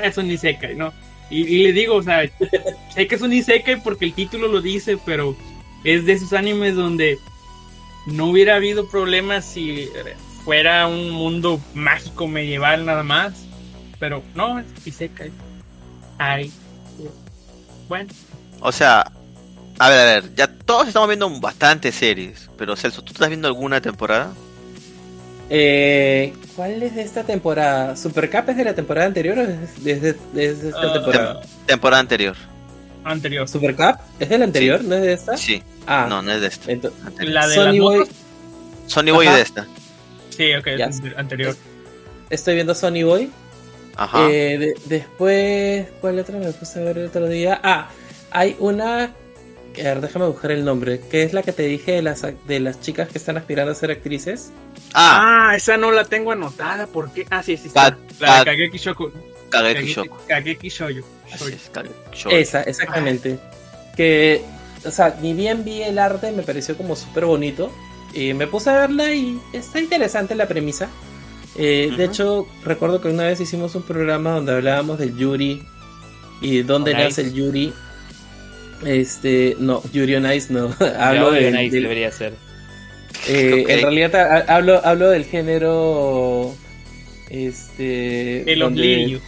es 0.03 0.17
un 0.17 0.31
Isekai, 0.31 0.77
¿no? 0.77 0.93
Y, 1.31 1.43
y 1.43 1.63
le 1.65 1.73
digo, 1.73 1.97
o 1.97 2.03
sea, 2.03 2.23
sé 2.95 3.07
que 3.07 3.15
es 3.15 3.23
un 3.23 3.33
Isekai 3.33 3.83
porque 3.83 4.05
el 4.07 4.15
título 4.15 4.49
lo 4.49 4.61
dice, 4.61 4.99
pero 5.05 5.37
es 5.85 6.07
de 6.07 6.13
esos 6.13 6.33
animes 6.33 6.77
donde 6.77 7.19
no 8.07 8.27
hubiera 8.27 8.57
habido 8.57 8.89
problemas 8.89 9.45
si 9.45 9.89
fuera 10.45 10.87
un 10.87 11.11
mundo 11.11 11.61
mágico 11.75 12.27
medieval 12.27 12.85
nada 12.85 13.03
más. 13.03 13.47
Pero 13.99 14.23
no, 14.35 14.59
es 14.59 14.67
Isekai. 14.85 15.31
Ay. 16.19 16.53
Bueno, 17.89 18.11
O 18.61 18.73
sea, 18.73 19.05
a 19.79 19.89
ver, 19.91 19.99
a 20.01 20.05
ver, 20.05 20.35
ya 20.35 20.47
todos 20.47 20.89
estamos 20.89 21.09
viendo 21.09 21.29
bastantes 21.41 21.95
series, 21.95 22.49
pero 22.57 22.77
Celso, 22.77 23.03
¿tú 23.03 23.13
estás 23.13 23.29
viendo 23.29 23.49
alguna 23.49 23.81
temporada? 23.81 24.33
Eh, 25.51 26.33
¿Cuál 26.57 26.83
es 26.83 26.95
de 26.95 27.03
esta 27.03 27.25
temporada? 27.25 27.97
¿Supercap 27.97 28.49
es 28.51 28.57
de 28.57 28.65
la 28.65 28.75
temporada 28.75 29.07
anterior 29.07 29.39
o 29.39 29.43
es 29.43 29.85
desde, 29.85 30.17
desde 30.33 30.69
esta 30.69 30.81
Ah, 30.89 30.93
temporada? 30.93 31.41
Temporada 31.67 32.01
anterior. 32.01 32.37
anterior. 33.05 33.49
¿Supercap? 33.49 34.01
¿Es 34.21 34.29
de 34.29 34.39
la 34.39 34.45
anterior? 34.45 34.83
¿No 34.85 34.95
es 34.95 35.03
de 35.03 35.13
esta? 35.13 35.37
Sí, 35.37 35.63
Ah, 35.87 36.07
no, 36.09 36.23
no 36.23 36.31
es 36.33 36.41
de 36.41 36.47
esta. 36.47 36.71
ento- 36.73 36.93
Anterior. 37.05 37.35
La 37.35 37.49
de 37.49 37.55
Sony 37.57 37.79
Boy. 37.81 38.09
Sony 38.87 39.11
Boy 39.13 39.27
Ajá. 39.27 39.37
de 39.37 39.43
esta. 39.43 39.67
Sí, 40.31 40.55
ok, 40.55 40.69
Ya. 40.79 40.91
anterior. 41.17 41.57
estoy 42.31 42.55
viendo 42.55 42.75
Sony 42.75 43.03
Boy. 43.05 43.31
Ajá. 43.97 44.31
Eh, 44.31 44.57
de- 44.59 44.75
después, 44.87 45.87
¿cuál 46.01 46.19
otra 46.19 46.39
me 46.39 46.51
puse 46.53 46.81
a 46.81 46.85
ver 46.85 46.97
el 46.99 47.07
otro 47.09 47.29
día? 47.29 47.61
Ah, 47.63 47.89
hay 48.31 48.57
una. 48.59 49.11
A 49.81 49.85
ver, 49.85 50.01
déjame 50.01 50.27
buscar 50.27 50.51
el 50.53 50.65
nombre. 50.65 51.01
Que 51.11 51.23
es 51.23 51.33
la 51.33 51.43
que 51.43 51.53
te 51.53 51.63
dije 51.65 51.93
de 51.93 52.03
las, 52.03 52.23
de 52.47 52.61
las 52.61 52.81
chicas 52.81 53.09
que 53.09 53.19
están 53.19 53.37
aspirando 53.37 53.73
a 53.73 53.75
ser 53.75 53.91
actrices. 53.91 54.51
ah, 54.95 55.49
Ah, 55.51 55.57
esa 55.57 55.77
no 55.77 55.91
la 55.93 56.05
tengo 56.05 56.33
anotada. 56.33 56.87
¿Por 56.87 57.13
qué? 57.13 57.27
Ah, 57.31 57.43
sí, 57.43 57.57
sí. 57.57 57.71
Ka- 57.71 57.97
La 58.21 58.41
de 58.41 58.45
Kageki 58.45 58.79
Shoku. 58.79 59.11
Kageki 59.51 59.81
Kageki- 59.81 59.95
Shoko. 59.95 60.19
Kageki 60.29 60.69
Shoujo. 60.69 61.07
Así 61.27 61.39
Shoujo. 61.45 61.49
es, 61.57 61.71
Kageki 61.71 61.95
Shoujo. 62.15 62.37
Esa, 62.37 62.63
exactamente. 62.63 63.39
Que, 63.97 64.43
o 64.85 64.91
sea, 64.91 65.17
ni 65.21 65.35
bien 65.35 65.65
vi 65.65 65.83
el 65.83 65.99
arte, 65.99 66.33
me 66.33 66.43
pareció 66.43 66.77
como 66.77 66.97
súper 66.97 67.25
bonito. 67.27 67.71
Y 68.15 68.35
me 68.35 68.47
puse 68.47 68.69
a 68.71 68.75
verla 68.81 69.13
y 69.15 69.41
está 69.55 69.81
interesante 69.81 70.35
la 70.35 70.47
premisa. 70.47 70.89
Eh, 71.57 71.93
De 71.97 72.05
hecho, 72.05 72.47
recuerdo 72.65 73.01
que 73.01 73.09
una 73.09 73.25
vez 73.25 73.41
hicimos 73.41 73.75
un 73.75 73.83
programa 73.83 74.33
donde 74.33 74.53
hablábamos 74.53 74.99
del 74.99 75.17
Yuri 75.17 75.63
y 76.41 76.63
dónde 76.63 76.93
nace 76.95 77.23
el 77.23 77.33
Yuri. 77.35 77.73
Este, 78.85 79.57
no, 79.59 79.83
Yuri 79.93 80.17
on 80.17 80.33
Ice 80.33 80.53
no. 80.53 80.75
Hablo 80.99 81.31
del- 81.31 81.71
debería 81.71 82.11
ser. 82.11 82.35
eh. 83.29 83.65
En 83.69 83.81
realidad 83.83 84.15
ha- 84.17 84.55
hablo, 84.57 84.81
hablo 84.85 85.09
del 85.11 85.25
género. 85.25 86.55
Este. 87.31 88.43
De 88.45 88.57
los 88.57 88.69
donde- 88.69 88.83
lirios. 88.83 89.23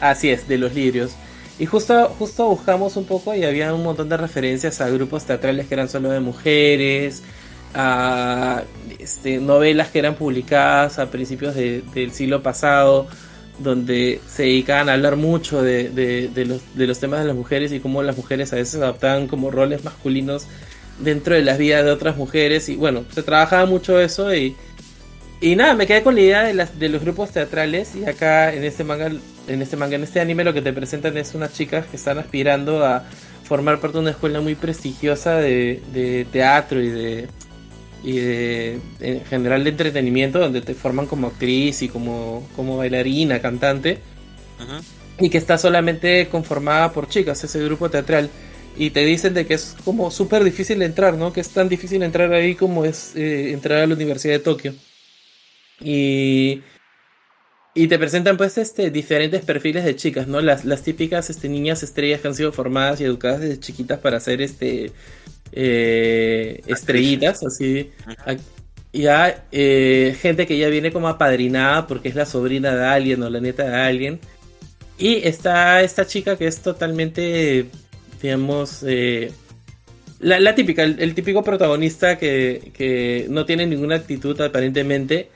Así 0.00 0.30
es, 0.30 0.46
de 0.48 0.58
los 0.58 0.74
lirios. 0.74 1.12
Y 1.58 1.66
justo, 1.66 2.08
justo 2.18 2.48
buscamos 2.48 2.96
un 2.96 3.04
poco 3.06 3.34
y 3.34 3.44
había 3.44 3.72
un 3.72 3.82
montón 3.84 4.08
de 4.08 4.16
referencias 4.16 4.80
a 4.80 4.88
grupos 4.90 5.24
teatrales 5.24 5.66
que 5.66 5.74
eran 5.74 5.88
solo 5.88 6.10
de 6.10 6.18
mujeres, 6.20 7.22
a 7.74 8.62
este, 8.98 9.38
novelas 9.38 9.88
que 9.88 10.00
eran 10.00 10.14
publicadas 10.16 10.98
a 10.98 11.10
principios 11.10 11.54
de- 11.54 11.82
del 11.94 12.12
siglo 12.12 12.42
pasado, 12.42 13.06
donde 13.58 14.20
se 14.26 14.44
dedicaban 14.44 14.88
a 14.88 14.94
hablar 14.94 15.16
mucho 15.16 15.62
de, 15.62 15.90
de, 15.90 16.44
los, 16.44 16.62
de 16.74 16.86
los 16.86 16.98
temas 16.98 17.20
de 17.20 17.26
las 17.26 17.36
mujeres 17.36 17.72
y 17.72 17.80
cómo 17.80 18.02
las 18.02 18.16
mujeres 18.16 18.52
a 18.52 18.56
veces 18.56 18.80
adoptaban 18.80 19.28
como 19.28 19.50
roles 19.50 19.84
masculinos 19.84 20.46
dentro 20.98 21.34
de 21.34 21.42
las 21.42 21.58
vidas 21.58 21.84
de 21.84 21.90
otras 21.90 22.16
mujeres. 22.16 22.68
Y 22.68 22.76
bueno, 22.76 23.04
se 23.12 23.22
trabajaba 23.22 23.66
mucho 23.66 24.00
eso 24.00 24.34
y, 24.34 24.56
y 25.40 25.56
nada, 25.56 25.74
me 25.74 25.86
quedé 25.86 26.02
con 26.02 26.14
la 26.14 26.20
idea 26.20 26.42
de, 26.42 26.54
las, 26.54 26.78
de 26.78 26.88
los 26.88 27.02
grupos 27.02 27.30
teatrales. 27.30 27.94
Y 27.94 28.04
acá 28.04 28.52
en 28.52 28.64
este 28.64 28.82
manga, 28.82 29.10
en 29.46 29.62
este 29.62 29.76
manga, 29.76 29.96
en 29.96 30.02
este 30.02 30.20
anime 30.20 30.44
lo 30.44 30.52
que 30.52 30.62
te 30.62 30.72
presentan 30.72 31.16
es 31.16 31.34
unas 31.34 31.52
chicas 31.52 31.86
que 31.86 31.96
están 31.96 32.18
aspirando 32.18 32.84
a 32.84 33.04
formar 33.44 33.78
parte 33.78 33.98
de 33.98 34.02
una 34.02 34.10
escuela 34.10 34.40
muy 34.40 34.54
prestigiosa 34.54 35.36
de, 35.36 35.82
de 35.92 36.26
teatro 36.32 36.80
y 36.80 36.88
de 36.88 37.28
y 38.04 38.18
de 38.18 38.78
en 39.00 39.24
general 39.24 39.64
de 39.64 39.70
entretenimiento 39.70 40.38
donde 40.38 40.60
te 40.60 40.74
forman 40.74 41.06
como 41.06 41.28
actriz 41.28 41.82
y 41.82 41.88
como, 41.88 42.46
como 42.54 42.76
bailarina, 42.76 43.40
cantante 43.40 43.98
y 45.18 45.30
que 45.30 45.38
está 45.38 45.58
solamente 45.58 46.28
conformada 46.28 46.92
por 46.92 47.08
chicas, 47.08 47.42
ese 47.44 47.62
grupo 47.64 47.90
teatral. 47.90 48.30
Y 48.76 48.90
te 48.90 49.04
dicen 49.04 49.34
de 49.34 49.46
que 49.46 49.54
es 49.54 49.76
como 49.84 50.10
súper 50.10 50.42
difícil 50.42 50.82
entrar, 50.82 51.14
¿no? 51.14 51.32
Que 51.32 51.40
es 51.40 51.50
tan 51.50 51.68
difícil 51.68 52.02
entrar 52.02 52.32
ahí 52.32 52.56
como 52.56 52.84
es 52.84 53.14
eh, 53.14 53.52
entrar 53.52 53.82
a 53.82 53.86
la 53.86 53.94
Universidad 53.94 54.34
de 54.34 54.40
Tokio. 54.40 54.74
Y, 55.80 56.62
y 57.74 57.86
te 57.86 57.98
presentan 57.98 58.36
pues 58.36 58.58
este, 58.58 58.90
diferentes 58.90 59.44
perfiles 59.44 59.84
de 59.84 59.94
chicas, 59.94 60.26
¿no? 60.26 60.40
Las, 60.40 60.64
las 60.64 60.82
típicas 60.82 61.30
este, 61.30 61.48
niñas 61.48 61.84
estrellas 61.84 62.20
que 62.20 62.28
han 62.28 62.34
sido 62.34 62.52
formadas 62.52 63.00
y 63.00 63.04
educadas 63.04 63.40
desde 63.40 63.60
chiquitas 63.60 64.00
para 64.00 64.18
ser 64.18 64.42
este, 64.42 64.90
eh, 65.52 66.62
estrellitas, 66.66 67.44
así. 67.44 67.90
Ya 68.92 69.46
eh, 69.50 70.16
gente 70.20 70.46
que 70.46 70.56
ya 70.56 70.68
viene 70.68 70.92
como 70.92 71.08
apadrinada 71.08 71.86
porque 71.88 72.08
es 72.08 72.14
la 72.14 72.26
sobrina 72.26 72.74
de 72.76 72.84
alguien 72.86 73.22
o 73.22 73.30
la 73.30 73.40
nieta 73.40 73.64
de 73.68 73.76
alguien. 73.76 74.20
Y 74.98 75.16
está 75.26 75.82
esta 75.82 76.06
chica 76.06 76.36
que 76.38 76.46
es 76.46 76.62
totalmente, 76.62 77.70
digamos, 78.22 78.84
eh, 78.86 79.32
la, 80.20 80.40
la 80.40 80.54
típica, 80.54 80.84
el, 80.84 81.00
el 81.00 81.14
típico 81.14 81.42
protagonista 81.44 82.18
que, 82.18 82.72
que 82.74 83.26
no 83.30 83.44
tiene 83.46 83.66
ninguna 83.66 83.96
actitud 83.96 84.40
aparentemente. 84.40 85.30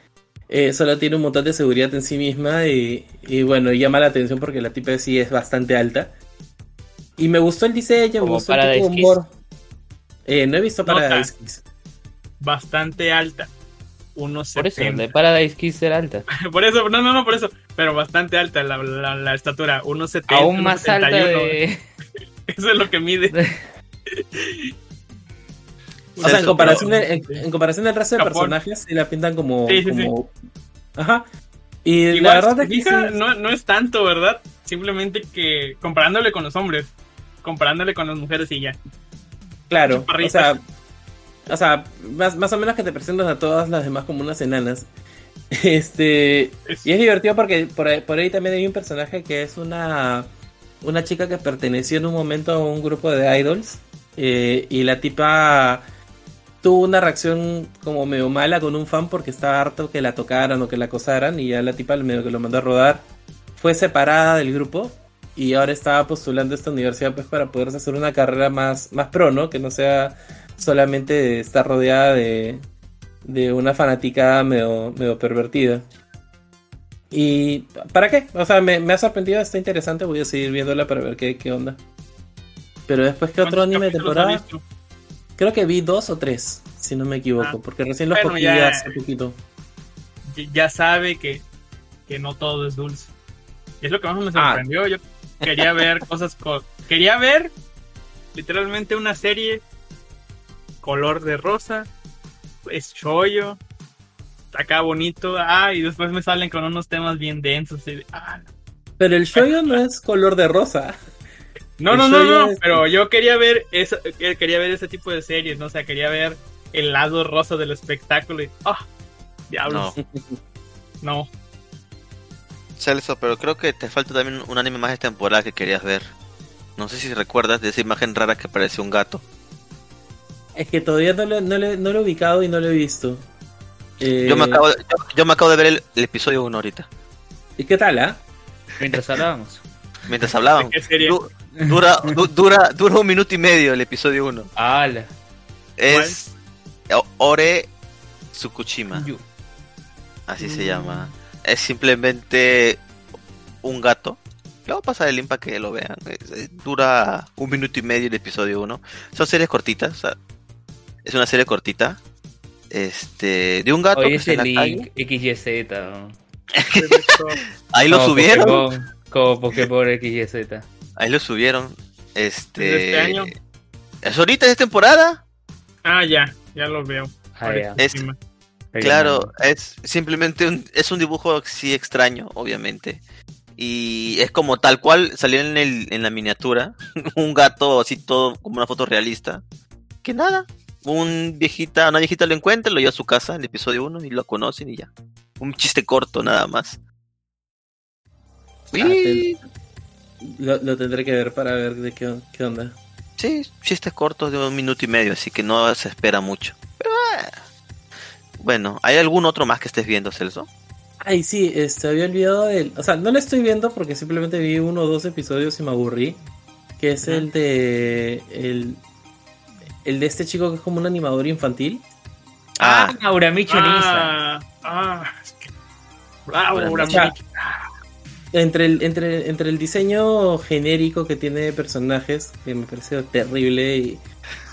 eh, 0.48 0.72
solo 0.72 0.98
tiene 0.98 1.16
un 1.16 1.22
montón 1.22 1.44
de 1.44 1.52
seguridad 1.52 1.94
en 1.94 2.02
sí 2.02 2.18
misma 2.18 2.66
y, 2.68 3.06
y 3.22 3.42
bueno, 3.42 3.72
llama 3.72 4.00
la 4.00 4.06
atención 4.08 4.40
porque 4.40 4.60
la 4.62 4.72
tipa 4.72 4.98
sí 4.98 5.18
es 5.18 5.30
bastante 5.30 5.76
alta. 5.76 6.14
Y 7.16 7.28
me 7.28 7.38
gustó 7.38 7.66
el 7.66 7.74
diseño, 7.74 8.22
me 8.22 8.30
gustó 8.30 8.54
el 8.54 8.60
tipo 8.60 8.76
de 8.76 8.80
Paradise 8.80 8.90
Kiss. 8.90 9.18
humor. 9.18 9.26
Eh, 10.28 10.46
no 10.46 10.56
he 10.58 10.60
visto. 10.60 10.84
Paradise 10.84 11.34
Kiss. 11.40 11.64
Bastante 12.38 13.12
alta. 13.12 13.48
Unos 14.14 14.52
Por 14.52 14.66
eso, 14.66 14.76
70. 14.76 15.02
de 15.02 15.08
Paradise 15.08 15.56
Kiss 15.56 15.82
era 15.82 15.96
alta. 15.96 16.22
Por 16.52 16.64
eso, 16.64 16.88
no, 16.88 17.02
no, 17.02 17.12
no, 17.12 17.24
por 17.24 17.34
eso. 17.34 17.50
Pero 17.76 17.94
bastante 17.94 18.36
alta 18.36 18.62
la, 18.62 18.76
la, 18.78 19.14
la 19.16 19.34
estatura. 19.34 19.82
Unos 19.84 20.10
70. 20.12 20.36
Aún 20.36 20.62
más 20.62 20.88
alta 20.88 21.08
71. 21.08 21.38
de... 21.44 21.78
Eso 22.48 22.70
es 22.70 22.76
lo 22.78 22.88
que 22.90 23.00
mide. 23.00 23.30
O 26.16 26.28
sea, 26.28 26.40
en 26.40 26.46
comparación, 26.46 26.90
pero- 26.90 27.04
en, 27.12 27.22
en 27.44 27.50
comparación 27.52 27.84
del 27.84 27.94
resto 27.94 28.16
de 28.16 28.22
Japón. 28.22 28.32
personajes, 28.50 28.84
sí 28.88 28.94
la 28.94 29.08
pintan 29.08 29.36
como. 29.36 29.68
Sí, 29.68 29.84
sí, 29.84 29.90
sí. 29.94 30.04
como- 30.04 30.30
Ajá. 30.96 31.24
Y 31.84 32.06
Igual, 32.08 32.22
la 32.24 32.34
verdad 32.34 32.60
es 32.62 32.84
que 32.84 32.90
no, 33.12 33.34
no 33.36 33.50
es 33.50 33.64
tanto, 33.64 34.02
¿verdad? 34.02 34.40
Simplemente 34.64 35.22
que 35.32 35.76
comparándole 35.80 36.32
con 36.32 36.42
los 36.42 36.56
hombres, 36.56 36.86
comparándole 37.42 37.94
con 37.94 38.08
las 38.08 38.18
mujeres 38.18 38.50
y 38.50 38.60
ya. 38.60 38.72
Claro. 39.68 40.04
O 40.26 40.28
sea, 40.30 40.58
o 41.50 41.56
sea 41.56 41.84
más, 42.12 42.36
más 42.36 42.52
o 42.52 42.58
menos 42.58 42.74
que 42.74 42.82
te 42.82 42.92
presentan 42.92 43.28
a 43.28 43.38
todas 43.38 43.68
las 43.68 43.84
demás 43.84 44.04
como 44.04 44.22
unas 44.22 44.40
enanas. 44.40 44.86
Este. 45.62 46.50
Es- 46.66 46.84
Y 46.86 46.92
es 46.92 46.98
divertido 46.98 47.34
porque 47.34 47.66
por 47.74 47.88
ahí, 47.88 48.00
por 48.00 48.18
ahí 48.18 48.28
también 48.30 48.54
hay 48.56 48.66
un 48.66 48.72
personaje 48.72 49.22
que 49.22 49.42
es 49.42 49.56
una. 49.56 50.26
Una 50.82 51.02
chica 51.02 51.28
que 51.28 51.38
perteneció 51.38 51.98
en 51.98 52.06
un 52.06 52.12
momento 52.14 52.52
a 52.52 52.58
un 52.58 52.82
grupo 52.82 53.10
de 53.10 53.38
idols. 53.40 53.78
eh, 54.16 54.66
y 54.70 54.84
la 54.84 55.00
tipa 55.00 55.82
tuvo 56.62 56.80
una 56.84 57.00
reacción 57.00 57.68
como 57.82 58.04
medio 58.06 58.28
mala 58.28 58.60
con 58.60 58.74
un 58.76 58.86
fan 58.86 59.08
porque 59.08 59.30
estaba 59.30 59.60
harto 59.60 59.90
que 59.90 60.00
la 60.02 60.14
tocaran 60.14 60.60
o 60.62 60.68
que 60.68 60.76
la 60.76 60.84
acosaran. 60.86 61.40
Y 61.40 61.48
ya 61.48 61.62
la 61.62 61.72
tipa 61.72 61.96
medio 61.96 62.22
que 62.22 62.30
lo 62.30 62.38
mandó 62.40 62.58
a 62.58 62.60
rodar. 62.60 63.00
Fue 63.56 63.74
separada 63.74 64.36
del 64.36 64.52
grupo. 64.54 64.92
Y 65.38 65.54
ahora 65.54 65.70
estaba 65.70 66.04
postulando 66.08 66.52
a 66.54 66.58
esta 66.58 66.72
universidad 66.72 67.14
pues 67.14 67.26
para 67.28 67.52
poder 67.52 67.68
hacer 67.68 67.94
una 67.94 68.12
carrera 68.12 68.50
más, 68.50 68.92
más 68.92 69.06
pro, 69.06 69.30
¿no? 69.30 69.48
Que 69.48 69.60
no 69.60 69.70
sea 69.70 70.16
solamente 70.56 71.38
estar 71.38 71.64
rodeada 71.64 72.12
de, 72.14 72.58
de 73.22 73.52
una 73.52 73.72
fanática 73.72 74.42
medio, 74.42 74.92
medio 74.98 75.16
pervertida. 75.16 75.80
¿Y 77.10 77.60
para 77.92 78.10
qué? 78.10 78.26
O 78.34 78.44
sea, 78.44 78.60
me, 78.60 78.80
me 78.80 78.92
ha 78.94 78.98
sorprendido, 78.98 79.40
está 79.40 79.58
interesante, 79.58 80.04
voy 80.04 80.18
a 80.20 80.24
seguir 80.24 80.50
viéndola 80.50 80.88
para 80.88 81.02
ver 81.02 81.16
qué, 81.16 81.36
qué 81.38 81.52
onda. 81.52 81.76
Pero 82.88 83.04
después, 83.04 83.30
¿qué 83.30 83.42
otro 83.42 83.58
¿Cuántos 83.58 83.76
anime 83.76 83.86
de 83.86 83.92
temporada? 83.92 84.42
Creo 85.36 85.52
que 85.52 85.66
vi 85.66 85.82
dos 85.82 86.10
o 86.10 86.18
tres, 86.18 86.62
si 86.80 86.96
no 86.96 87.04
me 87.04 87.16
equivoco, 87.16 87.58
Ah. 87.58 87.60
porque 87.62 87.84
recién 87.84 88.08
los 88.08 88.16
Bueno, 88.18 88.30
cogí 88.30 88.42
ya- 88.42 88.68
hace 88.70 88.90
poquito. 88.90 89.32
Ya- 90.52 90.68
sabe 90.68 91.16
que, 91.16 91.40
que 92.08 92.18
no 92.18 92.34
todo 92.34 92.66
es 92.66 92.74
dulce. 92.74 93.06
Y 93.80 93.86
es 93.86 93.92
lo 93.92 94.00
que 94.00 94.08
más 94.08 94.16
me 94.18 94.30
Ah. 94.34 94.54
sorprendió. 94.54 94.86
Yo 94.88 94.96
quería 95.40 95.72
ver 95.72 96.00
cosas. 96.00 96.34
co- 96.34 96.64
quería 96.88 97.18
ver 97.18 97.50
literalmente 98.34 98.96
una 98.96 99.14
serie 99.14 99.60
color 100.80 101.20
de 101.22 101.36
rosa. 101.36 101.84
Es 102.70 102.92
chollo. 102.94 103.56
Acá 104.54 104.80
bonito. 104.80 105.36
Ah, 105.38 105.74
y 105.74 105.82
después 105.82 106.10
me 106.10 106.22
salen 106.22 106.50
con 106.50 106.64
unos 106.64 106.88
temas 106.88 107.18
bien 107.18 107.42
densos. 107.42 107.86
y 107.86 108.04
ah, 108.12 108.38
no. 108.44 108.50
Pero 108.96 109.14
el 109.16 109.24
shoyo 109.26 109.62
no 109.62 109.76
es 109.76 110.00
color 110.00 110.34
de 110.36 110.48
rosa. 110.48 110.94
No, 111.78 111.92
El 111.92 111.98
no, 111.98 112.08
no, 112.08 112.24
no, 112.24 112.50
es- 112.50 112.58
pero 112.60 112.86
yo 112.88 113.08
quería 113.08 113.36
ver 113.36 113.64
eso, 113.70 113.98
eh, 114.18 114.34
quería 114.36 114.58
ver 114.58 114.72
ese 114.72 114.88
tipo 114.88 115.12
de 115.12 115.22
series, 115.22 115.58
¿no? 115.58 115.66
O 115.66 115.70
sea, 115.70 115.84
quería 115.84 116.10
ver 116.10 116.36
el 116.72 116.92
lado 116.92 117.22
rosa 117.22 117.56
del 117.56 117.70
espectáculo 117.70 118.42
y 118.42 118.50
¡ah! 118.64 118.84
diablos, 119.50 119.94
no. 121.02 121.28
Celso, 122.78 123.16
pero 123.16 123.36
creo 123.38 123.56
que 123.56 123.72
te 123.72 123.88
falta 123.88 124.14
también 124.14 124.42
un 124.46 124.58
anime 124.58 124.78
más 124.78 124.90
de 124.90 124.98
temporada 124.98 125.42
que 125.42 125.52
querías 125.52 125.82
ver. 125.82 126.02
No 126.76 126.88
sé 126.88 126.98
si 126.98 127.12
recuerdas 127.12 127.60
de 127.60 127.70
esa 127.70 127.80
imagen 127.80 128.14
rara 128.14 128.36
que 128.36 128.48
parecía 128.48 128.82
un 128.84 128.90
gato. 128.90 129.20
Es 130.54 130.68
que 130.68 130.80
todavía 130.80 131.12
no 131.12 131.24
lo, 131.24 131.40
no 131.40 131.58
lo- 131.58 131.76
no 131.76 131.92
lo 131.92 131.98
he 132.00 132.02
ubicado 132.02 132.42
y 132.42 132.48
no 132.48 132.60
lo 132.60 132.68
he 132.68 132.72
visto. 132.74 133.16
Eh, 134.00 134.26
Yo, 134.28 134.36
me 134.36 134.44
acabo 134.44 134.68
de, 134.68 134.76
yo, 134.76 135.06
yo 135.16 135.24
me 135.24 135.32
acabo 135.32 135.50
de 135.50 135.56
ver 135.56 135.66
el, 135.66 135.82
el 135.96 136.04
episodio 136.04 136.44
1 136.44 136.56
ahorita. 136.56 136.88
¿Y 137.56 137.64
qué 137.64 137.76
tal, 137.76 137.98
ah? 137.98 138.16
Mientras 138.80 139.08
hablábamos. 139.10 139.60
Mientras. 140.08 140.88
Du- 141.08 141.28
dura, 141.66 141.96
du- 142.14 142.26
dura, 142.28 142.70
dura 142.74 142.98
un 143.00 143.06
minuto 143.06 143.34
y 143.34 143.38
medio 143.38 143.72
el 143.72 143.80
episodio 143.80 144.26
1. 144.26 144.44
¡Hala! 144.54 145.04
Es 145.76 146.30
Ore 147.18 147.68
Tsukushima. 148.32 149.04
Así 150.26 150.48
se 150.48 150.64
llama. 150.64 151.08
Es 151.50 151.60
simplemente 151.60 152.78
un 153.62 153.80
gato. 153.80 154.18
Le 154.66 154.74
voy 154.74 154.80
a 154.80 154.82
pasar 154.82 155.08
el 155.08 155.16
link 155.16 155.28
para 155.28 155.40
que 155.40 155.58
lo 155.58 155.72
vean. 155.72 155.96
Es- 156.06 156.30
es- 156.30 156.56
dura 156.64 157.26
un 157.36 157.48
minuto 157.50 157.78
y 157.78 157.82
medio 157.82 158.08
el 158.08 158.14
episodio 158.14 158.60
1. 158.60 158.80
Son 159.14 159.26
series 159.26 159.48
cortitas. 159.48 159.92
o 159.92 159.94
sea, 159.94 160.16
es 161.04 161.14
una 161.14 161.26
serie 161.26 161.46
cortita. 161.46 161.98
Este. 162.70 163.62
De 163.64 163.72
un 163.72 163.80
gato 163.82 164.00
Oye, 164.00 164.10
que 164.10 164.16
está 164.16 164.32
ese 164.32 164.40
en 164.42 164.54
la 164.54 164.64
link 164.64 164.90
calle. 164.94 165.34
XYZ. 165.34 165.70
¿no? 165.70 166.08
Ahí 167.72 167.88
lo 167.88 167.96
Como 167.98 168.08
subieron. 168.10 168.44
Pokémon, 168.46 168.86
como 169.10 169.40
Pokémon 169.40 169.86
XYZ. 169.98 170.60
Ahí 170.96 171.08
lo 171.10 171.18
subieron. 171.18 171.74
Este. 172.14 172.60
¿De 172.62 172.84
este 172.90 173.00
año? 173.00 173.24
¿Es 174.02 174.18
ahorita 174.18 174.46
de 174.46 174.56
temporada? 174.56 175.24
Ah, 175.82 176.04
ya, 176.04 176.32
ya 176.54 176.66
lo 176.66 176.84
veo. 176.84 177.04
Ah, 177.40 177.52
ya. 177.54 177.74
Es- 177.78 177.94
Encima. 177.94 178.16
Claro, 178.72 179.32
es 179.42 179.76
simplemente 179.82 180.46
un, 180.46 180.64
es 180.74 180.90
un 180.92 180.98
dibujo 180.98 181.40
sí 181.44 181.72
extraño, 181.74 182.28
obviamente. 182.34 183.00
Y 183.56 184.16
es 184.20 184.30
como 184.30 184.58
tal 184.58 184.80
cual 184.80 185.16
salió 185.16 185.40
en, 185.40 185.56
el, 185.56 185.86
en 185.90 186.02
la 186.02 186.10
miniatura. 186.10 186.74
un 187.16 187.34
gato 187.34 187.80
así 187.80 187.96
todo 187.96 188.36
como 188.36 188.56
una 188.58 188.66
foto 188.66 188.86
realista. 188.86 189.42
Que 190.02 190.14
nada. 190.14 190.46
Un 190.84 191.34
viejita, 191.38 191.88
una 191.88 191.98
viejita 191.98 192.26
lo 192.26 192.34
encuentra, 192.34 192.72
lo 192.72 192.78
lleva 192.78 192.90
a 192.90 192.92
su 192.92 193.04
casa 193.04 193.34
en 193.34 193.40
el 193.40 193.46
episodio 193.46 193.84
1 193.84 194.04
y 194.04 194.10
lo 194.10 194.24
conocen 194.24 194.68
y 194.70 194.76
ya. 194.76 194.92
Un 195.40 195.54
chiste 195.54 195.84
corto 195.84 196.22
nada 196.22 196.46
más. 196.46 196.78
Ah, 198.74 198.86
Y 198.86 199.36
Lo, 200.38 200.56
lo 200.62 200.76
tendré 200.76 201.04
que 201.04 201.12
ver 201.12 201.32
para 201.34 201.52
ver 201.52 201.74
de 201.74 201.92
qué, 201.92 202.14
qué 202.32 202.44
onda. 202.44 202.72
sí, 203.16 203.42
chistes 203.62 203.92
cortos 203.92 204.30
de 204.30 204.38
un 204.38 204.54
minuto 204.54 204.84
y 204.84 204.88
medio, 204.88 205.12
así 205.14 205.30
que 205.30 205.42
no 205.42 205.74
se 205.74 205.88
espera 205.88 206.20
mucho. 206.20 206.54
Pero, 206.78 206.90
eh. 206.90 207.30
Bueno, 208.38 208.78
¿hay 208.82 208.96
algún 208.96 209.24
otro 209.24 209.46
más 209.46 209.60
que 209.60 209.68
estés 209.68 209.86
viendo, 209.86 210.12
Celso? 210.12 210.46
Ay, 211.00 211.22
sí, 211.22 211.52
este, 211.54 211.88
había 211.88 212.04
olvidado 212.04 212.44
del... 212.46 212.72
O 212.76 212.82
sea, 212.82 212.96
no 212.96 213.10
lo 213.10 213.18
estoy 213.18 213.40
viendo 213.42 213.70
porque 213.70 213.94
simplemente 213.94 214.38
vi 214.38 214.58
uno 214.58 214.82
o 214.82 214.86
dos 214.86 215.04
episodios 215.04 215.58
y 215.60 215.62
me 215.62 215.70
aburrí. 215.70 216.16
Que 216.80 216.92
es 216.92 217.08
el 217.08 217.30
de... 217.30 218.22
El, 218.30 218.76
el 219.84 220.00
de 220.00 220.06
este 220.06 220.26
chico 220.26 220.50
que 220.50 220.56
es 220.56 220.60
como 220.60 220.78
un 220.78 220.86
animador 220.86 221.26
infantil. 221.26 221.80
Ah, 222.60 222.92
Ah, 223.00 223.12
Uramicho 223.12 223.54
Nisa. 223.54 224.40
Ah, 224.62 225.04
ah, 226.24 226.84
ya. 226.88 227.12
entre 228.32 228.66
el, 228.66 228.82
entre, 228.82 229.30
entre 229.30 229.48
el 229.48 229.58
diseño 229.58 230.38
genérico 230.38 231.06
que 231.06 231.16
tiene 231.16 231.40
de 231.40 231.52
personajes, 231.52 232.32
que 232.44 232.54
me 232.54 232.66
pareció 232.66 233.04
terrible, 233.04 233.76
y, 233.78 233.98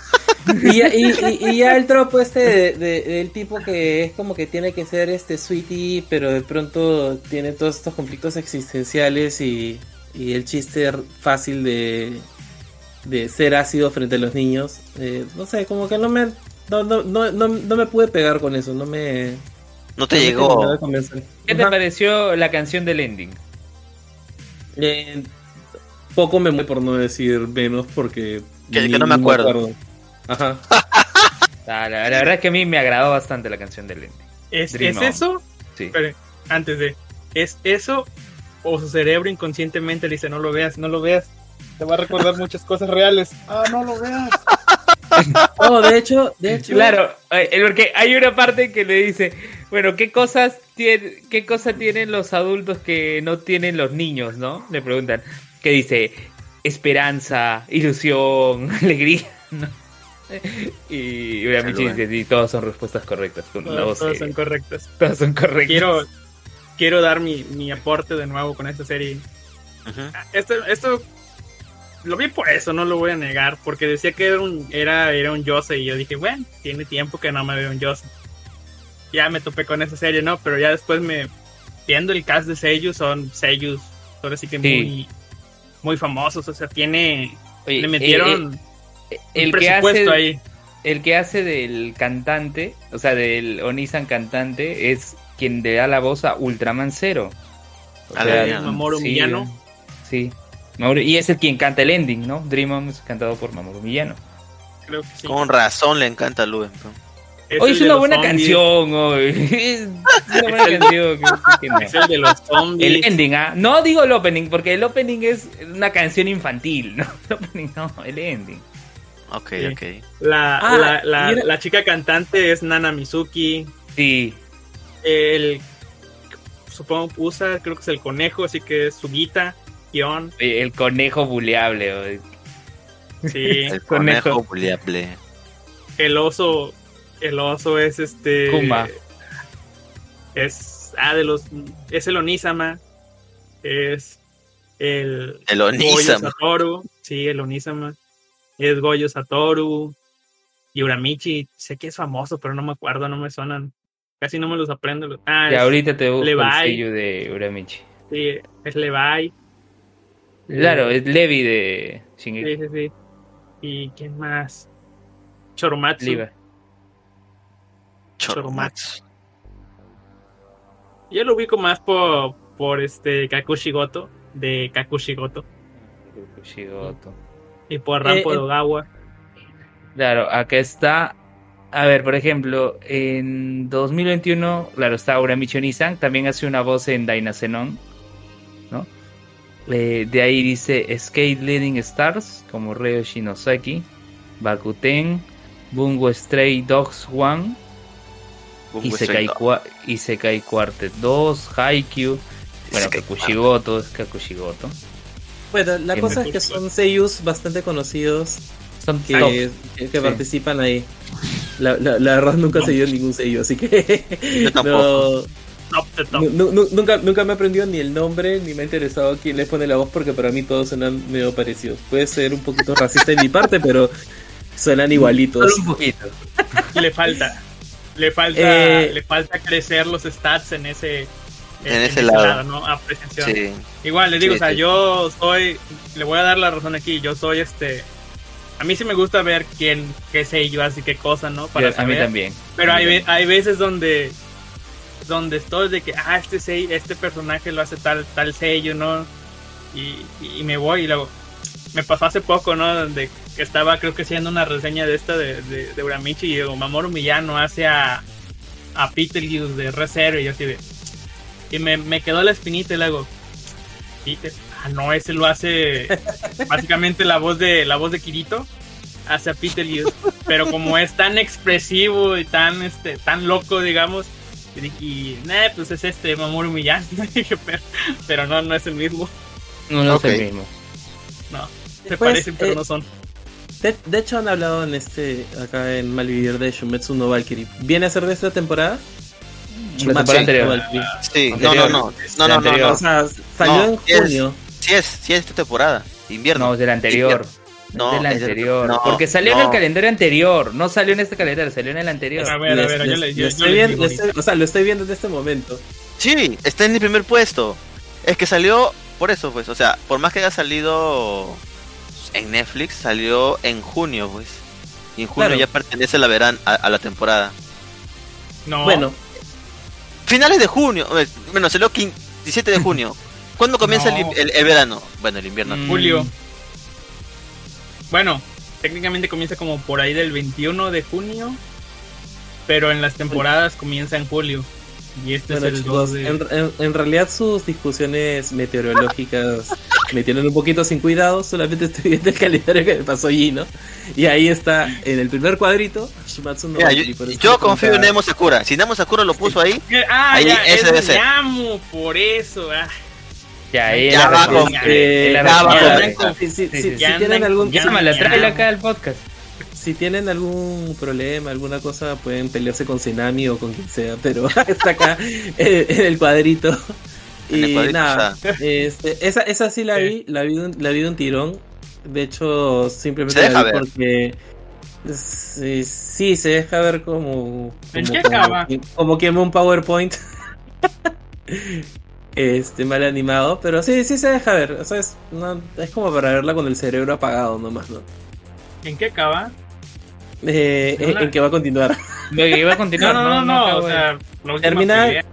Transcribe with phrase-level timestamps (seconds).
[0.62, 1.04] y, ya, y,
[1.40, 4.72] y- y ya el tropo este de- de- del tipo que es como que tiene
[4.72, 9.80] que ser este sweetie, pero de pronto tiene todos estos conflictos existenciales y,
[10.14, 12.18] y el chiste fácil de,
[13.04, 14.78] de ser ácido frente a los niños.
[14.98, 16.26] eh, no sé, como que no me,
[16.70, 19.34] no, no, no, no, no me pude pegar con eso, no me...
[19.96, 20.78] No te me llegó.
[21.46, 21.70] ¿Qué te Ajá.
[21.70, 23.30] pareció la canción del ending?
[24.76, 25.22] Eh,
[26.14, 28.42] poco me mueve por no decir menos porque...
[28.70, 29.70] Que- no me acuerdo.
[30.28, 30.56] Ajá.
[31.68, 34.26] Ah, la, la verdad es que a mí me agradó bastante la canción del ending.
[34.52, 35.04] ¿Es, Dream ¿es On.
[35.04, 35.42] eso?
[35.76, 35.90] Sí.
[36.48, 36.94] Antes de.
[37.34, 38.06] ¿Es eso?
[38.62, 41.28] O su cerebro inconscientemente le dice: No lo veas, no lo veas.
[41.76, 43.32] Te va a recordar muchas cosas reales.
[43.48, 44.30] Ah, no lo veas.
[45.56, 46.74] Oh, de hecho, de hecho...
[46.74, 49.32] Claro, eh, porque hay una parte que le dice,
[49.70, 54.66] bueno, ¿qué cosas, tiene, ¿qué cosa tienen los adultos que no tienen los niños, no?
[54.70, 55.22] Le preguntan,
[55.62, 56.12] que dice,
[56.64, 59.22] esperanza, ilusión, alegría,
[59.52, 59.68] ¿no?
[60.90, 61.76] Y Salud.
[61.90, 63.44] dice, sí, todas son respuestas correctas.
[63.52, 64.88] Con Todas, voz, todas eh, son correctas.
[64.98, 65.66] todas son correctas.
[65.66, 66.06] Quiero,
[66.76, 69.18] quiero dar mi, mi aporte de nuevo con esta serie.
[69.88, 70.00] Ujú.
[70.32, 71.02] Esto, esto
[72.04, 75.12] lo vi por eso, no lo voy a negar, porque decía que era un, era,
[75.12, 78.06] era un Yose y yo dije, bueno, tiene tiempo que no me veo un Yose.
[79.12, 80.38] Ya me topé con esa serie, ¿no?
[80.38, 81.28] Pero ya después me,
[81.86, 83.80] viendo el cast de Seiyuu, son Seiyuu,
[84.22, 84.62] ahora sí que Sí.
[84.62, 85.08] muy,
[85.82, 87.36] muy famosos, o sea, tiene,
[87.66, 88.60] Oye, le metieron eh, eh, un
[89.34, 90.40] el, que hace, ahí.
[90.84, 96.00] el que hace del cantante, o sea, del Onisan cantante, es quien le da la
[96.00, 97.30] voz a Ultraman Zero.
[98.14, 98.60] O A sea.
[98.60, 99.52] Mamoru sí, Miyano.
[100.08, 100.30] Sí.
[100.78, 102.40] Mamoru- y es el quien canta el ending, ¿no?
[102.46, 104.14] Dream On es cantado por Mamoru Miyano.
[104.86, 105.26] Creo que sí.
[105.26, 106.70] Con razón le encanta a Luen.
[106.84, 107.06] ¿no?
[107.48, 109.28] Es Hoy es una buena zombies, canción, hoy.
[109.52, 109.88] Es
[110.30, 111.18] una buena el- canción.
[111.18, 111.78] que- que no.
[111.80, 112.90] Es el de los zombies.
[112.90, 113.52] El ending, ¿ah?
[113.56, 117.04] No digo el opening, porque el opening es una canción infantil, ¿no?
[117.28, 118.60] El opening no, el ending.
[119.32, 119.66] Ok, Sí.
[119.66, 119.82] ok.
[120.20, 121.44] La, Ah, la, la, mira.
[121.44, 123.66] la chica cantante es Nana Mizuki.
[123.96, 124.34] Sí,
[125.02, 125.60] El
[126.70, 129.54] supongo usa, creo que es el conejo, así que es Sugita,
[129.92, 130.32] Kion.
[130.38, 132.20] el conejo buleable.
[133.26, 134.22] Sí, El Conejo.
[134.30, 135.08] conejo buleable.
[135.98, 136.72] el oso,
[137.20, 138.50] el oso es este.
[138.50, 138.88] Kumba.
[140.34, 141.42] Es ah de los
[141.90, 142.78] es el Onisama.
[143.62, 144.20] Es
[144.78, 146.30] el El Onisama.
[146.30, 146.84] Satoru.
[147.02, 147.94] Sí, el Onisama.
[148.58, 149.94] Es Goyo Satoru.
[150.72, 153.72] Y Uramichi, sé que es famoso, pero no me acuerdo, no me suenan.
[154.20, 155.18] Casi no me los aprendo.
[155.26, 156.50] Ah, Y es- ahorita te busco el Levi.
[156.62, 157.80] sello de Uramichi.
[158.10, 159.32] sí, es Levi.
[160.48, 162.56] Claro, es Levi de Shingeki.
[162.56, 162.92] Sí, sí, sí.
[163.62, 164.68] ¿Y quién más?
[165.54, 166.04] Choromatsu.
[168.18, 169.02] Choromatsu.
[171.10, 175.44] Yo lo ubico más por, por este Kakushigoto, de Kakushigoto,
[176.42, 177.12] Shigoto.
[177.68, 178.42] Y por Rampo Eh, de eh.
[178.42, 178.86] Ogawa.
[179.96, 181.14] Claro, acá está.
[181.72, 187.06] A ver, por ejemplo, en 2021, claro, está Uramichi Onisan, también hace una voz en
[187.06, 187.78] Dainasenon,
[188.70, 188.86] ¿no?
[189.68, 193.82] Eh, de ahí dice Skate Leading Stars, como Reo Shinosaki,
[194.40, 195.20] Bakuten,
[195.72, 197.56] Bungo Stray Dogs 1,
[198.72, 202.18] Bungo Isekai, Stray Qua- Isekai Quartet 2, Haikyuu,
[202.70, 204.68] bueno, Kakushigoto, es Kakushigoto.
[205.52, 208.36] Bueno, la cosa es que son seiyus bastante conocidos
[208.84, 210.04] Son que, que, que Sí.
[210.04, 210.84] participan ahí.
[211.58, 214.04] La, la, la verdad nunca se dio ningún sello, así que
[214.54, 215.22] no,
[216.52, 219.46] nu- nunca, nunca me he aprendido ni el nombre ni me ha interesado quién le
[219.46, 221.78] pone la voz porque para mí todos suenan medio parecidos.
[221.90, 223.90] Puede ser un poquito racista de mi parte, pero
[224.56, 225.50] suenan igualitos.
[225.52, 226.06] Solo un poquito.
[226.80, 227.42] Le falta.
[227.96, 228.40] Le falta,
[228.84, 231.06] Eh, le falta crecer los stats en ese,
[231.64, 232.42] En ese lado.
[232.44, 232.66] ¿no?
[232.66, 233.26] Apreciación.
[233.34, 233.52] Sí.
[233.84, 234.56] Igual, le digo, Sí, o sea, sí.
[234.56, 235.58] yo soy,
[235.96, 237.82] le voy a dar la razón aquí, yo soy este,
[238.58, 241.48] a mí sí me gusta ver quién, qué sé yo, así qué cosa, ¿no?
[241.48, 241.98] Para a mí saber.
[241.98, 242.34] también.
[242.56, 243.04] Pero A mí hay, también.
[243.10, 244.12] hay veces donde
[245.08, 249.06] donde estoy de que, ah, este, sei- este personaje lo hace tal, tal sello, ¿no?
[249.74, 249.94] Y,
[250.40, 251.08] y me voy y luego,
[251.74, 252.74] me pasó hace poco, ¿no?
[252.74, 256.36] Donde que estaba, creo que haciendo una reseña de esta de, de, de Uramichi y
[256.36, 258.02] digo, Mamoru Miyano hace a,
[258.74, 260.58] a Peter Hughes de Re Zero y yo así de...
[261.50, 263.06] Y me, me quedó la espinita y luego,
[264.04, 264.32] Peter,
[264.64, 265.88] ah, no, ese lo hace
[266.48, 268.46] básicamente la voz de la voz de Kirito
[269.08, 269.94] hacia Peter Hughes,
[270.26, 274.06] pero como es tan expresivo y tan este tan loco, digamos,
[274.56, 276.52] y, dije, y nah, pues es este Mamoru
[277.14, 277.58] dije, pero,
[278.06, 279.08] pero no, no es el mismo,
[279.70, 280.44] No, es el mismo.
[281.30, 281.46] no,
[281.82, 282.84] se Después, parecen pero eh, no son.
[283.62, 287.46] De, de hecho han hablado en este acá en Malvivir de Shumetsu no Valkyrie.
[287.60, 288.78] ¿Viene a ser de esta temporada?
[289.76, 290.62] Shumatsu, temporada anterior.
[291.12, 291.70] Sí, no, Anterior.
[291.70, 291.92] no, no.
[292.04, 292.70] Es No, la no, no, no.
[292.72, 294.34] O sea, salió No, en es- junio.
[294.60, 295.84] Sí es, sí es esta temporada.
[296.08, 296.46] Invierno.
[296.46, 297.26] No, es del anterior.
[297.72, 298.66] No, es del es del- anterior.
[298.68, 299.44] no, Porque salió en no.
[299.44, 300.54] el calendario anterior.
[300.54, 302.28] No salió en este calendario, salió en el anterior.
[302.28, 304.20] A ver, a ver, yo le- lo yo- yo estoy les viendo- digo lo estoy-
[304.20, 305.58] o sea, lo estoy viendo en este momento.
[305.98, 307.56] Sí, está en el primer puesto.
[308.04, 309.48] Es que salió por eso, pues.
[309.48, 311.34] O sea, por más que haya salido
[312.14, 314.26] en Netflix, salió en junio, pues.
[314.96, 315.38] Y en junio Claro.
[315.40, 317.30] ya pertenece a la, verán, a, a la temporada.
[318.46, 318.64] No.
[318.64, 318.92] Bueno,
[320.06, 320.86] Finales de junio.
[320.98, 322.96] eh, Bueno, salió 15 17 de junio.
[323.36, 324.12] ¿Cuándo comienza el, No.
[324.16, 324.82] el- el verano?
[325.00, 325.56] Bueno, el invierno.
[325.56, 325.68] Mm.
[325.68, 326.06] Julio.
[327.90, 328.20] Bueno,
[328.62, 331.34] técnicamente comienza como por ahí del 21 de junio,
[332.46, 334.44] pero en las temporadas comienza en julio.
[335.04, 336.06] Y este bueno es el chicos, 2 de...
[336.08, 339.48] en, en- en realidad sus discusiones meteorológicas
[339.92, 341.22] me tienen un poquito sin cuidado.
[341.22, 343.46] Solamente estoy viendo el calendario que me pasó Gino.
[343.96, 346.82] Y ahí está, en el primer cuadrito, Shumatsu no Mira, yo,
[347.20, 348.44] yo confío en Nemo Sakura.
[348.44, 350.96] Si Nemo Sakura lo puso ahí, Ah, Ahí, ya, ese es debe ser.
[351.00, 352.50] Llamo, por eso.
[352.52, 352.68] ah.
[353.52, 355.94] Ya, ahí Ya la va con- Eh,
[356.28, 358.96] Si, tienen algún Llámala, tráela acá al podcast.
[359.54, 364.28] si tienen algún problema, alguna cosa, pueden pelearse con Senami o con quien sea, pero
[364.48, 366.56] está acá eh, en el cuadrito.
[367.28, 370.88] Y nada, este, esa, esa sí la vi, la vi, de un, la vi de
[370.88, 371.38] un tirón.
[371.84, 373.60] De hecho, simplemente Se deja la vi ver.
[373.60, 374.14] porque
[374.94, 378.48] sí, sí, se deja ver como ¿En como, qué como, acaba?
[378.74, 379.94] como quema un PowerPoint.
[382.14, 384.52] este mal animado, pero sí, sí se deja ver.
[384.52, 387.80] O sea, es, no- es como para verla con el cerebro apagado nomás, ¿no?
[388.64, 389.30] ¿En qué acaba?
[390.26, 391.76] Eh, No en- la- en que va a continuar.
[392.10, 392.94] Lo que iba a No, continuar.
[392.94, 393.44] no, no, no.
[393.46, 395.04] acabo o de- sea, la última Termina- pelea.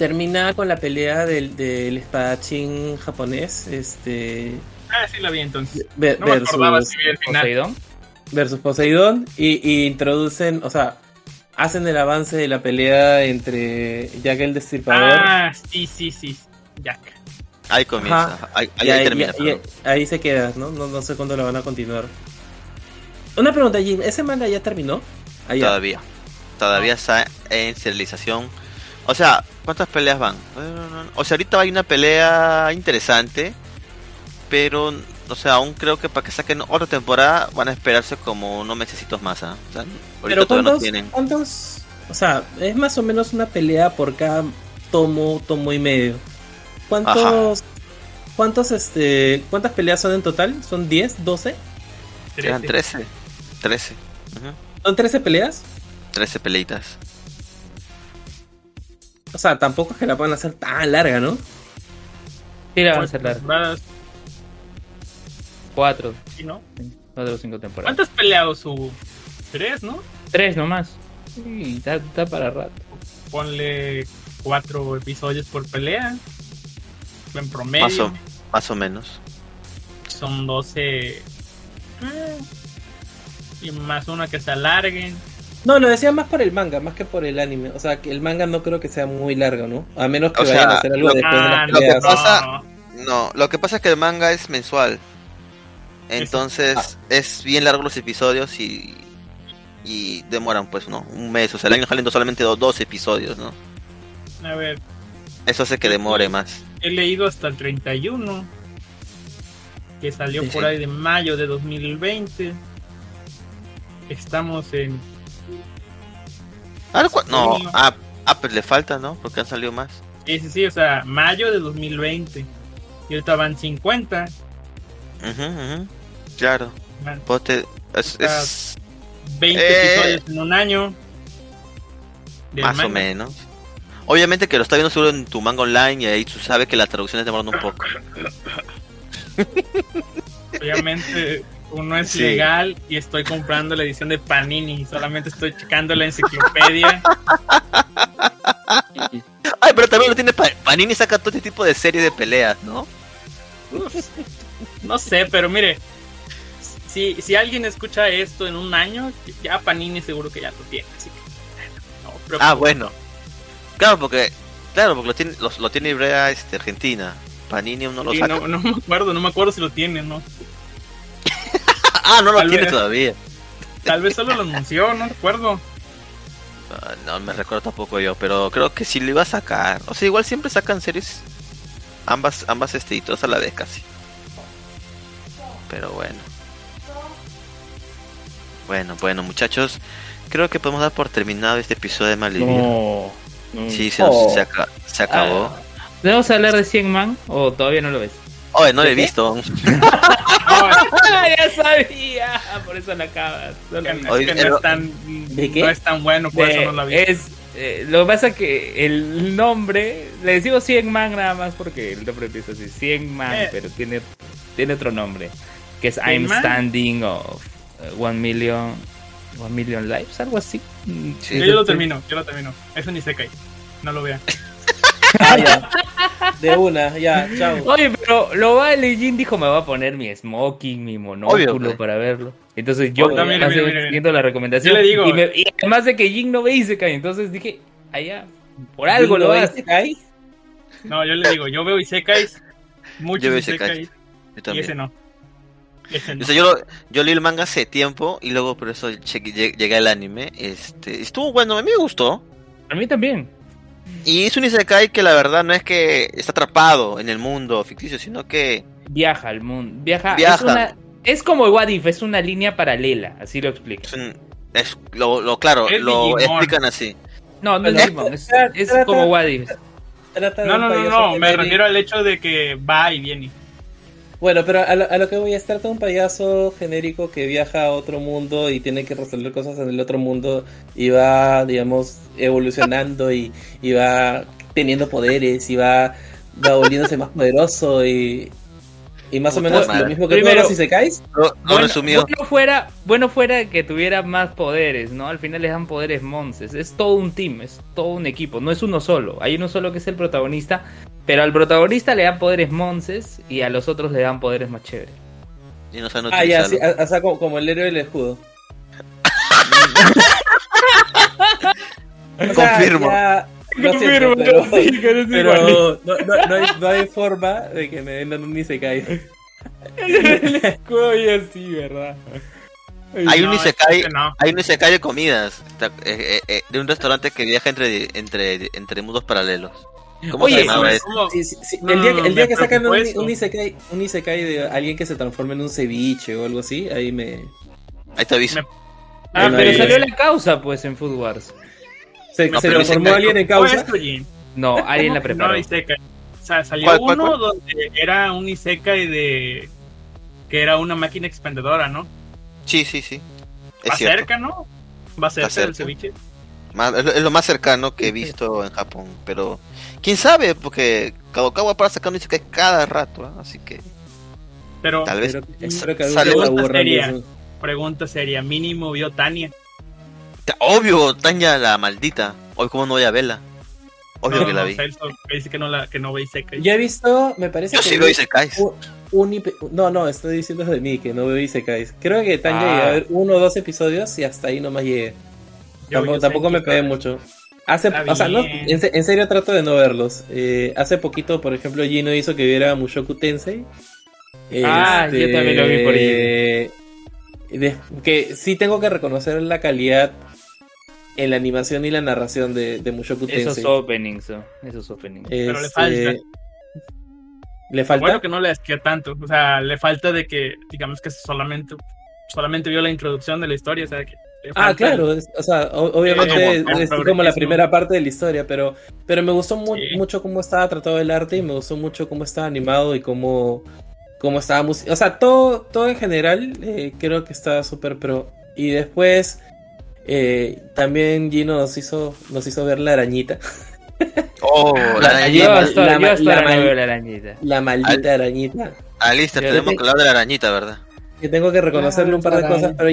[0.00, 4.54] Termina con la pelea del, del espadachín japonés, este
[4.88, 5.84] Ah, sí la vi entonces.
[5.94, 7.42] No me versus, si vi el final.
[7.42, 7.76] Poseidón.
[8.32, 10.96] versus Poseidón y, y introducen, o sea,
[11.54, 15.20] hacen el avance de la pelea entre Jack el Destripador.
[15.22, 16.34] Ah, sí, sí, sí.
[16.82, 17.00] Jack.
[17.68, 18.24] ahí comienza.
[18.32, 18.48] Ajá.
[18.54, 19.34] Ahí, termina.
[19.38, 19.60] y- y- perdón.
[19.84, 20.70] ahí se queda, ¿no?
[20.70, 20.86] ¿no?
[20.86, 22.06] No sé cuándo la van a continuar.
[23.36, 25.02] Una pregunta, Jim, ¿ese manga ya terminó?
[25.46, 25.54] Ah.
[25.54, 26.00] Todavía.
[26.58, 28.48] Todavía está en serialización.
[29.10, 30.36] O sea, ¿cuántas peleas van?
[31.16, 33.52] O sea, ahorita hay una pelea interesante.
[34.48, 34.94] Pero,
[35.28, 38.76] o sea, aún creo que para que saquen otra temporada van a esperarse como unos
[38.76, 39.42] mesecitos más.
[39.42, 39.56] ¿ah?
[39.70, 41.06] O sea, ahorita Pero todavía no ¿cuántos, tienen.
[41.06, 41.78] cuántos?
[42.08, 44.44] O sea, es más o menos una pelea por cada
[44.92, 46.14] tomo, tomo y medio.
[46.88, 47.64] ¿Cuántos?
[48.36, 50.54] ¿Cuántos este cuántas peleas son en total?
[50.62, 51.54] ¿Son 10, 12?
[52.36, 52.98] Eran Trece.
[52.98, 53.06] 13.
[53.60, 53.94] 13.
[54.36, 54.54] Ujú.
[54.84, 55.62] ¿Son 13 peleas?
[56.12, 56.96] 13 peleitas.
[59.32, 61.36] O sea, tampoco es que la puedan hacer tan larga, ¿no?
[62.74, 63.38] Sí, la van a hacer larga.
[63.38, 63.80] temporadas,
[65.74, 66.14] Cuatro.
[66.36, 66.60] sí, ¿no?
[67.14, 67.94] Cuatro o cinco temporadas.
[67.96, 68.90] ¿Cuántas peleados hubo?
[69.52, 70.02] Tres, ¿no?
[70.30, 70.90] Tres nomás.
[71.34, 72.72] Sí, está, está para rato.
[73.30, 74.06] Ponle
[74.42, 76.16] cuatro episodios por pelea.
[77.34, 77.84] En promedio.
[77.84, 78.12] Más o,
[78.52, 79.20] más o menos.
[80.08, 81.08] Son 12.
[81.08, 81.22] eh,
[83.62, 85.16] y más una que se alarguen.
[85.64, 87.70] No, lo decía más por el manga, más que por el anime.
[87.70, 89.86] O sea, que el manga no creo que sea muy largo, ¿no?
[89.96, 91.78] A menos que O vayan sea, a hacer algo lo- después de Ah, las lo
[91.80, 92.62] que pasa-
[93.06, 94.98] No, lo que pasa es que el manga es mensual.
[96.08, 96.98] Entonces Ah.
[97.08, 98.94] es bien largo los episodios y
[99.82, 101.06] y demoran pues, ¿no?
[101.14, 103.52] Un mes, o sea, el año saliendo solamente do- dos episodios, ¿no?
[104.46, 104.78] A ver,
[105.46, 106.62] Eso hace que demore más.
[106.82, 108.44] he leído hasta el 31.
[110.02, 110.68] Que salió Sí, por sí.
[110.68, 112.52] ahí de mayo de 2020.
[114.08, 114.98] Estamos en.
[116.92, 117.94] Ah, ¿cu- no, ah,
[118.26, 119.14] ah, pues le falta, ¿no?
[119.22, 119.90] Porque han salido más.
[120.26, 122.44] Sí, sí, sí, o sea, mayo de 2020.
[123.08, 124.24] Y ahorita van 50.
[125.22, 125.86] Ujú, ujú.
[126.38, 126.72] Claro.
[127.04, 127.64] van Pues te-
[127.94, 128.76] es, es
[129.38, 129.94] 20 Eh.
[129.94, 130.94] episodios en un año.
[132.62, 133.34] más o menos.
[134.06, 136.76] Obviamente que lo está viendo solo en tu manga online y ahí tú sabes que
[136.76, 137.84] la traducción es demorando un poco.
[140.60, 142.20] Obviamente uno es Sí.
[142.20, 144.84] legal y estoy comprando la edición de Panini.
[144.86, 147.02] Solamente estoy checando la enciclopedia.
[149.60, 152.56] Ay, pero también lo tiene Pa- Panini saca todo este tipo de series de peleas,
[152.62, 152.86] ¿no?
[154.82, 155.78] No sé, pero mire.
[156.88, 159.12] Si, si alguien escucha esto en un año,
[159.44, 160.88] ya Panini seguro que ya lo tiene.
[160.98, 161.16] Así que,
[162.04, 162.90] no, pero- Ah, bueno.
[163.78, 164.32] Claro, porque
[164.74, 167.14] claro, porque lo tiene lo, lo tiene Ibrea este Argentina.
[167.48, 168.38] Panini aún no lo saca.
[168.38, 170.20] no, no me acuerdo, no me acuerdo si lo tiene, ¿no?
[172.10, 172.72] Ah, no lo Tal tiene vez.
[172.72, 173.14] todavía.
[173.84, 175.60] Tal vez solo lo anunció, no recuerdo.
[176.72, 179.80] Ah, no me recuerdo tampoco yo, pero creo que sí lo iba a sacar.
[179.86, 181.20] O sea, igual siempre sacan series
[182.06, 183.82] ambas ambas este y todas a la vez casi.
[185.68, 186.16] Pero bueno.
[188.66, 189.78] Bueno, bueno, muchachos,
[190.28, 192.48] creo que podemos dar por terminado este episodio de Malvivir.
[192.48, 193.10] No.
[193.52, 193.70] no.
[193.70, 194.30] Sí, se, Oh.
[194.32, 195.50] se aca- se acabó.
[195.52, 195.60] Ah,
[196.02, 198.12] ¿Debemos hablar de 100 Man o todavía no lo ves?
[198.52, 199.36] Oye, no lo he visto.
[201.38, 203.54] Ya sabía, por eso la acabas.
[203.70, 204.90] No es que, no es tan
[205.36, 205.60] ¿De qué?
[205.62, 206.94] no es tan bueno, por eso Eh, no lo vi.
[206.96, 211.54] es, eh, lo que pasa es que el nombre, le decimos 100 Man nada más
[211.54, 213.48] porque el nombre empieza así, 100 Man, Eh.
[213.52, 214.00] pero tiene,
[214.56, 215.30] tiene otro nombre,
[215.80, 216.38] que es 100 I'm Man.
[216.40, 217.42] Standing of
[217.82, 218.74] eh, One Million,
[219.38, 220.60] One Million Lives, algo así.
[221.20, 221.38] Sí.
[221.38, 222.52] yo, yo lo termino, yo lo termino.
[222.74, 223.28] Es un Isekai.
[223.82, 224.20] No lo vean.
[225.18, 225.70] Ah, ya.
[226.40, 227.56] De una, ya, chao.
[227.66, 231.76] Oye, pero lo vale, Jin dijo me va a poner mi smoking, mi monóculo Obvio.
[231.76, 232.32] para verlo.
[232.56, 233.82] Entonces yo Obvio, mire, pasé mire, mire.
[233.84, 234.74] siguiendo la recomendación.
[234.74, 237.58] Yo le digo- y, me- y además de que Jin no ve Isekai, entonces dije,
[237.92, 238.24] allá,
[238.76, 239.60] por algo ¿No lo ves hace.
[239.60, 239.96] Isekai?
[240.84, 242.42] No, yo le digo, yo veo Isekais,
[243.00, 243.88] muchos Yo veo Isekais.
[243.88, 243.94] Yo
[244.36, 244.64] y también.
[244.64, 244.92] ese no.
[245.90, 246.22] Ese no.
[246.22, 246.60] O sea, yo, lo-
[246.90, 250.32] yo leí el manga hace tiempo y luego por eso cheque- lleg- llegué al anime.
[250.38, 252.22] Este, estuvo bueno, a mí me gustó.
[252.70, 253.28] A mí también.
[254.04, 257.62] Y es un Isekai que la verdad no es que está atrapado en el mundo
[257.64, 259.74] ficticio, sino que Viaja al mundo.
[259.84, 260.16] Viaja.
[260.16, 260.34] Viaja.
[260.36, 263.82] Es, una- es como What If, es una línea paralela, así lo explico.
[263.84, 264.16] es, un-
[264.52, 266.20] es lo, lo- claro, Es lo Digimon.
[266.22, 266.96] explican así.
[267.42, 268.28] No, no es Digimon, es,
[268.86, 269.50] como What If.
[270.38, 273.30] No, no, no, no, me refiero al hecho de que va y viene.
[274.20, 277.26] Bueno, pero a lo, a lo que voy es trata de un payaso genérico que
[277.26, 280.44] viaja a otro mundo y tiene que resolver cosas en el otro mundo
[280.74, 283.32] y va, digamos, evolucionando y,
[283.62, 284.24] y va
[284.54, 285.94] teniendo poderes y va,
[286.46, 288.30] va volviéndose más poderoso y,
[289.10, 289.82] y más o menos madre.
[289.82, 291.02] lo mismo que Primero- todos los Isekais.
[291.14, 292.02] Lo, lo Bueno, resumido.
[292.02, 295.08] bueno fuera, bueno fuera que tuviera más poderes, ¿no?
[295.08, 296.54] Al final les dan poderes monces.
[296.54, 299.18] Es todo un team, es todo un equipo, no es uno solo.
[299.20, 300.62] Hay uno solo que es el protagonista,
[301.06, 304.62] pero al protagonista le dan poderes monces y a los otros le dan poderes más
[304.62, 304.94] chéveres.
[305.72, 308.18] Y no saben Ah, ya, sí, o sea, como, como el héroe del escudo.
[312.18, 312.86] O sea, Confirmo.
[312.90, 313.26] ya-
[313.56, 315.34] lo siento, pero, sí, que pero
[315.84, 318.84] no, no, no hay, no hay forma de que me vendan un Isekai.
[319.76, 321.96] el escudo y así, ¿verdad?
[323.06, 324.14] Hay un No, Isekai, este no.
[324.18, 328.48] hay un Isekai de comidas, eh, eh, eh, de un restaurante que viaja entre, entre,
[328.52, 329.52] entre mundos paralelos.
[330.10, 330.84] ¿Cómo Oye, se llamaba ¿Cómo- eso?
[330.86, 331.10] cómo?
[331.10, 331.58] Sí, sí, sí.
[331.62, 333.82] No, el día, no, que- no, el día me que sacan un, un, isekai, un
[333.82, 337.24] isekai de alguien que se transforma en un ceviche o algo así, ahí me...
[337.96, 338.36] Ahí te aviso.
[338.40, 338.46] Me-
[339.12, 341.34] Ah, pero salió la causa, pues, en Food Wars.
[342.14, 343.56] Se, No, se pero transformó Isekai- alguien en ¿Cómo causa.
[343.56, 343.72] esto?
[344.36, 345.32] No, alguien la ¿Cómo que preparó.
[345.32, 345.76] No, Isekai.
[346.22, 347.20] O sea, salió ¿Cuál, cuál, uno cuál?
[347.20, 349.48] donde era un Isekai de.
[350.28, 351.86] que era una máquina expendedora, ¿no?
[352.44, 353.00] Sí, sí, sí.
[353.64, 353.96] Es Va cierto.
[353.98, 354.46] cerca, ¿no?
[355.02, 355.46] Va cerca cerca.
[355.46, 355.92] del ceviche.
[356.54, 359.38] Más- es, lo, lo más cercano que he visto en Japón, pero
[359.82, 363.20] quién sabe, porque Kadokawa para sacando Isekai cada rato, ¿ah?
[363.20, 363.60] así que
[364.62, 366.12] Pero, tal vez espero que sale
[366.48, 366.80] serie.
[366.80, 367.04] eso.
[367.40, 369.30] pregunta seria: ¿mínimo vio Tania?
[370.38, 372.14] Obvio, Tanya la maldita.
[372.36, 373.20] Hoy como no voy a verla.
[374.02, 374.54] Obvio No, que la vi.
[374.54, 376.40] Celso, que dice que no, la, que no ve Isekai.
[376.40, 378.38] Yo he visto, me parece Yo que sí veo Isekais.
[378.38, 378.54] un,
[378.92, 381.74] un No, no, estoy diciendo de mí que no veo Isekais.
[381.80, 382.66] Creo que Tanya Ah.
[382.68, 384.94] a ver uno o dos episodios y hasta ahí nomás llegué.
[385.68, 386.98] Yo- tampoco yo tampoco sé me pegué mucho.
[387.46, 390.04] Hace, o sea, no, en, se- en serio trato de no verlos.
[390.10, 393.44] Eh, hace poquito, por ejemplo, Gino hizo que viera Mushoku Tensei.
[394.44, 396.50] Ah, yo también lo vi por Este,
[397.30, 399.92] de- que sí tengo que reconocer la calidad
[401.02, 403.44] en la animación y la narración de, de Mushoku Esos Tensei.
[403.46, 404.24] openings, ¿no?
[404.42, 405.08] esos openings.
[405.08, 405.92] Pero le Este, falta.
[407.52, 407.84] ¿Le falta?
[407.84, 408.94] Bueno, que no le asquea tanto.
[409.00, 411.56] O sea, le falta de que, digamos que solamente,
[412.08, 413.64] solamente vio la introducción de la historia.
[413.64, 413.94] O sea, que
[414.34, 417.74] Ah, claro, es- o sea, o- obviamente es, como- es como como la primera parte
[417.74, 418.54] de la historia, pero,
[418.86, 419.74] pero me gustó mu- Sí.
[419.78, 423.42] mucho cómo estaba tratado el arte y me gustó mucho cómo estaba animado y cómo,
[423.98, 428.10] cómo estaba O sea, todo, todo en general eh, creo que estaba súper pro.
[428.36, 429.22] Y después
[429.92, 433.18] eh, también Gino nos hizo, nos hizo ver la arañita,
[434.22, 435.62] Oh, la La- yo arañita.
[435.62, 437.14] la- yo la- hasta la ahora no mal- veo la arañita.
[437.22, 438.52] la maldita arañita.
[438.78, 440.58] Alistair, Yo tenemos te- que hablar de la arañita, ¿verdad?
[441.00, 442.70] Que tengo que reconocerle Ah, un par de cosas, pero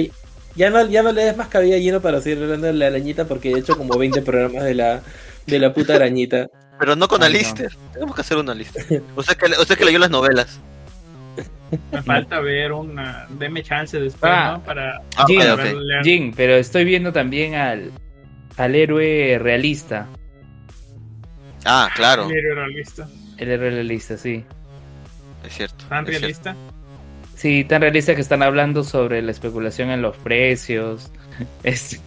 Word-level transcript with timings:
ya 0.54 0.70
no, 0.70 0.86
ya 0.86 1.02
no 1.02 1.12
le 1.12 1.24
des 1.24 1.36
más 1.36 1.48
cabida 1.48 1.76
a 1.76 1.78
Gino 1.78 2.00
para 2.02 2.20
seguir 2.20 2.42
hablando 2.42 2.66
de 2.66 2.74
la 2.74 2.86
arañita 2.88 3.24
porque 3.24 3.50
he 3.52 3.58
hecho 3.58 3.76
como 3.76 3.96
20 3.98 4.20
programas 4.22 4.64
de 4.64 4.74
la, 4.74 5.00
de 5.46 5.58
la 5.58 5.72
puta 5.72 5.94
arañita. 5.94 6.46
Pero 6.78 6.94
no 6.94 7.08
con 7.08 7.22
Ay, 7.22 7.32
no. 7.32 7.38
Alistair. 7.38 7.70
Tenemos 7.94 8.14
que 8.14 8.20
hacer 8.20 8.36
una 8.36 8.54
lista. 8.54 8.80
Usted 9.16 9.36
que, 9.36 9.46
usted 9.60 9.76
que 9.78 9.84
leyó 9.86 9.98
las 9.98 10.10
novelas. 10.10 10.60
Me 11.92 12.02
falta 12.02 12.40
ver 12.40 12.72
una. 12.72 13.26
Deme 13.30 13.62
chance 13.62 13.98
después, 14.00 14.32
Ah. 14.34 14.52
¿no? 14.58 14.64
Para. 14.64 15.00
Ah, 15.16 15.24
Jin, 15.26 16.30
para 16.30 16.36
pero 16.36 16.56
estoy 16.56 16.84
viendo 16.84 17.12
también 17.12 17.54
al, 17.54 17.90
al 18.56 18.74
héroe 18.74 19.38
realista. 19.40 20.06
Ah, 21.64 21.90
claro, 21.94 22.28
El 22.30 22.36
héroe 22.36 22.54
realista. 22.54 23.08
El 23.36 23.50
héroe 23.50 23.70
realista, 23.70 24.16
sí. 24.16 24.44
es 25.46 25.52
cierto. 25.54 25.84
Tan 25.88 26.04
es 26.04 26.10
cierto. 26.10 26.20
realista. 26.20 26.56
Sí, 27.36 27.64
tan 27.64 27.82
realista 27.82 28.14
que 28.14 28.20
están 28.20 28.42
hablando 28.42 28.82
sobre 28.82 29.22
la 29.22 29.30
especulación 29.30 29.90
en 29.90 30.02
los 30.02 30.16
precios. 30.16 31.10
Es, 31.62 32.00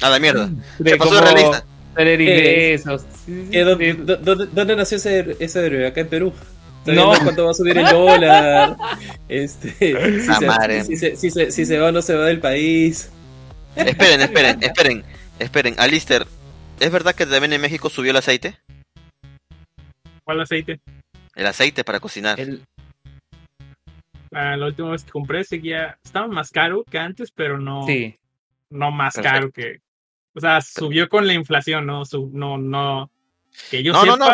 A 0.00 0.08
la 0.08 0.18
mierda. 0.18 0.48
de 0.78 0.92
¿Qué 0.92 0.96
pasó 0.96 1.20
realista? 1.20 1.64
tener 1.94 2.18
¿Qué? 2.18 2.24
ingresos. 2.24 3.02
Sí, 3.26 3.42
sí, 3.44 3.48
¿Qué, 3.50 3.64
dó- 3.64 3.76
sí. 3.76 3.92
dó- 3.92 4.16
dónde, 4.16 4.46
dónde 4.52 4.76
nació 4.76 4.96
ese, 4.96 5.36
ese 5.40 5.66
héroe? 5.66 5.86
Acá 5.86 6.00
en 6.02 6.08
Perú. 6.08 6.32
No. 6.94 7.12
cuánto 7.22 7.44
va 7.44 7.50
a 7.50 7.54
subir 7.54 7.78
el 7.78 7.86
dólar. 7.86 8.76
Este, 9.28 9.70
si, 10.22 10.30
Ah, 10.30 10.36
se, 10.38 10.46
madre. 10.46 10.84
si, 10.84 10.96
se, 10.96 11.16
si, 11.16 11.30
se, 11.30 11.50
si 11.50 11.66
se 11.66 11.78
va 11.78 11.88
o 11.88 11.92
no 11.92 12.00
se 12.02 12.14
va 12.14 12.26
del 12.26 12.38
país. 12.40 13.10
Esperen, 13.74 14.20
esperen, 14.20 14.62
esperen, 14.62 15.04
esperen. 15.40 15.74
Alister, 15.78 16.26
¿es 16.80 16.90
verdad 16.92 17.14
que 17.14 17.26
también 17.26 17.52
en 17.52 17.60
México 17.60 17.90
subió 17.90 18.12
el 18.12 18.16
aceite? 18.18 18.56
¿Cuál 20.24 20.40
aceite? 20.40 20.80
El 21.34 21.46
aceite 21.46 21.82
para 21.84 22.00
cocinar. 22.00 22.38
El- 22.40 22.62
Ah, 24.32 24.56
la 24.56 24.66
última 24.66 24.90
vez 24.90 25.04
que 25.04 25.10
compré 25.12 25.44
seguía, 25.44 25.98
estaba 26.04 26.26
más 26.26 26.50
caro 26.50 26.84
que 26.84 26.98
antes, 26.98 27.30
pero 27.30 27.58
no, 27.58 27.86
Sí, 27.86 28.14
no 28.70 28.90
más 28.90 29.14
Perfecto. 29.14 29.34
caro 29.34 29.50
que, 29.50 29.80
o 30.34 30.40
sea, 30.40 30.60
subió 30.60 31.08
con 31.08 31.26
la 31.26 31.32
inflación, 31.32 31.86
no, 31.86 32.04
Su- 32.04 32.30
no, 32.34 32.58
no, 32.58 33.10
que 33.70 33.82
yo 33.82 33.92
No, 33.92 34.02
sepa, 34.02 34.16
no. 34.16 34.26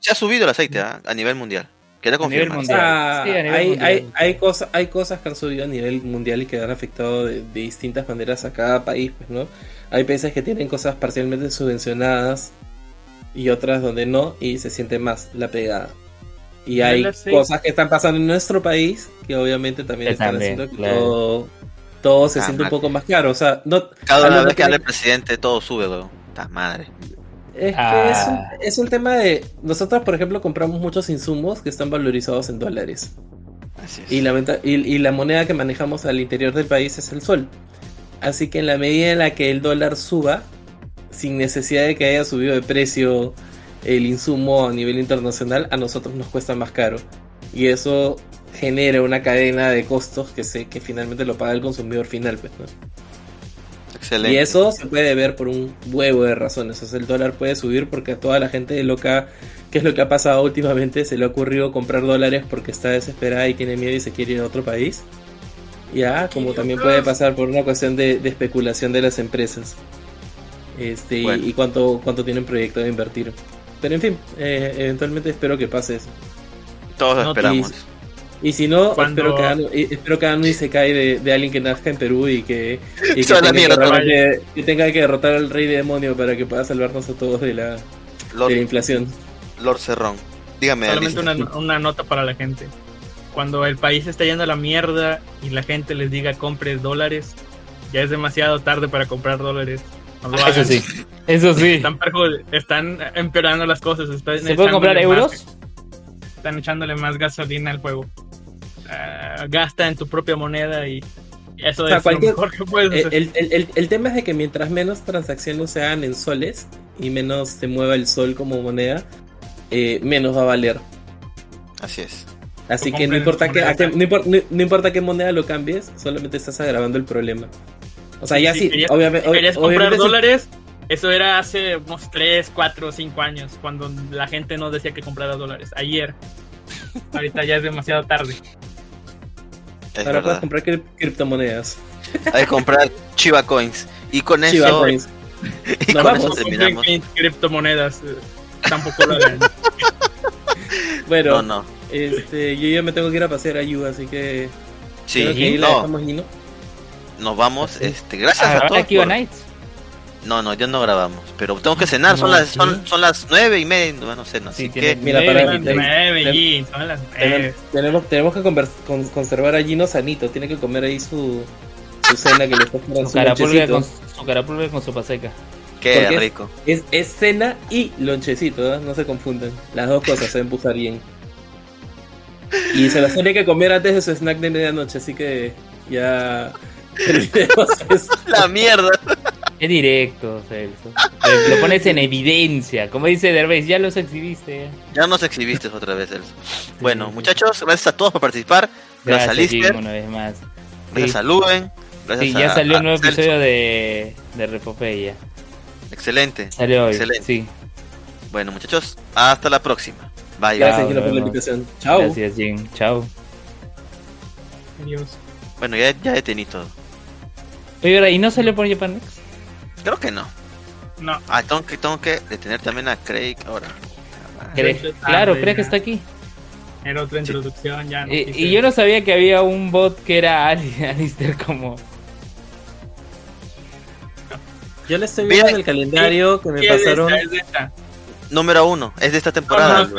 Se 0.00 0.12
ha 0.12 0.14
subido 0.14 0.44
el 0.44 0.50
aceite 0.50 0.78
¿ah? 0.80 1.00
a 1.04 1.14
nivel 1.14 1.34
mundial. 1.34 1.68
Queda 2.00 2.16
A 2.20 2.28
nivel 2.28 2.48
confirmado. 2.48 2.54
O 2.54 2.54
mundial. 2.54 2.86
sea, 2.86 3.22
Sí, 3.22 3.36
a 3.36 3.42
nivel 3.42 3.62
hay, 3.62 3.66
mundial. 3.66 3.86
hay, 3.86 4.10
hay, 4.14 4.34
cosas, 4.36 4.68
hay 4.72 4.86
cosas 4.88 5.20
que 5.20 5.28
han 5.30 5.36
subido 5.36 5.64
a 5.64 5.68
nivel 5.68 6.02
mundial 6.02 6.42
y 6.42 6.46
que 6.46 6.60
han 6.62 6.70
afectado 6.70 7.24
de, 7.26 7.42
de 7.42 7.60
distintas 7.60 8.08
maneras 8.08 8.44
a 8.44 8.52
cada 8.52 8.84
país, 8.84 9.12
pues, 9.16 9.30
¿no? 9.30 9.48
Hay 9.90 10.04
países 10.04 10.32
que 10.32 10.42
tienen 10.42 10.68
cosas 10.68 10.94
parcialmente 10.96 11.50
subvencionadas 11.50 12.52
y 13.34 13.50
otras 13.50 13.82
donde 13.82 14.06
no, 14.06 14.36
y 14.40 14.58
se 14.58 14.70
siente 14.70 14.98
más 14.98 15.30
la 15.34 15.48
pegada. 15.50 15.90
Y 16.66 16.82
hay 16.82 17.14
cosas 17.30 17.60
que 17.62 17.70
están 17.70 17.88
pasando 17.88 18.18
en 18.20 18.26
nuestro 18.26 18.62
país 18.62 19.10
que 19.26 19.36
obviamente 19.36 19.84
también 19.84 20.08
Que 20.08 20.12
están 20.14 20.32
también, 20.32 20.52
haciendo 20.54 20.70
que 20.70 20.76
claro. 20.76 20.98
todo, 21.00 21.48
todo 22.02 22.28
se 22.28 22.40
Ah, 22.40 22.42
siente 22.42 22.62
un 22.64 22.68
poco 22.68 22.90
más 22.90 23.04
caro. 23.04 23.30
O 23.30 23.34
sea, 23.34 23.62
no, 23.64 23.90
Cada 24.04 24.44
vez 24.44 24.54
que 24.54 24.64
habla 24.64 24.76
el 24.76 24.82
presidente, 24.82 25.38
todo 25.38 25.60
sube, 25.60 25.88
weón. 25.88 26.10
Madre. 26.50 26.92
Es 27.58 27.74
que 27.74 27.80
Ah. 27.80 28.10
es, 28.10 28.28
un, 28.28 28.66
es 28.66 28.78
un 28.78 28.88
tema 28.88 29.16
de... 29.16 29.44
Nosotros, 29.62 30.02
por 30.04 30.14
ejemplo, 30.14 30.40
compramos 30.40 30.80
muchos 30.80 31.10
insumos 31.10 31.60
que 31.62 31.68
están 31.68 31.90
valorizados 31.90 32.48
en 32.48 32.58
dólares. 32.58 33.12
Así 33.82 34.02
es. 34.06 34.12
Y 34.12 34.20
la, 34.22 34.32
venta- 34.32 34.58
y, 34.62 34.74
y 34.74 34.98
la 34.98 35.12
moneda 35.12 35.46
que 35.46 35.54
manejamos 35.54 36.04
al 36.04 36.20
interior 36.20 36.52
del 36.52 36.66
país 36.66 36.98
es 36.98 37.12
el 37.12 37.20
sol. 37.22 37.48
Así 38.20 38.48
que 38.48 38.58
en 38.60 38.66
la 38.66 38.78
medida 38.78 39.12
en 39.12 39.18
la 39.18 39.30
que 39.34 39.50
el 39.50 39.60
dólar 39.62 39.96
suba, 39.96 40.42
sin 41.10 41.36
necesidad 41.38 41.86
de 41.86 41.94
que 41.96 42.04
haya 42.06 42.24
subido 42.24 42.54
de 42.54 42.62
precio 42.62 43.34
el 43.84 44.06
insumo 44.06 44.66
a 44.68 44.72
nivel 44.72 44.98
internacional, 44.98 45.68
a 45.70 45.76
nosotros 45.76 46.14
nos 46.14 46.26
cuesta 46.28 46.54
más 46.56 46.70
caro. 46.72 46.96
Y 47.54 47.66
eso 47.66 48.16
genera 48.58 49.02
una 49.02 49.22
cadena 49.22 49.70
de 49.70 49.84
costos 49.84 50.30
que, 50.30 50.42
se, 50.42 50.66
que 50.66 50.80
finalmente 50.80 51.24
lo 51.24 51.36
paga 51.38 51.52
el 51.52 51.60
consumidor 51.60 52.06
final. 52.06 52.38
pues, 52.38 52.52
¿no? 52.58 52.66
Excelente. 53.98 54.32
Y 54.34 54.38
eso 54.38 54.72
se 54.72 54.86
puede 54.86 55.14
ver 55.14 55.36
por 55.36 55.48
un 55.48 55.74
huevo 55.90 56.24
de 56.24 56.34
razones. 56.34 56.82
O 56.82 56.86
sea, 56.86 56.98
el 56.98 57.06
dólar 57.06 57.32
puede 57.32 57.54
subir 57.56 57.88
porque 57.88 58.12
a 58.12 58.20
toda 58.20 58.38
la 58.38 58.48
gente 58.48 58.82
loca, 58.84 59.28
que 59.70 59.78
es 59.78 59.84
lo 59.84 59.92
que 59.94 60.00
ha 60.00 60.08
pasado 60.08 60.42
últimamente, 60.42 61.04
se 61.04 61.18
le 61.18 61.24
ha 61.24 61.28
ocurrido 61.28 61.72
comprar 61.72 62.02
dólares 62.06 62.44
porque 62.48 62.70
está 62.70 62.90
desesperada 62.90 63.48
y 63.48 63.54
tiene 63.54 63.76
miedo 63.76 63.92
y 63.94 64.00
se 64.00 64.10
quiere 64.12 64.32
ir 64.34 64.40
a 64.40 64.46
otro 64.46 64.62
país. 64.62 65.02
Ya, 65.94 66.28
como 66.32 66.52
también 66.52 66.78
puede 66.78 67.02
pasar 67.02 67.34
por 67.34 67.48
una 67.48 67.64
cuestión 67.64 67.96
de, 67.96 68.18
de 68.18 68.28
especulación 68.28 68.92
de 68.92 69.02
las 69.02 69.18
empresas. 69.18 69.74
Este, 70.78 71.18
y- 71.18 71.22
Bueno. 71.24 71.46
y, 71.46 71.52
cuánto, 71.54 72.00
cuánto 72.04 72.24
tienen 72.24 72.44
proyecto 72.44 72.80
de 72.80 72.88
invertir. 72.88 73.32
Pero 73.80 73.94
en 73.94 74.00
fin, 74.00 74.16
eh, 74.38 74.74
eventualmente 74.78 75.30
espero 75.30 75.56
que 75.56 75.66
pase 75.66 75.96
eso. 75.96 76.08
Todos 76.98 77.24
lo 77.24 77.30
esperamos. 77.30 77.72
Y 78.42 78.52
si 78.52 78.68
no, 78.68 78.94
Cuando- 78.94 79.20
espero, 79.22 79.34
que 79.36 79.42
hagan, 79.42 79.60
espero 79.72 80.18
que 80.18 80.26
hagan 80.26 80.38
un 80.40 80.46
Isekai 80.46 80.92
de, 80.92 81.18
de 81.18 81.32
alguien 81.32 81.50
que 81.50 81.60
nazca 81.60 81.90
en 81.90 81.96
Perú 81.96 82.28
y 82.28 82.42
que, 82.42 82.78
y 83.16 83.24
que, 83.24 83.24
tenga, 83.34 83.42
que 83.42 83.52
mierda, 83.52 83.76
realmente- 83.76 84.40
que 84.54 84.62
tenga 84.62 84.92
que 84.92 85.00
derrotar 85.00 85.34
al 85.34 85.50
rey 85.50 85.66
demonio 85.66 86.16
para 86.16 86.36
que 86.36 86.46
pueda 86.46 86.64
salvarnos 86.64 87.08
a 87.08 87.14
todos 87.14 87.40
de 87.40 87.54
la, 87.54 87.70
de 87.70 87.76
la 87.76 87.82
Lord, 88.34 88.52
inflación. 88.52 89.06
Lord 89.60 89.78
Cerrón. 89.78 90.16
Dígame, 90.60 90.86
solamente 90.86 91.20
una, 91.20 91.56
una 91.56 91.78
nota 91.78 92.04
para 92.04 92.24
la 92.24 92.34
gente. 92.34 92.66
Cuando 93.34 93.64
el 93.66 93.76
país 93.76 94.06
está 94.06 94.24
yendo 94.24 94.44
a 94.44 94.46
la 94.46 94.56
mierda 94.56 95.20
y 95.42 95.50
la 95.50 95.62
gente 95.62 95.94
les 95.94 96.10
diga 96.10 96.34
compre 96.34 96.76
dólares, 96.76 97.34
ya 97.92 98.02
es 98.02 98.10
demasiado 98.10 98.60
tarde 98.60 98.88
para 98.88 99.06
comprar 99.06 99.38
dólares. 99.38 99.80
No 100.22 100.34
eso 100.48 100.64
sí. 100.64 100.82
Eso 101.26 101.54
sí. 101.54 101.82
Están, 102.52 102.98
empeorando 103.14 103.66
las 103.66 103.80
cosas. 103.80 104.08
Están 104.10 104.40
¿Se 104.40 104.54
puede 104.54 104.70
comprar 104.70 104.96
euros? 104.98 105.44
Están 106.38 106.58
echándole 106.58 106.96
más 106.96 107.18
gasolina 107.18 107.70
al 107.70 107.78
juego. 107.78 108.06
Ah, 108.90 109.44
gasta 109.48 109.86
en 109.86 109.96
tu 109.96 110.06
propia 110.08 110.34
moneda 110.36 110.88
y 110.88 111.00
eso 111.58 111.84
O 111.84 111.88
sea, 111.88 111.98
es 111.98 112.02
cualquier- 112.02 112.32
lo 112.32 112.38
mejor 112.40 112.56
que 112.56 112.64
puedes 112.64 112.90
El, 112.92 113.06
hacer. 113.06 113.14
el- 113.14 113.30
el- 113.34 113.52
el- 113.52 113.68
el 113.74 113.88
tema 113.88 114.08
es 114.08 114.14
de 114.14 114.24
que 114.24 114.32
mientras 114.34 114.70
menos 114.70 115.02
transacciones 115.04 115.70
se 115.70 115.82
hagan 115.84 116.04
en 116.04 116.14
soles 116.14 116.66
y 116.98 117.10
menos 117.10 117.50
se 117.50 117.66
mueva 117.66 117.94
el 117.94 118.06
sol 118.06 118.34
como 118.34 118.62
moneda, 118.62 119.04
eh, 119.70 120.00
menos 120.02 120.36
va 120.36 120.42
a 120.42 120.46
valer. 120.46 120.78
Así 121.82 122.00
es. 122.00 122.26
Así 122.68 122.92
que 122.92 123.06
no 123.06 123.16
importa, 123.16 123.50
que, 123.50 123.60
a 123.62 123.72
moneda. 123.72 123.76
qué- 123.76 123.96
no, 123.96 124.04
impor- 124.04 124.24
no- 124.26 124.42
no 124.50 124.62
importa 124.62 124.92
qué 124.92 125.00
moneda 125.00 125.32
lo 125.32 125.44
cambies, 125.46 125.90
solamente 125.96 126.36
estás 126.36 126.60
agravando 126.60 126.98
el 126.98 127.04
problema. 127.04 127.48
O 128.20 128.26
sea, 128.26 128.38
ya 128.38 128.52
Si 128.52 128.60
sí, 128.60 128.70
querías- 128.70 128.90
obviamente. 128.90 129.26
Si 129.28 129.32
querías 129.34 129.54
comprar 129.56 129.76
obviamente 129.78 129.96
dólares, 129.98 130.48
eso 130.88 131.10
era 131.10 131.38
hace 131.38 131.76
unos 131.76 132.10
3, 132.10 132.50
4, 132.54 132.92
5 132.92 133.22
años, 133.22 133.52
cuando 133.60 133.90
la 134.10 134.26
gente 134.28 134.56
no 134.56 134.70
decía 134.70 134.92
que 134.92 135.02
comprara 135.02 135.36
dólares. 135.36 135.70
Ayer. 135.76 136.14
Ahorita 137.12 137.44
ya 137.44 137.56
es 137.56 137.62
demasiado 137.62 138.04
tarde. 138.04 138.34
Es 139.94 140.06
Ahora 140.06 140.22
puedes 140.22 140.38
comprar 140.38 140.62
cri- 140.64 140.82
criptomonedas. 140.96 141.76
Hay 142.32 142.42
que 142.42 142.48
comprar 142.48 142.90
Chiva 143.16 143.42
Coins. 143.44 143.86
Y 144.12 144.20
con 144.22 144.42
Chiva 144.42 144.68
eso, 144.68 144.78
Coins. 144.78 145.08
y 145.88 145.92
Nos 145.92 146.02
con 146.02 146.12
vamos. 146.12 146.24
eso 146.24 146.34
terminamos. 146.34 146.74
Compren 146.74 147.02
criptomonedas. 147.14 148.00
eh, 148.04 148.14
Tampoco 148.68 149.06
lo 149.06 149.14
hagan. 149.16 149.38
Bueno, 151.08 151.42
No, 151.42 151.42
no. 151.42 151.64
Este, 151.90 152.56
yo 152.58 152.68
ya 152.68 152.82
me 152.82 152.92
tengo 152.92 153.10
que 153.10 153.16
ir 153.16 153.22
a 153.22 153.28
pasear 153.28 153.56
a 153.56 153.62
Yu, 153.62 153.86
así 153.86 154.06
que 154.06 154.50
Sí, 155.06 155.22
creo 155.22 155.34
que 155.34 155.44
ahí 155.44 155.56
la 155.58 155.68
no, 155.68 155.74
dejamos 155.76 156.02
nos 157.18 157.36
vamos. 157.36 157.80
Este, 157.80 158.18
gracias 158.18 158.46
Ah, 158.46 158.50
a 158.50 158.54
¿Ahora 158.56 158.68
todos. 158.68 158.86
Kiva 158.86 159.04
por- 159.04 159.08
Nights? 159.12 159.42
No, 160.28 160.42
no, 160.42 160.52
ya 160.52 160.66
no 160.66 160.80
grabamos. 160.82 161.20
Pero 161.38 161.54
tengo 161.56 161.76
que 161.76 161.86
cenar. 161.86 162.18
Son 162.18 162.30
No, 162.30 162.36
las, 162.36 162.48
sí. 162.48 162.54
son, 162.56 162.86
son 162.86 163.00
las 163.00 163.26
nueve 163.30 163.58
y 163.60 163.64
media. 163.64 163.94
No, 163.98 164.14
no 164.14 164.24
sé, 164.26 164.40
no. 164.40 164.52
Sí, 164.52 164.64
Así 164.66 164.80
que 164.80 164.94
Mira, 164.96 165.20
Nueve, 165.24 165.42
para. 165.42 165.58
Nueve, 165.58 166.66
son 166.70 166.86
las 166.88 167.00
ten- 167.00 167.30
nueve. 167.30 167.54
tenemos, 167.72 168.08
tenemos 168.08 168.34
que 168.34 168.42
con- 168.86 169.04
conservar 169.08 169.56
a 169.56 169.62
Gino 169.62 169.86
sanito. 169.86 170.28
Tiene 170.28 170.46
que 170.46 170.56
comer 170.56 170.84
ahí 170.84 171.00
su, 171.00 171.42
su 172.08 172.16
cena 172.16 172.46
que 172.46 172.56
le 172.56 172.64
está 172.64 172.76
esperando 172.76 173.04
Su 173.04 173.08
su 173.08 173.14
carapulga 173.14 173.66
con, 173.68 173.84
su 173.84 174.24
carapulga 174.26 174.68
con 174.68 174.82
sopa 174.82 175.02
seca. 175.02 175.32
qué 175.80 176.00
porque 176.02 176.18
rico. 176.20 176.50
Es, 176.66 176.82
es 176.92 177.08
cena 177.14 177.56
y 177.70 177.90
lonchecito, 177.98 178.74
¿eh? 178.74 178.80
no 178.84 178.94
se 178.94 179.06
confundan. 179.06 179.50
Las 179.74 179.88
dos 179.88 180.04
cosas 180.04 180.30
se 180.30 180.42
usar 180.42 180.74
bien. 180.74 181.00
Y 182.74 182.88
se 182.90 183.00
las 183.00 183.14
tiene 183.14 183.32
que 183.34 183.44
comer 183.44 183.72
antes 183.72 183.94
de 183.94 184.02
su 184.02 184.10
snack 184.14 184.38
de 184.38 184.50
medianoche, 184.50 184.98
así 184.98 185.14
que 185.14 185.52
ya. 185.90 186.52
La 188.26 188.48
mierda. 188.48 188.90
Es 189.60 189.68
directo, 189.68 190.40
Celso. 190.48 190.92
Lo 191.48 191.54
lo 191.56 191.60
pones 191.60 191.84
en 191.86 191.98
evidencia. 191.98 192.88
Como 192.90 193.06
dice 193.06 193.32
Derbez, 193.32 193.66
ya 193.66 193.78
los 193.78 193.96
exhibiste. 193.96 194.68
Ya 194.94 195.06
nos 195.06 195.22
exhibiste 195.22 195.68
otra 195.68 195.94
vez, 195.94 196.10
Elso. 196.12 196.32
Bueno, 196.80 197.10
muchachos, 197.10 197.60
gracias 197.62 197.88
a 197.88 197.96
todos 197.96 198.12
por 198.12 198.20
participar. 198.20 198.68
Gracias, 199.04 199.26
Gracias, 199.26 199.30
a 199.30 199.50
Jim, 199.50 199.58
Lister. 199.60 199.76
una 199.76 199.92
vez 199.92 200.08
más. 200.08 200.34
Gracias 200.94 201.12
Sí. 201.12 201.18
a. 201.18 201.72
Gracias 202.06 202.26
Sí, 202.28 202.32
ya 202.38 202.52
a- 202.52 202.54
salió 202.54 202.74
a 202.74 202.78
un 202.78 202.82
nuevo 202.84 202.98
Celso. 202.98 203.20
episodio 203.20 203.38
de, 203.40 204.14
de 204.34 204.46
Repopeya. 204.46 205.14
Excelente. 205.90 206.52
Salió 206.52 206.84
hoy. 206.84 206.92
Excelente. 206.92 207.24
Sí, 207.24 207.44
Bueno, 208.30 208.52
muchachos, 208.52 208.96
hasta 209.14 209.50
la 209.50 209.60
próxima. 209.62 210.10
Bye. 210.40 210.58
Gracias, 210.58 210.86
por 210.86 210.94
la 211.12 211.18
invitación. 211.18 211.66
Chao. 211.80 212.00
gracias, 212.00 212.36
Jim. 212.36 212.66
Chao. 212.74 213.04
Adiós. 214.84 215.16
Bueno, 215.58 215.76
ya, 215.76 215.90
ya 216.02 216.12
detení 216.12 216.44
todo. 216.44 216.66
Oye, 217.82 217.96
ahora, 217.96 218.10
¿y 218.10 218.18
no 218.18 218.30
salió 218.30 218.54
por 218.54 218.68
Japan 218.68 218.94
Next? 218.94 219.18
Creo 219.82 219.98
que 219.98 220.10
no. 220.10 220.26
No. 221.00 221.18
Ah, 221.28 221.42
tengo 221.42 221.64
que, 221.64 221.76
tengo 221.76 222.00
que 222.00 222.20
detener 222.28 222.60
también 222.60 222.88
a 222.88 222.96
Craig 222.96 223.36
ahora. 223.46 223.68
Claro, 225.04 225.34
ya. 225.34 225.40
creo 225.40 225.54
que 225.54 225.60
está 225.60 225.76
aquí. 225.76 226.00
Era 226.84 227.02
otra 227.02 227.18
introducción, 227.18 227.88
ya 227.88 228.06
no 228.06 228.14
Y, 228.14 228.50
yo 228.50 228.62
no 228.62 228.70
sabía 228.72 229.04
que 229.04 229.12
había 229.12 229.42
un 229.42 229.70
bot 229.70 230.02
que 230.04 230.18
era 230.18 230.48
Ali- 230.48 230.84
Alistair 230.88 231.36
como... 231.36 231.76
Yo 234.88 234.96
le 234.96 235.04
estoy 235.04 235.28
viendo 235.28 235.48
en 235.48 235.56
el 235.56 235.64
calendario 235.64 236.40
que 236.40 236.48
me 236.50 236.66
pasaron 236.66 237.12
es 237.12 237.30
esta. 237.30 237.70
Número 238.30 238.66
uno, 238.66 238.94
es 239.00 239.12
de 239.12 239.18
esta 239.18 239.32
temporada. 239.32 239.86
no, 239.86 239.96